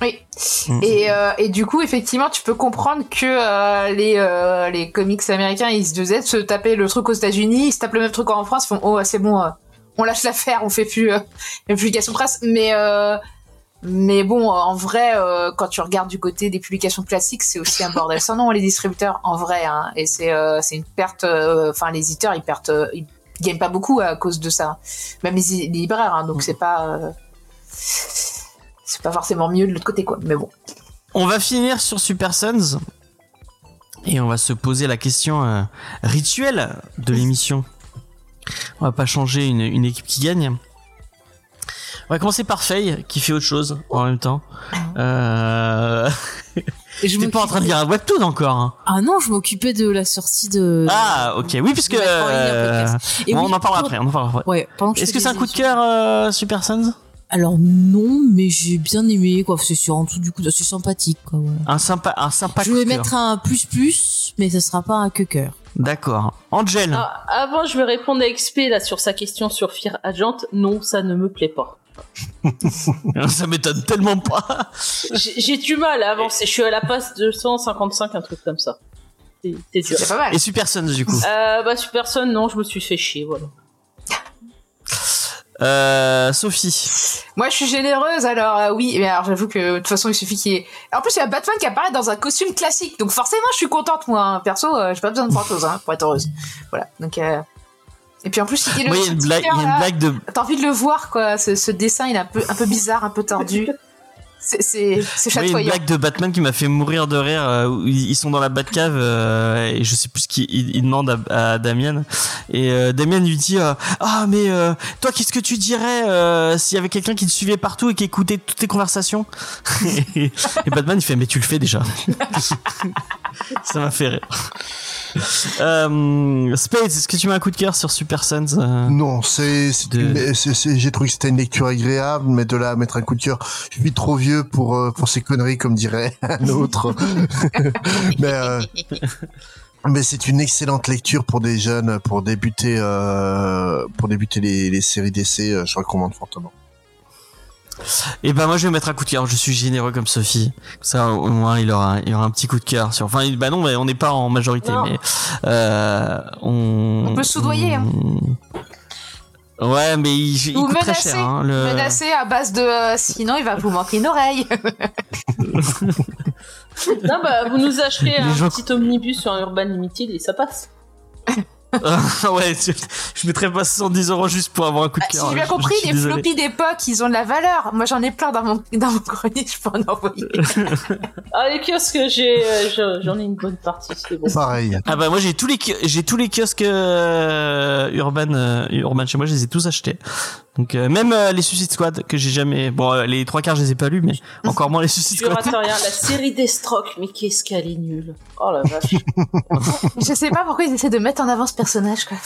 Oui. 0.00 0.20
Mm. 0.68 0.80
Et, 0.82 1.10
euh, 1.10 1.32
et 1.38 1.48
du 1.48 1.66
coup, 1.66 1.82
effectivement, 1.82 2.30
tu 2.30 2.42
peux 2.42 2.54
comprendre 2.54 3.02
que 3.10 3.26
euh, 3.26 3.92
les, 3.92 4.14
euh, 4.16 4.70
les 4.70 4.92
comics 4.92 5.28
américains, 5.28 5.68
ils 5.68 5.84
se 5.86 5.94
faisaient 5.94 6.22
se 6.22 6.36
taper 6.36 6.76
le 6.76 6.88
truc 6.88 7.08
aux 7.08 7.12
États-Unis, 7.14 7.66
ils 7.68 7.72
se 7.72 7.80
tapent 7.80 7.94
le 7.94 8.00
même 8.00 8.12
truc 8.12 8.30
en 8.30 8.44
France, 8.44 8.64
ils 8.66 8.68
font 8.68 8.80
oh 8.82 9.02
c'est 9.02 9.18
bon, 9.18 9.40
euh, 9.40 9.48
on 9.96 10.04
lâche 10.04 10.22
l'affaire, 10.22 10.60
on 10.62 10.68
fait 10.68 10.84
plus 10.84 11.10
euh, 11.12 11.18
une 11.68 11.74
publication 11.76 12.12
presse. 12.12 12.38
Mais 12.42 12.72
euh, 12.74 13.16
mais 13.82 14.22
bon, 14.24 14.48
en 14.48 14.74
vrai, 14.76 15.12
euh, 15.16 15.50
quand 15.56 15.68
tu 15.68 15.80
regardes 15.80 16.08
du 16.08 16.20
côté 16.20 16.48
des 16.50 16.60
publications 16.60 17.02
classiques, 17.02 17.42
c'est 17.42 17.58
aussi 17.58 17.82
un 17.82 17.90
bordel 17.90 18.20
sans 18.20 18.36
nom 18.36 18.50
les 18.52 18.60
distributeurs, 18.60 19.20
en 19.24 19.36
vrai. 19.36 19.64
Hein, 19.64 19.90
et 19.96 20.06
c'est 20.06 20.32
euh, 20.32 20.60
c'est 20.62 20.76
une 20.76 20.84
perte. 20.84 21.24
euh, 21.24 21.70
Enfin, 21.70 21.90
les 21.90 21.98
éditeurs, 22.00 22.34
ils 22.34 22.42
perdent, 22.42 22.90
ils 22.92 23.06
gagnent 23.40 23.58
pas 23.58 23.68
beaucoup 23.68 23.98
à 24.00 24.14
cause 24.14 24.38
de 24.38 24.50
ça. 24.50 24.78
Même 25.24 25.34
les, 25.34 25.42
les 25.42 25.68
libraires, 25.68 26.14
hein, 26.14 26.24
donc 26.24 26.42
c'est 26.42 26.54
pas. 26.58 27.00
C'est 28.88 29.02
pas 29.02 29.12
forcément 29.12 29.50
mieux 29.50 29.66
de 29.66 29.72
l'autre 29.72 29.84
côté, 29.84 30.02
quoi. 30.04 30.18
Mais 30.22 30.34
bon. 30.34 30.48
On 31.14 31.26
va 31.26 31.38
finir 31.40 31.80
sur 31.80 32.00
Super 32.00 32.32
Sons 32.34 32.80
et 34.06 34.18
on 34.20 34.28
va 34.28 34.38
se 34.38 34.52
poser 34.54 34.86
la 34.86 34.96
question 34.96 35.44
euh, 35.44 35.62
rituelle 36.02 36.76
de 36.98 37.12
l'émission. 37.12 37.64
On 38.80 38.86
va 38.86 38.92
pas 38.92 39.04
changer 39.06 39.46
une, 39.46 39.60
une 39.60 39.84
équipe 39.84 40.06
qui 40.06 40.20
gagne. 40.22 40.56
On 42.08 42.14
va 42.14 42.18
commencer 42.18 42.44
par 42.44 42.62
Faye 42.62 43.04
qui 43.08 43.20
fait 43.20 43.32
autre 43.34 43.44
chose 43.44 43.78
en 43.90 44.04
même 44.04 44.18
temps. 44.18 44.40
Euh... 44.96 46.08
Et 47.02 47.08
je 47.08 47.18
T'es 47.18 47.28
pas 47.28 47.42
en 47.42 47.46
train 47.46 47.60
de 47.60 47.66
lire 47.66 47.76
un 47.76 47.86
webtoon 47.86 48.22
encore. 48.22 48.56
hein. 48.56 48.74
Ah 48.86 49.00
non, 49.02 49.20
je 49.20 49.30
m'occupais 49.30 49.72
de 49.74 49.88
la 49.88 50.04
sortie 50.04 50.48
de. 50.48 50.86
Ah 50.90 51.34
ok 51.36 51.58
oui 51.62 51.72
puisque 51.74 51.94
euh. 51.94 52.88
Et 53.26 53.34
bon, 53.34 53.42
oui, 53.44 53.46
on 53.50 53.54
en 53.54 53.60
parlera 53.60 53.80
pour- 53.82 53.86
après. 53.92 53.98
On 53.98 54.08
en 54.08 54.10
parlera 54.10 54.38
après. 54.40 54.50
Ouais, 54.50 54.68
que 54.78 54.84
Est-ce 55.00 55.12
que 55.12 55.18
faisais 55.18 55.20
c'est 55.20 55.28
un 55.28 55.34
coup 55.34 55.46
de 55.46 55.52
cœur 55.52 55.78
euh, 55.80 56.32
Super 56.32 56.64
Sons? 56.64 56.92
Alors 57.30 57.56
non, 57.58 58.20
mais 58.32 58.48
j'ai 58.48 58.78
bien 58.78 59.06
aimé 59.08 59.44
quoi. 59.44 59.56
C'est 59.58 59.74
sur 59.74 59.96
en 59.96 60.04
dessous 60.04 60.20
du 60.20 60.32
coup, 60.32 60.42
c'est 60.42 60.64
sympathique 60.64 61.18
quoi. 61.24 61.40
Voilà. 61.40 61.58
Un 61.66 61.78
sympa 61.78 62.14
un 62.16 62.30
sympa 62.30 62.62
je 62.64 62.72
vais 62.72 62.84
mettre 62.86 63.14
un 63.14 63.36
plus 63.36 63.66
plus, 63.66 64.34
mais 64.38 64.48
ce 64.48 64.60
sera 64.60 64.82
pas 64.82 64.94
un 64.94 65.10
que 65.10 65.22
cœur. 65.22 65.52
D'accord. 65.76 66.34
Angel. 66.50 66.92
Ah, 66.94 67.24
avant, 67.28 67.64
je 67.64 67.76
vais 67.76 67.84
répondre 67.84 68.22
à 68.22 68.32
XP 68.32 68.68
là 68.70 68.80
sur 68.80 68.98
sa 68.98 69.12
question 69.12 69.48
sur 69.48 69.72
Fear 69.72 69.98
Agent. 70.02 70.38
Non, 70.52 70.80
ça 70.82 71.02
ne 71.02 71.14
me 71.14 71.28
plaît 71.28 71.48
pas. 71.48 71.78
Ça 73.28 73.46
m'étonne 73.46 73.82
tellement 73.82 74.18
pas. 74.18 74.70
J'ai 75.12 75.56
du 75.56 75.76
mal 75.76 76.02
à 76.02 76.12
avancer. 76.12 76.46
Je 76.46 76.50
suis 76.50 76.62
à 76.62 76.70
la 76.70 76.80
passe 76.80 77.14
255, 77.14 78.14
un 78.14 78.20
truc 78.20 78.42
comme 78.44 78.58
ça. 78.58 78.78
C'est 79.42 79.54
c'est 79.72 79.80
dur. 79.80 79.98
C'est 79.98 80.08
pas 80.08 80.16
mal. 80.16 80.34
Et 80.34 80.38
Super 80.38 80.68
Sons 80.68 80.82
du 80.82 81.04
coup. 81.04 81.16
Euh, 81.16 81.62
bah, 81.62 81.76
sur 81.76 81.90
personne, 81.90 82.32
non, 82.32 82.48
je 82.48 82.56
me 82.56 82.62
suis 82.62 82.80
fait 82.80 82.96
chier, 82.96 83.24
voilà. 83.24 83.46
Euh, 85.60 86.32
Sophie. 86.32 87.22
Moi, 87.36 87.48
je 87.48 87.54
suis 87.56 87.66
généreuse, 87.66 88.24
alors 88.26 88.58
euh, 88.58 88.70
oui. 88.70 88.96
Mais 88.98 89.08
alors, 89.08 89.24
j'avoue 89.24 89.48
que 89.48 89.74
de 89.74 89.78
toute 89.78 89.88
façon, 89.88 90.08
il 90.08 90.14
suffit 90.14 90.36
qu'il 90.36 90.52
y 90.52 90.56
ait. 90.56 90.66
En 90.94 91.00
plus, 91.00 91.16
il 91.16 91.18
y 91.18 91.22
a 91.22 91.26
Batman 91.26 91.56
qui 91.58 91.66
apparaît 91.66 91.90
dans 91.90 92.10
un 92.10 92.16
costume 92.16 92.54
classique, 92.54 92.98
donc 92.98 93.10
forcément, 93.10 93.42
je 93.52 93.56
suis 93.56 93.68
contente, 93.68 94.06
moi. 94.06 94.20
hein. 94.22 94.40
Perso, 94.40 94.76
euh, 94.76 94.94
j'ai 94.94 95.00
pas 95.00 95.10
besoin 95.10 95.26
de 95.26 95.32
grand 95.32 95.44
chose 95.44 95.64
hein, 95.64 95.80
pour 95.84 95.92
être 95.94 96.02
heureuse. 96.04 96.28
Voilà. 96.70 96.86
Donc. 97.00 97.18
Euh... 97.18 97.40
Et 98.24 98.30
puis 98.30 98.40
en 98.40 98.46
plus, 98.46 98.68
il 98.76 98.88
le 98.88 98.96
y 98.96 99.00
a 99.00 99.12
une 99.12 99.18
blague, 99.18 99.42
il 99.42 99.46
y 99.46 99.48
a 99.48 99.54
une 99.54 99.68
là, 99.68 99.78
blague 99.78 99.98
de, 99.98 100.14
T'as 100.34 100.42
envie 100.42 100.56
de 100.56 100.62
le 100.62 100.72
voir, 100.72 101.08
quoi. 101.10 101.38
Ce, 101.38 101.54
ce 101.54 101.70
dessin, 101.70 102.06
il 102.08 102.16
est 102.16 102.18
un 102.18 102.24
peu, 102.24 102.42
un 102.48 102.54
peu 102.54 102.66
bizarre, 102.66 103.04
un 103.04 103.10
peu 103.10 103.22
tordu. 103.22 103.68
C'est 104.40 104.62
c'est 104.62 104.94
Oui, 104.96 105.02
une 105.24 105.30
chatoyant. 105.30 105.68
blague 105.70 105.84
de 105.84 105.96
Batman 105.96 106.32
qui 106.32 106.40
m'a 106.40 106.52
fait 106.52 106.68
mourir 106.68 107.06
de 107.08 107.16
rire. 107.16 107.42
euh, 107.42 107.82
ils 107.86 108.14
sont 108.14 108.30
dans 108.30 108.38
la 108.38 108.48
Batcave 108.48 108.94
euh, 108.96 109.66
et 109.72 109.82
je 109.84 109.94
sais 109.96 110.08
plus 110.08 110.22
ce 110.22 110.28
qu'il 110.28 110.46
il, 110.48 110.76
il 110.76 110.82
demande 110.82 111.20
à, 111.28 111.52
à 111.54 111.58
Damien. 111.58 112.04
Et 112.50 112.70
euh, 112.70 112.92
Damien 112.92 113.18
lui 113.18 113.36
dit 113.36 113.58
euh, 113.58 113.74
Ah, 114.00 114.26
mais 114.28 114.48
euh, 114.48 114.74
toi, 115.00 115.10
qu'est-ce 115.12 115.32
que 115.32 115.40
tu 115.40 115.58
dirais 115.58 116.08
euh, 116.08 116.56
s'il 116.56 116.76
y 116.76 116.78
avait 116.78 116.88
quelqu'un 116.88 117.14
qui 117.14 117.26
te 117.26 117.30
suivait 117.32 117.56
partout 117.56 117.90
et 117.90 117.94
qui 117.94 118.04
écoutait 118.04 118.38
toutes 118.38 118.58
tes 118.58 118.66
conversations? 118.68 119.26
Et, 120.16 120.24
et 120.66 120.70
Batman 120.70 120.98
il 120.98 121.02
fait 121.02 121.16
Mais 121.16 121.26
tu 121.26 121.38
le 121.38 121.44
fais 121.44 121.58
déjà. 121.58 121.82
Ça 123.64 123.80
m'a 123.80 123.90
fait 123.90 124.08
rire. 124.08 124.28
Euh, 125.60 126.54
Spades, 126.56 126.86
est-ce 126.86 127.08
que 127.08 127.16
tu 127.16 127.28
mets 127.28 127.34
un 127.34 127.38
coup 127.38 127.50
de 127.50 127.56
cœur 127.56 127.74
sur 127.74 127.90
Super 127.90 128.22
Sons 128.24 128.58
euh 128.58 128.88
Non, 128.88 129.22
c'est, 129.22 129.72
c'est 129.72 129.90
De- 129.90 130.00
une- 130.00 130.34
c'est- 130.34 130.54
c'est- 130.54 130.78
j'ai 130.78 130.90
trouvé 130.90 131.08
que 131.08 131.12
c'était 131.14 131.28
une 131.28 131.36
lecture 131.36 131.66
agréable, 131.66 132.26
mais 132.28 132.44
de 132.44 132.56
là 132.56 132.70
à 132.70 132.76
mettre 132.76 132.96
un 132.96 133.02
coup 133.02 133.14
de 133.14 133.22
cœur, 133.22 133.38
je 133.72 133.80
suis 133.80 133.92
trop 133.92 134.16
vieux 134.16 134.44
pour 134.44 134.76
euh, 134.76 134.90
pour 134.92 135.08
ces 135.08 135.20
conneries, 135.20 135.58
comme 135.58 135.74
dirait 135.74 136.16
un 136.22 136.48
autre. 136.48 136.94
mais 138.18 138.32
euh, 138.32 138.60
mais 139.86 140.02
c'est 140.02 140.28
une 140.28 140.40
excellente 140.40 140.88
lecture 140.88 141.24
pour 141.24 141.40
des 141.40 141.58
jeunes, 141.58 141.98
pour 142.00 142.22
débuter 142.22 142.76
euh, 142.78 143.86
pour 143.96 144.08
débuter 144.08 144.40
les, 144.40 144.70
les 144.70 144.80
séries 144.80 145.10
d'essais. 145.12 145.52
euh, 145.52 145.64
Je 145.66 145.78
recommande 145.78 146.14
fortement. 146.14 146.52
Et 148.22 148.32
ben 148.32 148.46
moi 148.46 148.56
je 148.56 148.66
vais 148.66 148.72
mettre 148.72 148.88
un 148.88 148.94
coup 148.94 149.04
de 149.04 149.10
cœur. 149.10 149.26
Je 149.26 149.36
suis 149.36 149.52
généreux 149.52 149.92
comme 149.92 150.06
Sophie. 150.06 150.52
Comme 150.54 150.82
Ça 150.82 151.08
au 151.10 151.28
moins 151.28 151.58
il 151.58 151.70
aura 151.70 151.98
il 152.06 152.14
aura 152.14 152.24
un 152.24 152.30
petit 152.30 152.46
coup 152.46 152.58
de 152.58 152.64
cœur 152.64 152.92
sur. 152.94 153.06
Enfin 153.06 153.28
bah 153.36 153.50
non 153.50 153.62
mais 153.62 153.76
on 153.76 153.84
n'est 153.84 153.94
pas 153.94 154.12
en 154.12 154.28
majorité 154.28 154.72
Non. 154.72 154.84
mais 154.84 154.98
euh, 155.46 156.18
on. 156.42 157.06
On 157.08 157.14
peut 157.14 157.22
soudoyer, 157.22 157.74
hein. 157.76 157.84
Ouais 159.60 159.96
mais 159.96 160.16
il, 160.16 160.36
il 160.50 160.56
Ou 160.56 160.66
coûte 160.66 160.76
très 160.78 160.82
menacer, 160.92 161.10
cher. 161.10 161.18
Hein, 161.28 161.42
le... 161.42 161.64
menacé 161.64 162.12
à 162.12 162.24
base 162.24 162.52
de 162.52 162.60
euh, 162.60 162.94
sinon 162.96 163.34
il 163.38 163.44
va 163.44 163.56
vous 163.56 163.70
manquer 163.70 163.96
une 163.98 164.06
oreille. 164.06 164.46
Non, 167.04 167.20
bah, 167.22 167.48
vous 167.50 167.58
nous 167.58 167.80
acheterez 167.80 168.14
Les 168.18 168.22
un 168.30 168.34
gens- 168.34 168.48
petit 168.50 168.70
omnibus 168.72 169.20
sur 169.20 169.32
un 169.32 169.40
Urban 169.40 169.64
Limited 169.64 170.10
et 170.10 170.18
ça 170.20 170.32
passe. 170.32 170.70
ouais 172.32 172.54
je, 172.54 172.72
je 173.14 173.26
mettrais 173.26 173.52
pas 173.52 173.64
70 173.64 174.10
euros 174.10 174.26
juste 174.28 174.50
pour 174.52 174.66
avoir 174.66 174.84
un 174.84 174.88
coup 174.88 175.00
de 175.00 175.04
Ah, 175.06 175.12
si 175.12 175.18
cœur. 175.18 175.28
j'ai 175.28 175.34
bien 175.34 175.44
Je- 175.44 175.50
compris, 175.50 175.74
je 175.74 175.78
suis 175.80 175.88
les 175.88 175.94
désolé. 175.94 176.12
floppies 176.14 176.34
d'époque, 176.34 176.86
ils 176.86 177.02
ont 177.04 177.08
de 177.08 177.12
la 177.12 177.24
valeur. 177.24 177.70
Moi 177.74 177.84
j'en 177.84 178.00
ai 178.02 178.10
plein 178.10 178.32
dans 178.32 178.42
mon 178.42 178.62
dans 178.72 178.90
mon 178.90 178.98
grenier, 179.00 179.44
je 179.46 179.58
peux 179.60 179.76
en 179.78 179.82
envoyer. 179.92 180.26
Ah, 181.34 181.48
les 181.50 181.60
kiosques, 181.60 181.98
j'ai, 182.08 182.42
euh, 182.44 182.68
je- 182.70 183.04
j'en 183.04 183.18
ai 183.18 183.22
une 183.22 183.34
bonne 183.36 183.56
partie, 183.56 183.92
c'est 183.96 184.16
bon. 184.18 184.28
Pareil. 184.32 184.76
Ah 184.86 184.96
bah 184.96 185.08
moi 185.08 185.18
j'ai 185.20 185.34
tous 185.34 185.46
les 185.46 185.58
ki- 185.58 185.74
j'ai 185.82 186.02
tous 186.02 186.16
les 186.16 186.28
kiosques 186.28 186.62
euh, 186.62 187.90
urban 187.92 188.32
euh, 188.32 188.66
urban 188.70 189.06
chez 189.06 189.18
moi 189.18 189.26
je 189.26 189.32
les 189.34 189.44
ai 189.44 189.46
tous 189.46 189.66
achetés 189.66 189.98
donc 190.56 190.74
euh, 190.74 190.88
même 190.88 191.12
euh, 191.12 191.30
les 191.32 191.42
Suicide 191.42 191.70
Squad 191.70 192.02
que 192.08 192.16
j'ai 192.16 192.30
jamais 192.30 192.70
bon 192.72 192.92
euh, 192.92 193.06
les 193.06 193.24
trois 193.24 193.42
quarts 193.42 193.54
je 193.56 193.62
les 193.62 193.72
ai 193.72 193.74
pas 193.76 193.88
lus 193.88 194.00
mais 194.02 194.14
encore 194.44 194.70
moins 194.70 194.82
les 194.82 194.88
Suicide 194.88 195.18
Squad 195.18 195.38
rien, 195.44 195.62
la 195.62 195.74
série 195.78 196.32
des 196.32 196.46
strokes, 196.48 196.96
mais 196.98 197.06
qu'est-ce 197.08 197.44
qu'elle 197.44 197.68
est 197.68 197.76
nulle. 197.76 198.14
Oh 198.40 198.50
la 198.50 198.62
vache. 198.62 198.94
je 199.96 200.14
sais 200.14 200.30
pas 200.30 200.42
pourquoi 200.44 200.64
ils 200.64 200.72
essaient 200.74 200.90
de 200.90 200.98
mettre 200.98 201.22
en 201.22 201.28
avant 201.28 201.46
ce 201.46 201.54
personnage 201.58 202.06
quoi. 202.06 202.16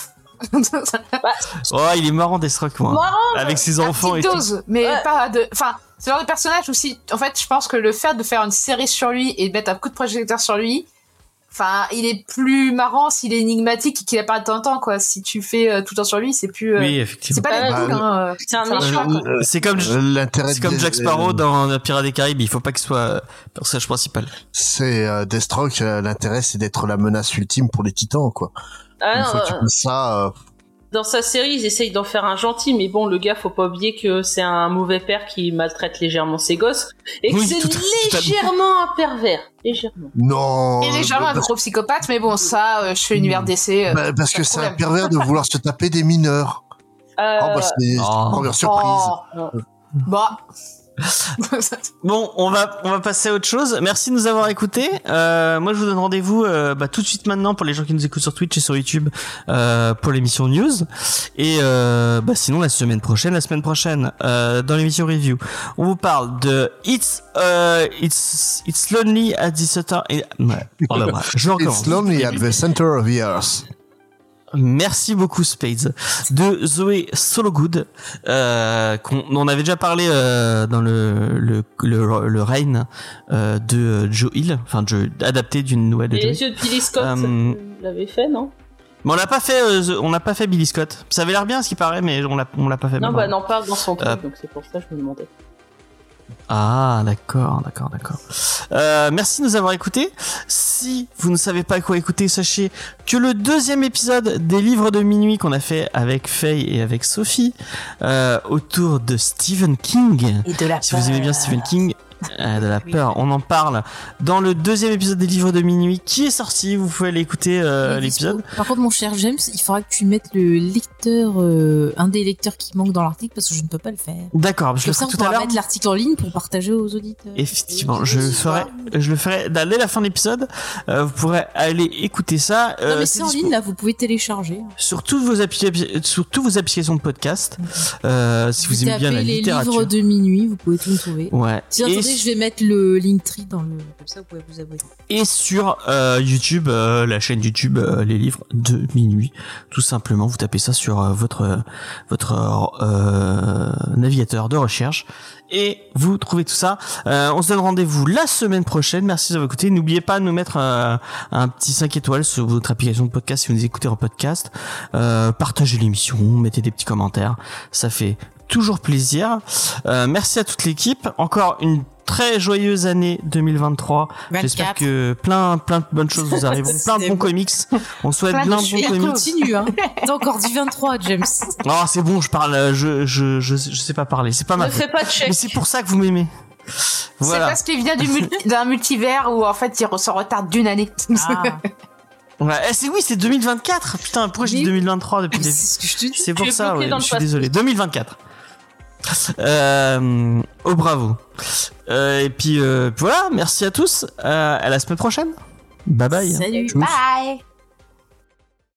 oh 1.72 1.86
il 1.96 2.06
est 2.08 2.12
marrant 2.12 2.38
Deathstroke 2.38 2.78
moi 2.80 2.92
Marrant, 2.94 3.16
avec 3.36 3.58
ses 3.58 3.80
À 3.80 3.84
enfants 3.84 4.16
et 4.16 4.22
tout 4.22 4.30
mais 4.66 4.86
Ouais. 4.86 5.02
pas 5.04 5.28
de. 5.28 5.46
Enfin, 5.52 5.76
ce 5.98 6.10
genre 6.10 6.20
de 6.20 6.26
personnage 6.26 6.68
aussi. 6.68 6.98
En 7.12 7.16
fait, 7.18 7.40
je 7.40 7.46
pense 7.46 7.68
que 7.68 7.76
le 7.76 7.92
fait 7.92 8.14
de 8.16 8.22
faire 8.24 8.42
une 8.42 8.50
série 8.50 8.88
sur 8.88 9.10
lui 9.10 9.34
et 9.38 9.48
de 9.48 9.52
mettre 9.52 9.70
un 9.70 9.76
coup 9.76 9.88
de 9.88 9.94
projecteur 9.94 10.40
sur 10.40 10.56
lui, 10.56 10.84
enfin, 11.52 11.84
il 11.92 12.04
est 12.06 12.26
plus 12.26 12.72
marrant 12.72 13.08
s'il 13.08 13.32
est 13.32 13.38
énigmatique 13.38 14.02
et 14.02 14.04
qu'il 14.04 14.18
apparaît 14.18 14.40
de 14.40 14.46
temps 14.46 14.56
en 14.56 14.62
temps, 14.62 14.80
quoi. 14.80 14.98
Si 14.98 15.22
tu 15.22 15.42
fais 15.42 15.70
euh, 15.70 15.80
tout 15.80 15.88
le 15.92 15.96
temps 15.98 16.04
sur 16.04 16.18
lui, 16.18 16.34
c'est 16.34 16.48
plus. 16.48 16.74
euh, 16.74 16.80
oui 16.80 16.94
c'est 16.96 17.00
effectivement 17.02 17.42
pas 17.42 17.60
les 17.62 17.70
Bah, 17.70 17.86
le- 17.86 17.94
hein. 17.94 18.34
C'est 18.48 18.56
un 18.56 18.64
méchant, 18.64 19.06
pas, 19.06 19.20
c'est 19.42 19.60
comme 19.60 19.78
L'intérêt 20.12 20.54
c'est 20.54 20.60
comme 20.60 20.76
Jack 20.78 20.96
Sparrow 20.96 21.30
euh, 21.30 21.32
dans 21.34 21.78
Pirates 21.78 22.02
des 22.02 22.10
Caraïbes 22.12 22.40
il 22.40 22.48
faut 22.48 22.58
pas 22.58 22.72
qu'il 22.72 22.82
soit 22.84 23.22
personnage 23.54 23.86
principal 23.86 24.26
C'est 24.50 25.06
euh, 25.06 25.24
Deathstroke. 25.24 25.80
euh, 25.82 26.02
L'intérêt, 26.02 26.42
c'est 26.42 26.58
d'être 26.58 26.88
la 26.88 26.96
menace 26.96 27.32
ultime 27.36 27.68
pour 27.70 27.84
les 27.84 27.92
titans, 27.92 28.32
quoi. 28.34 28.50
Ah, 29.02 29.14
Une 29.14 29.20
non, 29.22 29.26
fois 29.30 29.40
que 29.40 29.46
tu 29.48 29.52
euh, 29.54 29.60
fais 29.60 29.66
ça, 29.68 30.24
euh, 30.26 30.30
dans 30.92 31.04
sa 31.04 31.22
série, 31.22 31.54
ils 31.54 31.64
essayent 31.64 31.90
d'en 31.90 32.04
faire 32.04 32.24
un 32.26 32.36
gentil, 32.36 32.74
mais 32.74 32.86
bon, 32.88 33.06
le 33.06 33.16
gars, 33.16 33.34
faut 33.34 33.48
pas 33.48 33.66
oublier 33.66 33.94
que 33.96 34.22
c'est 34.22 34.42
un 34.42 34.68
mauvais 34.68 35.00
père 35.00 35.24
qui 35.24 35.50
maltraite 35.50 36.00
légèrement 36.00 36.36
ses 36.36 36.56
gosses, 36.56 36.90
et 37.22 37.30
que 37.32 37.36
Oui, 37.36 37.46
c'est 37.46 37.64
légèrement 38.14 38.82
un 38.82 38.94
pervers. 38.94 39.40
Légèrement. 39.64 40.10
non. 40.14 40.82
Et 40.82 40.90
légèrement 40.92 41.28
un 41.28 41.34
gros 41.38 41.54
psychopathe, 41.54 42.08
mais 42.10 42.18
bon, 42.18 42.36
ça, 42.36 42.80
euh, 42.82 42.94
je 42.94 43.02
fais 43.02 43.16
univers 43.16 43.42
d'essai. 43.42 43.86
euh, 43.88 43.94
bah, 43.94 44.12
parce 44.14 44.32
que 44.32 44.42
c'est 44.42 44.60
un 44.60 44.72
pervers 44.72 45.08
de 45.08 45.16
vouloir 45.16 45.46
se 45.46 45.56
taper 45.56 45.88
des 45.88 46.02
mineurs. 46.04 46.62
Euh, 47.18 47.38
Oh, 47.42 47.46
bah, 47.54 47.60
c'est 47.62 47.96
Oh. 47.98 48.28
première 48.32 48.54
surprise. 48.54 49.02
Oh. 49.38 49.48
Bah. 50.08 50.38
Bon, 52.04 52.30
on 52.36 52.50
va 52.50 52.80
on 52.84 52.90
va 52.90 53.00
passer 53.00 53.28
à 53.28 53.34
autre 53.34 53.46
chose. 53.46 53.78
Merci 53.82 54.10
de 54.10 54.14
nous 54.14 54.26
avoir 54.26 54.48
écoutés. 54.48 54.90
Euh, 55.08 55.60
moi, 55.60 55.72
je 55.72 55.78
vous 55.78 55.86
donne 55.86 55.98
rendez-vous 55.98 56.44
euh, 56.44 56.74
bah, 56.74 56.88
tout 56.88 57.02
de 57.02 57.06
suite 57.06 57.26
maintenant 57.26 57.54
pour 57.54 57.64
les 57.64 57.74
gens 57.74 57.84
qui 57.84 57.94
nous 57.94 58.04
écoutent 58.04 58.22
sur 58.22 58.34
Twitch 58.34 58.56
et 58.56 58.60
sur 58.60 58.76
YouTube 58.76 59.08
euh, 59.48 59.94
pour 59.94 60.12
l'émission 60.12 60.48
news. 60.48 60.72
Et 61.36 61.58
euh, 61.60 62.20
bah, 62.20 62.34
sinon, 62.34 62.60
la 62.60 62.68
semaine 62.68 63.00
prochaine, 63.00 63.34
la 63.34 63.40
semaine 63.40 63.62
prochaine, 63.62 64.12
euh, 64.22 64.62
dans 64.62 64.76
l'émission 64.76 65.06
review, 65.06 65.38
on 65.78 65.84
vous 65.84 65.96
parle 65.96 66.38
de 66.40 66.70
It's 66.84 67.22
euh, 67.36 67.86
It's 68.00 68.62
It's 68.66 68.90
Lonely 68.90 69.34
at 69.34 69.52
the 69.52 69.58
Center. 69.58 70.00
Et... 70.10 70.24
Ouais. 70.38 70.68
Oh 70.90 70.98
là, 70.98 71.06
je 71.34 71.50
recommence. 71.50 71.80
It's 71.80 71.86
lonely 71.86 72.24
at 72.24 72.32
the 72.32 72.52
center 72.52 72.96
of 72.96 73.06
the 73.06 73.20
earth. 73.20 73.64
Merci 74.54 75.14
beaucoup 75.14 75.44
Spades. 75.44 75.94
De 76.30 76.64
Zoé 76.66 77.08
Sologood 77.12 77.86
euh, 78.28 78.96
qu'on 78.98 79.24
on 79.30 79.48
avait 79.48 79.62
déjà 79.62 79.76
parlé 79.76 80.06
euh, 80.08 80.66
dans 80.66 80.80
le 80.80 81.38
le 81.38 81.62
le, 81.82 82.28
le 82.28 82.42
Reign 82.42 82.86
euh, 83.30 83.58
de 83.58 84.10
Joe 84.12 84.30
Hill 84.34 84.58
enfin 84.64 84.82
Joe, 84.86 85.08
adapté 85.22 85.62
d'une 85.62 85.88
nouvelle 85.88 86.10
de 86.10 86.16
Joe 86.16 86.24
les 86.26 86.40
yeux 86.42 86.50
de 86.50 86.60
Billy 86.60 86.80
Scott, 86.80 87.02
Euh, 87.04 87.54
l'avez 87.82 88.06
fait, 88.06 88.28
non? 88.28 88.50
Mais 89.04 89.12
on 89.12 89.16
l'a 89.16 89.26
pas 89.26 89.40
fait 89.40 89.60
on 90.00 90.10
n'a 90.10 90.20
pas 90.20 90.34
fait 90.34 90.46
Billy 90.46 90.66
Scott. 90.66 91.04
Ça 91.10 91.22
avait 91.22 91.32
l'air 91.32 91.46
bien 91.46 91.62
ce 91.62 91.68
qui 91.68 91.74
paraît 91.74 92.02
mais 92.02 92.24
on 92.24 92.36
l'a 92.36 92.46
on 92.56 92.68
l'a 92.68 92.76
pas 92.76 92.88
fait 92.88 93.00
Non, 93.00 93.12
bah, 93.12 93.26
n'en 93.26 93.42
parle 93.42 93.66
dans 93.66 93.74
son 93.74 93.96
truc, 93.96 94.22
donc 94.22 94.32
c'est 94.40 94.50
pour 94.50 94.62
ça 94.64 94.80
que 94.80 94.86
je 94.90 94.94
me 94.94 95.00
demandais. 95.00 95.26
Ah, 96.48 97.02
d'accord, 97.04 97.62
d'accord, 97.64 97.90
d'accord. 97.90 98.18
Euh, 98.72 99.10
merci 99.12 99.42
de 99.42 99.46
nous 99.46 99.56
avoir 99.56 99.72
écoutés. 99.72 100.10
Si 100.46 101.08
vous 101.18 101.30
ne 101.30 101.36
savez 101.36 101.62
pas 101.62 101.80
quoi 101.80 101.96
écouter, 101.96 102.28
sachez 102.28 102.70
que 103.06 103.16
le 103.16 103.34
deuxième 103.34 103.84
épisode 103.84 104.46
des 104.46 104.60
livres 104.60 104.90
de 104.90 105.00
minuit 105.02 105.38
qu'on 105.38 105.52
a 105.52 105.60
fait 105.60 105.88
avec 105.94 106.28
Faye 106.28 106.76
et 106.76 106.82
avec 106.82 107.04
Sophie 107.04 107.54
euh, 108.02 108.38
autour 108.48 109.00
de 109.00 109.16
Stephen 109.16 109.76
King. 109.76 110.42
Et 110.46 110.54
de 110.54 110.66
la 110.66 110.80
Si 110.82 110.94
vous 110.94 111.08
aimez 111.08 111.20
bien. 111.20 111.32
Stephen 111.32 111.62
King, 111.62 111.94
euh, 112.40 112.60
de 112.60 112.66
la 112.66 112.80
peur, 112.80 113.14
on 113.16 113.30
en 113.30 113.40
parle 113.40 113.82
dans 114.20 114.40
le 114.40 114.54
deuxième 114.54 114.92
épisode 114.92 115.18
des 115.18 115.26
livres 115.26 115.52
de 115.52 115.60
minuit 115.60 116.00
qui 116.04 116.26
est 116.26 116.30
sorti. 116.30 116.76
Vous 116.76 116.88
pouvez 116.88 117.08
aller 117.10 117.20
écouter 117.20 117.60
euh, 117.60 118.00
l'épisode. 118.00 118.42
Par 118.56 118.66
contre, 118.66 118.80
mon 118.80 118.90
cher 118.90 119.12
James, 119.14 119.36
il 119.52 119.60
faudra 119.60 119.82
que 119.82 119.88
tu 119.90 120.04
mettes 120.04 120.28
le 120.34 120.58
lecteur, 120.58 121.34
euh, 121.38 121.92
un 121.96 122.08
des 122.08 122.24
lecteurs 122.24 122.56
qui 122.56 122.76
manque 122.76 122.92
dans 122.92 123.02
l'article 123.02 123.34
parce 123.34 123.48
que 123.48 123.54
je 123.54 123.62
ne 123.62 123.68
peux 123.68 123.78
pas 123.78 123.90
le 123.90 123.96
faire. 123.96 124.14
D'accord, 124.34 124.76
je 124.76 124.84
Comme 124.84 124.90
le 124.90 124.92
ça, 124.94 125.06
ferai 125.06 125.14
on 125.14 125.16
tout 125.18 125.24
à 125.24 125.30
l'heure. 125.32 125.40
mettre 125.42 125.54
l'article 125.54 125.88
en 125.88 125.94
ligne 125.94 126.14
pour 126.16 126.30
partager 126.32 126.72
aux 126.72 126.94
auditeurs. 126.94 127.32
Effectivement, 127.36 128.04
je 128.04 128.18
le 128.20 128.30
ferai, 128.30 128.64
je 128.94 129.10
le 129.10 129.16
ferai 129.16 129.48
dès 129.50 129.64
la 129.78 129.88
fin 129.88 130.00
de 130.00 130.06
l'épisode. 130.06 130.48
Euh, 130.88 131.04
vous 131.04 131.12
pourrez 131.12 131.44
aller 131.54 131.84
écouter 132.00 132.38
ça. 132.38 132.76
Non, 132.82 132.96
mais 132.98 133.06
c'est 133.06 133.22
en 133.22 133.30
ligne, 133.30 133.50
là, 133.50 133.60
vous 133.60 133.74
pouvez 133.74 133.94
télécharger. 133.94 134.60
sur 134.76 135.02
toutes 135.02 135.24
vos 135.24 135.36
appli- 135.36 136.04
sur 136.04 136.26
toutes 136.26 136.44
vos 136.44 136.58
applications 136.58 136.94
de 136.96 137.00
podcast. 137.00 137.56
Si 138.52 138.66
vous, 138.66 138.82
aimez 138.84 138.98
bien 138.98 139.10
la 139.10 139.22
les 139.22 139.36
littérature. 139.36 139.72
livres 139.72 139.84
de 139.84 140.00
minuit, 140.00 140.46
vous 140.46 140.56
pouvez 140.56 140.78
tout 140.78 140.96
trouver. 140.96 141.28
Ouais. 141.32 141.62
Si 141.70 141.82
Et, 141.82 141.86
je 142.16 142.24
vais 142.24 142.34
mettre 142.34 142.62
le 142.64 142.98
Linktree 142.98 143.44
dans 143.46 143.62
le. 143.62 143.78
Comme 143.98 144.06
ça, 144.06 144.20
vous 144.20 144.26
pouvez 144.26 144.42
vous 144.48 144.60
abonner. 144.60 144.80
et 145.08 145.24
sur 145.24 145.78
euh, 145.88 146.20
YouTube, 146.22 146.68
euh, 146.68 147.06
la 147.06 147.20
chaîne 147.20 147.42
YouTube, 147.42 147.78
euh, 147.78 148.04
les 148.04 148.18
livres 148.18 148.44
de 148.52 148.86
minuit. 148.94 149.32
Tout 149.70 149.80
simplement, 149.80 150.26
vous 150.26 150.36
tapez 150.36 150.58
ça 150.58 150.72
sur 150.72 151.00
euh, 151.00 151.12
votre 151.12 151.62
votre 152.10 152.72
euh, 152.80 153.70
navigateur 153.96 154.48
de 154.48 154.56
recherche 154.56 155.06
et 155.50 155.78
vous 155.94 156.16
trouvez 156.18 156.44
tout 156.44 156.54
ça. 156.54 156.78
Euh, 157.06 157.30
on 157.34 157.42
se 157.42 157.48
donne 157.48 157.60
rendez-vous 157.60 158.06
la 158.06 158.26
semaine 158.26 158.64
prochaine. 158.64 159.04
Merci 159.04 159.32
d'avoir 159.32 159.46
écouté. 159.46 159.70
N'oubliez 159.70 160.00
pas 160.00 160.18
de 160.18 160.24
nous 160.24 160.32
mettre 160.32 160.56
un 160.56 161.48
petit 161.48 161.72
5 161.72 161.96
étoiles 161.96 162.24
sur 162.24 162.46
votre 162.46 162.70
application 162.70 163.04
de 163.06 163.10
podcast 163.10 163.44
si 163.44 163.48
vous 163.52 163.58
nous 163.58 163.64
écoutez 163.64 163.88
en 163.88 163.96
podcast. 163.96 164.50
Partagez 164.92 165.78
l'émission, 165.78 166.16
mettez 166.18 166.62
des 166.62 166.70
petits 166.70 166.86
commentaires. 166.86 167.36
Ça 167.70 167.90
fait 167.90 168.16
toujours 168.52 168.80
plaisir. 168.80 169.38
Euh, 169.86 170.06
merci 170.06 170.38
à 170.38 170.44
toute 170.44 170.64
l'équipe. 170.64 171.08
Encore 171.18 171.56
une 171.60 171.84
très 172.06 172.40
joyeuse 172.40 172.86
année 172.86 173.20
2023. 173.24 174.08
J'espère 174.32 174.66
24. 174.68 174.78
que 174.78 175.16
plein 175.22 175.58
plein 175.58 175.80
de 175.80 175.84
bonnes 175.92 176.10
choses 176.10 176.28
vous 176.28 176.44
arriveront, 176.46 176.72
plein 176.84 176.98
de 176.98 177.08
bons 177.08 177.16
comics. 177.16 177.50
On 178.04 178.12
souhaite 178.12 178.32
Plein 178.32 178.42
de 178.42 178.46
plein 178.48 178.56
de 178.62 178.66
chouettes 178.66 178.88
bons 178.88 178.94
Il 178.94 179.00
comics. 179.00 179.12
continue, 179.12 179.54
hein. 179.56 179.64
T'as 180.06 180.12
encore 180.12 180.38
dit 180.38 180.52
23, 180.52 180.98
James. 181.00 181.24
Non, 181.64 181.74
c'est 181.86 182.02
bon, 182.02 182.20
je 182.20 182.28
parle, 182.30 182.54
euh, 182.54 182.74
je, 182.74 183.06
je, 183.06 183.40
je, 183.40 183.56
je 183.56 183.74
sais 183.80 183.94
pas 183.94 184.04
parler, 184.04 184.32
c'est 184.32 184.46
pas 184.46 184.56
ma 184.56 184.66
Ne 184.66 184.70
fais 184.72 184.88
pas 184.88 185.04
de 185.04 185.08
chèque. 185.10 185.28
Mais 185.28 185.34
c'est 185.34 185.52
pour 185.52 185.66
ça 185.66 185.82
que 185.82 185.88
vous 185.88 185.98
m'aimez. 185.98 186.26
C'est 186.66 187.38
parce 187.38 187.62
qu'il 187.62 187.82
vient 187.82 187.96
du 187.96 188.06
mul- 188.08 188.28
d'un 188.46 188.64
multivers 188.64 189.28
où 189.32 189.44
en 189.44 189.54
fait 189.54 189.78
il 189.80 189.98
s'en 189.98 190.14
retarde 190.14 190.48
d'une 190.48 190.66
année. 190.68 190.90
Ah. 191.28 191.42
Ouais, 192.40 192.54
eh, 192.68 192.72
c'est 192.74 192.88
oui, 192.88 192.98
c'est 193.00 193.16
2024. 193.16 193.98
Putain, 193.98 194.28
pourquoi 194.28 194.46
j'ai 194.46 194.56
dit 194.56 194.62
Oui. 194.64 194.70
2023 194.70 195.22
depuis 195.22 195.38
le 195.38 195.44
C'est 195.44 195.50
début 195.50 195.62
ce 195.66 195.78
que 195.78 195.86
je 195.86 195.96
te 195.96 196.12
dis. 196.12 196.20
C'est 196.22 196.34
pour 196.34 196.50
ça, 196.50 196.76
ouais, 196.76 196.90
je 196.98 197.04
suis 197.04 197.18
désolé. 197.18 197.48
2024. 197.48 198.16
Euh, 199.38 200.42
au 200.64 200.74
bravo. 200.74 201.16
Euh, 201.90 202.20
et 202.20 202.30
puis 202.30 202.60
euh, 202.60 202.90
voilà, 202.96 203.28
merci 203.32 203.64
à 203.64 203.70
tous. 203.70 204.04
Euh, 204.24 204.58
à 204.60 204.68
la 204.68 204.78
semaine 204.78 204.98
prochaine. 204.98 205.28
Bye 205.86 206.08
bye. 206.08 206.32
Salut. 206.32 206.68
Tchuss. 206.68 206.80
Bye 206.80 207.42